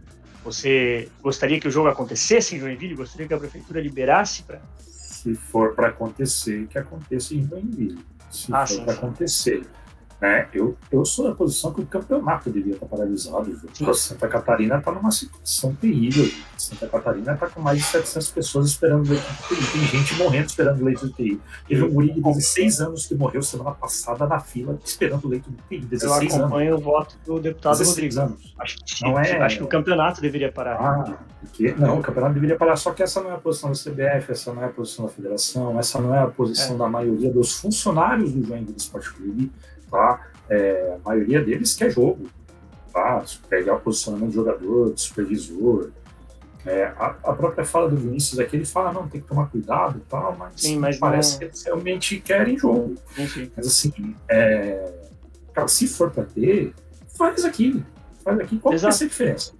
você 0.44 1.08
gostaria 1.22 1.58
que 1.58 1.66
o 1.66 1.70
jogo 1.70 1.88
acontecesse 1.88 2.54
em 2.54 2.60
Joinville? 2.60 2.94
Gostaria 2.94 3.26
que 3.26 3.34
a 3.34 3.38
prefeitura 3.38 3.80
liberasse 3.80 4.42
para 4.42 4.60
Se 4.78 5.34
for 5.34 5.74
para 5.74 5.88
acontecer, 5.88 6.66
que 6.68 6.78
aconteça 6.78 7.34
em 7.34 7.48
Joinville. 7.48 7.98
Se 8.30 8.52
Ah, 8.54 8.66
for 8.66 8.84
para 8.84 8.92
acontecer. 8.94 9.62
Né? 10.24 10.48
Eu, 10.54 10.74
eu 10.90 11.04
sou 11.04 11.28
da 11.28 11.34
posição 11.34 11.70
que 11.74 11.82
o 11.82 11.86
campeonato 11.86 12.48
devia 12.50 12.72
estar 12.72 12.86
paralisado. 12.86 13.44
viu? 13.78 13.92
Santa 13.94 14.26
Catarina 14.26 14.78
está 14.78 14.90
numa 14.90 15.10
situação 15.10 15.74
terrível. 15.74 16.26
Santa 16.56 16.86
Catarina 16.88 17.34
está 17.34 17.46
com 17.46 17.60
mais 17.60 17.76
de 17.80 17.84
700 17.84 18.30
pessoas 18.30 18.68
esperando 18.68 19.06
leito 19.10 19.22
de 19.26 19.52
UTI. 19.54 19.70
Tem 19.90 20.00
gente 20.00 20.14
morrendo 20.14 20.46
esperando 20.46 20.82
leito 20.82 21.06
de 21.06 21.12
UTI. 21.12 21.40
Teve 21.68 21.82
um 21.84 21.90
guri 21.92 22.12
de 22.14 22.22
16 22.22 22.80
anos 22.80 23.06
que 23.06 23.14
morreu 23.14 23.42
semana 23.42 23.72
passada 23.72 24.26
na 24.26 24.40
fila 24.40 24.78
esperando 24.82 25.28
leito 25.28 25.50
de 25.50 25.56
UTI. 25.60 25.82
Eu 25.82 25.88
16 25.88 26.32
anos. 26.32 26.34
acompanho 26.36 26.74
o 26.76 26.80
voto 26.80 27.16
do 27.26 27.38
deputado 27.38 27.72
16 27.76 28.16
Rodrigo. 28.16 28.20
anos. 28.22 28.54
Acho 28.58 28.76
que, 28.78 29.04
Não 29.04 29.18
é- 29.20 29.42
acho 29.42 29.58
que 29.58 29.64
o 29.64 29.68
campeonato 29.68 30.22
deveria 30.22 30.50
parar. 30.50 30.76
Ah, 30.80 31.18
porque, 31.42 31.74
não, 31.76 31.98
o 31.98 32.02
campeonato 32.02 32.32
deveria 32.32 32.56
parar, 32.56 32.76
só 32.76 32.92
que 32.94 33.02
essa 33.02 33.20
não 33.20 33.30
é 33.30 33.34
a 33.34 33.38
posição 33.38 33.68
da 33.68 33.76
CBF, 33.76 34.32
essa 34.32 34.54
não 34.54 34.62
é 34.62 34.66
a 34.66 34.70
posição 34.70 35.04
da 35.04 35.10
federação, 35.10 35.78
essa 35.78 36.00
não 36.00 36.14
é 36.14 36.20
a 36.20 36.28
posição 36.28 36.78
da 36.78 36.88
maioria 36.88 37.30
dos 37.30 37.52
funcionários 37.60 38.32
do 38.32 38.42
Joinville 38.46 38.74
Esporte 38.78 39.12
Clube, 39.12 39.52
tá? 39.94 40.26
É, 40.50 40.96
a 41.00 41.08
maioria 41.08 41.40
deles 41.42 41.74
quer 41.74 41.90
jogo, 41.90 42.26
tá? 42.92 43.24
Pegar 43.48 43.76
o 43.76 43.80
posicionamento 43.80 44.28
do 44.30 44.34
jogador, 44.34 44.90
do 44.90 45.00
supervisor. 45.00 45.90
É, 46.66 46.84
a, 46.96 47.06
a 47.24 47.32
própria 47.34 47.64
fala 47.64 47.88
do 47.90 47.96
Vinícius 47.96 48.40
aqui, 48.40 48.56
ele 48.56 48.64
fala, 48.64 48.92
não, 48.92 49.06
tem 49.06 49.20
que 49.20 49.26
tomar 49.28 49.46
cuidado 49.50 49.98
e 49.98 50.00
tal, 50.08 50.34
mas, 50.36 50.52
Sim, 50.56 50.78
mas 50.78 50.98
parece 50.98 51.32
não- 51.32 51.38
que 51.38 51.44
eles 51.44 51.62
realmente 51.62 52.20
querem 52.20 52.58
jogo. 52.58 52.94
Enfim. 53.18 53.50
Mas 53.56 53.66
assim, 53.66 54.16
é, 54.28 54.92
cara, 55.52 55.68
se 55.68 55.86
for 55.86 56.10
para 56.10 56.24
ter, 56.24 56.74
faz 57.16 57.44
aqui. 57.44 57.84
Faz 58.24 58.38
aqui, 58.40 58.58
qual 58.58 58.74
que 58.74 58.80
vai 58.80 58.90
Exato. 58.90 58.94
ser 58.96 59.04
a 59.04 59.08
diferença? 59.08 59.52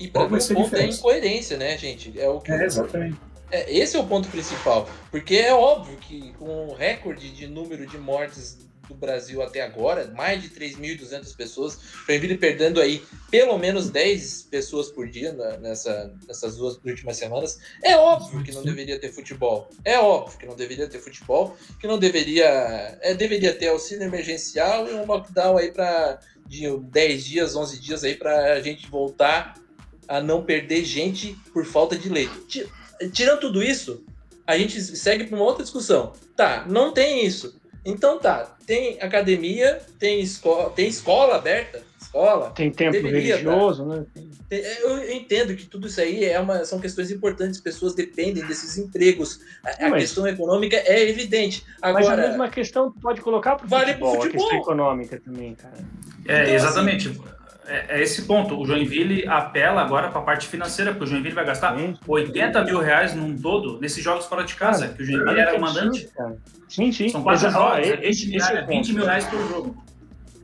E 0.00 0.08
pra 0.08 0.28
mim 0.28 0.36
o 0.38 0.54
ponto 0.54 0.76
é 0.76 0.86
incoerência, 0.86 1.56
né, 1.56 1.76
gente? 1.78 2.18
É 2.18 2.28
o 2.28 2.40
que 2.40 2.50
É, 2.50 2.64
exatamente. 2.64 3.16
É, 3.50 3.72
esse 3.78 3.96
é 3.96 4.00
o 4.00 4.06
ponto 4.06 4.28
principal. 4.28 4.88
Porque 5.10 5.36
é 5.36 5.54
óbvio 5.54 5.96
que 5.98 6.32
com 6.32 6.68
o 6.68 6.74
recorde 6.74 7.30
de 7.30 7.46
número 7.46 7.86
de 7.86 7.96
mortes 7.98 8.65
do 8.88 8.94
Brasil 8.94 9.42
até 9.42 9.60
agora, 9.62 10.12
mais 10.16 10.40
de 10.42 10.48
3.200 10.50 11.34
pessoas, 11.36 11.78
Joinville 12.06 12.38
perdendo 12.38 12.80
aí 12.80 13.02
pelo 13.30 13.58
menos 13.58 13.90
10 13.90 14.42
pessoas 14.50 14.88
por 14.90 15.08
dia 15.08 15.32
na- 15.32 15.56
nessa, 15.58 16.14
nessas 16.26 16.56
duas 16.56 16.78
últimas 16.84 17.16
semanas, 17.16 17.58
é 17.82 17.96
óbvio 17.96 18.42
que 18.44 18.52
não 18.52 18.62
deveria 18.62 18.98
ter 18.98 19.12
futebol. 19.12 19.68
É 19.84 19.98
óbvio 19.98 20.38
que 20.38 20.46
não 20.46 20.54
deveria 20.56 20.86
ter 20.88 20.98
futebol, 21.00 21.56
que 21.80 21.86
não 21.86 21.98
deveria. 21.98 22.46
É, 23.00 23.14
deveria 23.14 23.52
ter 23.54 23.68
auxílio 23.68 24.04
emergencial 24.04 24.88
e 24.88 24.94
um 24.94 25.04
lockdown 25.06 25.56
aí 25.58 25.72
para 25.72 26.20
de 26.46 26.64
10 26.78 27.24
dias, 27.24 27.56
11 27.56 27.80
dias 27.80 28.04
aí 28.04 28.14
para 28.14 28.52
a 28.54 28.60
gente 28.60 28.86
voltar 28.88 29.54
a 30.06 30.20
não 30.20 30.44
perder 30.44 30.84
gente 30.84 31.36
por 31.52 31.64
falta 31.64 31.96
de 31.96 32.08
leito. 32.08 32.38
Ti- 32.46 32.66
Tirando 33.12 33.40
tudo 33.40 33.62
isso, 33.62 34.04
a 34.46 34.56
gente 34.56 34.80
segue 34.80 35.24
para 35.24 35.34
uma 35.36 35.44
outra 35.44 35.64
discussão. 35.64 36.12
Tá, 36.36 36.64
não 36.68 36.92
tem 36.94 37.26
isso. 37.26 37.60
Então 37.86 38.18
tá, 38.18 38.56
tem 38.66 38.98
academia, 39.00 39.80
tem 39.98 40.20
escola, 40.20 40.70
tem 40.70 40.88
escola 40.88 41.36
aberta, 41.36 41.82
escola. 42.00 42.50
Tem 42.50 42.70
tempo 42.70 42.92
Deveria, 42.92 43.36
religioso, 43.36 43.84
né? 43.86 44.04
Tem- 44.12 44.26
Eu 44.50 44.98
eu 44.98 45.12
entendo 45.12 45.54
que 45.56 45.66
tudo 45.66 45.86
isso 45.86 46.00
aí 46.00 46.24
é 46.24 46.38
uma, 46.40 46.64
são 46.64 46.78
questões 46.80 47.10
importantes, 47.10 47.60
pessoas 47.60 47.94
dependem 47.94 48.44
desses 48.44 48.76
empregos. 48.78 49.40
A, 49.64 49.86
a 49.86 49.88
Mas- 49.90 50.02
questão 50.04 50.26
econômica 50.26 50.76
é 50.76 51.08
evidente. 51.08 51.64
Mas 51.80 51.94
a 51.96 51.98
Agora, 52.00 52.28
mesma 52.28 52.48
questão 52.48 52.92
pode 52.92 53.20
colocar 53.20 53.56
pro 53.56 53.68
Vale 53.68 53.94
pro 53.94 54.06
futebol, 54.06 54.14
a 54.14 54.22
questão 54.30 54.40
futebol. 54.40 54.62
econômica 54.62 55.20
também, 55.24 55.54
cara. 55.54 55.74
É, 56.28 56.42
Então, 56.44 56.54
exatamente. 56.54 57.20
É, 57.68 57.98
é 57.98 58.02
esse 58.02 58.22
ponto. 58.22 58.58
O 58.58 58.64
Joinville 58.66 59.26
apela 59.26 59.80
agora 59.82 60.08
para 60.10 60.20
a 60.20 60.24
parte 60.24 60.46
financeira, 60.46 60.92
porque 60.92 61.04
o 61.04 61.06
Joinville 61.06 61.34
vai 61.34 61.44
gastar 61.44 61.76
Sim. 61.76 61.94
80 62.06 62.64
mil 62.64 62.78
reais 62.80 63.14
num 63.14 63.36
todo 63.36 63.80
nesses 63.80 64.02
jogos 64.02 64.26
fora 64.26 64.44
de 64.44 64.54
casa, 64.54 64.88
que 64.88 65.02
o 65.02 65.04
Joinville 65.06 65.40
era 65.40 65.56
o 65.56 65.60
mandante. 65.60 66.08
cara. 66.16 66.36
Sim, 66.68 66.92
sim. 66.92 67.08
São 67.08 67.22
quatro 67.22 67.48
ó, 67.48 67.50
jogos, 67.50 67.88
é 67.88 68.08
esse, 68.08 68.26
20, 68.26 68.36
esse 68.36 68.50
é 68.52 68.54
mil, 68.54 68.64
o 68.64 68.66
20 68.66 68.92
mil 68.92 69.04
reais 69.04 69.24
por 69.26 69.48
jogo. 69.48 69.84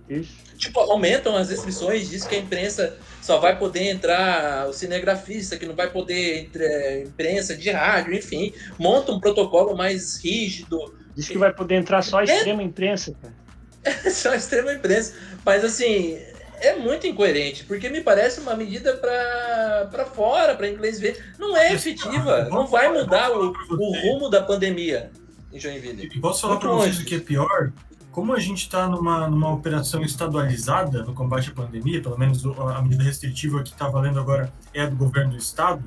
Isso. 0.08 0.32
tipo, 0.58 0.78
aumentam 0.80 1.36
as 1.36 1.48
restrições, 1.48 2.10
diz 2.10 2.24
que 2.24 2.34
a 2.34 2.38
imprensa 2.38 2.98
só 3.22 3.38
vai 3.38 3.56
poder 3.58 3.88
entrar 3.88 4.68
o 4.68 4.72
cinegrafista, 4.72 5.56
que 5.56 5.64
não 5.64 5.74
vai 5.74 5.88
poder 5.90 6.40
entre 6.40 7.04
imprensa 7.04 7.56
de 7.56 7.70
rádio, 7.70 8.12
enfim, 8.14 8.52
monta 8.78 9.10
um 9.12 9.18
protocolo 9.20 9.76
mais 9.76 10.22
rígido, 10.22 10.92
Diz 11.14 11.28
que 11.28 11.36
vai 11.38 11.52
poder 11.52 11.76
entrar 11.76 12.02
só 12.02 12.18
a 12.18 12.22
É. 12.22 12.24
extrema 12.24 12.62
imprensa, 12.62 13.14
cara. 13.20 13.34
só 14.10 14.30
a 14.30 14.36
extrema 14.36 14.72
imprensa. 14.72 15.14
Mas 15.44 15.64
assim, 15.64 16.18
é 16.62 16.76
muito 16.76 17.06
incoerente, 17.06 17.64
porque 17.64 17.88
me 17.88 18.00
parece 18.00 18.40
uma 18.40 18.54
medida 18.54 18.96
para 18.96 20.04
fora, 20.06 20.54
para 20.54 20.68
inglês 20.68 20.98
ver. 21.00 21.34
Não 21.38 21.56
é 21.56 21.72
efetiva, 21.74 22.44
não 22.44 22.66
vai 22.66 22.90
mudar 22.92 23.30
o, 23.32 23.52
o 23.70 24.00
rumo 24.00 24.30
da 24.30 24.40
pandemia 24.40 25.10
em 25.52 25.58
Joinville. 25.58 26.08
E 26.12 26.20
posso 26.20 26.42
falar 26.42 26.56
para 26.56 26.70
vocês 26.70 27.00
o 27.00 27.04
que 27.04 27.16
é 27.16 27.20
pior? 27.20 27.72
Como 28.10 28.32
a 28.34 28.38
gente 28.38 28.62
está 28.62 28.86
numa, 28.86 29.28
numa 29.28 29.52
operação 29.52 30.02
estadualizada 30.02 31.02
no 31.02 31.14
combate 31.14 31.50
à 31.50 31.54
pandemia, 31.54 32.00
pelo 32.00 32.18
menos 32.18 32.44
a 32.44 32.82
medida 32.82 33.02
restritiva 33.02 33.62
que 33.62 33.70
está 33.70 33.88
valendo 33.88 34.20
agora 34.20 34.52
é 34.72 34.82
a 34.82 34.86
do 34.86 34.96
governo 34.96 35.32
do 35.32 35.38
estado. 35.38 35.82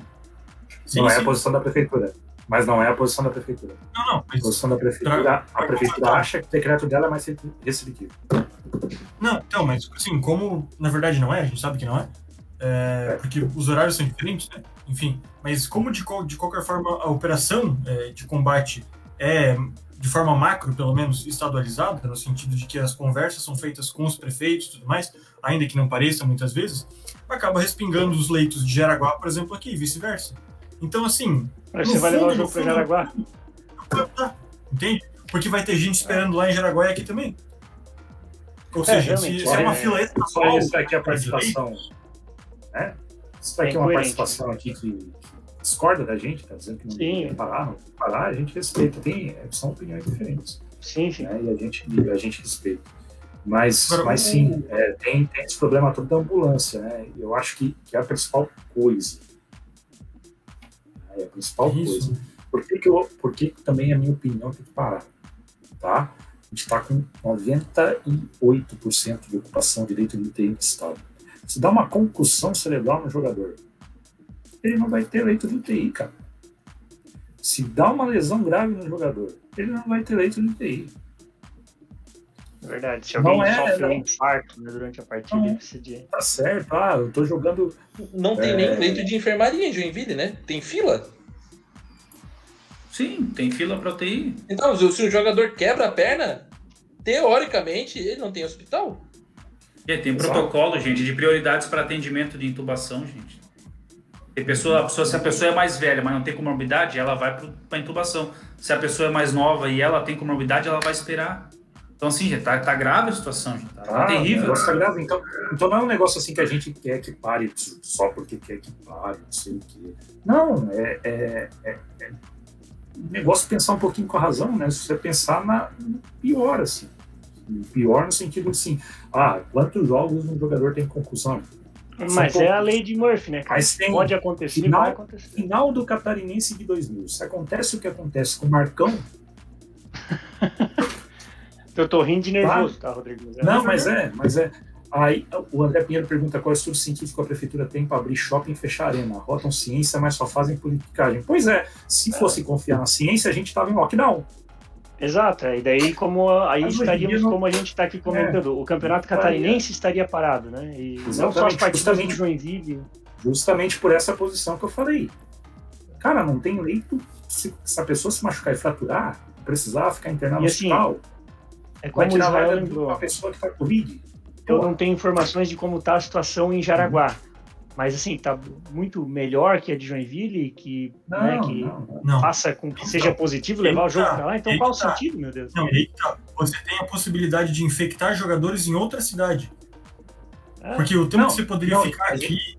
Sim, 0.84 1.00
não 1.00 1.06
é 1.08 1.14
sim. 1.14 1.20
a 1.20 1.24
posição 1.24 1.52
da 1.52 1.60
prefeitura. 1.60 2.12
Mas 2.48 2.64
não 2.66 2.80
é 2.80 2.88
a 2.88 2.94
posição 2.94 3.24
da 3.24 3.30
prefeitura. 3.30 3.74
Não, 3.94 4.06
não, 4.06 4.16
A 4.18 4.38
posição 4.40 4.70
da 4.70 4.76
prefeitura, 4.76 5.22
Pra- 5.22 5.46
a 5.52 5.66
prefeitura 5.66 6.10
acha 6.12 6.40
que 6.40 6.46
o 6.46 6.50
decreto 6.50 6.86
dela 6.86 7.06
é 7.06 7.10
mais 7.10 7.26
restritivo. 7.64 8.12
Não, 9.20 9.38
então, 9.38 9.66
mas 9.66 9.88
assim, 9.94 10.20
como 10.20 10.68
na 10.78 10.88
verdade 10.88 11.18
não 11.18 11.32
é, 11.34 11.40
a 11.40 11.44
gente 11.44 11.60
sabe 11.60 11.78
que 11.78 11.84
não 11.84 11.98
é, 11.98 12.08
é, 12.58 13.18
porque 13.20 13.40
os 13.54 13.68
horários 13.68 13.96
são 13.96 14.06
diferentes, 14.06 14.48
né? 14.50 14.62
Enfim, 14.88 15.20
mas 15.42 15.66
como 15.66 15.90
de, 15.90 16.04
de 16.26 16.36
qualquer 16.36 16.62
forma 16.62 16.90
a 17.02 17.10
operação 17.10 17.76
é, 17.86 18.10
de 18.10 18.26
combate 18.26 18.84
é, 19.18 19.56
de 19.98 20.08
forma 20.08 20.36
macro, 20.36 20.74
pelo 20.74 20.94
menos, 20.94 21.26
estadualizada, 21.26 22.06
no 22.06 22.16
sentido 22.16 22.54
de 22.54 22.66
que 22.66 22.78
as 22.78 22.94
conversas 22.94 23.42
são 23.42 23.56
feitas 23.56 23.90
com 23.90 24.04
os 24.04 24.16
prefeitos 24.16 24.66
e 24.66 24.70
tudo 24.72 24.86
mais, 24.86 25.12
ainda 25.42 25.66
que 25.66 25.76
não 25.76 25.88
pareça 25.88 26.24
muitas 26.24 26.52
vezes, 26.52 26.86
acaba 27.28 27.60
respingando 27.60 28.12
os 28.12 28.28
leitos 28.28 28.64
de 28.64 28.72
Jaraguá, 28.72 29.12
por 29.12 29.26
exemplo, 29.26 29.54
aqui, 29.54 29.70
e 29.72 29.76
vice-versa. 29.76 30.34
Então, 30.80 31.04
assim, 31.04 31.48
Mas 31.72 31.88
você 31.88 31.98
vai 31.98 32.10
levar 32.10 32.26
o 32.26 32.34
jogo 32.34 32.48
fundo- 32.48 32.64
Jaraguá? 32.64 33.12
entende? 34.72 35.02
Porque 35.30 35.48
vai 35.48 35.64
ter 35.64 35.76
gente 35.76 35.94
esperando 35.94 36.36
lá 36.36 36.50
em 36.50 36.52
Jaraguá 36.52 36.86
e 36.86 36.92
aqui 36.92 37.02
também. 37.02 37.34
Ou 38.76 38.82
É, 38.82 38.84
seja, 38.84 39.16
se, 39.16 39.26
realmente, 39.28 39.48
se 39.48 39.54
é 39.54 39.58
uma 39.58 39.72
é- 39.72 39.74
fila 39.74 39.96
Só 39.98 40.04
estadual, 40.04 40.58
isso 40.58 40.76
aqui 40.76 40.94
é 40.94 40.98
a 40.98 41.02
participação. 41.02 41.76
Né? 42.72 42.96
Isso 43.40 43.62
aqui 43.62 43.76
é 43.76 43.80
uma 43.80 43.92
participação 43.92 44.50
aqui 44.50 44.74
que 44.74 45.12
discorda 45.62 46.04
da 46.04 46.16
gente, 46.16 46.46
tá 46.46 46.54
dizendo 46.54 46.78
que 46.78 46.88
não 46.88 46.96
tem 46.96 47.28
que 47.28 47.34
parar, 47.34 47.66
não 47.66 47.74
tem 47.74 47.84
que 47.86 47.92
parar, 47.92 48.26
a 48.26 48.32
gente 48.32 48.54
respeita. 48.54 49.00
Tem, 49.00 49.36
são 49.50 49.70
opiniões 49.70 50.04
diferentes. 50.04 50.60
Sim, 50.80 51.10
sim. 51.10 51.24
né? 51.24 51.40
E 51.42 51.50
a 51.50 51.54
gente, 51.56 51.84
a 52.10 52.16
gente 52.16 52.40
respeita. 52.42 52.82
Mas, 53.44 53.90
Agora, 53.90 54.06
mas 54.06 54.20
sim, 54.22 54.64
é, 54.68 54.92
tem, 54.92 55.24
tem 55.26 55.44
esse 55.44 55.56
problema 55.56 55.92
todo 55.92 56.06
da 56.08 56.16
ambulância, 56.16 56.80
né? 56.80 57.06
Eu 57.16 57.34
acho 57.34 57.56
que, 57.56 57.76
que 57.84 57.96
é 57.96 58.00
a 58.00 58.04
principal 58.04 58.48
coisa. 58.74 59.20
É 61.16 61.22
a 61.22 61.26
principal 61.26 61.70
coisa. 61.72 61.96
Isso. 61.98 62.20
Por 62.50 62.66
que, 62.66 62.78
que, 62.78 62.88
eu, 62.88 63.08
por 63.20 63.32
que, 63.32 63.48
que 63.50 63.62
também 63.62 63.92
a 63.92 63.98
minha 63.98 64.12
opinião 64.12 64.50
tem 64.50 64.64
que 64.64 64.72
parar? 64.72 65.04
Tá? 65.80 66.12
A 66.46 66.54
gente 66.54 66.62
está 66.62 66.80
com 66.80 67.02
98% 67.24 69.28
de 69.28 69.36
ocupação 69.36 69.84
de 69.84 69.88
direito 69.90 70.16
de 70.16 70.28
UTI 70.28 70.48
no 70.50 70.56
estado. 70.58 71.00
Se 71.46 71.60
dá 71.60 71.70
uma 71.70 71.88
concussão 71.88 72.54
cerebral 72.54 73.02
no 73.04 73.10
jogador, 73.10 73.54
ele 74.62 74.76
não 74.76 74.88
vai 74.88 75.04
ter 75.04 75.24
leito 75.24 75.46
de 75.48 75.56
UTI, 75.56 75.90
cara. 75.90 76.12
Se 77.42 77.62
dá 77.62 77.92
uma 77.92 78.06
lesão 78.06 78.42
grave 78.42 78.74
no 78.74 78.88
jogador, 78.88 79.32
ele 79.56 79.70
não 79.70 79.82
vai 79.84 80.02
ter 80.02 80.16
leito 80.16 80.40
de 80.40 80.48
UTI. 80.48 80.88
É 82.62 82.66
verdade. 82.66 83.06
Se 83.06 83.18
Não 83.20 83.30
alguém 83.30 83.52
é, 83.52 83.54
sofre 83.54 83.82
não. 83.82 83.88
um 83.90 83.92
infarto 83.92 84.60
né, 84.60 84.70
durante 84.72 85.00
a 85.00 85.04
partida, 85.04 85.36
Não. 85.36 85.46
ele 85.46 85.56
precisa 85.56 85.82
de. 85.82 85.98
Tá 86.10 86.20
certo, 86.20 86.72
ah, 86.74 86.96
eu 86.98 87.12
tô 87.12 87.24
jogando. 87.24 87.72
Não 88.12 88.34
tem 88.36 88.50
É. 88.50 88.56
nem 88.56 88.78
leito 88.78 89.04
de 89.04 89.14
enfermaria 89.14 89.68
em 89.68 89.72
Joinville, 89.72 90.14
né? 90.16 90.36
Tem 90.46 90.60
fila? 90.60 91.08
Sim, 92.96 93.30
tem 93.36 93.50
fila 93.50 93.78
para 93.78 93.92
UTI. 93.92 94.34
Então, 94.48 94.74
se 94.74 95.02
o 95.02 95.10
jogador 95.10 95.50
quebra 95.50 95.86
a 95.86 95.92
perna, 95.92 96.46
teoricamente 97.04 97.98
ele 97.98 98.18
não 98.18 98.32
tem 98.32 98.42
hospital. 98.42 99.04
É, 99.86 99.98
tem 99.98 100.14
Exato. 100.14 100.32
protocolo, 100.32 100.80
gente, 100.80 101.04
de 101.04 101.12
prioridades 101.12 101.66
para 101.66 101.82
atendimento 101.82 102.38
de 102.38 102.46
intubação, 102.46 103.00
gente. 103.00 103.38
Tem 104.34 104.42
pessoa, 104.46 104.80
a 104.80 104.82
pessoa, 104.84 105.04
se 105.04 105.14
a 105.14 105.18
pessoa 105.18 105.50
é 105.50 105.54
mais 105.54 105.76
velha, 105.76 106.02
mas 106.02 106.14
não 106.14 106.22
tem 106.22 106.34
comorbidade, 106.34 106.98
ela 106.98 107.14
vai 107.14 107.36
para 107.68 107.78
intubação. 107.78 108.30
Se 108.56 108.72
a 108.72 108.78
pessoa 108.78 109.10
é 109.10 109.12
mais 109.12 109.30
nova 109.30 109.68
e 109.68 109.82
ela 109.82 110.00
tem 110.00 110.16
comorbidade, 110.16 110.66
ela 110.66 110.80
vai 110.80 110.92
esperar. 110.92 111.50
Então, 111.94 112.08
assim, 112.08 112.30
já 112.30 112.40
tá, 112.40 112.58
tá 112.58 112.74
grave 112.74 113.10
a 113.10 113.12
situação, 113.12 113.58
já 113.58 113.68
tá, 113.68 113.82
tá 113.82 114.04
ah, 114.04 114.06
terrível. 114.06 114.54
Tá 114.54 114.72
grave. 114.72 115.02
Então, 115.02 115.22
então 115.52 115.68
não 115.68 115.76
é 115.76 115.82
um 115.82 115.86
negócio 115.86 116.18
assim 116.18 116.32
que 116.32 116.40
a 116.40 116.46
gente 116.46 116.72
quer 116.72 117.02
que 117.02 117.12
pare 117.12 117.52
só 117.54 118.08
porque 118.08 118.38
quer 118.38 118.56
que 118.56 118.72
pare, 118.86 119.18
não 119.18 119.32
sei 119.32 119.52
o 119.52 119.60
quê. 119.60 119.94
Não, 120.24 120.70
é, 120.72 121.00
é, 121.04 121.48
é, 121.62 121.78
é 122.00 122.10
negócio 123.10 123.48
pensar 123.48 123.74
um 123.74 123.78
pouquinho 123.78 124.06
com 124.06 124.16
a 124.16 124.20
razão, 124.20 124.56
né? 124.56 124.70
Se 124.70 124.78
você 124.80 124.94
pensar 124.94 125.44
na 125.44 125.70
pior, 126.20 126.60
assim. 126.60 126.88
Pior 127.72 128.06
no 128.06 128.12
sentido 128.12 128.50
assim, 128.50 128.80
ah, 129.12 129.40
quantos 129.52 129.86
jogos 129.86 130.28
um 130.28 130.38
jogador 130.38 130.74
tem 130.74 130.86
concussão? 130.86 131.40
Mas 132.10 132.32
São 132.34 132.42
é 132.42 132.48
a 132.48 132.60
lei 132.60 132.82
de 132.82 132.94
Murphy, 132.96 133.30
né? 133.30 133.42
Mas 133.48 133.76
tem, 133.76 133.90
Pode 133.90 134.12
acontecer, 134.12 134.60
final, 134.60 134.82
vai 134.82 134.90
acontecer. 134.90 135.28
Final 135.28 135.72
do 135.72 135.86
Catarinense 135.86 136.58
de 136.58 136.64
2000. 136.64 137.08
Se 137.08 137.24
acontece 137.24 137.76
o 137.76 137.80
que 137.80 137.88
acontece 137.88 138.38
com 138.38 138.46
o 138.46 138.50
Marcão, 138.50 138.92
Eu 141.76 141.88
tô 141.88 142.02
rindo 142.02 142.22
de 142.22 142.32
nervoso, 142.32 142.78
tá, 142.78 142.90
Rodrigo? 142.90 143.30
É 143.36 143.44
não, 143.44 143.62
mas 143.62 143.86
é, 143.86 144.10
mas 144.14 144.36
é. 144.36 144.50
Aí 144.90 145.26
o 145.52 145.62
André 145.62 145.82
Pinheiro 145.84 146.06
pergunta 146.06 146.38
qual 146.40 146.52
estudo 146.52 146.76
científico 146.76 147.20
a 147.22 147.24
prefeitura 147.24 147.66
tem 147.66 147.84
para 147.84 147.98
abrir 147.98 148.16
shopping 148.16 148.52
e 148.52 148.54
fechar 148.54 148.88
arena. 148.88 149.18
Rotam 149.18 149.50
ciência, 149.50 150.00
mas 150.00 150.14
só 150.14 150.26
fazem 150.26 150.56
politicagem. 150.56 151.22
Pois 151.22 151.46
é, 151.46 151.66
se 151.88 152.12
fosse 152.12 152.42
confiar 152.42 152.78
na 152.78 152.86
ciência, 152.86 153.30
a 153.30 153.34
gente 153.34 153.48
estava 153.48 153.70
em 153.70 153.74
lockdown. 153.74 154.24
Exato, 154.98 155.46
é, 155.46 155.58
e 155.58 155.62
daí 155.62 155.92
como 155.92 156.30
aí 156.30 156.62
mas 156.62 156.74
estaríamos 156.74 157.20
não... 157.20 157.30
como 157.30 157.44
a 157.44 157.50
gente 157.50 157.66
está 157.66 157.84
aqui 157.84 157.98
comentando, 157.98 158.48
é, 158.48 158.52
o 158.52 158.64
campeonato 158.64 159.06
catarinense 159.06 159.70
estaria 159.70 160.08
parado, 160.08 160.50
né? 160.50 160.74
E 160.74 160.94
Exatamente, 160.94 161.18
não 161.18 161.32
só 161.32 161.46
as 161.46 161.56
partidas 161.56 161.98
de 161.98 162.10
Joinville. 162.10 162.80
Justamente 163.22 163.78
por 163.78 163.92
essa 163.92 164.14
posição 164.14 164.56
que 164.56 164.64
eu 164.64 164.68
falei. 164.68 165.10
Cara, 165.98 166.24
não 166.24 166.38
tem 166.38 166.60
leito. 166.60 166.98
Se, 167.28 167.52
se 167.64 167.80
a 167.80 167.84
pessoa 167.84 168.10
se 168.10 168.24
machucar 168.24 168.54
e 168.54 168.56
fraturar, 168.56 169.20
precisar 169.44 169.90
ficar 169.90 170.10
internado 170.12 170.42
no 170.42 170.46
assim, 170.46 170.72
hospital 170.72 171.00
é 171.82 171.90
como 171.90 172.12
o 172.12 172.18
Israel 172.18 172.54
lembrou. 172.54 172.86
Uma 172.86 172.98
pessoa 172.98 173.30
que 173.30 173.38
está 173.38 173.50
Covid. 173.50 174.00
Eu 174.46 174.62
não 174.62 174.74
tenho 174.74 174.92
informações 174.92 175.48
de 175.48 175.56
como 175.56 175.78
está 175.78 175.96
a 175.96 176.00
situação 176.00 176.52
em 176.52 176.62
Jaraguá. 176.62 177.08
Uhum. 177.08 177.36
Mas 177.76 177.94
assim, 177.94 178.14
está 178.14 178.38
muito 178.70 179.06
melhor 179.06 179.60
que 179.60 179.70
a 179.70 179.76
de 179.76 179.86
Joinville, 179.86 180.50
que, 180.50 180.94
não, 181.06 181.22
né, 181.22 181.40
que 181.40 181.62
não, 181.62 182.00
não. 182.02 182.20
faça 182.22 182.54
com 182.54 182.72
que 182.72 182.88
seja 182.88 183.14
positivo 183.14 183.60
levar 183.60 183.84
o 183.84 183.88
jogo 183.90 184.06
para 184.06 184.24
lá. 184.24 184.36
Então 184.38 184.56
qual 184.56 184.70
o 184.70 184.74
sentido, 184.74 185.18
meu 185.18 185.30
Deus? 185.30 185.52
Não, 185.54 185.68
eita, 185.68 186.18
você 186.34 186.56
tem 186.64 186.78
a 186.78 186.84
possibilidade 186.84 187.52
de 187.52 187.62
infectar 187.62 188.14
jogadores 188.14 188.66
em 188.66 188.74
outra 188.74 189.02
cidade. 189.02 189.52
É? 190.62 190.74
Porque 190.74 190.96
o 190.96 191.06
tempo 191.06 191.26
que 191.26 191.32
você 191.34 191.44
poderia 191.44 191.78
ficar 191.80 192.14
aqui. 192.14 192.56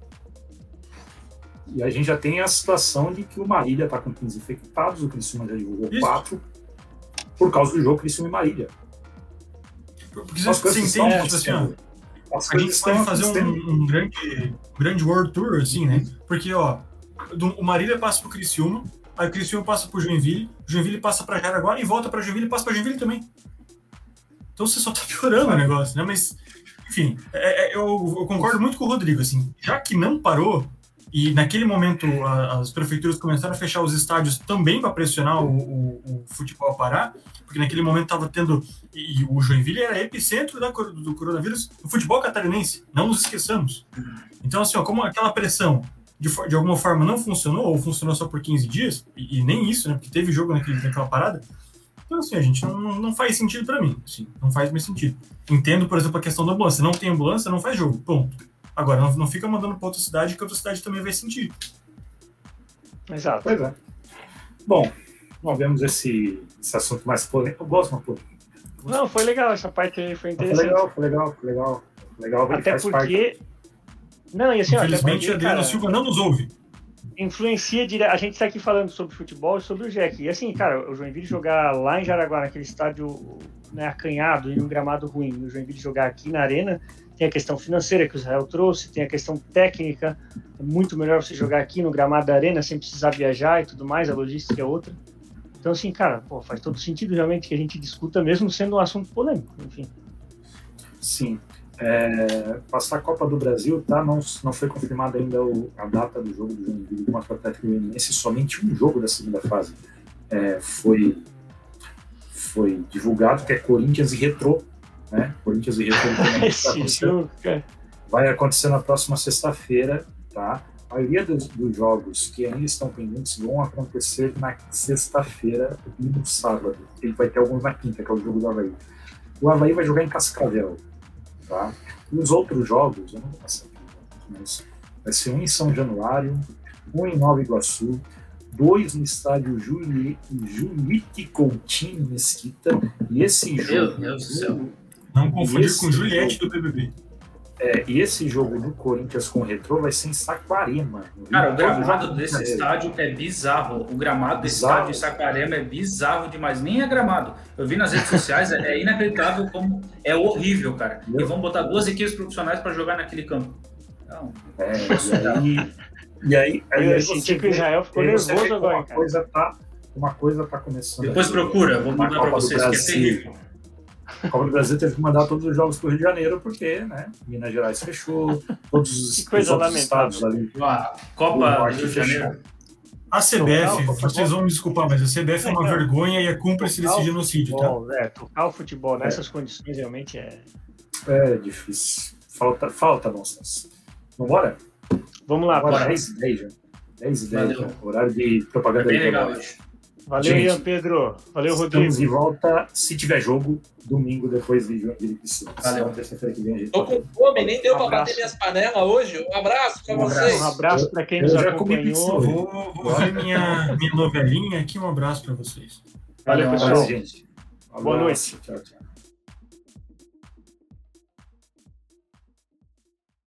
E 1.74 1.84
a 1.84 1.90
gente 1.90 2.06
já 2.06 2.16
tem 2.16 2.40
a 2.40 2.48
situação 2.48 3.12
de 3.12 3.24
que 3.24 3.40
o 3.40 3.48
Marília 3.48 3.86
está 3.86 3.98
com 3.98 4.14
15 4.14 4.38
infectados, 4.38 5.04
o 5.04 5.10
Criciúma 5.10 5.48
já 5.50 5.56
divulgou 5.56 5.90
4, 6.00 6.42
por 7.38 7.52
causa 7.52 7.74
do 7.74 7.82
jogo 7.82 7.98
Criciúma 7.98 8.30
e 8.30 8.32
Marília. 8.32 8.68
Porque 10.26 10.42
você, 10.42 10.62
você 10.62 10.80
entende, 10.80 11.36
assim, 11.36 11.52
ó, 11.52 11.70
a 12.34 12.58
gente 12.58 12.80
pode 12.80 13.06
fazer 13.06 13.26
um, 13.26 13.72
um, 13.72 13.86
grande, 13.86 14.56
grande 14.78 15.04
World 15.04 15.32
Tour, 15.32 15.62
assim, 15.62 15.86
né? 15.86 16.06
Porque, 16.28 16.54
ó, 16.54 16.80
do, 17.36 17.50
o 17.60 17.64
Marília 17.64 17.98
passa 17.98 18.22
pro 18.22 18.30
Criciúma, 18.30 18.84
aí 19.18 19.28
o 19.28 19.32
Criciúma 19.32 19.66
passa 19.66 19.88
pro 19.88 20.00
Joinville, 20.00 20.50
Joinville 20.68 21.00
passa 21.00 21.24
pra 21.24 21.40
Jaraguá 21.40 21.80
e 21.80 21.86
volta 21.86 22.10
pra 22.10 22.22
Joinville 22.22 22.48
e 22.48 22.50
passa 22.50 22.66
pra 22.66 22.74
Joinville 22.74 22.98
também. 22.98 23.28
Então 24.54 24.66
você 24.66 24.80
só 24.80 24.92
tá 24.92 25.02
piorando 25.08 25.52
o 25.52 25.58
negócio, 25.58 25.96
né? 25.98 26.04
Mas, 26.04 26.36
enfim, 26.90 27.18
é, 27.34 27.72
é, 27.72 27.76
eu, 27.76 27.86
eu, 28.20 28.26
concordo 28.26 28.60
muito 28.60 28.78
com 28.78 28.86
o 28.86 28.88
Rodrigo, 28.88 29.22
assim, 29.22 29.54
já 29.62 29.80
que 29.80 29.96
não 29.96 30.20
parou, 30.20 30.68
e 31.12 31.32
naquele 31.32 31.66
momento 31.66 32.06
a, 32.24 32.60
as 32.60 32.72
prefeituras 32.72 33.18
começaram 33.18 33.54
a 33.54 33.58
fechar 33.58 33.82
os 33.82 33.94
estádios 33.94 34.38
também 34.38 34.82
para 34.82 34.90
pressionar 34.92 35.44
o, 35.44 35.50
o, 35.50 36.02
o, 36.06 36.26
futebol 36.28 36.72
a 36.72 36.76
parar, 36.76 37.14
porque 37.46 37.60
naquele 37.60 37.82
momento 37.82 38.04
estava 38.04 38.28
tendo. 38.28 38.64
E, 38.94 39.26
o 39.30 39.42
Joinville 39.42 39.82
era 39.82 40.02
epicentro 40.02 40.60
da, 40.60 40.70
do 40.70 41.16
coronavírus 41.16 41.70
no 41.84 41.90
futebol 41.90 42.22
catarinense, 42.22 42.84
não 42.94 43.08
nos 43.08 43.22
esqueçamos. 43.22 43.86
Então, 44.44 44.62
assim, 44.62 44.78
ó, 44.78 44.84
como 44.84 45.04
aquela 45.04 45.32
pressão 45.32 45.82
de, 46.20 46.30
de 46.48 46.56
alguma 46.56 46.76
forma 46.76 47.06
não 47.06 47.18
funcionou, 47.18 47.66
ou 47.66 47.78
funcionou 47.78 48.16
só 48.16 48.28
por 48.28 48.42
15 48.42 48.68
dias, 48.68 49.06
e, 49.16 49.40
e 49.40 49.44
nem 49.44 49.70
isso, 49.70 49.88
né, 49.88 49.96
porque 49.96 50.10
teve 50.10 50.32
jogo 50.32 50.54
naquele, 50.54 50.82
naquela 50.82 51.08
parada. 51.08 51.42
Então, 52.06 52.20
assim, 52.20 52.36
a 52.36 52.42
gente 52.42 52.64
não, 52.64 53.00
não 53.00 53.16
faz 53.16 53.38
sentido 53.38 53.66
para 53.66 53.82
mim. 53.82 53.98
Assim, 54.06 54.28
não 54.42 54.50
faz 54.50 54.72
mais 54.72 54.84
sentido. 54.84 55.18
Entendo, 55.50 55.88
por 55.88 55.98
exemplo, 55.98 56.18
a 56.18 56.22
questão 56.22 56.46
da 56.46 56.54
ambulância. 56.54 56.82
Não 56.82 56.94
tem 56.94 57.10
ambulância, 57.10 57.52
não 57.52 57.60
faz 57.60 57.78
jogo. 57.78 57.98
Ponto. 58.00 58.36
Agora, 58.78 59.02
não, 59.02 59.18
não 59.18 59.26
fica 59.28 59.48
mandando 59.48 59.76
para 59.76 59.88
outra 59.88 60.00
cidade, 60.00 60.36
que 60.36 60.44
outra 60.44 60.56
cidade 60.56 60.84
também 60.84 61.02
vai 61.02 61.12
sentir. 61.12 61.52
Exato. 63.12 63.42
Pois 63.42 63.60
é. 63.60 63.74
Bom, 64.68 64.92
nós 65.42 65.58
vemos 65.58 65.82
esse, 65.82 66.44
esse 66.62 66.78
assunto 66.78 67.04
mais 67.08 67.26
polêmico. 67.26 67.64
Eu 67.64 67.68
gosto 67.68 67.90
de 67.90 67.96
uma 67.96 68.02
polêmica. 68.02 68.38
Não, 68.84 69.10
foi 69.10 69.24
legal, 69.24 69.52
essa 69.52 69.70
parte 69.70 70.00
aí 70.00 70.16
foi 70.16 70.34
interessante. 70.34 70.58
Foi 70.58 70.66
legal, 70.68 70.92
foi 70.94 71.04
legal, 71.04 71.36
foi 71.40 71.50
legal. 71.50 71.84
Foi 72.16 72.26
legal 72.26 72.54
até 72.54 72.78
porque. 72.78 72.92
Parte. 72.92 73.42
Não, 74.32 74.54
e 74.54 74.62
assim, 74.62 74.76
Infelizmente, 74.76 75.32
a 75.32 75.34
Adriana 75.34 75.64
Silva 75.64 75.90
não 75.90 76.04
nos 76.04 76.20
ouve. 76.20 76.48
Influencia 77.18 77.88
direto. 77.88 78.12
A 78.12 78.18
gente 78.18 78.34
está 78.34 78.46
aqui 78.46 78.60
falando 78.60 78.90
sobre 78.90 79.16
futebol 79.16 79.58
e 79.58 79.62
sobre 79.62 79.88
o 79.88 79.90
Jack. 79.90 80.22
E 80.22 80.30
assim, 80.30 80.54
cara, 80.54 80.90
o 80.90 80.94
Joinville 80.94 81.26
jogar 81.26 81.72
lá 81.72 82.00
em 82.00 82.06
Jaraguá, 82.06 82.42
naquele 82.42 82.64
estádio 82.64 83.40
né, 83.74 83.88
acanhado 83.88 84.54
e 84.54 84.62
um 84.62 84.68
gramado 84.68 85.08
ruim, 85.08 85.34
o 85.44 85.50
Joinville 85.50 85.80
jogar 85.80 86.06
aqui 86.06 86.30
na 86.30 86.42
Arena, 86.42 86.80
tem 87.18 87.28
a 87.28 87.32
questão 87.32 87.58
financeira 87.58 88.08
que 88.08 88.16
o 88.16 88.18
Israel 88.20 88.44
trouxe, 88.44 88.92
tem 88.92 89.04
a 89.04 89.08
questão 89.08 89.36
técnica. 89.36 90.18
É 90.60 90.64
muito 90.64 90.96
melhor 90.96 91.24
você 91.24 91.34
jogar 91.34 91.60
aqui 91.60 91.82
no 91.82 91.90
gramado 91.90 92.28
da 92.28 92.36
arena 92.36 92.62
sem 92.62 92.78
precisar 92.78 93.10
viajar 93.10 93.64
e 93.64 93.66
tudo 93.66 93.84
mais, 93.84 94.10
a 94.10 94.14
logística 94.14 94.62
é 94.62 94.64
outra. 94.64 94.94
Então, 95.60 95.72
assim, 95.72 95.92
cara, 95.92 96.22
pô, 96.22 96.40
faz 96.42 96.62
todo 96.62 96.78
sentido 96.78 97.16
realmente 97.16 97.48
que 97.48 97.56
a 97.56 97.58
gente 97.58 97.80
discuta, 97.80 98.24
mesmo 98.24 98.52
sendo 98.52 98.76
um 98.76 98.80
assunto 98.80 99.10
polêmico, 99.10 99.54
enfim. 99.66 99.88
Sim. 101.02 101.40
É, 101.80 102.60
passar 102.72 102.98
a 102.98 103.02
Copa 103.02 103.28
do 103.28 103.38
Brasil, 103.38 103.84
tá? 103.88 104.04
Não, 104.04 104.20
não 104.44 104.52
foi 104.52 104.68
confirmada 104.68 105.20
ainda 105.20 105.44
o, 105.44 105.72
a 105.78 105.86
data 105.86 106.22
do 106.22 106.34
jogo 106.34 106.54
do 106.54 106.66
Joinville 106.66 107.06
contra 107.12 107.34
o 107.34 107.38
Atlético 107.38 107.68
Goianiense, 107.68 108.14
somente 108.14 108.66
um 108.66 108.76
jogo 108.76 109.00
da 109.00 109.08
segunda 109.08 109.40
fase 109.42 109.76
é, 110.30 110.60
foi, 110.60 111.18
foi 112.32 112.84
divulgado, 112.90 113.46
que 113.46 113.54
é 113.54 113.60
Corinthians 113.60 114.12
e 114.14 114.18
Retrô, 114.18 114.62
né? 115.12 115.34
Corinthians 115.44 115.78
e 115.80 115.86
Rio 115.86 115.94
vai, 117.44 117.64
vai 118.10 118.30
acontecer 118.30 118.70
na 118.70 118.80
próxima 118.80 119.16
sexta-feira, 119.18 120.06
tá? 120.34 120.64
A 120.90 120.96
maioria 120.96 121.26
dos, 121.26 121.48
dos, 121.48 121.76
jogos 121.76 122.32
que 122.34 122.46
ainda 122.46 122.66
estão 122.66 122.88
pendentes 122.88 123.38
vão 123.38 123.62
acontecer 123.62 124.34
na 124.40 124.56
sexta-feira 124.72 125.78
e 126.00 126.06
no 126.06 126.26
sábado. 126.26 126.78
Ele 127.02 127.12
vai 127.12 127.28
ter 127.30 127.40
alguns 127.40 127.62
na 127.62 127.74
quinta, 127.74 128.04
que 128.04 128.10
é 128.10 128.14
o 128.14 128.18
jogo 128.18 128.40
do 128.40 128.48
Havaí. 128.48 128.72
O 129.42 129.50
Havaí 129.50 129.74
vai 129.74 129.86
jogar 129.86 130.04
em 130.04 130.10
Cascavel, 130.10 130.78
tá? 131.48 131.74
E 132.12 132.18
os 132.18 132.32
outros 132.32 132.68
jogos, 132.68 133.14
eu 133.14 133.20
não 133.20 133.30
vou 133.30 133.40
passar 133.40 133.66
aqui, 133.66 133.78
mas 134.30 134.64
vai 135.04 135.14
ser 135.14 135.32
um 135.32 135.42
em 135.42 135.48
São 135.48 135.74
Januário, 135.74 136.40
um 136.94 137.06
em 137.06 137.18
Nova 137.18 137.42
Iguaçu, 137.42 138.00
dois 138.54 138.96
no 138.96 139.04
estádio 139.04 139.60
Juliette 139.60 141.26
Coutinho 141.32 142.08
Mesquita, 142.08 142.80
e 143.10 143.24
esse 143.24 143.56
jogo... 143.58 144.00
Meu 144.00 144.12
Deus 144.12 144.28
do 144.28 144.34
céu 144.34 144.70
não 145.18 145.32
confundir 145.32 145.76
com 145.78 145.92
Juliette 145.92 146.40
do 146.40 146.50
BBB. 146.50 146.94
É, 147.60 147.84
e 147.88 148.02
esse 148.02 148.30
jogo 148.30 148.60
do 148.60 148.72
Corinthians 148.72 149.28
com 149.28 149.40
o 149.40 149.44
Retrô 149.44 149.82
vai 149.82 149.92
ser 149.92 150.10
em 150.10 150.14
Saquarema. 150.14 151.06
Cara, 151.32 151.54
o 151.54 151.56
gramado 151.56 152.14
desse 152.14 152.44
estádio 152.44 152.94
é 152.98 153.12
bizarro. 153.12 153.88
O 153.92 153.96
gramado 153.96 154.42
desse 154.42 154.58
bizarro. 154.58 154.74
estádio 154.74 154.92
em 154.92 154.94
Saquarema 154.94 155.56
é 155.56 155.64
bizarro 155.64 156.30
demais. 156.30 156.62
Nem 156.62 156.82
é 156.82 156.88
gramado. 156.88 157.34
Eu 157.58 157.68
vi 157.68 157.76
nas 157.76 157.94
redes 157.94 158.10
sociais, 158.10 158.52
é 158.52 158.80
inacreditável 158.80 159.50
como 159.52 159.82
é 160.04 160.16
horrível, 160.16 160.76
cara. 160.76 161.02
Meu. 161.08 161.22
E 161.22 161.24
vão 161.24 161.42
botar 161.42 161.64
duas 161.64 161.88
equipes 161.88 162.14
profissionais 162.14 162.60
para 162.60 162.74
jogar 162.74 162.98
naquele 162.98 163.24
campo. 163.24 163.56
Não, 164.08 164.32
é, 164.60 164.74
e 164.78 165.28
aí, 165.28 165.74
e 166.24 166.36
aí, 166.36 166.64
aí, 166.72 166.94
aí 166.94 167.02
senti 167.02 167.38
que 167.38 167.48
o 167.48 167.50
Israel 167.50 167.84
ficou 167.84 168.04
nervoso 168.04 168.54
agora. 168.54 168.78
Uma 168.78 168.86
coisa, 168.86 169.30
tá, 169.34 169.54
uma 169.96 170.14
coisa 170.14 170.46
tá 170.46 170.60
começando. 170.60 171.08
Depois 171.08 171.30
procura, 171.30 171.82
vou 171.82 171.92
mandar 171.92 172.20
para 172.20 172.30
vocês, 172.30 172.64
que 172.64 172.76
é 172.76 172.94
terrível. 172.94 173.34
A 174.24 174.30
Copa 174.30 174.46
do 174.46 174.52
Brasil 174.52 174.78
teve 174.78 174.96
que 174.96 175.02
mandar 175.02 175.28
todos 175.28 175.46
os 175.46 175.56
jogos 175.56 175.78
para 175.78 175.88
o 175.88 175.90
Rio 175.90 175.98
de 175.98 176.04
Janeiro, 176.04 176.40
porque 176.42 176.80
né, 176.82 177.12
Minas 177.28 177.54
Gerais 177.54 177.82
fechou, 177.82 178.44
todos 178.72 178.92
os, 178.92 179.28
os 179.32 179.50
outros 179.50 179.76
estados 179.76 180.24
ali. 180.24 180.52
A 180.60 180.94
Copa 181.16 181.72
do 181.72 181.76
Rio 181.76 181.88
de 181.88 181.94
Janeiro. 181.94 182.40
A 183.10 183.22
CBF, 183.22 183.86
vocês 184.02 184.32
vão 184.32 184.42
me 184.42 184.50
desculpar, 184.50 184.90
mas 184.90 185.02
a 185.02 185.06
CBF 185.06 185.48
é 185.48 185.52
uma 185.52 185.64
vergonha 185.64 186.20
e 186.22 186.28
é 186.28 186.34
cúmplice 186.34 186.82
desse 186.82 187.04
genocídio, 187.04 187.56
tá? 187.56 187.64
futebol, 187.64 187.88
tá? 187.88 188.00
É, 188.00 188.10
tocar 188.10 188.48
o 188.48 188.52
futebol 188.52 189.00
nessas 189.00 189.30
é. 189.30 189.32
condições 189.32 189.78
realmente 189.78 190.18
é. 190.18 190.42
É 191.08 191.38
difícil. 191.38 192.18
Falta, 192.28 192.70
falta 192.70 193.10
bom 193.10 193.24
senso. 193.24 193.70
Vambora? 194.18 194.58
Vamos 195.26 195.48
lá, 195.48 195.62
bora. 195.62 195.86
10 195.86 196.08
e 196.10 196.20
10 196.20 196.40
já. 196.40 196.48
10 197.00 197.24
e 197.24 197.28
10 197.28 197.58
já. 197.58 197.70
Horário 197.82 198.14
de 198.14 198.46
propaganda. 198.52 198.86
É 198.86 198.88
bem 198.88 199.00
legal 199.00 199.30
hoje. 199.30 199.58
Valeu, 200.08 200.24
Gente, 200.24 200.46
Ian 200.46 200.60
Pedro. 200.62 201.18
Valeu, 201.34 201.54
Rodrigo. 201.54 201.84
Estamos 201.86 201.98
de 201.98 202.08
volta, 202.08 202.68
se 202.74 202.96
tiver 202.96 203.20
jogo, 203.20 203.62
domingo 203.84 204.30
depois 204.30 204.66
de 204.68 204.80
Joinville 204.80 205.16
Pissou. 205.16 205.50
Valeu. 205.62 205.90
Terça-feira 205.90 206.34
que 206.34 206.42
vem 206.42 206.56
a 206.56 206.58
gente 206.60 206.72
Tô 206.72 206.86
com 206.86 207.04
fome, 207.14 207.44
nem 207.44 207.62
deu 207.62 207.74
Um 207.74 207.78
pra 207.78 207.86
abraço. 207.88 208.04
bater 208.06 208.16
minhas 208.16 208.36
panelas 208.36 208.84
hoje. 208.84 209.28
Um 209.30 209.36
abraço 209.36 209.84
pra 209.86 209.96
Um 209.96 209.98
vocês. 209.98 210.42
Um 210.42 210.46
abraço 210.48 210.90
para 210.92 211.06
quem 211.06 211.18
Eu 211.20 211.24
nos 211.24 211.34
já 211.34 211.52
comi 211.54 211.76
acompanhou. 211.76 212.22
Vou, 212.22 212.74
vou 212.74 212.96
ver 212.96 213.14
minha, 213.14 213.76
minha 213.78 213.94
novelinha 213.94 214.62
aqui. 214.62 214.80
Um 214.80 214.88
abraço 214.88 215.26
para 215.26 215.34
vocês. 215.34 215.84
Valeu, 216.26 216.52
Valeu, 216.52 216.68
pessoal. 216.68 216.88
gente. 216.88 217.26
Boa 217.82 217.98
noite. 217.98 218.38
Tchau, 218.42 218.60
tchau. 218.62 218.77